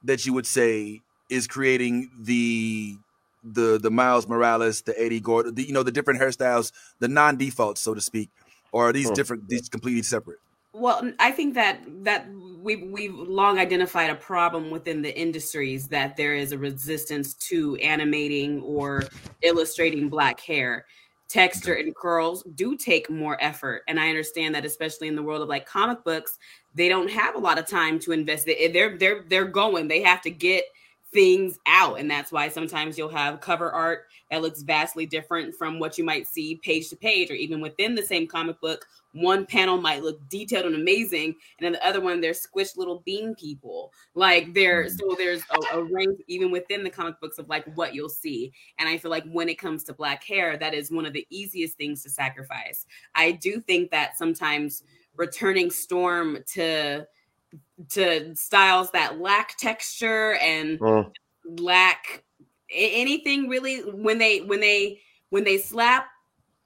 that 0.04 0.26
you 0.26 0.34
would 0.34 0.46
say 0.46 1.02
is 1.30 1.48
creating 1.48 2.12
the 2.22 2.96
the 3.44 3.80
the 3.82 3.92
Miles 3.92 4.28
Morales, 4.28 4.82
the 4.84 5.00
Eddie 5.00 5.20
Gordon, 5.22 5.56
the, 5.56 5.64
you 5.64 5.74
know, 5.74 5.84
the 5.84 5.92
different 5.92 6.22
hairstyles, 6.22 6.72
the 7.00 7.08
non-defaults, 7.08 7.82
so 7.82 7.94
to 7.94 8.02
speak, 8.02 8.30
or 8.72 8.90
are 8.90 8.94
these 8.94 9.10
Hmm. 9.10 9.12
different, 9.12 9.48
these 9.50 9.70
completely 9.70 10.04
separate? 10.04 10.40
Well, 10.74 11.12
I 11.20 11.32
think 11.32 11.54
that 11.54 11.84
that 12.04 12.28
we've 12.32 12.82
we've 12.90 13.14
long 13.14 13.60
identified 13.60 14.10
a 14.10 14.16
problem 14.16 14.72
within 14.72 15.02
the 15.04 15.16
industries 15.18 15.88
that 15.90 16.18
there 16.18 16.34
is 16.34 16.52
a 16.52 16.58
resistance 16.58 17.36
to 17.50 17.76
animating 17.76 18.62
or 18.62 19.12
illustrating 19.44 20.10
black 20.10 20.40
hair 20.40 20.86
texture 21.30 21.74
and 21.74 21.96
curls 21.96 22.44
do 22.56 22.78
take 22.78 23.10
more 23.10 23.38
effort 23.42 23.82
and 23.88 24.00
i 24.00 24.10
understand 24.10 24.54
that 24.54 24.66
especially 24.66 25.08
in 25.08 25.16
the 25.16 25.24
world 25.24 25.42
of 25.42 25.48
like 25.48 25.66
comic 25.66 26.04
books 26.04 26.38
they 26.76 26.88
don't 26.90 27.10
have 27.10 27.34
a 27.34 27.40
lot 27.40 27.58
of 27.58 27.66
time 27.66 27.98
to 27.98 28.12
invest 28.12 28.46
they're 28.46 28.98
they're 28.98 29.24
they're 29.30 29.46
going 29.46 29.88
they 29.88 30.04
have 30.04 30.22
to 30.22 30.30
get 30.30 30.66
things 31.14 31.60
out. 31.68 32.00
And 32.00 32.10
that's 32.10 32.32
why 32.32 32.50
sometimes 32.50 32.98
you'll 32.98 33.10
have 33.10 33.40
cover 33.40 33.72
art 33.72 34.06
that 34.32 34.42
looks 34.42 34.64
vastly 34.64 35.06
different 35.06 35.56
from 35.56 35.80
what 35.80 35.98
you 35.98 36.04
might 36.04 36.28
see 36.28 36.56
page 36.56 36.90
to 36.90 36.96
page 36.96 37.30
or 37.30 37.36
even 37.36 37.62
within 37.62 37.96
the 37.96 38.02
same 38.02 38.28
comic 38.28 38.60
book. 38.60 38.86
One 39.14 39.46
panel 39.46 39.80
might 39.80 40.02
look 40.02 40.28
detailed 40.28 40.66
and 40.66 40.76
amazing 40.76 41.36
and 41.60 41.62
then 41.62 41.74
the 41.74 41.88
other 41.88 42.02
one 42.02 42.20
they're 42.20 42.34
squished 42.34 42.78
little 42.78 43.04
bean 43.06 43.36
people. 43.36 43.92
Like 44.16 44.54
there 44.54 44.86
mm-hmm. 44.86 44.96
so 44.96 45.16
there's 45.18 45.44
a, 45.52 45.78
a 45.78 45.84
range 45.84 46.20
even 46.28 46.50
within 46.50 46.84
the 46.84 46.90
comic 46.90 47.22
books 47.22 47.38
of 47.38 47.48
like 47.48 47.66
what 47.78 47.94
you'll 47.94 48.10
see. 48.10 48.52
And 48.80 48.90
i 48.90 48.98
feel 48.98 49.12
like 49.12 49.26
when 49.32 49.50
it 49.50 49.60
comes 49.60 49.84
to 49.86 49.94
black 49.94 50.24
hair 50.24 50.58
that 50.58 50.74
is 50.74 50.92
one 50.92 51.06
of 51.06 51.14
the 51.14 51.28
easiest 51.30 51.78
things 51.78 52.02
to 52.04 52.10
sacrifice. 52.10 52.88
I 53.14 53.34
do 53.34 53.62
think 53.62 53.92
that 53.92 54.18
sometimes 54.18 54.84
returning 55.16 55.70
storm 55.70 56.40
to 56.54 57.06
to 57.90 58.36
styles 58.36 58.92
that 58.92 59.20
lack 59.20 59.58
texture 59.58 60.36
and 60.36 60.80
mm. 60.80 61.12
lack 61.46 62.24
anything 62.72 63.48
really 63.48 63.80
when 63.80 64.18
they 64.18 64.40
when 64.42 64.60
they 64.60 65.00
when 65.30 65.44
they 65.44 65.58
slap 65.58 66.08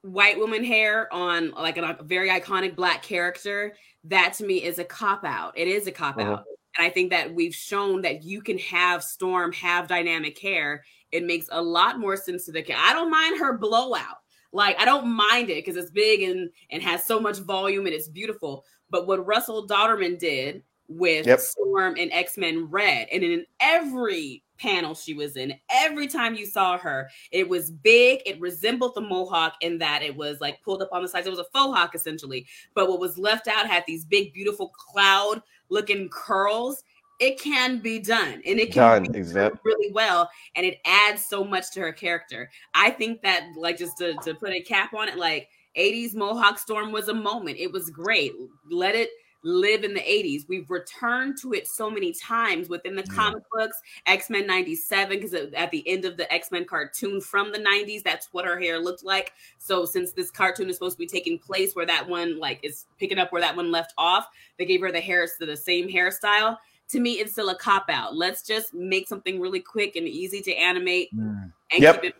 white 0.01 0.37
woman 0.37 0.63
hair 0.63 1.11
on 1.13 1.51
like 1.51 1.77
a, 1.77 1.97
a 1.99 2.03
very 2.03 2.29
iconic 2.29 2.75
black 2.75 3.01
character 3.01 3.75
that 4.03 4.33
to 4.33 4.45
me 4.45 4.63
is 4.63 4.79
a 4.79 4.83
cop 4.83 5.23
out 5.23 5.57
it 5.57 5.67
is 5.67 5.87
a 5.87 5.91
cop 5.91 6.17
uh-huh. 6.17 6.33
out 6.33 6.43
and 6.77 6.85
i 6.85 6.89
think 6.89 7.09
that 7.09 7.33
we've 7.33 7.55
shown 7.55 8.01
that 8.01 8.23
you 8.23 8.41
can 8.41 8.57
have 8.57 9.03
storm 9.03 9.51
have 9.51 9.87
dynamic 9.87 10.39
hair 10.39 10.83
it 11.11 11.25
makes 11.25 11.47
a 11.51 11.61
lot 11.61 11.99
more 11.99 12.15
sense 12.15 12.45
to 12.45 12.51
the 12.51 12.61
kid. 12.61 12.75
i 12.79 12.93
don't 12.93 13.11
mind 13.11 13.39
her 13.39 13.57
blowout 13.57 14.17
like 14.53 14.79
i 14.79 14.85
don't 14.85 15.07
mind 15.07 15.49
it 15.49 15.65
because 15.65 15.75
it's 15.75 15.91
big 15.91 16.21
and 16.21 16.49
and 16.71 16.81
has 16.81 17.03
so 17.03 17.19
much 17.19 17.39
volume 17.39 17.85
and 17.85 17.95
it's 17.95 18.07
beautiful 18.07 18.63
but 18.89 19.07
what 19.07 19.25
russell 19.25 19.67
dauterman 19.67 20.17
did 20.17 20.63
with 20.87 21.27
yep. 21.27 21.39
Storm 21.39 21.95
and 21.97 22.11
X 22.11 22.37
Men 22.37 22.69
Red. 22.69 23.07
And 23.11 23.23
in 23.23 23.45
every 23.59 24.43
panel 24.57 24.95
she 24.95 25.13
was 25.13 25.37
in, 25.37 25.53
every 25.69 26.07
time 26.07 26.35
you 26.35 26.45
saw 26.45 26.77
her, 26.77 27.09
it 27.31 27.47
was 27.47 27.71
big. 27.71 28.21
It 28.25 28.39
resembled 28.39 28.95
the 28.95 29.01
Mohawk 29.01 29.55
in 29.61 29.77
that 29.79 30.01
it 30.01 30.15
was 30.15 30.39
like 30.41 30.61
pulled 30.63 30.81
up 30.81 30.89
on 30.91 31.01
the 31.01 31.07
sides. 31.07 31.27
It 31.27 31.31
was 31.31 31.39
a 31.39 31.45
faux 31.53 31.77
hawk 31.77 31.95
essentially. 31.95 32.45
But 32.73 32.89
what 32.89 32.99
was 32.99 33.17
left 33.17 33.47
out 33.47 33.67
had 33.67 33.83
these 33.87 34.05
big, 34.05 34.33
beautiful 34.33 34.69
cloud 34.69 35.41
looking 35.69 36.09
curls. 36.09 36.83
It 37.19 37.41
can 37.41 37.79
be 37.79 37.97
done 37.97 38.43
and 38.45 38.59
it 38.59 38.71
can 38.71 39.03
done, 39.03 39.11
be 39.11 39.17
exactly. 39.17 39.59
really 39.63 39.91
well. 39.91 40.29
And 40.55 40.65
it 40.65 40.77
adds 40.85 41.25
so 41.25 41.43
much 41.43 41.71
to 41.71 41.79
her 41.79 41.91
character. 41.91 42.49
I 42.75 42.91
think 42.91 43.23
that, 43.23 43.47
like, 43.57 43.77
just 43.77 43.97
to, 43.97 44.13
to 44.23 44.35
put 44.35 44.51
a 44.51 44.61
cap 44.61 44.93
on 44.93 45.09
it, 45.09 45.17
like 45.17 45.49
80s 45.75 46.13
Mohawk 46.13 46.59
Storm 46.59 46.91
was 46.91 47.07
a 47.07 47.13
moment. 47.15 47.57
It 47.57 47.71
was 47.71 47.89
great. 47.89 48.33
Let 48.69 48.93
it 48.93 49.09
live 49.43 49.83
in 49.83 49.93
the 49.93 50.01
80s. 50.01 50.47
We've 50.47 50.69
returned 50.69 51.37
to 51.41 51.53
it 51.53 51.67
so 51.67 51.89
many 51.89 52.13
times 52.13 52.69
within 52.69 52.95
the 52.95 53.05
yeah. 53.07 53.15
comic 53.15 53.43
books, 53.51 53.81
X 54.05 54.29
Men 54.29 54.47
97, 54.47 55.17
because 55.17 55.33
at 55.33 55.71
the 55.71 55.87
end 55.87 56.05
of 56.05 56.17
the 56.17 56.31
X 56.33 56.51
Men 56.51 56.65
cartoon 56.65 57.21
from 57.21 57.51
the 57.51 57.59
90s, 57.59 58.03
that's 58.03 58.29
what 58.31 58.45
her 58.45 58.59
hair 58.59 58.79
looked 58.79 59.03
like. 59.03 59.33
So, 59.57 59.85
since 59.85 60.11
this 60.11 60.31
cartoon 60.31 60.69
is 60.69 60.75
supposed 60.75 60.95
to 60.95 60.99
be 60.99 61.07
taking 61.07 61.39
place 61.39 61.75
where 61.75 61.85
that 61.85 62.07
one, 62.07 62.39
like, 62.39 62.59
is 62.63 62.85
picking 62.99 63.19
up 63.19 63.31
where 63.31 63.41
that 63.41 63.55
one 63.55 63.71
left 63.71 63.93
off, 63.97 64.27
they 64.57 64.65
gave 64.65 64.81
her 64.81 64.91
the 64.91 65.01
hair 65.01 65.27
to 65.39 65.45
the 65.45 65.57
same 65.57 65.87
hairstyle. 65.87 66.57
To 66.89 66.99
me, 66.99 67.13
it's 67.13 67.33
still 67.33 67.49
a 67.49 67.57
cop 67.57 67.85
out. 67.89 68.15
Let's 68.15 68.41
just 68.41 68.73
make 68.73 69.07
something 69.07 69.41
really 69.41 69.59
quick 69.59 69.97
and 69.97 70.07
easy 70.07 70.41
to 70.41 70.53
animate 70.53 71.13
mm. 71.13 71.51
and 71.71 71.81
yep. 71.81 72.01
keep 72.01 72.13
it 72.13 72.15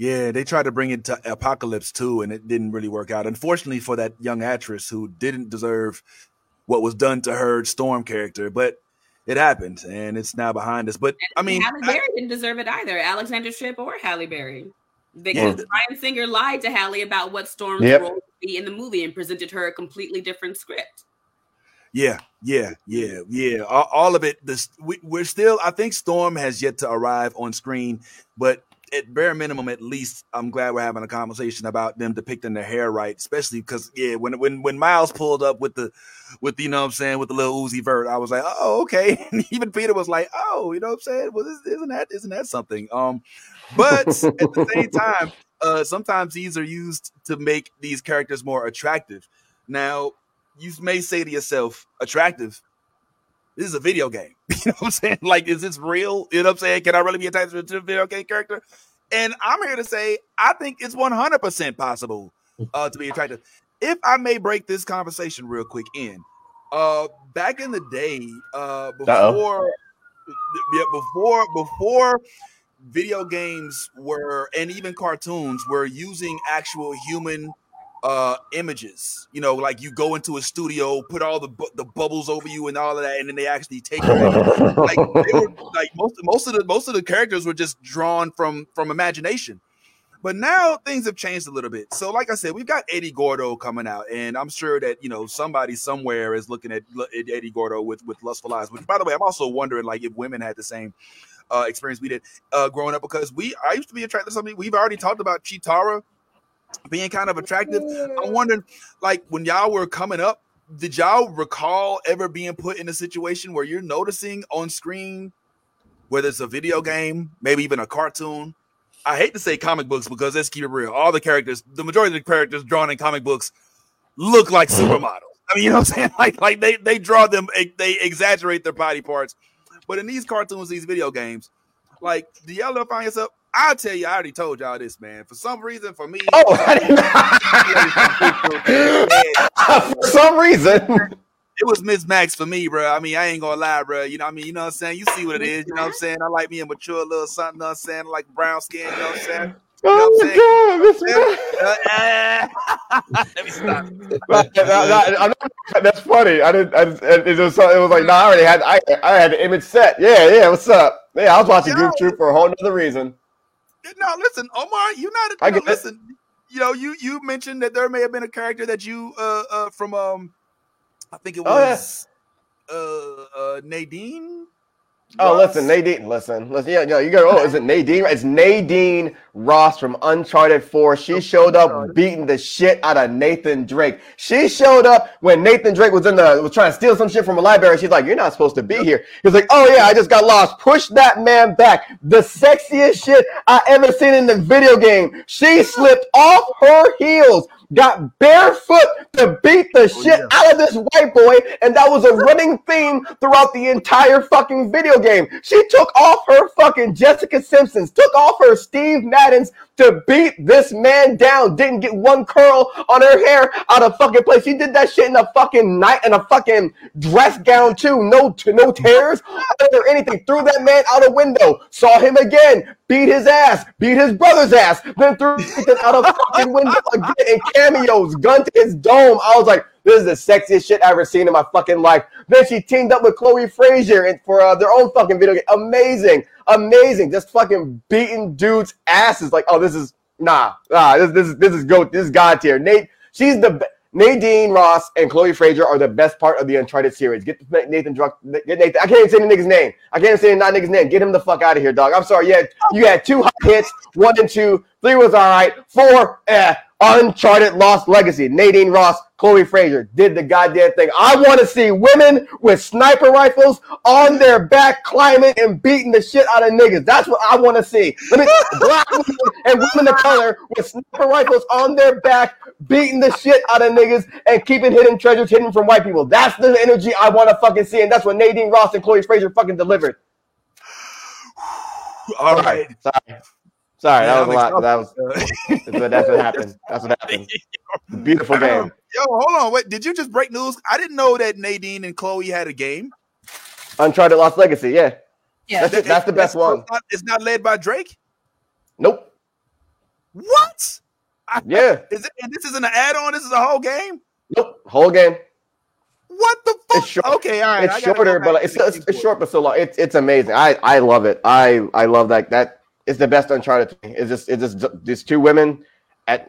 yeah, 0.00 0.30
they 0.30 0.44
tried 0.44 0.62
to 0.62 0.72
bring 0.72 0.92
it 0.92 1.04
to 1.04 1.20
Apocalypse 1.30 1.92
too, 1.92 2.22
and 2.22 2.32
it 2.32 2.48
didn't 2.48 2.72
really 2.72 2.88
work 2.88 3.10
out. 3.10 3.26
Unfortunately 3.26 3.80
for 3.80 3.96
that 3.96 4.14
young 4.18 4.42
actress 4.42 4.88
who 4.88 5.08
didn't 5.08 5.50
deserve 5.50 6.02
what 6.64 6.80
was 6.80 6.94
done 6.94 7.20
to 7.20 7.34
her 7.34 7.66
Storm 7.66 8.02
character, 8.02 8.48
but 8.48 8.80
it 9.26 9.36
happened, 9.36 9.84
and 9.86 10.16
it's 10.16 10.34
now 10.34 10.54
behind 10.54 10.88
us. 10.88 10.96
But 10.96 11.16
I 11.36 11.42
mean, 11.42 11.60
Halle 11.60 11.82
Berry 11.82 11.98
I, 11.98 12.14
didn't 12.14 12.30
deserve 12.30 12.58
it 12.58 12.66
either. 12.66 12.98
Alexandra 12.98 13.52
Shipp 13.52 13.78
or 13.78 13.92
Halle 14.00 14.24
Berry, 14.24 14.72
because 15.20 15.58
yeah. 15.58 15.64
Bryan 15.68 16.00
Singer 16.00 16.26
lied 16.26 16.62
to 16.62 16.70
Halle 16.70 17.02
about 17.02 17.30
what 17.30 17.46
Storm's 17.46 17.82
yep. 17.82 18.00
role 18.00 18.14
would 18.14 18.22
be 18.40 18.56
in 18.56 18.64
the 18.64 18.70
movie 18.70 19.04
and 19.04 19.14
presented 19.14 19.50
her 19.50 19.66
a 19.66 19.72
completely 19.72 20.22
different 20.22 20.56
script. 20.56 21.04
Yeah, 21.92 22.20
yeah, 22.42 22.70
yeah, 22.86 23.20
yeah. 23.28 23.64
All, 23.64 23.86
all 23.92 24.16
of 24.16 24.24
it. 24.24 24.38
This 24.46 24.70
we, 24.82 24.98
we're 25.02 25.24
still. 25.24 25.58
I 25.62 25.72
think 25.72 25.92
Storm 25.92 26.36
has 26.36 26.62
yet 26.62 26.78
to 26.78 26.90
arrive 26.90 27.34
on 27.36 27.52
screen, 27.52 28.00
but 28.38 28.64
at 28.92 29.12
bare 29.12 29.34
minimum, 29.34 29.68
at 29.68 29.80
least, 29.80 30.24
I'm 30.32 30.50
glad 30.50 30.74
we're 30.74 30.80
having 30.80 31.02
a 31.02 31.08
conversation 31.08 31.66
about 31.66 31.98
them 31.98 32.12
depicting 32.12 32.54
their 32.54 32.64
hair 32.64 32.90
right, 32.90 33.16
especially 33.16 33.60
because 33.60 33.90
yeah, 33.94 34.16
when 34.16 34.38
when 34.38 34.62
when 34.62 34.78
Miles 34.78 35.12
pulled 35.12 35.42
up 35.42 35.60
with 35.60 35.74
the 35.74 35.90
with 36.40 36.58
you 36.58 36.68
know 36.68 36.80
what 36.80 36.86
I'm 36.86 36.90
saying 36.92 37.18
with 37.18 37.28
the 37.28 37.34
little 37.34 37.64
Uzi 37.64 37.84
Vert, 37.84 38.08
I 38.08 38.16
was 38.18 38.30
like, 38.30 38.42
oh 38.44 38.82
okay. 38.82 39.26
And 39.32 39.44
even 39.50 39.70
Peter 39.70 39.94
was 39.94 40.08
like, 40.08 40.28
oh, 40.34 40.72
you 40.72 40.80
know 40.80 40.88
what 40.88 40.94
I'm 40.94 41.00
saying? 41.00 41.30
Well, 41.32 41.46
isn't 41.46 41.88
that 41.88 42.08
isn't 42.10 42.30
that 42.30 42.46
something? 42.46 42.88
Um, 42.92 43.22
but 43.76 44.08
at 44.08 44.38
the 44.38 44.70
same 44.74 44.90
time, 44.90 45.32
uh, 45.62 45.84
sometimes 45.84 46.34
these 46.34 46.56
are 46.58 46.64
used 46.64 47.12
to 47.24 47.36
make 47.36 47.70
these 47.80 48.00
characters 48.00 48.44
more 48.44 48.66
attractive. 48.66 49.28
Now, 49.68 50.12
you 50.58 50.72
may 50.80 51.00
say 51.00 51.22
to 51.22 51.30
yourself, 51.30 51.86
attractive. 52.00 52.60
This 53.60 53.68
is 53.68 53.74
a 53.74 53.80
video 53.80 54.08
game. 54.08 54.34
You 54.64 54.72
know 54.72 54.76
what 54.78 54.86
I'm 54.86 54.90
saying? 54.90 55.18
Like, 55.22 55.48
is 55.48 55.60
this 55.60 55.78
real? 55.78 56.26
You 56.32 56.42
know 56.42 56.48
what 56.48 56.52
I'm 56.52 56.58
saying? 56.58 56.82
Can 56.82 56.94
I 56.94 56.98
really 57.00 57.18
be 57.18 57.26
attached 57.26 57.52
to 57.52 57.76
a 57.76 57.80
video 57.80 58.06
game 58.06 58.24
character? 58.24 58.62
And 59.12 59.34
I'm 59.42 59.62
here 59.62 59.76
to 59.76 59.84
say, 59.84 60.18
I 60.38 60.54
think 60.54 60.78
it's 60.80 60.94
100% 60.94 61.76
possible 61.76 62.32
uh, 62.74 62.88
to 62.88 62.98
be 62.98 63.08
attractive. 63.10 63.40
If 63.82 63.98
I 64.02 64.16
may 64.16 64.38
break 64.38 64.66
this 64.66 64.84
conversation 64.84 65.46
real 65.46 65.64
quick 65.64 65.86
in, 65.94 66.18
uh, 66.72 67.08
back 67.34 67.60
in 67.60 67.70
the 67.70 67.80
day, 67.90 68.28
uh, 68.54 68.92
before, 68.98 69.70
yeah, 70.74 70.84
before, 70.92 71.46
before 71.54 72.20
video 72.90 73.24
games 73.24 73.90
were, 73.96 74.48
and 74.56 74.70
even 74.70 74.94
cartoons 74.94 75.62
were 75.68 75.84
using 75.84 76.38
actual 76.50 76.94
human 77.08 77.52
uh 78.02 78.36
images. 78.52 79.28
You 79.32 79.40
know 79.40 79.54
like 79.54 79.80
you 79.80 79.92
go 79.92 80.14
into 80.14 80.36
a 80.36 80.42
studio 80.42 81.02
put 81.02 81.22
all 81.22 81.40
the 81.40 81.48
bu- 81.48 81.70
the 81.74 81.84
bubbles 81.84 82.28
over 82.28 82.48
you 82.48 82.68
and 82.68 82.76
all 82.76 82.96
of 82.96 83.02
that 83.02 83.18
and 83.18 83.28
then 83.28 83.36
they 83.36 83.46
actually 83.46 83.80
take 83.80 84.00
it 84.02 84.08
like 84.08 84.96
they 84.96 85.32
were 85.38 85.48
like 85.74 85.90
most 85.94 86.14
most 86.22 86.46
of 86.46 86.54
the 86.54 86.64
most 86.64 86.88
of 86.88 86.94
the 86.94 87.02
characters 87.02 87.46
were 87.46 87.54
just 87.54 87.80
drawn 87.82 88.30
from 88.32 88.66
from 88.74 88.90
imagination. 88.90 89.60
But 90.22 90.36
now 90.36 90.76
things 90.76 91.06
have 91.06 91.16
changed 91.16 91.48
a 91.48 91.50
little 91.50 91.70
bit. 91.70 91.92
So 91.94 92.10
like 92.10 92.30
i 92.30 92.34
said 92.34 92.52
we've 92.52 92.66
got 92.66 92.84
eddie 92.92 93.12
gordo 93.12 93.56
coming 93.56 93.86
out 93.86 94.04
and 94.12 94.36
i'm 94.36 94.48
sure 94.48 94.80
that 94.80 95.02
you 95.02 95.08
know 95.08 95.26
somebody 95.26 95.74
somewhere 95.74 96.34
is 96.34 96.48
looking 96.48 96.72
at, 96.72 96.82
at 97.18 97.30
eddie 97.30 97.50
gordo 97.50 97.82
with 97.82 98.04
with 98.06 98.22
lustful 98.22 98.52
eyes 98.54 98.70
which 98.70 98.86
by 98.86 98.98
the 98.98 99.04
way 99.04 99.14
i'm 99.14 99.22
also 99.22 99.46
wondering 99.48 99.84
like 99.84 100.02
if 100.02 100.14
women 100.16 100.40
had 100.40 100.56
the 100.56 100.62
same 100.62 100.92
uh 101.50 101.64
experience 101.66 102.00
we 102.00 102.08
did 102.08 102.22
uh 102.52 102.68
growing 102.68 102.94
up 102.94 103.02
because 103.02 103.32
we 103.32 103.54
i 103.68 103.74
used 103.74 103.88
to 103.88 103.94
be 103.94 104.04
attracted 104.04 104.30
to 104.30 104.34
something 104.34 104.56
we've 104.56 104.74
already 104.74 104.96
talked 104.96 105.20
about 105.20 105.42
Cheetara 105.44 106.02
being 106.88 107.10
kind 107.10 107.30
of 107.30 107.38
attractive. 107.38 107.82
I'm 108.22 108.32
wondering, 108.32 108.64
like, 109.02 109.24
when 109.28 109.44
y'all 109.44 109.70
were 109.70 109.86
coming 109.86 110.20
up, 110.20 110.42
did 110.76 110.96
y'all 110.96 111.28
recall 111.28 112.00
ever 112.06 112.28
being 112.28 112.54
put 112.54 112.78
in 112.78 112.88
a 112.88 112.92
situation 112.92 113.52
where 113.52 113.64
you're 113.64 113.82
noticing 113.82 114.44
on 114.50 114.70
screen, 114.70 115.32
whether 116.08 116.28
it's 116.28 116.40
a 116.40 116.46
video 116.46 116.80
game, 116.80 117.32
maybe 117.42 117.64
even 117.64 117.80
a 117.80 117.86
cartoon? 117.86 118.54
I 119.04 119.16
hate 119.16 119.32
to 119.32 119.40
say 119.40 119.56
comic 119.56 119.88
books 119.88 120.08
because 120.08 120.34
let's 120.34 120.48
keep 120.48 120.62
it 120.62 120.70
real. 120.70 120.92
All 120.92 121.10
the 121.10 121.20
characters, 121.20 121.62
the 121.74 121.84
majority 121.84 122.16
of 122.16 122.24
the 122.24 122.30
characters 122.30 122.62
drawn 122.62 122.90
in 122.90 122.98
comic 122.98 123.24
books 123.24 123.50
look 124.16 124.50
like 124.50 124.68
supermodels. 124.68 125.20
I 125.50 125.56
mean, 125.56 125.64
you 125.64 125.70
know 125.70 125.78
what 125.78 125.90
I'm 125.90 125.94
saying? 125.94 126.10
Like, 126.18 126.40
like 126.40 126.60
they 126.60 126.76
they 126.76 126.98
draw 126.98 127.26
them, 127.26 127.48
they 127.76 127.98
exaggerate 128.00 128.62
their 128.62 128.72
body 128.72 129.00
parts. 129.00 129.34
But 129.88 129.98
in 129.98 130.06
these 130.06 130.24
cartoons, 130.24 130.68
these 130.68 130.84
video 130.84 131.10
games, 131.10 131.50
like, 132.00 132.28
do 132.46 132.52
y'all 132.52 132.76
ever 132.76 132.86
find 132.86 133.06
yourself? 133.06 133.30
I'll 133.52 133.74
tell 133.74 133.94
you, 133.94 134.06
I 134.06 134.12
already 134.12 134.30
told 134.32 134.60
y'all 134.60 134.78
this, 134.78 135.00
man. 135.00 135.24
For 135.24 135.34
some 135.34 135.60
reason, 135.60 135.92
for 135.94 136.06
me, 136.06 136.20
oh, 136.32 136.56
for 140.00 140.06
some 140.06 140.38
reason, 140.38 140.80
it 141.58 141.66
was 141.66 141.82
Miss 141.82 142.06
Max 142.06 142.34
for 142.34 142.46
me, 142.46 142.68
bro. 142.68 142.92
I 142.92 143.00
mean, 143.00 143.16
I 143.16 143.26
ain't 143.26 143.40
gonna 143.40 143.60
lie, 143.60 143.82
bro. 143.82 144.04
You 144.04 144.18
know, 144.18 144.26
what 144.26 144.32
I 144.32 144.34
mean, 144.34 144.46
you 144.46 144.52
know 144.52 144.60
what 144.60 144.66
I'm 144.66 144.72
saying. 144.72 144.98
You 144.98 145.04
see 145.16 145.26
what 145.26 145.36
it 145.36 145.42
is. 145.42 145.64
You 145.66 145.74
know 145.74 145.82
what 145.82 145.88
I'm 145.88 145.94
saying. 145.94 146.18
I 146.22 146.28
like 146.28 146.50
me 146.50 146.60
a 146.60 146.66
mature 146.66 147.04
little 147.04 147.26
something. 147.26 147.56
You 147.56 147.60
know 147.60 147.66
what 147.66 147.70
I'm 147.70 147.76
saying, 147.76 148.06
like 148.06 148.28
brown 148.28 148.60
skin. 148.60 148.80
You 148.80 148.90
know 148.90 149.06
what 149.06 149.16
I'm 149.16 149.18
saying. 149.18 149.54
You 149.82 149.88
know 149.88 150.10
oh 150.10 150.18
my 150.20 150.36
god! 150.36 150.80
Uh, 151.60 152.48
uh, 152.90 153.00
Let 153.34 153.44
me 153.44 153.50
stop. 153.50 153.86
that's 155.82 156.00
funny. 156.00 156.42
I 156.42 156.52
didn't. 156.52 156.74
I 156.74 156.82
it, 156.82 157.38
was. 157.38 157.58
It 157.58 157.80
was 157.80 157.90
like, 157.90 158.04
no, 158.04 158.12
I 158.12 158.24
already 158.24 158.42
had. 158.42 158.60
I, 158.62 158.78
I 159.02 159.16
had 159.16 159.32
the 159.32 159.42
image 159.42 159.62
set. 159.62 159.98
Yeah, 159.98 160.28
yeah. 160.28 160.50
What's 160.50 160.68
up? 160.68 161.08
Yeah, 161.14 161.34
I 161.34 161.40
was 161.40 161.48
watching 161.48 161.72
Goof 161.74 161.94
Troop 161.98 162.18
for 162.18 162.28
a 162.28 162.32
whole 162.32 162.54
other 162.60 162.72
reason. 162.72 163.14
No, 163.84 164.14
listen, 164.18 164.48
Omar, 164.54 164.92
you're 164.94 165.12
not. 165.12 165.32
A, 165.32 165.44
I 165.44 165.50
get 165.50 165.64
listen. 165.64 166.00
It. 166.08 166.16
You 166.54 166.60
know, 166.60 166.72
you 166.72 166.96
you 167.00 167.22
mentioned 167.22 167.62
that 167.62 167.74
there 167.74 167.88
may 167.88 168.00
have 168.00 168.12
been 168.12 168.24
a 168.24 168.28
character 168.28 168.66
that 168.66 168.84
you 168.84 169.14
uh, 169.18 169.44
uh 169.50 169.70
from 169.70 169.94
um 169.94 170.34
I 171.12 171.18
think 171.18 171.36
it 171.36 171.42
Oh, 171.44 171.58
yeah. 171.58 171.70
was 171.70 172.06
uh, 172.72 173.22
uh, 173.36 173.60
Nadine. 173.64 174.46
Oh, 175.18 175.36
Ross? 175.36 175.54
listen, 175.54 175.66
Nadine. 175.66 176.08
Listen, 176.08 176.50
listen. 176.50 176.72
Yeah, 176.72 176.82
yeah. 176.82 176.98
You 177.00 177.10
go. 177.10 177.28
Oh, 177.30 177.44
is 177.44 177.54
it 177.54 177.62
Nadine? 177.62 178.04
It's 178.06 178.22
Nadine 178.22 179.16
Ross 179.34 179.78
from 179.78 179.96
Uncharted 180.02 180.62
Four. 180.62 180.96
She 180.96 181.20
showed 181.20 181.56
up 181.56 181.94
beating 181.94 182.26
the 182.26 182.38
shit 182.38 182.78
out 182.82 182.96
of 182.96 183.10
Nathan 183.10 183.66
Drake. 183.66 183.98
She 184.16 184.48
showed 184.48 184.86
up 184.86 185.10
when 185.20 185.42
Nathan 185.42 185.74
Drake 185.74 185.92
was 185.92 186.06
in 186.06 186.16
the 186.16 186.40
was 186.42 186.52
trying 186.52 186.70
to 186.70 186.76
steal 186.76 186.94
some 186.96 187.08
shit 187.08 187.24
from 187.24 187.38
a 187.38 187.40
library. 187.40 187.76
She's 187.78 187.90
like, 187.90 188.06
"You're 188.06 188.16
not 188.16 188.32
supposed 188.32 188.54
to 188.54 188.62
be 188.62 188.76
here." 188.84 188.98
He 188.98 189.26
was 189.26 189.34
like, 189.34 189.46
"Oh 189.50 189.66
yeah, 189.74 189.84
I 189.84 189.94
just 189.94 190.10
got 190.10 190.24
lost." 190.24 190.58
Push 190.58 190.88
that 190.88 191.20
man 191.20 191.54
back. 191.54 191.90
The 192.02 192.20
sexiest 192.20 193.04
shit 193.04 193.26
I 193.46 193.60
ever 193.66 193.92
seen 193.92 194.14
in 194.14 194.26
the 194.26 194.36
video 194.36 194.76
game. 194.76 195.24
She 195.26 195.62
slipped 195.64 196.06
off 196.14 196.44
her 196.60 196.96
heels. 196.98 197.48
Got 197.72 198.18
barefoot 198.18 198.86
to 199.12 199.38
beat 199.44 199.68
the 199.72 199.82
oh, 199.82 199.86
shit 199.86 200.18
yeah. 200.18 200.26
out 200.32 200.52
of 200.52 200.58
this 200.58 200.74
white 200.74 201.14
boy, 201.14 201.36
and 201.62 201.74
that 201.76 201.88
was 201.88 202.04
a 202.04 202.12
running 202.12 202.58
theme 202.66 203.04
throughout 203.20 203.52
the 203.52 203.68
entire 203.68 204.22
fucking 204.22 204.72
video 204.72 204.98
game. 204.98 205.28
She 205.42 205.62
took 205.68 205.94
off 205.94 206.24
her 206.26 206.48
fucking 206.50 206.96
Jessica 206.96 207.40
Simpsons, 207.40 207.92
took 207.92 208.12
off 208.14 208.36
her 208.40 208.56
Steve 208.56 209.04
Maddens 209.04 209.52
to 209.80 210.02
beat 210.06 210.34
this 210.38 210.72
man 210.72 211.16
down. 211.16 211.56
Didn't 211.56 211.80
get 211.80 211.94
one 211.94 212.24
curl 212.26 212.70
on 212.88 213.00
her 213.00 213.26
hair 213.26 213.50
out 213.70 213.82
of 213.82 213.96
fucking 213.96 214.24
place. 214.24 214.44
She 214.44 214.54
did 214.54 214.74
that 214.74 214.90
shit 214.90 215.08
in 215.08 215.16
a 215.16 215.30
fucking 215.32 215.78
night 215.78 216.04
in 216.04 216.12
a 216.12 216.22
fucking 216.24 216.74
dress 216.98 217.38
gown 217.38 217.74
too. 217.74 218.02
No, 218.04 218.34
no 218.46 218.72
tears 218.72 219.22
or 219.72 219.88
anything. 219.88 220.22
Threw 220.26 220.42
that 220.44 220.62
man 220.62 220.84
out 220.92 221.08
a 221.08 221.10
window. 221.10 221.60
Saw 221.70 221.98
him 221.98 222.16
again. 222.16 222.76
Beat 222.88 223.08
his 223.08 223.26
ass. 223.26 223.64
Beat 223.78 223.96
his 223.96 224.12
brother's 224.12 224.52
ass. 224.52 224.82
Then 224.98 225.16
threw 225.16 225.38
Nathan 225.38 225.76
out 225.82 225.94
a 225.94 226.12
fucking 226.12 226.52
window 226.52 226.80
again 226.92 227.14
in 227.26 227.38
cameos. 227.54 228.16
Gun 228.16 228.44
to 228.44 228.50
his 228.54 228.74
dome. 228.74 229.18
I 229.22 229.34
was 229.36 229.46
like, 229.46 229.64
this 229.84 230.02
is 230.02 230.04
the 230.04 230.32
sexiest 230.32 230.66
shit 230.66 230.84
I've 230.84 230.92
ever 230.92 231.04
seen 231.04 231.26
in 231.26 231.32
my 231.32 231.44
fucking 231.52 231.80
life. 231.80 232.04
Then 232.28 232.46
she 232.46 232.60
teamed 232.60 232.92
up 232.92 233.02
with 233.02 233.16
Chloe 233.16 233.48
Frazer 233.48 234.20
for 234.26 234.40
uh, 234.40 234.54
their 234.54 234.70
own 234.70 234.92
fucking 234.92 235.18
video 235.18 235.34
game. 235.34 235.42
Amazing, 235.52 236.24
amazing. 236.50 237.10
Just 237.10 237.30
fucking 237.30 237.82
beating 237.88 238.34
dudes' 238.34 238.74
asses. 238.86 239.32
Like, 239.32 239.44
oh, 239.48 239.58
this 239.58 239.74
is 239.74 239.94
nah, 240.18 240.54
nah. 240.70 240.96
This 240.98 241.12
this 241.12 241.28
is 241.28 241.36
this 241.36 241.52
is 241.52 241.64
goat. 241.64 241.92
This 241.92 242.04
is 242.04 242.10
god 242.10 242.40
tier. 242.40 242.58
Nate, 242.58 242.88
she's 243.12 243.40
the 243.40 243.66
Nadine 243.92 244.52
Ross 244.52 244.88
and 244.96 245.10
Chloe 245.10 245.32
Frazer 245.32 245.66
are 245.66 245.78
the 245.78 245.88
best 245.88 246.18
part 246.18 246.38
of 246.38 246.46
the 246.46 246.56
Uncharted 246.56 246.94
series. 246.94 247.24
Get 247.24 247.40
Nathan 247.50 247.92
Drunk. 247.92 248.14
Get 248.32 248.46
Nathan. 248.46 248.76
I 248.80 248.86
can't 248.86 248.98
even 248.98 249.10
say 249.10 249.18
the 249.18 249.34
nigga's 249.34 249.46
name. 249.46 249.72
I 249.92 249.98
can't 249.98 250.10
even 250.10 250.18
say 250.18 250.34
not 250.36 250.54
nigga's 250.54 250.68
name. 250.68 250.88
Get 250.88 251.02
him 251.02 251.10
the 251.10 251.20
fuck 251.20 251.42
out 251.42 251.56
of 251.56 251.62
here, 251.62 251.72
dog. 251.72 251.92
I'm 251.92 252.04
sorry. 252.04 252.30
Had 252.30 252.50
you 252.72 252.86
had 252.86 253.04
two 253.04 253.22
hot 253.22 253.34
hits. 253.42 253.72
One 253.94 254.18
and 254.18 254.28
two. 254.28 254.64
Three 254.80 254.94
was 254.94 255.14
all 255.14 255.28
right. 255.28 255.54
Four, 255.68 256.20
eh. 256.28 256.54
Uncharted 256.80 257.54
Lost 257.54 257.88
Legacy. 257.88 258.28
Nadine 258.28 258.70
Ross, 258.70 258.96
Chloe 259.20 259.44
Frazer 259.44 259.86
did 259.94 260.14
the 260.14 260.22
goddamn 260.22 260.72
thing. 260.72 260.88
I 260.98 261.14
want 261.14 261.40
to 261.40 261.46
see 261.46 261.70
women 261.70 262.26
with 262.40 262.62
sniper 262.62 263.10
rifles 263.10 263.60
on 263.84 264.18
their 264.18 264.46
back 264.46 264.82
climbing 264.82 265.34
and 265.36 265.62
beating 265.62 265.92
the 265.92 266.00
shit 266.00 266.26
out 266.28 266.42
of 266.42 266.54
niggas. 266.54 266.86
That's 266.86 267.06
what 267.06 267.20
I 267.30 267.36
want 267.36 267.58
to 267.58 267.62
see. 267.62 267.94
Let 268.10 268.20
me 268.20 268.26
black 268.60 268.90
women 268.90 269.04
and 269.44 269.62
women 269.74 269.92
of 269.92 269.98
color 269.98 270.38
with 270.56 270.68
sniper 270.68 271.06
rifles 271.06 271.44
on 271.50 271.76
their 271.76 272.00
back 272.00 272.38
beating 272.66 272.98
the 272.98 273.12
shit 273.12 273.42
out 273.50 273.60
of 273.60 273.72
niggas 273.72 274.10
and 274.26 274.42
keeping 274.46 274.72
hidden 274.72 274.96
treasures 274.96 275.28
hidden 275.28 275.52
from 275.52 275.66
white 275.66 275.84
people. 275.84 276.06
That's 276.06 276.38
the 276.38 276.58
energy 276.58 276.94
I 276.94 277.10
want 277.10 277.28
to 277.28 277.36
fucking 277.42 277.66
see, 277.66 277.82
and 277.82 277.92
that's 277.92 278.06
what 278.06 278.16
Nadine 278.16 278.50
Ross 278.50 278.72
and 278.72 278.82
Chloe 278.82 279.02
Frazer 279.02 279.28
fucking 279.28 279.58
delivered. 279.58 279.96
All 282.18 282.36
right. 282.36 282.74
Sorry. 282.80 283.20
Sorry, 283.80 284.04
Yeah, 284.06 284.14
that 284.14 284.26
was 284.28 284.36
a 284.36 284.38
I'm 284.38 284.52
lot. 284.52 284.60
That 284.62 284.74
was 284.74 284.94
exhausted. 285.48 285.90
that's 285.90 286.08
what 286.08 286.20
happened. 286.20 286.56
That's 286.68 286.82
what 286.84 286.90
happened. 287.00 287.30
Beautiful 288.04 288.38
game. 288.38 288.70
Yo, 288.94 289.02
hold 289.08 289.42
on. 289.46 289.52
Wait, 289.52 289.68
did 289.70 289.84
you 289.84 289.94
just 289.94 290.10
break 290.12 290.30
news? 290.30 290.56
I 290.70 290.76
didn't 290.76 290.96
know 290.96 291.16
that 291.16 291.38
Nadine 291.38 291.84
and 291.84 291.96
Chloe 291.96 292.28
had 292.28 292.46
a 292.46 292.52
game. 292.52 292.90
Uncharted 293.78 294.18
Lost 294.18 294.36
Legacy. 294.36 294.70
Yeah. 294.70 294.94
Yeah. 295.48 295.62
That's 295.62 295.74
it. 295.74 295.84
That's 295.86 296.04
the 296.04 296.12
best 296.12 296.36
one. 296.36 296.58
It's 296.60 296.70
not, 296.70 296.82
it's 296.90 297.02
not 297.04 297.22
led 297.22 297.42
by 297.42 297.56
Drake. 297.56 297.96
Nope. 298.78 299.12
What? 300.12 300.80
I- 301.28 301.40
Yeah. 301.46 301.80
Is 301.90 302.04
it? 302.04 302.12
And 302.22 302.32
this 302.32 302.44
isn't 302.50 302.64
an 302.64 302.70
add-on. 302.74 303.12
This 303.12 303.24
is 303.24 303.32
a 303.32 303.40
whole 303.42 303.60
game. 303.60 304.00
Nope. 304.36 304.60
Whole 304.66 304.90
game. 304.90 305.16
What 306.08 306.38
the 306.44 306.52
fuck? 306.68 306.76
It's 306.82 306.86
short. 306.86 307.06
Okay, 307.06 307.40
all 307.40 307.54
right. 307.54 307.64
it's 307.64 307.74
I 307.74 307.80
gotta 307.80 307.92
go 307.92 308.04
shorter, 308.04 308.20
but 308.20 308.32
to 308.40 308.44
it's, 308.44 308.56
it's, 308.56 308.84
it's 308.88 309.00
short, 309.00 309.18
but 309.20 309.30
so 309.30 309.40
long. 309.40 309.54
It's 309.56 309.78
it's 309.78 309.94
amazing. 309.94 310.32
I 310.32 310.58
I 310.62 310.80
love 310.80 311.06
it. 311.06 311.20
I 311.24 311.66
I 311.72 311.86
love 311.86 312.08
that. 312.10 312.28
That 312.30 312.59
it's 312.90 312.98
the 312.98 313.08
best 313.08 313.30
Uncharted 313.30 313.80
thing. 313.80 313.94
It's 313.96 314.08
just 314.10 314.28
it's 314.28 314.54
just 314.54 314.84
these 314.84 315.04
two 315.04 315.20
women 315.20 315.64
at 316.08 316.28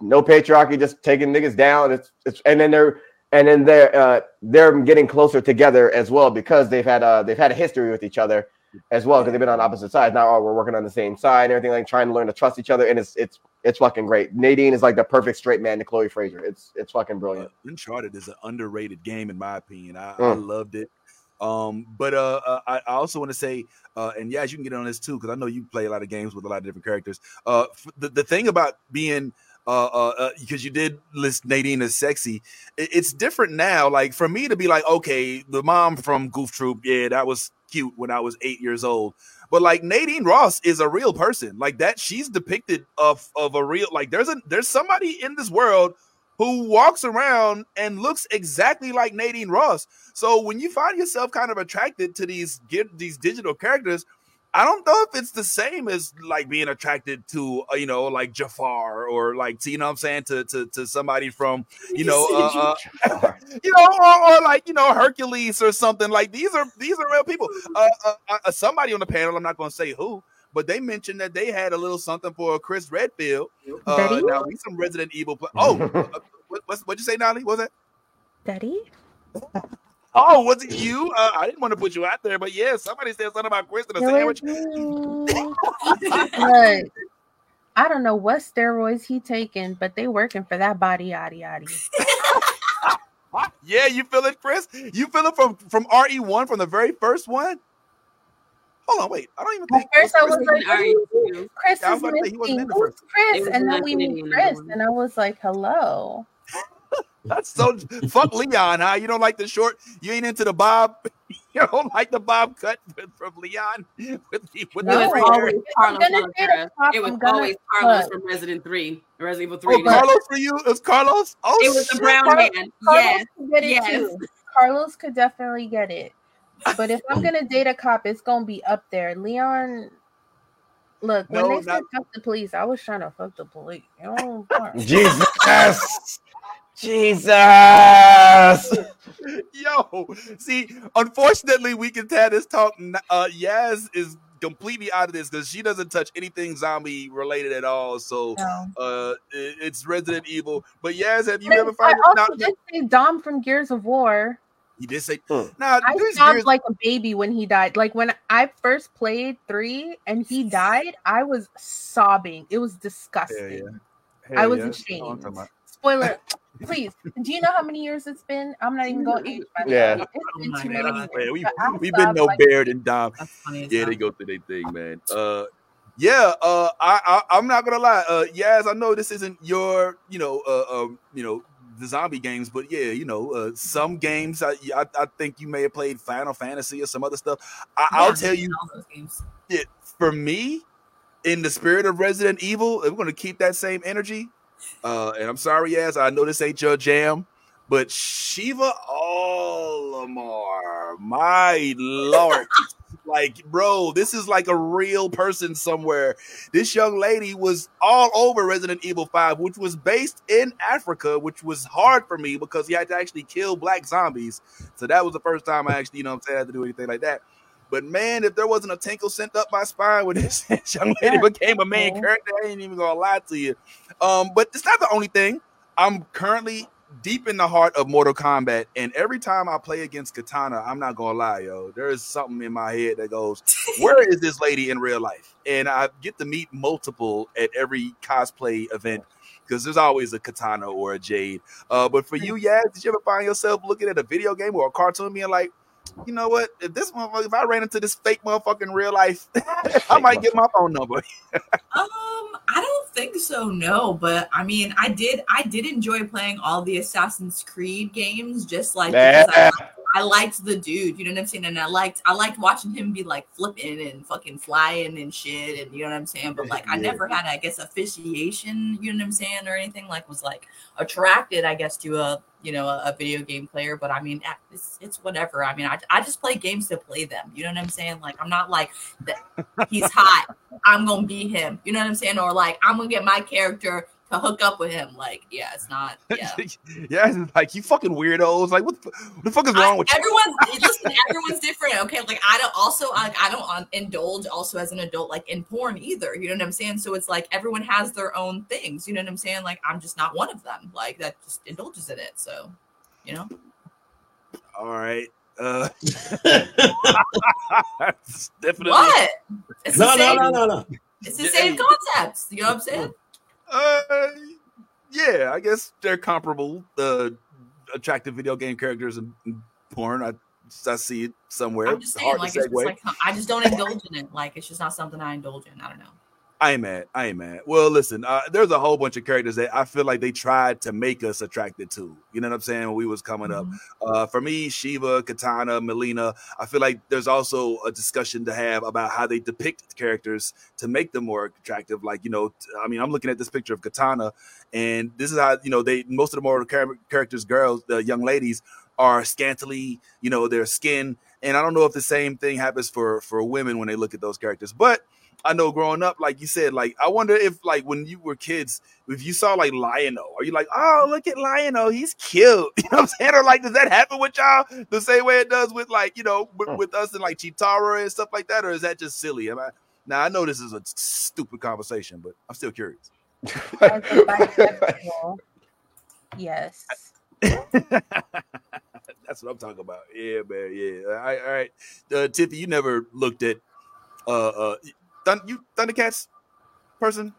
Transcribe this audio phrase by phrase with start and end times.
[0.00, 1.90] no patriarchy, just taking niggas down.
[1.92, 3.00] It's it's and then they're
[3.32, 7.36] and then they're uh they're getting closer together as well because they've had uh they've
[7.36, 8.46] had a history with each other
[8.92, 10.14] as well because they've been on opposite sides.
[10.14, 12.32] Now oh, we're working on the same side and everything like trying to learn to
[12.32, 14.34] trust each other and it's it's it's fucking great.
[14.34, 16.44] Nadine is like the perfect straight man to Chloe Frazer.
[16.44, 17.50] It's it's fucking Uh, brilliant.
[17.64, 19.96] Uncharted is an underrated game in my opinion.
[19.96, 20.46] I, I Mm.
[20.46, 20.90] loved it.
[21.40, 23.64] Um, but uh, uh, I, I also want to say,
[23.96, 25.90] uh, and yeah, you can get on this too because I know you play a
[25.90, 27.20] lot of games with a lot of different characters.
[27.46, 27.66] Uh,
[27.96, 29.32] the the thing about being
[29.66, 32.42] uh, uh, uh, because you did list Nadine as sexy,
[32.76, 33.88] it, it's different now.
[33.88, 37.50] Like for me to be like, okay, the mom from Goof Troop, yeah, that was
[37.70, 39.14] cute when I was eight years old.
[39.50, 42.00] But like Nadine Ross is a real person, like that.
[42.00, 44.10] She's depicted of of a real like.
[44.10, 45.94] There's a there's somebody in this world
[46.38, 49.86] who walks around and looks exactly like Nadine Ross.
[50.14, 52.60] So when you find yourself kind of attracted to these
[52.94, 54.06] these digital characters,
[54.54, 58.04] I don't know if it's the same as like being attracted to uh, you know
[58.04, 61.66] like Jafar or like to, you know what I'm saying to to to somebody from
[61.92, 62.74] you know uh,
[63.10, 63.32] uh,
[63.62, 67.10] you know or, or like you know Hercules or something like these are these are
[67.10, 67.48] real people.
[67.74, 70.22] Uh, uh, uh, somebody on the panel, I'm not going to say who.
[70.54, 73.50] But they mentioned that they had a little something for Chris Redfield.
[73.86, 75.36] Uh, now he's some Resident Evil.
[75.36, 77.44] Play- oh, uh, what, what's, what'd you say, Nolly?
[77.44, 77.72] What was that?
[78.44, 78.80] Daddy?
[80.14, 81.12] Oh, was it you?
[81.16, 83.68] Uh, I didn't want to put you out there, but yeah, somebody said something about
[83.70, 84.40] Chris in a sandwich.
[84.42, 85.30] was.
[85.32, 85.56] Look,
[87.76, 91.88] I don't know what steroids he taking, but they working for that body, yaddy yaddy.
[93.64, 94.66] Yeah, you feel it, Chris?
[94.72, 97.60] You feel it from from RE one from the very first one?
[98.88, 99.28] Hold on, wait.
[99.38, 100.94] I don't even At think first, I was like, All right,
[101.34, 101.50] too.
[101.54, 102.60] Chris Yeah, I is was about to say, he wasn't missing.
[102.60, 103.48] in the first Chris?
[103.52, 106.26] And then we Kennedy meet Chris, and I was like, hello.
[107.24, 107.76] That's so
[108.08, 108.94] fuck Leon, huh?
[108.94, 109.76] You don't like the short.
[110.00, 110.96] You ain't into the bob.
[111.54, 114.98] You don't like the bob cut with, from Leon with the with It was No.
[114.98, 116.68] the always Carlos I'm gonna say the Montero.
[116.78, 118.12] top, It was always Carlos look.
[118.12, 119.82] from Resident 3, Resident Evil Oh, 3.
[119.82, 120.56] Carlos for you?
[120.58, 121.36] It was Carlos?
[121.44, 122.70] Oh, it was the brown Carlos- man.
[122.84, 123.24] Carlos Yes.
[123.36, 123.90] could get it yes.
[123.90, 124.18] too.
[124.58, 126.12] Carlos could definitely get it.
[126.76, 129.14] But if I'm gonna date a cop, it's gonna be up there.
[129.14, 129.90] Leon,
[131.02, 133.44] look, when No, they said not- fuck the police, I was trying to fuck the
[133.44, 133.82] police.
[134.00, 134.76] You know, fuck.
[134.76, 136.20] Jesus.
[136.76, 137.32] Jesus.
[139.52, 142.74] Yo, see, unfortunately, we can tell this talk.
[142.78, 147.50] n- Uh, Yaz is completely out of this because she doesn't touch anything zombie related
[147.52, 147.98] at all.
[147.98, 148.66] So No.
[148.78, 150.64] uh, it- it's Resident Evil.
[150.80, 151.96] But Yaz, have you I ever found?
[152.06, 154.38] also Now, did say Dom from Gears of War.
[154.78, 155.48] He did say, Hmm.
[155.58, 157.76] "Nah, I sobbed Gears- like a baby when he died.
[157.76, 162.46] Like when I first played three and he died, I was sobbing.
[162.50, 163.68] It was disgusting.
[164.30, 164.64] I Hell was yeah.
[164.66, 165.48] That's what I'm ashamed.
[165.66, 166.18] Spoiler,
[166.62, 166.92] please.
[167.22, 168.54] Do you know how many years it's been?
[168.60, 169.70] I'm not even going to age myself.
[169.70, 169.94] Yeah.
[169.94, 170.84] It's Oh been too God.
[170.84, 171.08] many years.
[171.14, 171.44] Man, we,
[171.78, 173.12] we've been no like- Baird and Dom.
[173.18, 173.64] That's funny.
[173.64, 173.88] As Yeah, hell.
[173.88, 175.00] they go through their thing, man.
[175.14, 175.44] Uh,
[175.96, 176.32] yeah.
[176.42, 178.02] Uh, I, I I'm not gonna lie.
[178.08, 181.42] Uh, Yaz, I know this isn't your, you know, uh, um, you know,
[181.78, 184.42] the zombie games, but yeah, you know, uh, some games.
[184.42, 187.38] I, I I think you may have played Final Fantasy or some other stuff.
[187.76, 188.48] I, I'll Yeah, tell you,
[189.98, 190.62] for me,
[191.24, 194.28] in the spirit of Resident Evil, we're gonna keep that same energy.
[194.84, 197.26] Uh, and I'm sorry, Yaz, I know this ain't your jam,
[197.68, 202.46] but Sheva Alomar, my lord.
[203.08, 206.16] Like, bro, this is like a real person somewhere.
[206.52, 211.42] This young lady was all over Resident Evil 5, which was based in Africa, which
[211.42, 214.42] was hard for me because you had to actually kill black zombies.
[214.76, 216.46] So that was the first time I actually, you know what I'm saying, I had
[216.48, 217.22] to do anything like that.
[217.70, 220.44] But man, if there wasn't a tinkle sent up my spine when this
[220.74, 221.20] young lady Yeah.
[221.22, 222.00] became a main Mhm.
[222.00, 223.56] character, I ain't even gonna lie to you.
[224.00, 225.40] Um, but it's not the only thing.
[225.76, 226.68] I'm currently
[227.02, 230.78] deep in the heart of Mortal Kombat, and every time I play against Katana, I'm
[230.78, 233.42] not gonna lie, yo, there is something in my head that goes,
[233.78, 237.94] "Where is this lady in real life?" And I get to meet multiple at every
[238.02, 239.04] cosplay event
[239.46, 241.40] because there's always a Katana or a Jade.
[241.70, 244.54] Uh, but for you, yeah, did you ever find yourself looking at a video game
[244.54, 245.50] or a cartoon being like?
[246.06, 246.50] You know what?
[246.60, 249.26] If this motherfucker, if I ran into this fake motherfucker in real life,
[249.90, 251.02] I might get my phone number.
[251.74, 252.17] Um,
[252.48, 253.48] I don't think so.
[253.48, 255.22] No, but I mean, I did.
[255.28, 260.02] I did enjoy playing all the Assassin's Creed games, just like because I, liked- I
[260.02, 260.98] liked the dude.
[260.98, 261.44] You know what I'm saying?
[261.44, 262.00] And I liked.
[262.06, 265.66] I liked watching him be like flipping and fucking flying and shit.
[265.66, 266.34] And you know what I'm saying?
[266.34, 268.78] But like, I never had, I guess, officiation.
[268.80, 270.46] You know what I'm saying, or anything like was like
[270.78, 273.76] attracted, I guess, to a you know a, a video game player.
[273.76, 275.44] But I mean, it's it's whatever.
[275.44, 277.32] I mean, I I just play games to play them.
[277.34, 278.00] You know what I'm saying?
[278.00, 278.70] Like, I'm not like.
[279.70, 280.36] He's hot.
[280.64, 281.60] I'm gonna be him.
[281.64, 282.18] You know what I'm saying?
[282.18, 284.94] Or like I'm gonna get my character to hook up with him.
[284.96, 285.98] Like, yeah, it's not.
[286.10, 286.30] Yeah.
[286.90, 288.50] yeah, it's like you fucking weirdos.
[288.50, 289.98] Like, what the, what the fuck is I- wrong with you?
[289.98, 291.76] everyone's listen, everyone's different.
[291.84, 295.28] Okay, like I don't also like I don't um, indulge also as an adult like
[295.28, 296.14] in porn either.
[296.14, 296.78] You know what I'm saying?
[296.78, 298.88] So it's like everyone has their own things.
[298.88, 299.44] You know what I'm saying?
[299.44, 300.70] Like I'm just not one of them.
[300.74, 302.12] Like that just indulges in it.
[302.16, 302.50] So,
[303.04, 303.28] you know.
[304.58, 305.08] All right.
[305.38, 306.18] Uh, it's
[308.40, 308.70] definitely.
[308.72, 309.10] What?
[309.64, 310.16] It's the No, no, same.
[310.16, 310.66] no, no, no.
[311.02, 312.32] It's the same concept.
[312.32, 312.92] You know what I'm saying?
[313.50, 314.08] Uh,
[314.90, 316.64] yeah, I guess they're comparable.
[316.76, 317.16] The
[317.74, 319.12] attractive video game characters and
[319.70, 320.02] porn.
[320.02, 320.14] I
[320.66, 321.68] I see it somewhere.
[321.68, 324.12] I'm just saying, Hard like, it's just like I just don't indulge in it.
[324.12, 325.60] Like, it's just not something I indulge in.
[325.60, 325.90] I don't know.
[326.40, 326.84] I ain't mad.
[326.94, 327.40] I ain't mad.
[327.46, 330.60] Well, listen, uh, there's a whole bunch of characters that I feel like they tried
[330.62, 331.96] to make us attracted to.
[332.12, 332.66] You know what I'm saying?
[332.68, 333.46] When we was coming up,
[333.82, 336.14] uh, for me, Sheva, Katana, Mileena.
[336.38, 340.68] I feel like there's also a discussion to have about how they depict characters to
[340.68, 341.82] make them more attractive.
[341.82, 344.12] Like, you know, t- I mean, I'm looking at this picture of Katana,
[344.52, 347.82] and this is how you know they most of the more char- characters, girls, the
[347.82, 348.42] young ladies
[348.78, 350.96] are scantily, you know, their skin.
[351.20, 353.92] And I don't know if the same thing happens for for women when they look
[353.92, 354.82] at those characters, but
[355.24, 358.14] I know growing up, like you said, like I wonder if like when you were
[358.14, 362.46] kids, if you saw like Lionel, are you like, oh look at Lionel, he's cute.
[362.58, 363.14] You know what I'm saying?
[363.14, 366.04] Or like, does that happen with y'all the same way it does with like, you
[366.04, 368.44] know, with, with us and like Cheetara and stuff like that?
[368.44, 369.30] Or is that just silly?
[369.30, 369.50] Am I
[369.86, 372.90] now I know this is a stupid conversation, but I'm still curious.
[373.24, 375.18] As a bisexual,
[376.16, 376.66] yes.
[377.20, 377.42] That's
[379.22, 379.80] what I'm talking about.
[379.94, 380.52] Yeah, man.
[380.54, 380.82] Yeah.
[380.86, 381.20] All right.
[381.20, 381.52] All right.
[381.90, 383.38] Uh, Tiffy, you never looked at
[384.06, 384.56] uh uh
[385.08, 386.06] Thun- you Thundercats
[386.78, 387.14] person?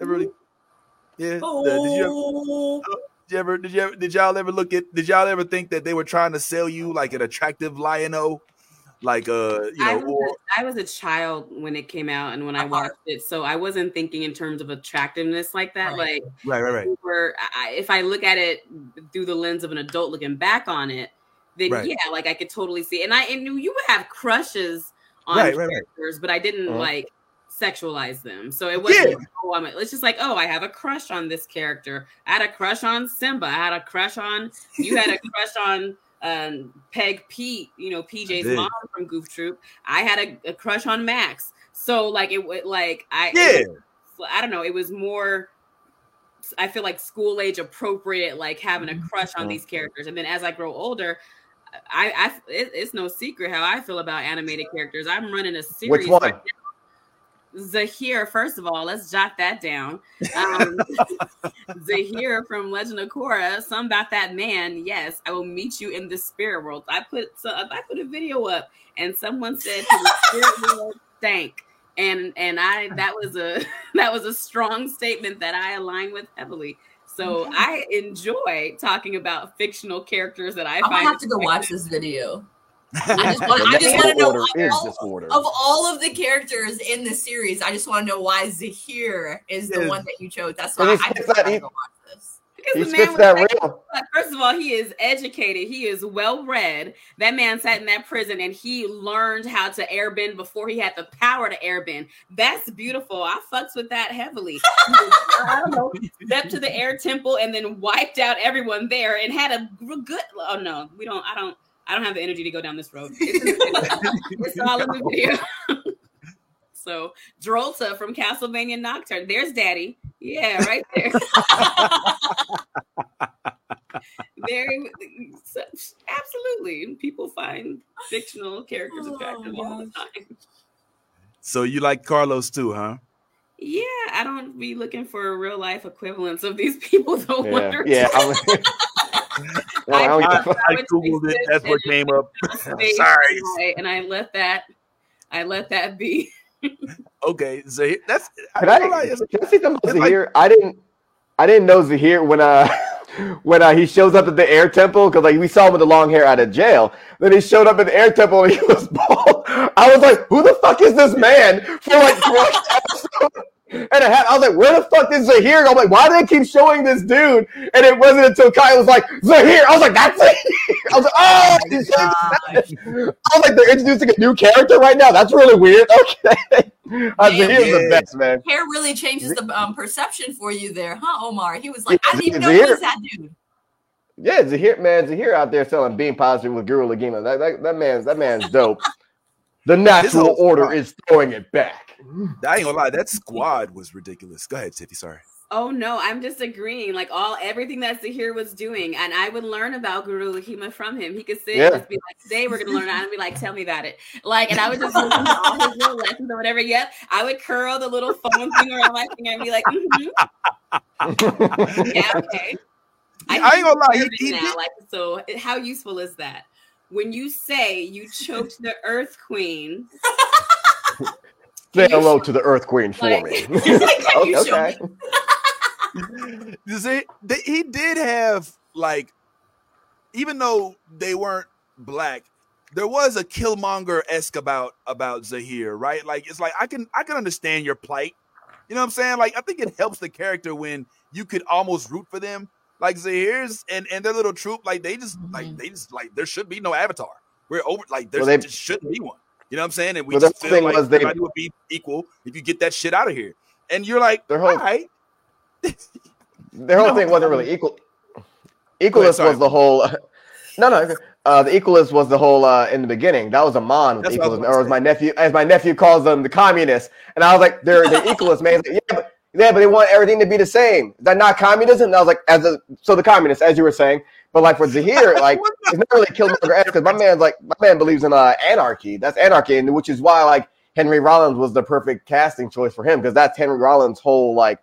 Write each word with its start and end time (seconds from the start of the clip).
Ever 0.00 0.12
really? 0.12 0.28
Yeah. 1.18 1.40
Uh, 1.42 1.62
did 1.64 1.92
you 1.96 2.04
ever, 2.04 2.12
Oh, 2.12 2.82
did 3.26 3.34
you 3.34 3.38
ever 3.38 3.58
did 3.58 3.72
you 3.72 3.80
ever 3.80 3.96
did 3.96 4.14
y'all 4.14 4.38
ever 4.38 4.52
look 4.52 4.72
at 4.72 4.84
did 4.94 5.08
y'all 5.08 5.26
ever 5.26 5.42
think 5.42 5.70
that 5.70 5.82
they 5.82 5.94
were 5.94 6.04
trying 6.04 6.32
to 6.32 6.38
sell 6.40 6.68
you 6.68 6.92
like 6.92 7.12
an 7.12 7.22
attractive 7.22 7.76
lion-o? 7.76 8.40
Like 9.02 9.28
uh 9.28 9.62
you 9.74 9.84
I 9.84 9.94
know 9.94 10.04
was, 10.04 10.14
or 10.14 10.26
a, 10.28 10.60
I 10.60 10.64
was 10.64 10.76
a 10.76 10.84
child 10.84 11.48
when 11.50 11.74
it 11.74 11.88
came 11.88 12.08
out 12.08 12.34
and 12.34 12.46
when 12.46 12.54
I 12.54 12.64
watched 12.64 12.92
it, 13.06 13.22
so 13.22 13.42
I 13.42 13.56
wasn't 13.56 13.92
thinking 13.94 14.22
in 14.22 14.32
terms 14.32 14.60
of 14.62 14.70
attractiveness 14.70 15.54
like 15.54 15.74
that. 15.74 15.96
Right. 15.96 16.22
Like, 16.22 16.22
right 16.46 16.62
right 16.62 16.86
right. 16.86 16.98
or 17.02 17.34
I, 17.56 17.70
if 17.70 17.90
I 17.90 18.02
look 18.02 18.22
at 18.22 18.38
it 18.38 18.60
through 19.12 19.26
the 19.26 19.34
lens 19.34 19.64
of 19.64 19.72
an 19.72 19.78
adult 19.78 20.12
looking 20.12 20.36
back 20.36 20.68
on 20.68 20.90
it, 20.90 21.10
then 21.58 21.72
Right. 21.72 21.88
yeah, 21.88 21.96
like 22.12 22.28
I 22.28 22.34
could 22.34 22.48
totally 22.48 22.84
see. 22.84 23.02
And 23.02 23.12
I 23.12 23.24
and 23.24 23.42
you 23.42 23.72
would 23.74 23.84
have 23.88 24.08
crushes 24.08 24.92
on 25.26 25.38
Right, 25.38 25.56
right, 25.56 25.66
right. 25.66 25.72
characters, 25.72 26.18
but 26.18 26.30
I 26.30 26.38
didn't 26.38 26.68
Uh-huh. 26.68 26.78
like 26.78 27.08
sexualize 27.60 28.22
them. 28.22 28.50
So 28.50 28.68
it 28.68 28.82
wasn't. 28.82 29.10
Yeah. 29.10 29.16
Oh, 29.44 29.54
I'm. 29.54 29.66
It's 29.66 29.90
just 29.90 30.02
like, 30.02 30.16
oh, 30.20 30.36
I 30.36 30.46
have 30.46 30.62
a 30.62 30.68
crush 30.68 31.10
on 31.10 31.28
this 31.28 31.46
character. 31.46 32.06
I 32.26 32.32
had 32.32 32.42
a 32.42 32.52
crush 32.52 32.82
on 32.84 33.08
Simba. 33.08 33.46
I 33.46 33.50
had 33.50 33.72
a 33.72 33.80
crush 33.80 34.18
on. 34.18 34.50
You 34.78 34.96
had 34.96 35.10
a 35.10 35.18
crush 35.18 35.56
on. 35.66 35.96
Um, 36.22 36.72
Peg 36.90 37.22
Pete, 37.28 37.68
you 37.76 37.90
know 37.90 38.02
PJ's 38.02 38.46
mom 38.56 38.70
from 38.94 39.04
Goof 39.06 39.28
Troop. 39.28 39.60
I 39.86 40.00
had 40.00 40.18
a, 40.18 40.48
a 40.48 40.52
crush 40.54 40.86
on 40.86 41.04
Max. 41.04 41.52
So 41.72 42.08
like 42.08 42.32
it 42.32 42.42
would 42.42 42.64
like 42.64 43.04
I 43.12 43.30
Yeah. 43.34 43.58
was- 44.18 44.28
I 44.30 44.40
don't 44.40 44.48
know. 44.50 44.64
It 44.64 44.72
was 44.72 44.90
more. 44.90 45.50
I 46.56 46.66
feel 46.68 46.82
like 46.82 46.98
school 46.98 47.40
age 47.42 47.58
appropriate, 47.58 48.38
like 48.38 48.58
having 48.58 48.88
a 48.88 48.98
crush 49.08 49.32
on 49.36 49.48
these 49.48 49.66
characters. 49.66 50.06
And 50.06 50.16
then 50.16 50.24
as 50.24 50.42
I 50.42 50.50
grow 50.50 50.72
older, 50.72 51.18
I, 51.90 52.12
I 52.16 52.26
it, 52.50 52.70
it's 52.72 52.94
no 52.94 53.06
secret 53.08 53.50
how 53.50 53.62
I 53.62 53.80
feel 53.82 53.98
about 53.98 54.22
animated 54.22 54.66
characters. 54.74 55.06
I'm 55.06 55.30
running 55.32 55.56
a 55.56 55.62
series. 55.62 55.90
Which 55.90 56.06
one? 56.06 56.22
right. 56.22 56.34
Zaheer, 57.56 58.28
first 58.28 58.58
of 58.58 58.66
all, 58.66 58.84
let's 58.84 59.10
jot 59.10 59.32
that 59.38 59.60
down. 59.60 60.00
Um, 60.34 60.76
Zaheer 61.86 62.46
from 62.46 62.70
Legend 62.70 62.98
of 63.00 63.08
Korra, 63.08 63.62
some 63.62 63.86
about 63.86 64.10
that 64.10 64.34
man. 64.34 64.84
Yes, 64.86 65.22
I 65.26 65.30
will 65.30 65.44
meet 65.44 65.80
you 65.80 65.90
in 65.90 66.08
the 66.08 66.18
spirit 66.18 66.64
world. 66.64 66.84
I 66.88 67.02
put 67.02 67.38
so 67.38 67.50
I 67.50 67.80
put 67.88 67.98
a 67.98 68.04
video 68.04 68.44
up, 68.44 68.70
and 68.96 69.16
someone 69.16 69.58
said 69.58 69.80
to 69.82 69.98
the 70.02 70.12
spirit 70.26 70.76
world, 70.76 70.94
thank. 71.20 71.64
And 71.96 72.32
and 72.36 72.58
I 72.58 72.88
that 72.96 73.14
was 73.14 73.36
a 73.36 73.64
that 73.94 74.12
was 74.12 74.24
a 74.24 74.34
strong 74.34 74.88
statement 74.88 75.38
that 75.40 75.54
I 75.54 75.74
align 75.74 76.12
with 76.12 76.26
heavily. 76.36 76.76
So 77.06 77.48
I 77.52 77.84
enjoy 77.92 78.76
talking 78.80 79.14
about 79.14 79.56
fictional 79.56 80.00
characters 80.00 80.56
that 80.56 80.66
I 80.66 80.78
I'm 80.78 80.82
find. 80.82 80.92
gonna 80.92 81.08
have 81.10 81.18
to 81.18 81.28
go 81.28 81.38
watch 81.38 81.68
this 81.68 81.86
video. 81.86 82.44
I 82.94 83.34
just 83.34 83.40
want, 83.48 83.62
I 83.74 83.78
just 83.78 83.94
want 83.94 84.06
to 84.08 84.14
know 84.14 84.26
order 84.32 84.44
is 84.56 84.72
all, 84.72 84.84
disorder. 84.86 85.26
of 85.26 85.44
all 85.46 85.92
of 85.92 86.00
the 86.00 86.10
characters 86.10 86.78
in 86.78 87.04
the 87.04 87.14
series. 87.14 87.62
I 87.62 87.70
just 87.72 87.88
want 87.88 88.06
to 88.06 88.14
know 88.14 88.20
why 88.20 88.48
Zaheer 88.48 89.40
is 89.48 89.68
the 89.68 89.82
Yeah. 89.82 89.88
one 89.88 90.04
that 90.04 90.14
you 90.20 90.28
chose. 90.30 90.54
That's 90.56 90.78
why 90.78 90.90
I 90.92 90.96
spits 90.96 91.14
just 91.16 91.26
that- 91.28 91.36
gotta 91.36 91.50
he- 91.50 91.58
watch 91.58 91.72
this. 92.12 92.40
Because 92.56 92.74
He 92.76 92.84
the 92.84 92.90
spits 92.90 93.08
man 93.10 93.18
that 93.18 93.34
was 93.36 93.46
real. 93.62 93.84
First 94.14 94.32
of 94.34 94.40
all, 94.40 94.54
he 94.54 94.72
is 94.72 94.94
educated. 94.98 95.68
He 95.68 95.84
is 95.86 96.02
well 96.02 96.46
read. 96.46 96.94
That 97.18 97.34
man 97.34 97.60
sat 97.60 97.80
in 97.80 97.86
that 97.88 98.06
prison 98.06 98.40
and 98.40 98.54
he 98.54 98.86
learned 98.86 99.44
how 99.44 99.68
to 99.72 99.86
airbend 99.88 100.36
before 100.36 100.68
he 100.68 100.78
had 100.78 100.94
the 100.96 101.06
power 101.20 101.50
to 101.50 101.58
airbend. 101.58 102.08
That's 102.30 102.70
beautiful. 102.70 103.22
I 103.22 103.38
fucks 103.52 103.74
with 103.76 103.90
that 103.90 104.12
heavily. 104.12 104.54
He 104.54 104.60
I 105.42 105.60
don't 105.60 105.72
know, 105.72 105.92
stepped 106.24 106.50
to 106.52 106.60
the 106.60 106.74
air 106.74 106.96
temple 106.96 107.36
and 107.36 107.54
then 107.54 107.80
wiped 107.80 108.18
out 108.18 108.38
everyone 108.40 108.88
there 108.88 109.18
and 109.18 109.30
had 109.30 109.50
a 109.52 109.68
good. 110.02 110.20
Oh 110.38 110.58
no, 110.58 110.88
we 110.96 111.04
don't. 111.04 111.22
I 111.26 111.34
don't. 111.34 111.56
I 111.86 111.94
don't 111.94 112.04
have 112.04 112.14
the 112.14 112.22
energy 112.22 112.42
to 112.44 112.50
go 112.50 112.60
down 112.60 112.76
this 112.76 112.92
road. 112.94 113.12
It's, 113.20 113.44
in 113.44 113.58
the 113.58 114.14
video. 114.30 114.46
It's 114.46 114.58
all 114.58 114.80
in 114.80 114.88
the 114.88 115.02
video. 115.10 115.36
so 116.72 117.12
Drolta 117.42 117.96
from 117.96 118.14
Castlevania 118.14 118.80
Nocturne. 118.80 119.26
There's 119.26 119.52
Daddy. 119.52 119.98
Yeah, 120.20 120.64
right 120.64 120.84
there. 120.94 121.12
Very 124.48 124.90
absolutely. 126.08 126.96
People 126.96 127.28
find 127.28 127.80
fictional 128.08 128.62
characters 128.62 129.06
Oh, 129.06 129.14
attractive 129.14 129.54
all 129.58 129.78
the 129.78 129.90
time. 129.90 130.36
So 131.40 131.62
you 131.62 131.80
like 131.80 132.04
Carlos 132.04 132.50
too, 132.50 132.72
huh? 132.72 132.96
Yeah, 133.58 133.82
I 134.12 134.24
don't 134.24 134.58
be 134.58 134.74
looking 134.74 135.04
for 135.04 135.28
a 135.28 135.36
real 135.36 135.58
life 135.58 135.86
equivalents 135.86 136.42
of 136.42 136.56
these 136.56 136.76
people 136.78 137.16
though. 137.18 137.44
Yeah, 137.44 137.50
Wonder 137.50 137.84
yeah. 137.86 138.08
I, 139.36 139.62
Well, 139.86 140.20
I 140.20 140.26
I, 140.26 140.30
give 140.36 140.40
a 140.40 140.42
fuck. 140.44 140.56
I 140.68 140.74
googled 140.90 141.30
it. 141.30 141.36
That's 141.48 141.64
what 141.64 141.80
came 141.82 142.06
up. 142.10 142.30
Space, 142.54 142.96
Sorry. 142.98 143.74
and 143.76 143.86
I- 143.88 144.00
let 144.00 144.32
that 144.32 144.64
I 145.30 145.42
let 145.44 145.68
that 145.70 145.98
be. 145.98 146.30
Okay, 147.26 147.62
Zaheer. 147.66 147.96
That's 148.06 148.28
Can 148.58 148.68
I, 148.68 148.74
I, 148.76 148.78
feel 148.80 148.90
like 148.90 149.08
can 149.30 149.40
I 149.42 149.46
say 149.46 149.60
something 149.60 149.80
it's 149.84 149.92
about 149.94 150.10
like- 150.10 150.28
I 150.34 150.48
didn't 150.48 150.78
I 151.38 151.46
didn't 151.46 151.66
know 151.66 151.82
Zaheer 151.82 152.26
when 152.26 152.40
uh 152.40 152.68
when 153.44 153.62
uh, 153.62 153.74
he 153.74 153.86
shows 153.86 154.14
up 154.14 154.26
at 154.28 154.36
the 154.36 154.50
air 154.50 154.68
temple 154.68 155.08
because 155.08 155.24
like 155.24 155.38
we 155.38 155.46
saw 155.48 155.66
him 155.66 155.72
with 155.72 155.80
the 155.80 155.86
long 155.86 156.10
hair 156.10 156.24
out 156.26 156.40
of 156.40 156.50
jail. 156.50 156.92
Then 157.20 157.32
he 157.32 157.40
showed 157.40 157.66
up 157.66 157.78
at 157.78 157.86
the 157.86 157.96
air 157.96 158.10
temple 158.12 158.44
and 158.44 158.52
he 158.52 158.60
was 158.66 158.88
bald. 158.88 159.44
I 159.48 159.90
was 159.94 160.00
like, 160.00 160.26
who 160.28 160.42
the 160.42 160.54
fuck 160.60 160.80
is 160.82 160.94
this 160.94 161.14
man? 161.16 161.60
For 161.80 161.94
like 161.94 162.26
one 162.26 162.52
episode 162.70 163.44
and 163.74 163.88
a 163.92 164.08
half. 164.08 164.26
I 164.26 164.38
was 164.38 164.48
like, 164.48 164.56
where 164.56 164.80
the 164.80 164.86
fuck 164.88 165.12
is 165.12 165.28
Zaheer? 165.28 165.66
I'm 165.66 165.76
like, 165.76 165.90
why 165.90 166.08
do 166.08 166.14
they 166.14 166.26
keep 166.26 166.48
showing 166.48 166.84
this 166.84 167.02
dude? 167.02 167.46
And 167.74 167.84
it 167.86 167.98
wasn't 167.98 168.26
until 168.26 168.50
Kyle 168.50 168.78
was 168.78 168.86
like, 168.86 169.04
Zaheer. 169.22 169.64
I 169.64 169.72
was 169.72 169.80
like, 169.80 169.94
that's 169.94 170.20
it. 170.20 170.36
I 170.92 170.96
was 170.96 171.04
like, 171.04 171.12
oh, 171.16 171.58
he's 171.70 171.90
Gosh. 171.90 172.72
I 172.86 173.38
was 173.38 173.48
like, 173.48 173.56
they're 173.56 173.70
introducing 173.70 174.10
a 174.10 174.14
new 174.18 174.34
character 174.34 174.78
right 174.78 174.96
now. 174.96 175.10
That's 175.12 175.32
really 175.32 175.58
weird. 175.58 175.86
Okay. 176.86 177.12
Uh, 177.18 177.30
Damn, 177.30 177.48
Zaheer's 177.48 177.72
the 177.72 177.88
best, 177.90 178.14
man. 178.14 178.42
Hair 178.46 178.64
really 178.64 178.94
changes 178.94 179.34
the 179.34 179.58
um, 179.58 179.74
perception 179.74 180.34
for 180.34 180.52
you 180.52 180.72
there, 180.72 180.96
huh, 181.02 181.26
Omar? 181.26 181.54
He 181.54 181.70
was 181.70 181.86
like, 181.86 181.98
I 182.06 182.12
didn't 182.12 182.26
even 182.26 182.40
know 182.42 182.48
Zaheer- 182.48 182.64
who 182.66 182.70
was 182.72 182.80
that 182.80 182.98
dude. 183.02 183.34
Yeah, 184.16 184.42
Zaheer, 184.42 184.78
man, 184.78 185.06
Zaheer 185.06 185.32
out 185.32 185.50
there 185.50 185.64
selling 185.64 185.96
being 185.96 186.14
positive 186.14 186.52
with 186.52 186.66
Guru 186.66 186.86
Laghima. 186.86 187.24
That, 187.24 187.38
that, 187.38 187.62
that 187.62 187.76
man's 187.76 188.04
that 188.04 188.18
man's 188.18 188.48
dope. 188.50 188.80
The 189.66 189.76
natural 189.76 190.36
order 190.38 190.72
is 190.72 190.94
throwing 191.08 191.32
it 191.32 191.50
back. 191.52 191.83
I 192.46 192.56
ain't 192.56 192.64
gonna 192.64 192.76
lie. 192.76 192.90
That 192.90 193.08
squad 193.20 193.70
was 193.70 193.94
ridiculous. 193.94 194.46
Go 194.46 194.56
ahead, 194.56 194.72
Tiffy. 194.72 194.94
Sorry. 194.96 195.18
Oh 195.50 195.70
no, 195.70 195.98
I'm 196.00 196.20
disagreeing. 196.20 196.94
Like 196.94 197.10
all 197.12 197.36
everything 197.40 197.80
that 197.80 198.02
Zaheer 198.02 198.34
was 198.34 198.54
doing, 198.54 198.96
and 198.96 199.12
I 199.12 199.28
would 199.28 199.44
learn 199.44 199.74
about 199.74 200.04
Guru 200.06 200.32
Laghima 200.32 200.72
from 200.72 200.98
him. 200.98 201.14
He 201.14 201.22
could 201.22 201.38
sit 201.44 201.56
Yeah. 201.56 201.66
and 201.66 201.74
just 201.76 201.88
be 201.88 201.96
like, 201.96 202.18
"Today 202.22 202.48
we're 202.48 202.58
gonna 202.58 202.72
learn," 202.72 202.88
and 202.88 202.92
I'd 202.92 203.10
be 203.10 203.18
like, 203.18 203.38
"Tell 203.38 203.52
me 203.52 203.62
about 203.62 203.84
it." 203.84 203.98
Like, 204.24 204.50
and 204.50 204.58
I 204.58 204.68
would 204.70 204.80
just 204.80 204.94
listen 204.96 205.10
to 205.10 205.38
all 205.44 205.54
his 205.68 205.76
little 205.76 205.96
lessons 205.96 206.30
or 206.30 206.36
whatever. 206.36 206.60
Yep, 206.60 206.92
I 207.10 207.22
would 207.24 207.40
curl 207.40 207.78
the 207.78 207.86
little 207.88 208.14
phone 208.14 208.50
thing 208.52 208.72
around 208.72 208.94
my 208.94 209.06
finger 209.16 209.30
and 209.32 209.42
be 209.42 209.50
like, 209.50 209.64
mm-hmm, 209.66 210.08
"Yeah, 211.94 212.10
okay." 212.16 212.56
I 213.28 213.56
ain't 213.56 213.64
gonna 213.64 213.78
lie, 213.80 213.94
he- 213.96 214.00
observe 214.00 214.12
it 214.12 214.18
he 214.20 214.30
now. 214.32 214.40
did- 214.40 214.56
Like, 214.56 214.70
so 214.88 215.22
how 215.38 215.56
useful 215.56 215.98
is 215.98 216.16
that? 216.16 216.44
When 216.90 217.12
you 217.12 217.28
say 217.30 217.82
you 217.82 218.08
choked 218.08 218.60
the 218.60 218.74
Earth 218.84 219.16
Queen, 219.26 219.88
Say 221.74 221.88
hello 221.90 222.18
to 222.20 222.32
the 222.32 222.40
Earth 222.40 222.66
Queen 222.66 222.92
for 222.92 223.10
Like- 223.10 223.24
me. 223.24 223.42
Can 223.60 224.26
you 224.26 224.44
show 224.44 224.56
okay. 224.56 224.76
Zaheer- 226.68 227.04
they- 227.22 227.42
he 227.44 227.62
did 227.64 227.96
have 227.96 228.50
like, 228.74 229.12
even 230.12 230.38
though 230.38 230.76
they 230.96 231.14
weren't 231.14 231.46
black, 231.78 232.24
there 232.74 232.86
was 232.86 233.16
a 233.16 233.24
Killmonger 233.24 234.02
esque 234.08 234.36
about 234.36 234.72
about 234.86 235.22
Zaheer, 235.22 235.78
right? 235.78 236.04
Like 236.04 236.28
it's 236.28 236.40
like 236.40 236.52
I 236.60 236.66
can 236.66 236.86
I 236.94 237.04
can 237.04 237.16
understand 237.16 237.64
your 237.64 237.74
plight. 237.76 238.14
You 238.68 238.74
know 238.74 238.80
what 238.80 238.86
I'm 238.86 238.90
saying? 238.90 239.18
Like 239.18 239.36
I 239.36 239.40
think 239.42 239.60
it 239.60 239.74
helps 239.78 239.98
the 239.98 240.08
character 240.08 240.54
when 240.54 240.86
you 241.12 241.24
could 241.24 241.42
almost 241.50 241.90
root 241.90 242.06
for 242.10 242.18
them. 242.18 242.48
Like 242.80 242.96
Zaheer's 242.96 243.64
and 243.70 243.86
and 243.92 244.04
their 244.04 244.12
little 244.12 244.32
troop, 244.32 244.62
like 244.64 244.82
they 244.82 244.96
just 244.96 245.18
like 245.30 245.46
Mhm. 245.46 245.58
they 245.58 245.68
just 245.68 245.92
like 245.92 246.14
there 246.16 246.26
should 246.26 246.48
be 246.48 246.58
no 246.60 246.74
avatar. 246.74 247.10
We're 247.48 247.62
over 247.66 247.84
like 247.90 248.10
there 248.10 248.24
Well, 248.24 248.36
just 248.38 248.56
shouldn't 248.56 248.90
be 248.92 248.98
one. 249.00 249.18
You 249.54 249.58
know 249.58 249.62
what 249.62 249.66
I'm 249.66 249.70
saying? 249.70 249.96
And 249.98 250.06
we 250.08 250.14
Well, 250.16 250.20
just 250.20 250.40
feel 250.42 250.50
thing 250.50 250.64
like 250.64 250.74
was 250.74 250.88
they- 250.88 250.96
everybody 250.96 251.20
would 251.20 251.30
be 251.32 251.52
equal 251.70 252.06
if 252.24 252.34
you 252.34 252.42
get 252.42 252.58
that 252.58 252.74
shit 252.74 252.92
out 252.92 253.08
of 253.08 253.14
here. 253.14 253.36
And 253.70 253.86
you're 253.86 254.00
like, 254.00 254.26
Their 254.26 254.40
whole- 254.40 254.48
all 254.48 254.56
right. 254.56 254.90
Their 256.52 256.76
whole 256.76 256.88
No, 256.88 256.94
thing 256.96 257.08
wasn't 257.08 257.30
really 257.30 257.52
equal. 257.52 257.78
Equalist 258.80 259.20
ahead, 259.20 259.30
was 259.30 259.38
the 259.38 259.48
whole. 259.48 259.86
No, 260.58 260.68
no. 260.68 260.92
Uh, 261.24 261.44
the 261.44 261.50
equalist 261.54 261.92
was 261.92 262.08
the 262.08 262.18
whole 262.18 262.44
uh, 262.44 262.68
in 262.68 262.80
the 262.82 262.88
beginning. 262.88 263.30
That 263.30 263.44
was 263.44 263.54
a 263.54 263.60
mon 263.60 263.98
with 264.02 264.12
equalism, 264.12 264.44
or 264.44 264.60
as 264.60 264.66
my 264.66 264.80
nephew, 264.80 265.12
as 265.16 265.32
my 265.32 265.44
nephew 265.44 265.72
calls 265.74 266.02
them, 266.02 266.24
the 266.24 266.28
communists. 266.28 266.90
And 267.14 267.22
I 267.24 267.32
was 267.32 267.40
like, 267.40 267.62
they're 267.62 267.88
the 267.88 268.02
equalists, 268.10 268.42
man. 268.42 268.56
Like, 268.56 268.66
yeah, 268.74 268.78
but 268.96 269.12
yeah, 269.34 269.52
but 269.52 269.60
they 269.60 269.66
want 269.68 269.88
everything 269.90 270.18
to 270.18 270.26
be 270.26 270.36
the 270.36 270.46
same. 270.46 270.94
Is 270.98 271.04
that 271.04 271.16
not 271.16 271.36
communism? 271.38 271.86
And 271.86 271.94
I 271.96 272.00
was 272.00 272.08
like, 272.08 272.18
as 272.28 272.44
a 272.44 272.58
so 272.82 272.96
the 272.96 273.04
communists, 273.04 273.40
as 273.42 273.56
you 273.56 273.62
were 273.62 273.70
saying. 273.72 274.02
But 274.34 274.42
like 274.42 274.58
for 274.58 274.66
Zaheer, 274.66 275.14
like 275.20 275.38
it's 275.62 275.78
not 275.78 275.86
really 275.92 276.06
Killmonger 276.06 276.64
because 276.66 276.82
my 276.82 276.92
man's 276.92 277.20
like 277.20 277.36
my 277.40 277.54
man 277.60 277.78
believes 277.78 278.04
in 278.04 278.12
uh, 278.12 278.34
anarchy. 278.46 278.98
That's 278.98 279.16
anarchy, 279.16 279.56
and 279.56 279.72
which 279.72 279.88
is 279.88 280.02
why 280.02 280.22
like 280.24 280.48
Henry 280.76 281.00
Rollins 281.00 281.38
was 281.38 281.54
the 281.54 281.62
perfect 281.62 282.06
casting 282.06 282.50
choice 282.50 282.74
for 282.74 282.84
him 282.84 283.00
because 283.00 283.14
that's 283.14 283.38
Henry 283.38 283.56
Rollins' 283.56 284.00
whole 284.00 284.34
like 284.34 284.58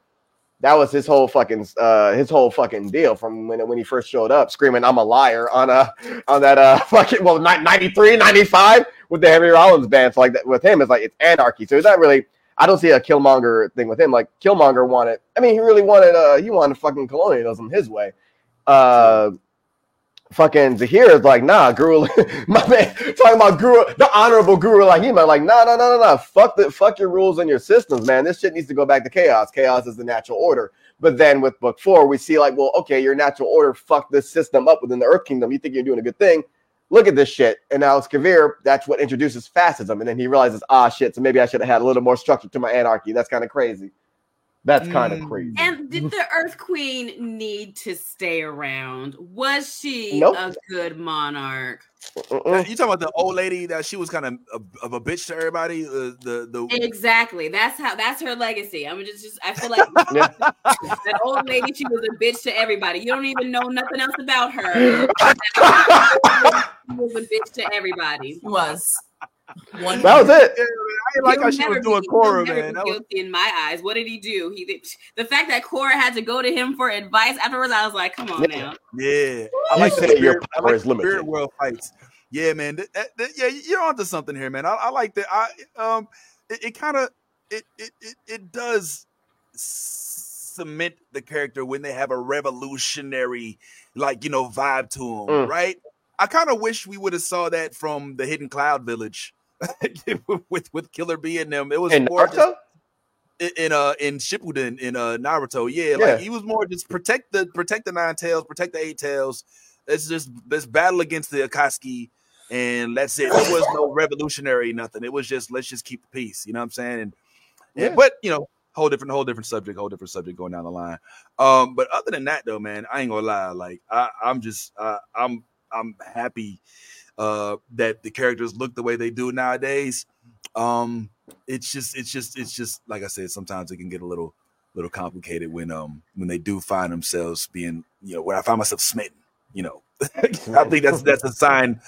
that 0.59 0.73
was 0.73 0.91
his 0.91 1.07
whole 1.07 1.27
fucking 1.27 1.65
uh 1.77 2.11
his 2.13 2.29
whole 2.29 2.51
fucking 2.51 2.91
deal 2.91 3.15
from 3.15 3.47
when 3.47 3.65
when 3.67 3.77
he 3.77 3.83
first 3.83 4.09
showed 4.09 4.29
up 4.29 4.51
screaming 4.51 4.83
I'm 4.83 4.97
a 4.97 5.03
liar 5.03 5.49
on 5.49 5.69
uh 5.69 5.87
on 6.27 6.41
that 6.41 6.57
uh 6.57 6.79
fucking 6.87 7.23
well 7.23 7.39
ni- 7.39 7.63
93 7.63 8.17
95 8.17 8.85
with 9.09 9.21
the 9.21 9.29
Henry 9.29 9.49
Rollins 9.49 9.87
band 9.87 10.13
so 10.13 10.19
like 10.19 10.33
that 10.33 10.45
with 10.45 10.63
him 10.63 10.81
it's 10.81 10.89
like 10.89 11.01
it's 11.01 11.15
anarchy 11.19 11.65
so 11.65 11.77
it's 11.77 11.85
not 11.85 11.97
really 11.97 12.25
I 12.57 12.67
don't 12.67 12.77
see 12.77 12.91
a 12.91 12.99
Killmonger 12.99 13.73
thing 13.73 13.87
with 13.87 13.99
him 13.99 14.11
like 14.11 14.27
Killmonger 14.39 14.87
wanted 14.87 15.19
I 15.35 15.39
mean 15.39 15.53
he 15.53 15.59
really 15.59 15.81
wanted 15.81 16.13
uh 16.13 16.37
he 16.37 16.49
wanted 16.49 16.77
fucking 16.77 17.07
colonialism 17.07 17.69
his 17.69 17.89
way 17.89 18.11
uh 18.67 19.31
fucking 20.31 20.77
Zaheer 20.77 21.15
is 21.15 21.23
like, 21.23 21.43
nah, 21.43 21.71
Guru, 21.71 22.07
my 22.47 22.65
man, 22.67 22.95
talking 23.15 23.35
about 23.35 23.59
Guru, 23.59 23.83
the 23.97 24.09
honorable 24.13 24.57
Guru 24.57 24.85
like 24.85 25.01
Laghima, 25.01 25.27
like, 25.27 25.43
nah, 25.43 25.63
nah, 25.63 25.75
nah, 25.75 25.97
nah, 25.97 25.97
nah, 25.97 26.17
fuck 26.17 26.55
the, 26.55 26.71
fuck 26.71 26.97
your 26.99 27.09
rules 27.09 27.39
and 27.39 27.49
your 27.49 27.59
systems, 27.59 28.07
man. 28.07 28.23
This 28.23 28.39
shit 28.39 28.53
needs 28.53 28.67
to 28.67 28.73
go 28.73 28.85
back 28.85 29.03
to 29.03 29.09
chaos. 29.09 29.51
Chaos 29.51 29.85
is 29.87 29.97
the 29.97 30.03
natural 30.03 30.37
order. 30.37 30.71
But 30.99 31.17
then 31.17 31.41
with 31.41 31.59
book 31.59 31.79
four, 31.79 32.07
we 32.07 32.17
see 32.17 32.39
like, 32.39 32.57
well, 32.57 32.71
okay, 32.75 33.01
your 33.01 33.15
natural 33.15 33.49
order 33.49 33.73
fucked 33.73 34.11
this 34.11 34.29
system 34.29 34.67
up 34.67 34.81
within 34.81 34.99
the 34.99 35.05
Earth 35.05 35.25
Kingdom. 35.25 35.51
You 35.51 35.57
think 35.57 35.73
you're 35.73 35.83
doing 35.83 35.99
a 35.99 36.03
good 36.03 36.19
thing? 36.19 36.43
Look 36.89 37.07
at 37.07 37.15
this 37.15 37.29
shit. 37.29 37.59
And 37.71 37.79
now 37.79 37.97
it's 37.97 38.07
Kuvira, 38.07 38.51
that's 38.63 38.87
what 38.87 38.99
introduces 38.99 39.47
fascism. 39.47 40.01
And 40.01 40.07
then 40.07 40.19
he 40.19 40.27
realizes, 40.27 40.61
ah, 40.69 40.89
shit, 40.89 41.15
so 41.15 41.21
maybe 41.21 41.39
I 41.39 41.45
should 41.45 41.61
have 41.61 41.69
had 41.69 41.81
a 41.81 41.85
little 41.85 42.03
more 42.03 42.17
structure 42.17 42.49
to 42.49 42.59
my 42.59 42.71
anarchy. 42.71 43.13
That's 43.13 43.29
kind 43.29 43.43
of 43.43 43.49
crazy. 43.49 43.91
That's 44.63 44.87
kind 44.89 45.11
of 45.11 45.19
Mm. 45.19 45.27
crazy. 45.27 45.55
And 45.57 45.89
did 45.89 46.11
the 46.11 46.23
Earth 46.35 46.57
Queen 46.57 47.37
need 47.37 47.75
to 47.77 47.95
stay 47.95 48.43
around? 48.43 49.15
Was 49.19 49.79
she 49.79 50.19
Nope. 50.19 50.35
a 50.37 50.53
good 50.69 50.97
monarch? 50.99 51.83
Mm-mm. 52.15 52.67
You 52.69 52.75
talking 52.75 52.93
about 52.93 52.99
the 52.99 53.11
old 53.15 53.35
lady 53.35 53.65
that 53.67 53.85
she 53.85 53.95
was 53.95 54.09
kind 54.09 54.25
of 54.25 54.33
of, 54.53 54.63
of 54.83 54.93
a 54.93 55.01
bitch 55.01 55.25
to 55.27 55.35
everybody? 55.35 55.85
Uh, 55.85 56.13
the 56.21 56.47
the 56.51 56.67
Exactly. 56.71 57.47
That's 57.47 57.79
how. 57.79 57.95
That's 57.95 58.21
her 58.21 58.35
legacy. 58.35 58.87
I'm 58.87 59.03
just, 59.05 59.23
just. 59.23 59.39
I 59.43 59.53
feel 59.53 59.69
like 59.71 59.87
Yeah. 60.13 60.27
that 60.65 61.19
old 61.23 61.47
lady. 61.47 61.73
She 61.73 61.85
was 61.85 62.01
a 62.03 62.23
bitch 62.23 62.43
to 62.43 62.55
everybody. 62.57 62.99
You 62.99 63.05
don't 63.07 63.25
even 63.25 63.49
know 63.51 63.61
nothing 63.67 63.99
else 63.99 64.15
about 64.19 64.53
her. 64.53 65.07
She 66.91 66.97
was 66.97 67.15
a 67.15 67.21
bitch 67.21 67.53
to 67.53 67.73
everybody. 67.73 68.33
He 68.33 68.47
was. 68.47 68.95
One 69.79 70.01
That 70.01 70.21
was 70.21 70.29
it. 70.29 70.53
Yeah, 70.57 70.63
I 70.63 71.13
didn't 71.13 71.25
like 71.25 71.37
how 71.39 71.43
He'll 71.43 71.51
she 71.51 71.57
never 71.59 71.75
was 71.75 71.83
doing 71.85 72.03
Korra, 72.03 72.47
man. 72.47 72.55
be 72.55 72.73
That 72.73 72.85
was, 72.85 72.93
guilty 72.99 73.19
in 73.19 73.31
my 73.31 73.51
eyes. 73.69 73.81
What 73.81 73.95
did 73.95 74.07
he 74.07 74.17
do? 74.19 74.51
He 74.55 74.65
did, 74.65 74.85
the 75.15 75.25
fact 75.25 75.49
that 75.49 75.63
Korra 75.63 75.91
had 75.91 76.13
to 76.15 76.21
go 76.21 76.41
to 76.41 76.51
him 76.51 76.75
for 76.75 76.89
advice 76.89 77.37
afterwards. 77.43 77.71
I 77.71 77.85
was 77.85 77.93
like, 77.93 78.15
come 78.15 78.29
on 78.29 78.41
Yeah. 78.49 78.57
now. 78.59 78.73
yeah, 78.97 79.47
I 79.71 79.75
You 79.75 79.79
like 79.81 79.95
the 79.95 80.01
said 80.01 80.09
your 80.11 80.17
spirit, 80.33 80.43
I 80.55 80.59
power 80.59 80.65
like 80.67 80.75
is 80.75 80.83
the 80.83 80.89
spirit 80.95 81.03
limited. 81.07 81.23
world 81.27 81.51
fights. 81.59 81.91
Yeah, 82.31 82.53
man. 82.53 82.75
That, 82.77 82.93
that- 82.93 83.17
that- 83.17 83.31
yeah, 83.37 83.47
you're 83.47 83.81
onto 83.81 84.03
something 84.05 84.35
here, 84.35 84.49
man. 84.49 84.65
I, 84.65 84.75
I 84.75 84.89
like 84.89 85.13
that. 85.15 85.25
I 85.31 85.47
um, 85.75 86.07
it, 86.49 86.63
it 86.65 86.71
kind 86.79 86.95
of 86.97 87.09
it, 87.49 87.63
it 87.77 87.91
it 88.01 88.15
it 88.27 88.51
does 88.51 89.05
cement 89.53 90.95
the 91.11 91.21
character 91.21 91.65
when 91.65 91.81
they 91.81 91.93
have 91.93 92.11
a 92.11 92.17
revolutionary 92.17 93.59
like 93.95 94.23
you 94.23 94.29
know 94.29 94.47
vibe 94.49 94.89
to 94.91 94.99
them, 94.99 95.27
Mm. 95.27 95.47
right? 95.47 95.77
I 96.19 96.27
kind 96.27 96.49
of 96.49 96.61
wish 96.61 96.85
we 96.85 96.97
would 96.97 97.13
have 97.13 97.21
saw 97.21 97.49
that 97.49 97.73
from 97.75 98.15
the 98.15 98.25
Hidden 98.25 98.49
Cloud 98.49 98.83
Village 98.85 99.33
with 100.49 100.73
with 100.73 100.91
Killer 100.91 101.17
Bee 101.17 101.39
and 101.39 101.51
them. 101.53 101.71
It 101.71 101.81
was 101.81 101.93
And 101.93 102.07
more 102.09 102.27
just 102.27 102.37
Naruto? 102.37 102.55
in, 103.39 103.51
in 103.57 103.71
uh 103.71 103.93
in 103.99 104.17
Shippuden 104.19 104.79
in 104.79 104.95
uh 104.95 105.17
Naruto. 105.17 105.69
Yeah, 105.71 105.97
Yeah. 105.97 106.17
like 106.17 106.19
he 106.19 106.29
was 106.29 106.43
more 106.43 106.65
just 106.65 106.89
protect 106.89 107.31
the 107.31 107.47
protect 107.47 107.85
the 107.85 107.91
nine 107.91 108.15
tails, 108.15 108.45
protect 108.45 108.73
the 108.73 108.79
eight 108.79 108.97
tails. 108.97 109.43
Let's 109.87 110.07
just 110.07 110.29
let's 110.49 110.65
battle 110.65 111.01
against 111.01 111.31
the 111.31 111.47
Akatsuki 111.47 112.09
and 112.51 112.95
that's 112.97 113.17
it. 113.19 113.33
There 113.33 113.45
was 113.45 113.65
no 113.73 113.91
revolutionary 113.91 114.73
nothing. 114.73 115.03
It 115.03 115.13
was 115.13 115.27
just 115.27 115.51
let's 115.51 115.67
just 115.67 115.85
keep 115.85 116.01
the 116.03 116.09
peace. 116.09 116.45
You 116.45 116.53
know 116.53 116.59
what 116.59 116.65
I'm 116.65 116.71
saying? 116.71 116.99
And 117.01 117.15
yeah, 117.75 117.89
Yeah. 117.89 117.95
but 117.95 118.13
you 118.23 118.29
know, 118.31 118.49
whole 118.73 118.89
different 118.89 119.11
whole 119.11 119.25
different 119.25 119.47
subject, 119.47 119.77
whole 119.77 119.89
different 119.89 120.11
subject 120.11 120.37
going 120.37 120.51
down 120.51 120.65
the 120.65 120.71
line. 120.71 120.97
Um, 121.39 121.75
but 121.75 121.87
other 121.93 122.11
than 122.11 122.25
that 122.25 122.45
though, 122.45 122.59
man, 122.59 122.85
I 122.91 123.01
ain't 123.01 123.09
gonna 123.09 123.25
lie. 123.25 123.49
Like 123.51 123.81
I, 123.89 124.09
I'm 124.23 124.41
just 124.41 124.73
uh, 124.77 124.97
I'm 125.15 125.43
I'm 125.71 125.95
happy 126.05 126.61
uh 127.21 127.57
that 127.75 128.01
the 128.03 128.09
characters 128.11 128.55
look 128.55 128.73
the 128.75 128.83
way 128.83 128.95
they 128.95 129.11
do 129.11 129.31
nowadays. 129.31 130.05
Um 130.55 131.09
it's 131.47 131.71
just 131.71 131.95
it's 131.97 132.11
just 132.11 132.37
it's 132.37 132.51
just 132.51 132.81
like 132.87 133.03
I 133.03 133.07
said, 133.07 133.29
sometimes 133.31 133.71
it 133.71 133.77
can 133.77 133.89
get 133.89 134.01
a 134.01 134.05
little 134.05 134.33
little 134.73 134.89
complicated 134.89 135.51
when 135.53 135.71
um 135.71 136.01
when 136.15 136.27
they 136.27 136.37
do 136.39 136.59
find 136.59 136.91
themselves 136.91 137.47
being, 137.47 137.83
you 138.01 138.15
know, 138.15 138.21
when 138.21 138.37
I 138.37 138.41
find 138.41 138.57
myself 138.57 138.81
smitten, 138.81 139.17
you 139.53 139.63
know. 139.63 139.81
I 140.01 140.63
think 140.65 140.83
that's 140.83 141.01
that's 141.03 141.23
a 141.23 141.31
sign 141.31 141.79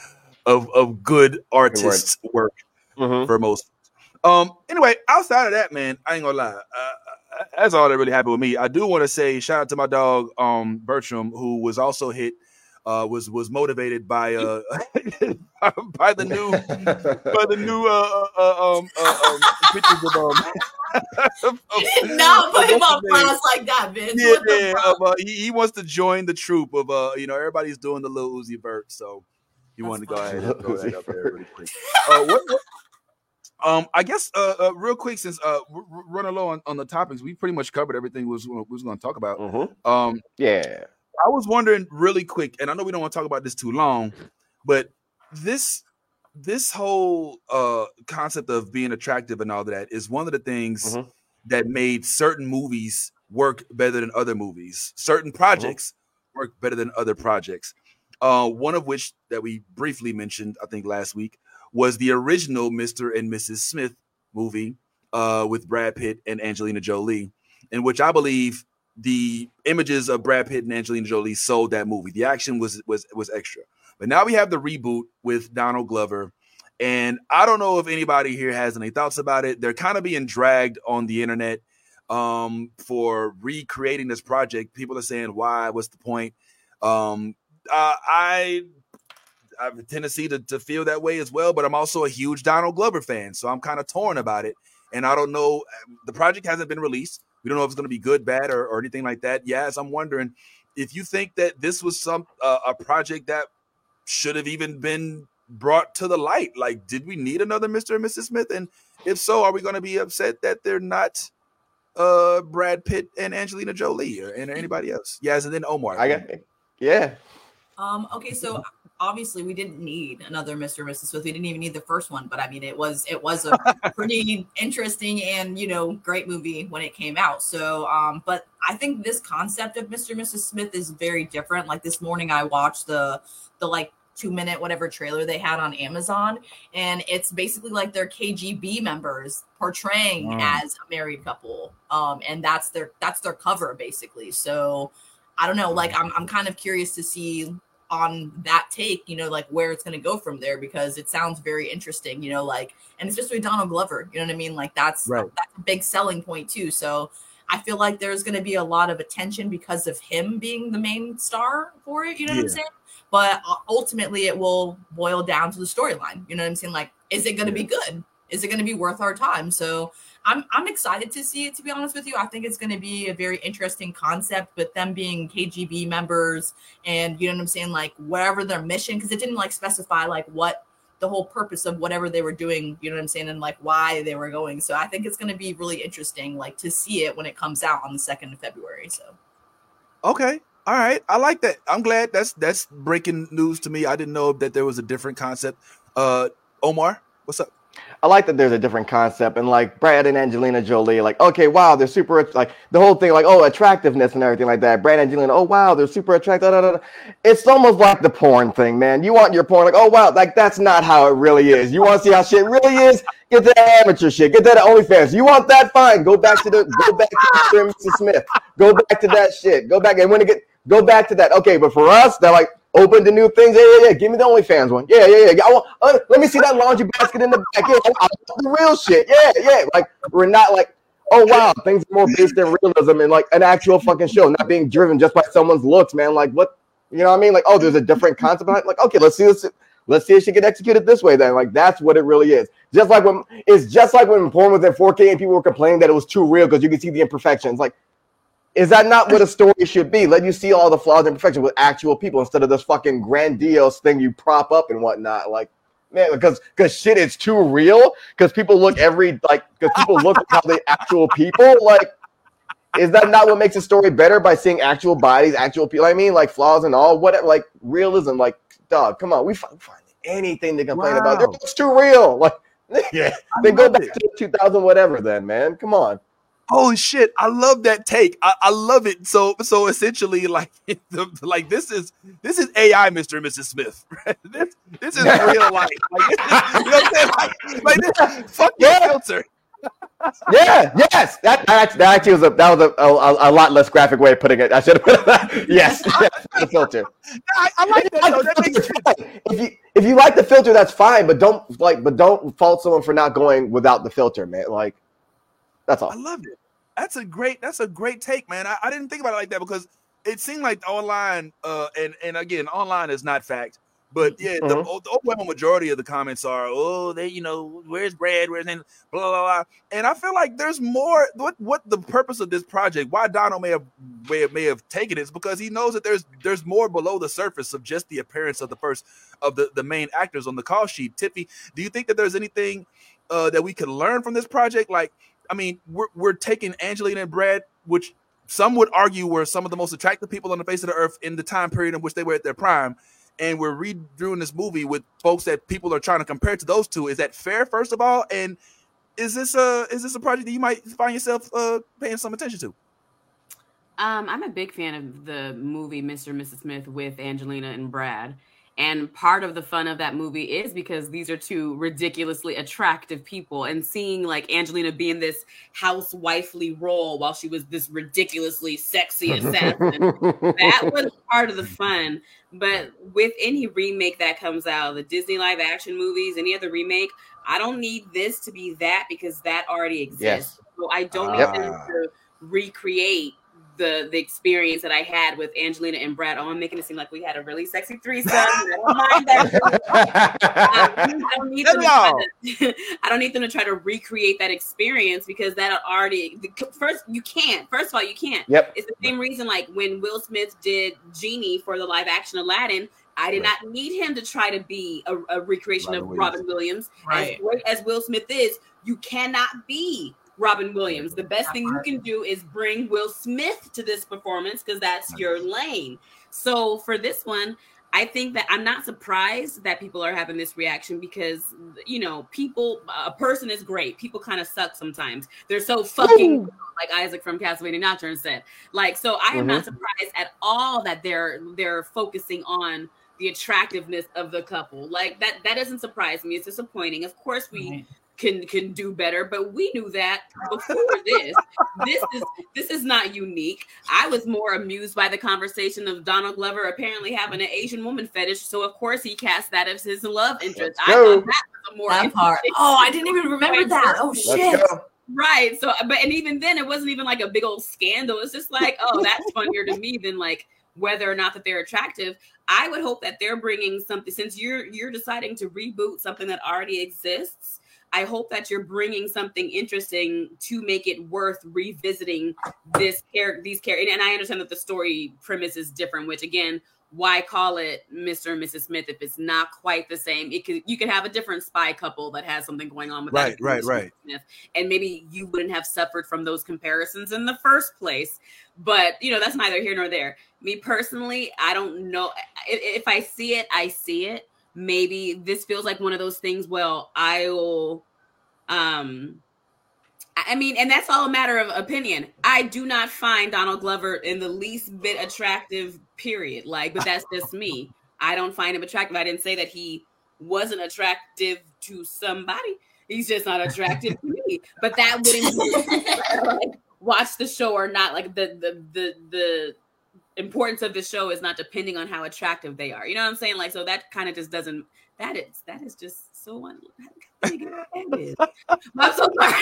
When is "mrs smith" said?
63.32-63.96, 108.04-108.48, 120.90-121.26, 130.22-130.74, 283.26-283.86, 356.22-356.68, 478.24-478.66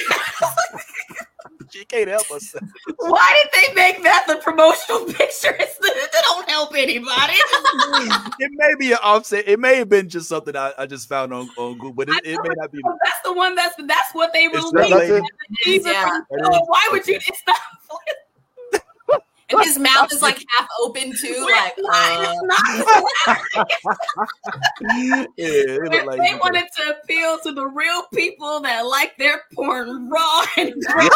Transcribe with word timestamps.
She 1.72 1.86
can't 1.86 2.08
help 2.10 2.30
us. 2.32 2.56
Why 2.98 3.44
did 3.44 3.52
they 3.54 3.74
make 3.76 4.04
that 4.04 4.26
the 4.28 4.36
promotional 4.38 5.06
picture? 5.14 5.56
It's, 5.60 5.78
that 5.78 6.24
don't 6.24 6.50
help 6.50 6.74
anybody. 6.76 7.34
it 8.40 8.52
may 8.54 8.76
be 8.80 8.92
an 8.92 8.98
offset. 9.04 9.48
It 9.48 9.60
may 9.60 9.76
have 9.78 9.90
been 9.90 10.10
just 10.10 10.28
something 10.30 10.56
I, 10.56 10.74
I 10.78 10.86
just 10.86 11.08
found 11.10 11.34
on, 11.34 11.50
on 11.58 11.74
Google, 11.74 11.94
but 11.94 12.10
it, 12.10 12.16
it 12.26 12.40
may 12.44 12.54
not 12.56 12.72
be. 12.72 12.82
That's 13.04 13.22
the 13.24 13.34
one. 13.34 13.56
That's 13.56 13.76
that's 13.86 14.14
what 14.14 14.32
they 14.34 14.46
It's 14.46 14.56
released. 14.56 14.74
not 14.74 14.90
like- 14.92 15.24
Even 15.66 15.92
Yeah. 15.94 16.20
why 16.66 16.88
would 16.92 17.08
you? 17.08 17.16
It's 17.16 17.44
not. 17.48 17.58
And 19.52 19.64
his 19.64 19.78
mouth 19.78 20.12
is 20.12 20.22
like 20.22 20.44
half 20.58 20.68
open 20.82 21.14
too. 21.20 21.48
Like, 21.50 21.74
uh, 21.92 22.34
yeah, 24.82 25.26
it 25.38 26.06
like 26.06 26.20
they 26.22 26.36
wanted 26.36 26.66
to 26.78 26.96
appeal 26.96 27.40
to 27.40 27.52
the 27.54 27.66
real 27.66 28.04
people 28.14 28.60
that 28.62 28.82
like 28.82 29.18
their 29.18 29.44
porn 29.54 30.10
raw 30.10 30.46
and 30.58 30.74
I 30.88 31.10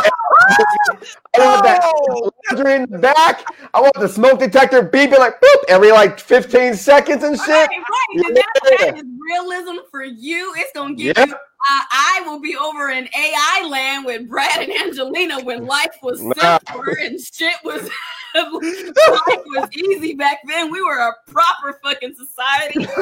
want 1.38 1.64
that 1.64 2.32
laundry 2.49 2.76
in 2.76 2.90
the 2.90 2.99
back. 2.99 3.45
I 3.74 3.82
want 3.82 3.95
the 3.95 4.07
smoke 4.10 4.40
detector 4.40 4.84
beeping 4.84 5.20
like 5.20 5.40
boop 5.40 5.64
every 5.68 5.91
like 5.91 6.20
15 6.20 6.76
seconds 6.76 7.24
and 7.24 7.38
shit. 7.38 7.48
Right, 7.48 7.70
right. 7.70 8.26
And 8.28 8.38
that, 8.38 8.53
that 8.80 8.98
is 8.98 9.03
realism 9.30 9.78
for 9.90 10.03
you. 10.03 10.53
It's 10.57 10.72
gonna 10.74 10.95
get 10.95 11.18
Yep. 11.18 11.28
you. 11.28 11.36
Uh, 11.67 11.81
I 11.91 12.23
will 12.25 12.39
be 12.39 12.55
over 12.55 12.89
in 12.89 13.07
AI 13.15 13.67
land 13.67 14.05
with 14.05 14.29
Brad 14.29 14.61
and 14.61 14.71
Angelina 14.71 15.43
when 15.43 15.65
life 15.67 15.97
was 16.03 16.21
Nah. 16.21 16.59
simpler 16.67 16.97
and 17.01 17.19
shit 17.19 17.55
was 17.63 17.81
life 18.35 19.43
was 19.45 19.69
easy 19.75 20.13
back 20.13 20.39
then. 20.47 20.69
We 20.71 20.81
were 20.81 20.97
a 20.99 21.13
proper 21.31 21.79
fucking 21.83 22.13
society. 22.15 22.85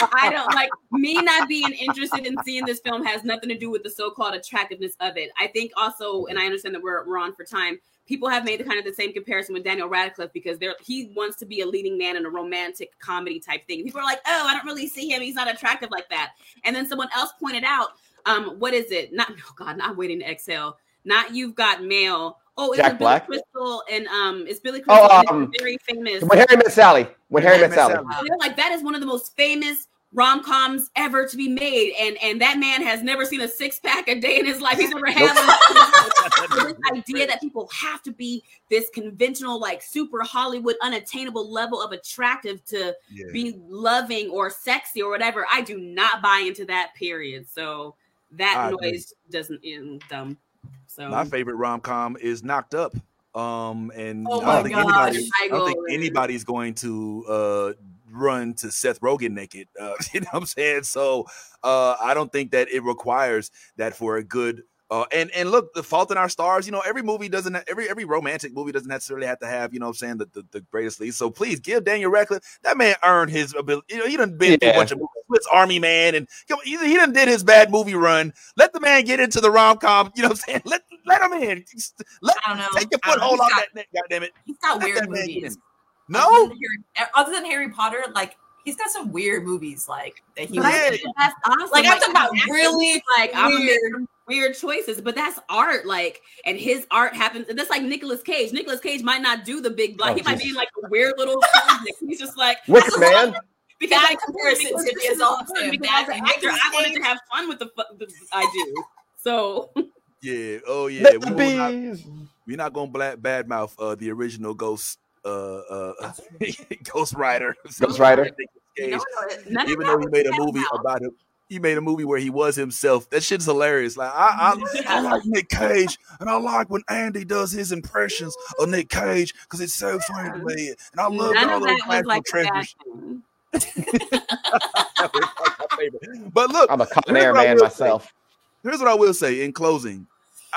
I 0.00 0.30
don't 0.30 0.54
like 0.54 0.70
me 0.92 1.14
not 1.14 1.48
being 1.48 1.72
interested 1.72 2.24
in 2.26 2.36
seeing 2.44 2.64
this 2.64 2.80
film 2.80 3.04
has 3.04 3.24
nothing 3.24 3.48
to 3.48 3.58
do 3.58 3.68
with 3.70 3.82
the 3.82 3.90
so-called 3.90 4.34
attractiveness 4.34 4.94
of 5.00 5.16
it. 5.16 5.30
I 5.38 5.48
think 5.48 5.72
also, 5.76 6.26
and 6.26 6.38
I 6.38 6.44
understand 6.46 6.74
that 6.76 6.82
we're 6.82 7.06
we're 7.06 7.18
on 7.18 7.34
for 7.34 7.44
time. 7.44 7.78
People 8.08 8.28
have 8.30 8.44
made 8.44 8.58
the 8.58 8.64
kind 8.64 8.78
of 8.78 8.86
the 8.86 8.94
same 8.94 9.12
comparison 9.12 9.52
with 9.52 9.64
Daniel 9.64 9.86
Radcliffe 9.86 10.32
because 10.32 10.58
they're 10.58 10.74
he 10.80 11.12
wants 11.14 11.36
to 11.36 11.46
be 11.46 11.60
a 11.60 11.66
leading 11.66 11.98
man 11.98 12.16
in 12.16 12.24
a 12.24 12.30
romantic 12.30 12.98
comedy 12.98 13.38
type 13.38 13.66
thing. 13.66 13.84
People 13.84 14.00
are 14.00 14.04
like, 14.04 14.20
oh, 14.26 14.46
I 14.46 14.54
don't 14.54 14.64
really 14.64 14.88
see 14.88 15.10
him. 15.10 15.20
He's 15.20 15.34
not 15.34 15.48
attractive 15.48 15.90
like 15.90 16.08
that. 16.08 16.32
And 16.64 16.74
then 16.74 16.88
someone 16.88 17.08
else 17.14 17.32
pointed 17.38 17.64
out, 17.64 17.90
um, 18.24 18.58
what 18.58 18.72
is 18.72 18.90
it? 18.90 19.12
Not 19.12 19.30
oh 19.30 19.52
God, 19.54 19.76
not 19.76 19.96
waiting 19.96 20.20
to 20.20 20.30
exhale. 20.30 20.78
Not 21.04 21.34
you've 21.34 21.54
got 21.54 21.84
mail. 21.84 22.38
Oh, 22.56 22.72
it's 22.72 22.78
Jack 22.78 22.92
with 22.92 22.98
Black? 22.98 23.28
Billy 23.28 23.42
Crystal 23.52 23.82
and 23.90 24.06
um, 24.08 24.46
it's 24.48 24.58
Billy 24.58 24.80
Crystal. 24.80 25.08
Oh, 25.10 25.24
um, 25.28 25.52
very 25.58 25.76
famous. 25.86 26.24
When 26.24 26.38
Harry 26.38 26.56
met 26.56 26.72
Sally. 26.72 27.06
When 27.28 27.42
Harry 27.42 27.60
met 27.60 27.72
Sally. 27.72 27.94
And 27.94 28.06
they're 28.10 28.38
like 28.38 28.56
that 28.56 28.72
is 28.72 28.82
one 28.82 28.94
of 28.94 29.00
the 29.00 29.06
most 29.06 29.36
famous 29.36 29.86
rom-coms 30.14 30.90
ever 30.96 31.26
to 31.26 31.36
be 31.36 31.48
made 31.48 31.92
and 32.00 32.16
and 32.22 32.40
that 32.40 32.58
man 32.58 32.82
has 32.82 33.02
never 33.02 33.26
seen 33.26 33.42
a 33.42 33.48
six-pack 33.48 34.08
a 34.08 34.18
day 34.18 34.38
in 34.38 34.46
his 34.46 34.58
life 34.58 34.78
he's 34.78 34.88
never 34.88 35.06
had 35.10 35.36
this 36.64 36.74
idea 36.92 37.26
that 37.26 37.38
people 37.42 37.68
have 37.70 38.02
to 38.02 38.10
be 38.12 38.42
this 38.70 38.88
conventional 38.94 39.60
like 39.60 39.82
super 39.82 40.22
hollywood 40.22 40.76
unattainable 40.82 41.50
level 41.52 41.82
of 41.82 41.92
attractive 41.92 42.64
to 42.64 42.94
Yeah. 43.10 43.26
be 43.34 43.58
loving 43.68 44.30
or 44.30 44.48
sexy 44.48 45.02
or 45.02 45.10
whatever 45.10 45.46
i 45.52 45.60
do 45.60 45.78
not 45.78 46.22
buy 46.22 46.42
into 46.46 46.64
that 46.66 46.92
period 46.96 47.46
so 47.46 47.94
that 48.32 48.56
I 48.56 48.70
agree. 48.70 48.92
noise 48.92 49.12
doesn't 49.30 49.60
end 49.62 50.02
dumb 50.08 50.38
so 50.86 51.10
My 51.10 51.24
favorite 51.26 51.56
rom 51.56 51.80
com 51.80 52.16
is 52.20 52.42
Knocked 52.42 52.74
Up. 52.74 52.92
Um, 53.34 53.92
and 53.94 54.26
Oh 54.28 54.40
I 54.40 54.62
don't 54.62 54.72
gosh, 54.72 55.14
anybody, 55.14 55.30
I 55.40 55.48
don't 55.48 55.66
think 55.66 55.78
anybody's 55.90 56.44
going 56.44 56.74
to 56.76 57.24
uh 57.28 57.72
run 58.10 58.54
to 58.54 58.70
Seth 58.70 59.00
Rogen 59.00 59.32
naked. 59.32 59.68
Uh, 59.80 59.92
you 60.12 60.20
know 60.20 60.26
what 60.32 60.40
I'm 60.40 60.46
saying? 60.46 60.84
So 60.84 61.26
uh, 61.62 61.96
I 62.02 62.14
don't 62.14 62.32
think 62.32 62.52
that 62.52 62.68
it 62.70 62.82
requires 62.82 63.50
that 63.76 63.94
for 63.94 64.16
a 64.16 64.24
good. 64.24 64.62
Uh, 64.90 65.04
and 65.12 65.30
and 65.32 65.50
look, 65.50 65.74
the 65.74 65.82
Fault 65.82 66.10
in 66.10 66.16
Our 66.16 66.30
Stars. 66.30 66.64
You 66.64 66.72
know, 66.72 66.80
every 66.80 67.02
movie 67.02 67.28
doesn't 67.28 67.54
every 67.68 67.90
every 67.90 68.06
romantic 68.06 68.54
movie 68.54 68.72
doesn't 68.72 68.88
necessarily 68.88 69.26
have 69.26 69.38
to 69.40 69.46
have 69.46 69.74
you 69.74 69.80
know 69.80 69.86
what 69.86 69.90
I'm 69.90 69.96
saying 69.96 70.16
the, 70.16 70.24
the, 70.32 70.44
the 70.50 70.60
greatest 70.72 70.98
lead. 70.98 71.12
So 71.12 71.28
please 71.30 71.60
give 71.60 71.84
Daniel 71.84 72.10
Radcliffe 72.10 72.42
that 72.62 72.78
man 72.78 72.94
earned 73.04 73.30
his 73.30 73.54
ability. 73.54 73.94
You 73.94 73.98
know, 74.00 74.06
he 74.06 74.16
done 74.16 74.38
been 74.38 74.58
through 74.58 74.70
a 74.70 74.74
bunch 74.74 74.90
of 74.92 74.96
movies. 74.96 75.08
Swiss 75.26 75.46
Army 75.52 75.78
Man, 75.78 76.14
and 76.14 76.26
come 76.48 76.58
on, 76.60 76.64
he, 76.64 76.78
he 76.78 76.96
done 76.96 77.12
did 77.12 77.28
his 77.28 77.44
bad 77.44 77.70
movie 77.70 77.94
run. 77.94 78.32
Let 78.56 78.72
the 78.72 78.80
man 78.80 79.04
get 79.04 79.20
into 79.20 79.42
the 79.42 79.50
rom 79.50 79.76
com. 79.76 80.10
You 80.16 80.22
know 80.22 80.28
what 80.30 80.38
I'm 80.38 80.52
saying? 80.52 80.62
Let 80.64 80.80
let 81.04 81.20
him 81.20 81.32
in. 81.34 81.64
Let 82.22 82.36
I 82.46 82.48
don't 82.48 82.56
know. 82.58 82.68
take 82.74 82.88
your 82.90 83.00
I 83.02 83.08
don't 83.10 83.20
foothold 83.20 83.32
He's 83.32 83.40
off 83.40 83.50
got- 83.50 83.56
that 83.60 83.74
neck. 83.74 83.88
God 83.94 84.02
damn 84.08 84.22
it! 84.22 84.32
he's 84.46 84.56
got 84.56 84.78
Let 84.78 84.84
weird 84.84 84.96
that 85.02 85.10
man 85.10 85.26
get 85.26 85.34
movies. 85.42 85.58
In. 86.08 86.12
No, 86.12 86.20
Other 86.44 86.48
than, 86.48 86.58
Harry, 86.94 87.08
other 87.14 87.32
than 87.32 87.44
Harry 87.44 87.68
Potter, 87.70 88.04
like 88.14 88.36
he's 88.64 88.76
got 88.76 88.90
some 88.90 89.12
weird 89.12 89.44
movies, 89.44 89.88
like 89.88 90.22
that 90.36 90.48
he 90.48 90.56
But 90.58 90.66
was 90.66 90.74
I 90.74 90.86
in. 90.86 90.92
think 90.92 91.16
that's 91.18 91.34
awesome. 91.46 91.70
Like, 91.72 91.84
I'm 91.86 91.98
talking 91.98 92.10
about 92.10 92.30
really 92.50 93.02
like 93.18 93.30
I'm 93.34 93.50
gonna 93.52 93.64
make 93.64 93.80
weird- 93.82 94.06
weird 94.26 94.54
choices, 94.56 95.00
but 95.00 95.14
that's 95.14 95.38
art. 95.48 95.86
Like, 95.86 96.20
and 96.44 96.58
his 96.58 96.86
art 96.90 97.14
happens. 97.14 97.46
And 97.48 97.58
that's 97.58 97.70
like 97.70 97.82
Nicolas 97.82 98.22
Cage. 98.22 98.52
Nicolas 98.52 98.80
Cage 98.80 99.02
might 99.02 99.22
not 99.22 99.44
do 99.46 99.60
the 99.62 99.70
big 99.70 99.98
like 100.00 100.12
Oh, 100.12 100.16
he 100.16 100.22
might 100.22 100.38
be 100.38 100.52
like 100.52 100.68
a 100.84 100.88
weird 100.90 101.14
little. 101.16 101.42
He's 102.06 102.18
just 102.18 102.36
like 102.36 102.58
Wicker 102.68 102.98
Man. 102.98 103.34
because 103.80 103.98
Bad 104.02 104.10
I 104.10 104.16
comparison, 104.24 104.66
because 104.68 104.84
Tiffany, 104.84 105.00
this 105.02 105.14
is 105.16 105.20
all 105.22 105.38
I'm 105.40 105.46
fun. 105.46 105.70
Because 105.70 105.88
as 105.94 106.08
an 106.08 106.24
actor, 106.26 106.48
I 106.50 106.70
wanted 106.74 106.94
to 106.96 107.02
have 107.02 107.18
fun 107.32 107.48
with 107.48 107.58
the, 107.58 107.66
fu- 107.74 107.96
the 107.98 108.06
I 108.32 108.46
do. 108.52 108.84
So 109.16 109.70
yeah, 110.22 110.58
oh 110.66 110.88
yeah. 110.88 111.04
Let 111.04 111.20
We 111.20 111.30
the 111.30 111.34
will 111.36 111.56
not, 111.56 111.70
bees. 111.72 112.06
we're 112.46 112.56
not 112.58 112.72
gonna 112.74 112.90
black 112.90 113.16
badmouth 113.16 113.72
uh, 113.78 113.94
the 113.94 114.10
original 114.10 114.52
Ghost 114.52 114.98
uh, 115.24 115.92
uh, 116.00 116.12
Ghost 116.92 117.14
Rider. 117.14 117.54
Ghost 117.80 117.98
Rider. 117.98 118.30
you 118.76 118.88
know, 118.90 119.04
none 119.48 119.68
Even 119.68 119.86
though 119.86 119.98
he 119.98 120.06
made 120.08 120.26
a 120.26 120.32
movie 120.32 120.60
mouth. 120.60 120.80
about 120.80 121.02
him. 121.02 121.10
He 121.48 121.58
made 121.58 121.78
a 121.78 121.80
movie 121.80 122.04
where 122.04 122.18
he 122.18 122.28
was 122.28 122.56
himself. 122.56 123.08
That 123.08 123.22
shit's 123.22 123.46
hilarious. 123.46 123.96
Like 123.96 124.10
I, 124.12 124.54
I, 124.54 124.82
I 124.98 125.00
like 125.00 125.22
Nick 125.24 125.48
Cage, 125.48 125.98
and 126.20 126.28
I 126.28 126.36
like 126.36 126.68
when 126.68 126.82
Andy 126.90 127.24
does 127.24 127.52
his 127.52 127.72
impressions 127.72 128.36
of 128.58 128.68
Nick 128.68 128.90
Cage 128.90 129.32
because 129.44 129.60
it's 129.62 129.72
so 129.74 129.98
funny 130.00 130.30
to 130.38 130.44
me. 130.44 130.74
And 130.92 131.00
I 131.00 131.06
love 131.08 131.32
None 131.34 131.48
all 131.50 131.60
those 131.60 131.68
that 131.68 131.88
national 131.88 132.06
like 132.06 132.20
a 132.20 132.30
treasures. 132.30 132.74
thing. 132.84 133.22
But 136.32 136.50
look, 136.50 136.70
I'm 136.70 136.80
a 136.80 136.86
Con 136.86 137.16
Air 137.16 137.32
man 137.32 137.56
will 137.56 137.70
say. 137.70 137.84
myself. 137.84 138.12
here's 138.62 138.78
what 138.78 138.88
I 138.88 138.94
will 138.94 139.14
say 139.14 139.42
in 139.44 139.52
closing. 139.52 140.06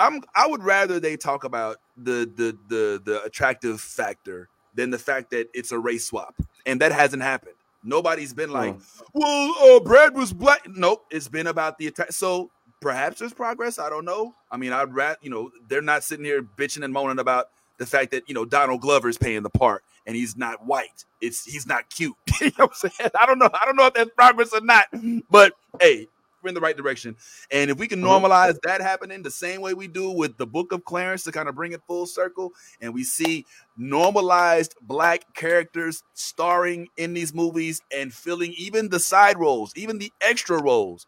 I'm 0.01 0.21
I 0.35 0.47
would 0.47 0.63
rather 0.63 0.99
they 0.99 1.17
talk 1.17 1.43
about 1.43 1.77
the 1.97 2.29
the 2.35 2.57
the 2.67 3.01
the 3.03 3.23
attractive 3.23 3.79
factor 3.79 4.49
than 4.75 4.89
the 4.89 4.97
fact 4.97 5.31
that 5.31 5.49
it's 5.53 5.71
a 5.71 5.79
race 5.79 6.05
swap, 6.05 6.35
and 6.65 6.81
that 6.81 6.91
hasn't 6.91 7.23
happened. 7.23 7.55
Nobody's 7.83 8.33
been 8.33 8.51
like, 8.51 8.75
well, 9.13 9.53
uh, 9.59 9.79
Brad 9.79 10.15
was 10.15 10.33
black. 10.33 10.67
Nope, 10.67 11.05
it's 11.09 11.27
been 11.27 11.47
about 11.47 11.77
the 11.77 11.87
attack. 11.87 12.11
So 12.11 12.51
perhaps 12.79 13.19
there's 13.19 13.33
progress. 13.33 13.79
I 13.79 13.89
don't 13.89 14.05
know. 14.05 14.33
I 14.51 14.57
mean, 14.57 14.73
I'd 14.73 14.93
rather 14.93 15.17
you 15.21 15.29
know 15.29 15.51
they're 15.67 15.81
not 15.81 16.03
sitting 16.03 16.25
here 16.25 16.41
bitching 16.41 16.83
and 16.83 16.93
moaning 16.93 17.19
about 17.19 17.49
the 17.77 17.85
fact 17.85 18.11
that 18.11 18.27
you 18.27 18.35
know 18.35 18.45
Donald 18.45 18.81
Glover's 18.81 19.17
paying 19.17 19.43
the 19.43 19.49
part 19.49 19.83
and 20.05 20.15
he's 20.15 20.35
not 20.35 20.65
white. 20.65 21.05
It's 21.21 21.45
he's 21.45 21.67
not 21.67 21.89
cute. 21.89 22.15
you 22.41 22.47
know 22.57 22.65
what 22.65 22.71
I'm 22.83 22.89
saying? 22.89 23.11
I 23.19 23.25
don't 23.25 23.39
know. 23.39 23.49
I 23.53 23.65
don't 23.65 23.75
know 23.75 23.87
if 23.87 23.93
that's 23.93 24.11
progress 24.11 24.53
or 24.53 24.61
not. 24.61 24.85
But 25.29 25.53
hey, 25.79 26.07
we're 26.41 26.49
in 26.49 26.55
the 26.55 26.61
right 26.61 26.77
direction. 26.77 27.15
And 27.51 27.69
if 27.69 27.77
we 27.77 27.87
can 27.87 28.01
mm-hmm. 28.01 28.25
normalize 28.25 28.57
that 28.63 28.81
happening 28.81 29.21
the 29.21 29.31
same 29.31 29.61
way 29.61 29.73
we 29.73 29.87
do 29.87 30.11
with 30.11 30.37
the 30.37 30.47
Book 30.47 30.71
of 30.71 30.85
Clarence 30.85 31.23
to 31.23 31.31
kind 31.31 31.49
of 31.49 31.55
bring 31.55 31.71
it 31.71 31.81
full 31.87 32.05
circle, 32.05 32.53
and 32.81 32.93
we 32.93 33.03
see 33.03 33.45
normalized 33.77 34.75
black 34.81 35.33
characters 35.33 36.03
starring 36.13 36.87
in 36.97 37.13
these 37.13 37.33
movies 37.33 37.81
and 37.95 38.13
filling 38.13 38.53
even 38.57 38.89
the 38.89 38.99
side 38.99 39.37
roles, 39.37 39.73
even 39.75 39.97
the 39.97 40.11
extra 40.21 40.61
roles, 40.61 41.05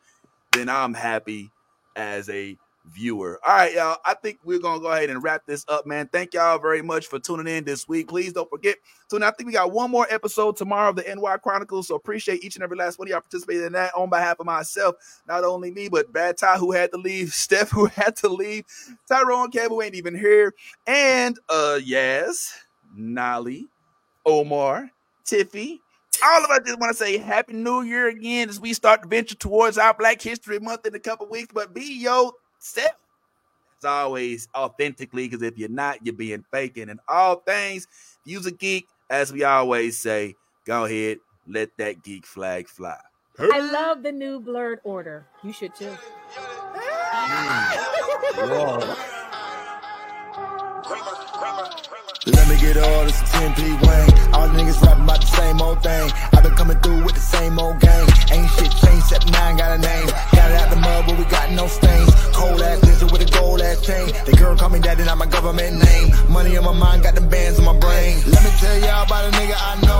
then 0.52 0.70
I'm 0.70 0.94
happy 0.94 1.52
as 1.96 2.30
a 2.30 2.58
viewer. 2.86 3.40
All 3.46 3.56
right, 3.56 3.74
y'all. 3.74 3.98
I 4.06 4.14
think 4.14 4.40
we're 4.44 4.60
gonna 4.60 4.80
go 4.80 4.92
ahead 4.92 5.10
and 5.10 5.24
wrap 5.24 5.46
this 5.46 5.66
up, 5.68 5.86
man. 5.86 6.08
Thank 6.12 6.34
y'all 6.34 6.60
very 6.60 6.82
much 6.82 7.08
for 7.08 7.20
tuning 7.20 7.48
in 7.48 7.64
this 7.64 7.88
week. 7.88 8.08
Please 8.08 8.34
don't 8.34 8.50
forget. 8.50 8.78
So 9.08 9.18
now 9.18 9.28
I 9.28 9.32
think 9.32 9.48
we 9.48 9.54
got 9.54 9.72
one 9.72 9.92
more 9.92 10.08
episode 10.10 10.58
tomorrow 10.58 10.90
of 10.90 10.96
the 10.96 11.04
NY 11.04 11.38
Chronicles. 11.38 11.88
So 11.88 11.96
appreciate 11.96 12.44
each 12.44 12.56
and 12.56 12.64
every 12.64 12.78
last 12.78 13.00
one 13.00 13.08
of 13.08 13.12
y'all 13.12 13.22
participating 13.22 13.66
in 13.66 13.74
that 13.74 13.94
on 13.96 14.10
behalf 14.10 14.40
of 14.40 14.46
myself. 14.46 14.96
Not 15.28 15.44
only 15.44 15.72
me, 15.72 15.90
but 15.90 16.12
Bad 16.12 16.38
Ty 16.38 16.58
who 16.58 16.72
had 16.72 16.92
to 16.92 16.98
leave, 16.98 17.30
Steph 17.34 17.72
who 17.72 17.86
had 17.86 18.16
to 18.18 18.30
leave, 18.30 18.66
Tyrone 19.08 19.52
Campbell 19.52 19.82
ain't 19.82 19.96
even 19.96 20.16
here, 20.16 20.54
and 20.88 21.40
uh 21.50 21.80
yes, 21.84 22.54
Nolly, 22.96 23.68
Omar, 24.26 24.90
Tiffy, 25.26 25.80
all 26.24 26.44
of 26.44 26.52
us 26.52 26.60
just 26.66 26.80
want 26.80 26.92
to 26.92 26.98
say 26.98 27.18
Happy 27.18 27.54
New 27.54 27.82
Year 27.82 28.08
again 28.08 28.50
as 28.50 28.60
we 28.60 28.74
start 28.74 29.02
to 29.02 29.08
venture 29.08 29.36
towards 29.36 29.78
our 29.78 29.94
Black 29.94 30.22
History 30.22 30.60
Month 30.60 30.86
in 30.86 30.96
a 30.96 31.00
couple 31.00 31.28
weeks. 31.28 31.50
But 31.54 31.74
be 31.74 31.84
yourself 32.64 32.96
as 33.80 33.86
always, 33.86 34.48
authentically, 34.56 35.28
because 35.28 35.42
if 35.42 35.58
you're 35.58 35.70
not, 35.70 36.06
you're 36.06 36.16
being 36.16 36.44
faking. 36.52 36.90
And 36.90 37.00
all 37.08 37.38
things, 37.38 37.88
use 38.26 38.46
a 38.46 38.52
geek, 38.52 38.88
as 39.10 39.34
we 39.34 39.44
always 39.44 39.98
say, 40.00 40.36
go 40.66 40.86
ahead, 40.86 41.20
let 41.48 41.70
that 41.78 42.04
geek 42.04 42.26
flag 42.26 42.68
fly. 42.68 42.98
I 43.40 43.60
love 43.60 44.04
the 44.04 44.12
new 44.12 44.40
Blerd 44.40 44.78
order. 44.84 45.26
You 45.44 45.52
should 45.52 45.76
too. 45.76 45.96
Whoa. 48.36 48.96
Let 52.26 52.48
me 52.48 52.56
get 52.56 52.78
all 52.78 53.04
this 53.04 53.20
10p 53.36 53.60
Wayne. 53.84 54.34
All 54.34 54.48
the 54.48 54.56
niggas 54.56 54.82
rapping 54.82 55.04
about 55.04 55.20
the 55.20 55.28
same 55.28 55.62
old 55.62 55.84
thing. 55.84 56.10
i 56.32 56.40
been 56.40 56.56
coming 56.56 56.80
through 56.80 57.04
with 57.04 57.16
the 57.16 57.20
same 57.20 57.60
old 57.60 57.82
gang. 57.82 58.08
Ain't 58.32 58.50
shit 58.52 58.72
changed 58.80 59.12
except 59.12 59.30
nine 59.30 59.58
got 59.58 59.76
a 59.76 59.78
name. 59.78 60.08
Got 60.32 60.52
it 60.52 60.56
out 60.56 60.70
the 60.70 60.78
mud, 60.78 61.04
but 61.06 61.18
we 61.18 61.26
got 61.26 61.52
no 61.52 61.68
stains. 61.68 62.16
Cold 62.32 62.62
ass 62.62 62.80
ninja 62.80 63.12
with 63.12 63.28
a 63.28 63.30
gold 63.38 63.60
ass 63.60 63.86
chain. 63.86 64.08
The 64.26 64.32
girl 64.38 64.56
call 64.56 64.70
me 64.70 64.80
daddy, 64.80 65.04
not 65.04 65.18
my 65.18 65.26
government 65.26 65.84
name. 65.84 66.16
Money 66.32 66.56
on 66.56 66.64
my 66.64 66.72
mind, 66.72 67.04
got 67.04 67.16
the 67.16 67.22
bands 67.22 67.60
on 67.60 67.66
my 67.66 67.78
brain. 67.78 68.16
Let 68.26 68.42
me 68.42 68.52
tell 68.56 68.78
y'all 68.80 69.04
about 69.04 69.28
a 69.28 69.32
nigga 69.36 69.56
I 69.60 69.82
know. 69.86 69.94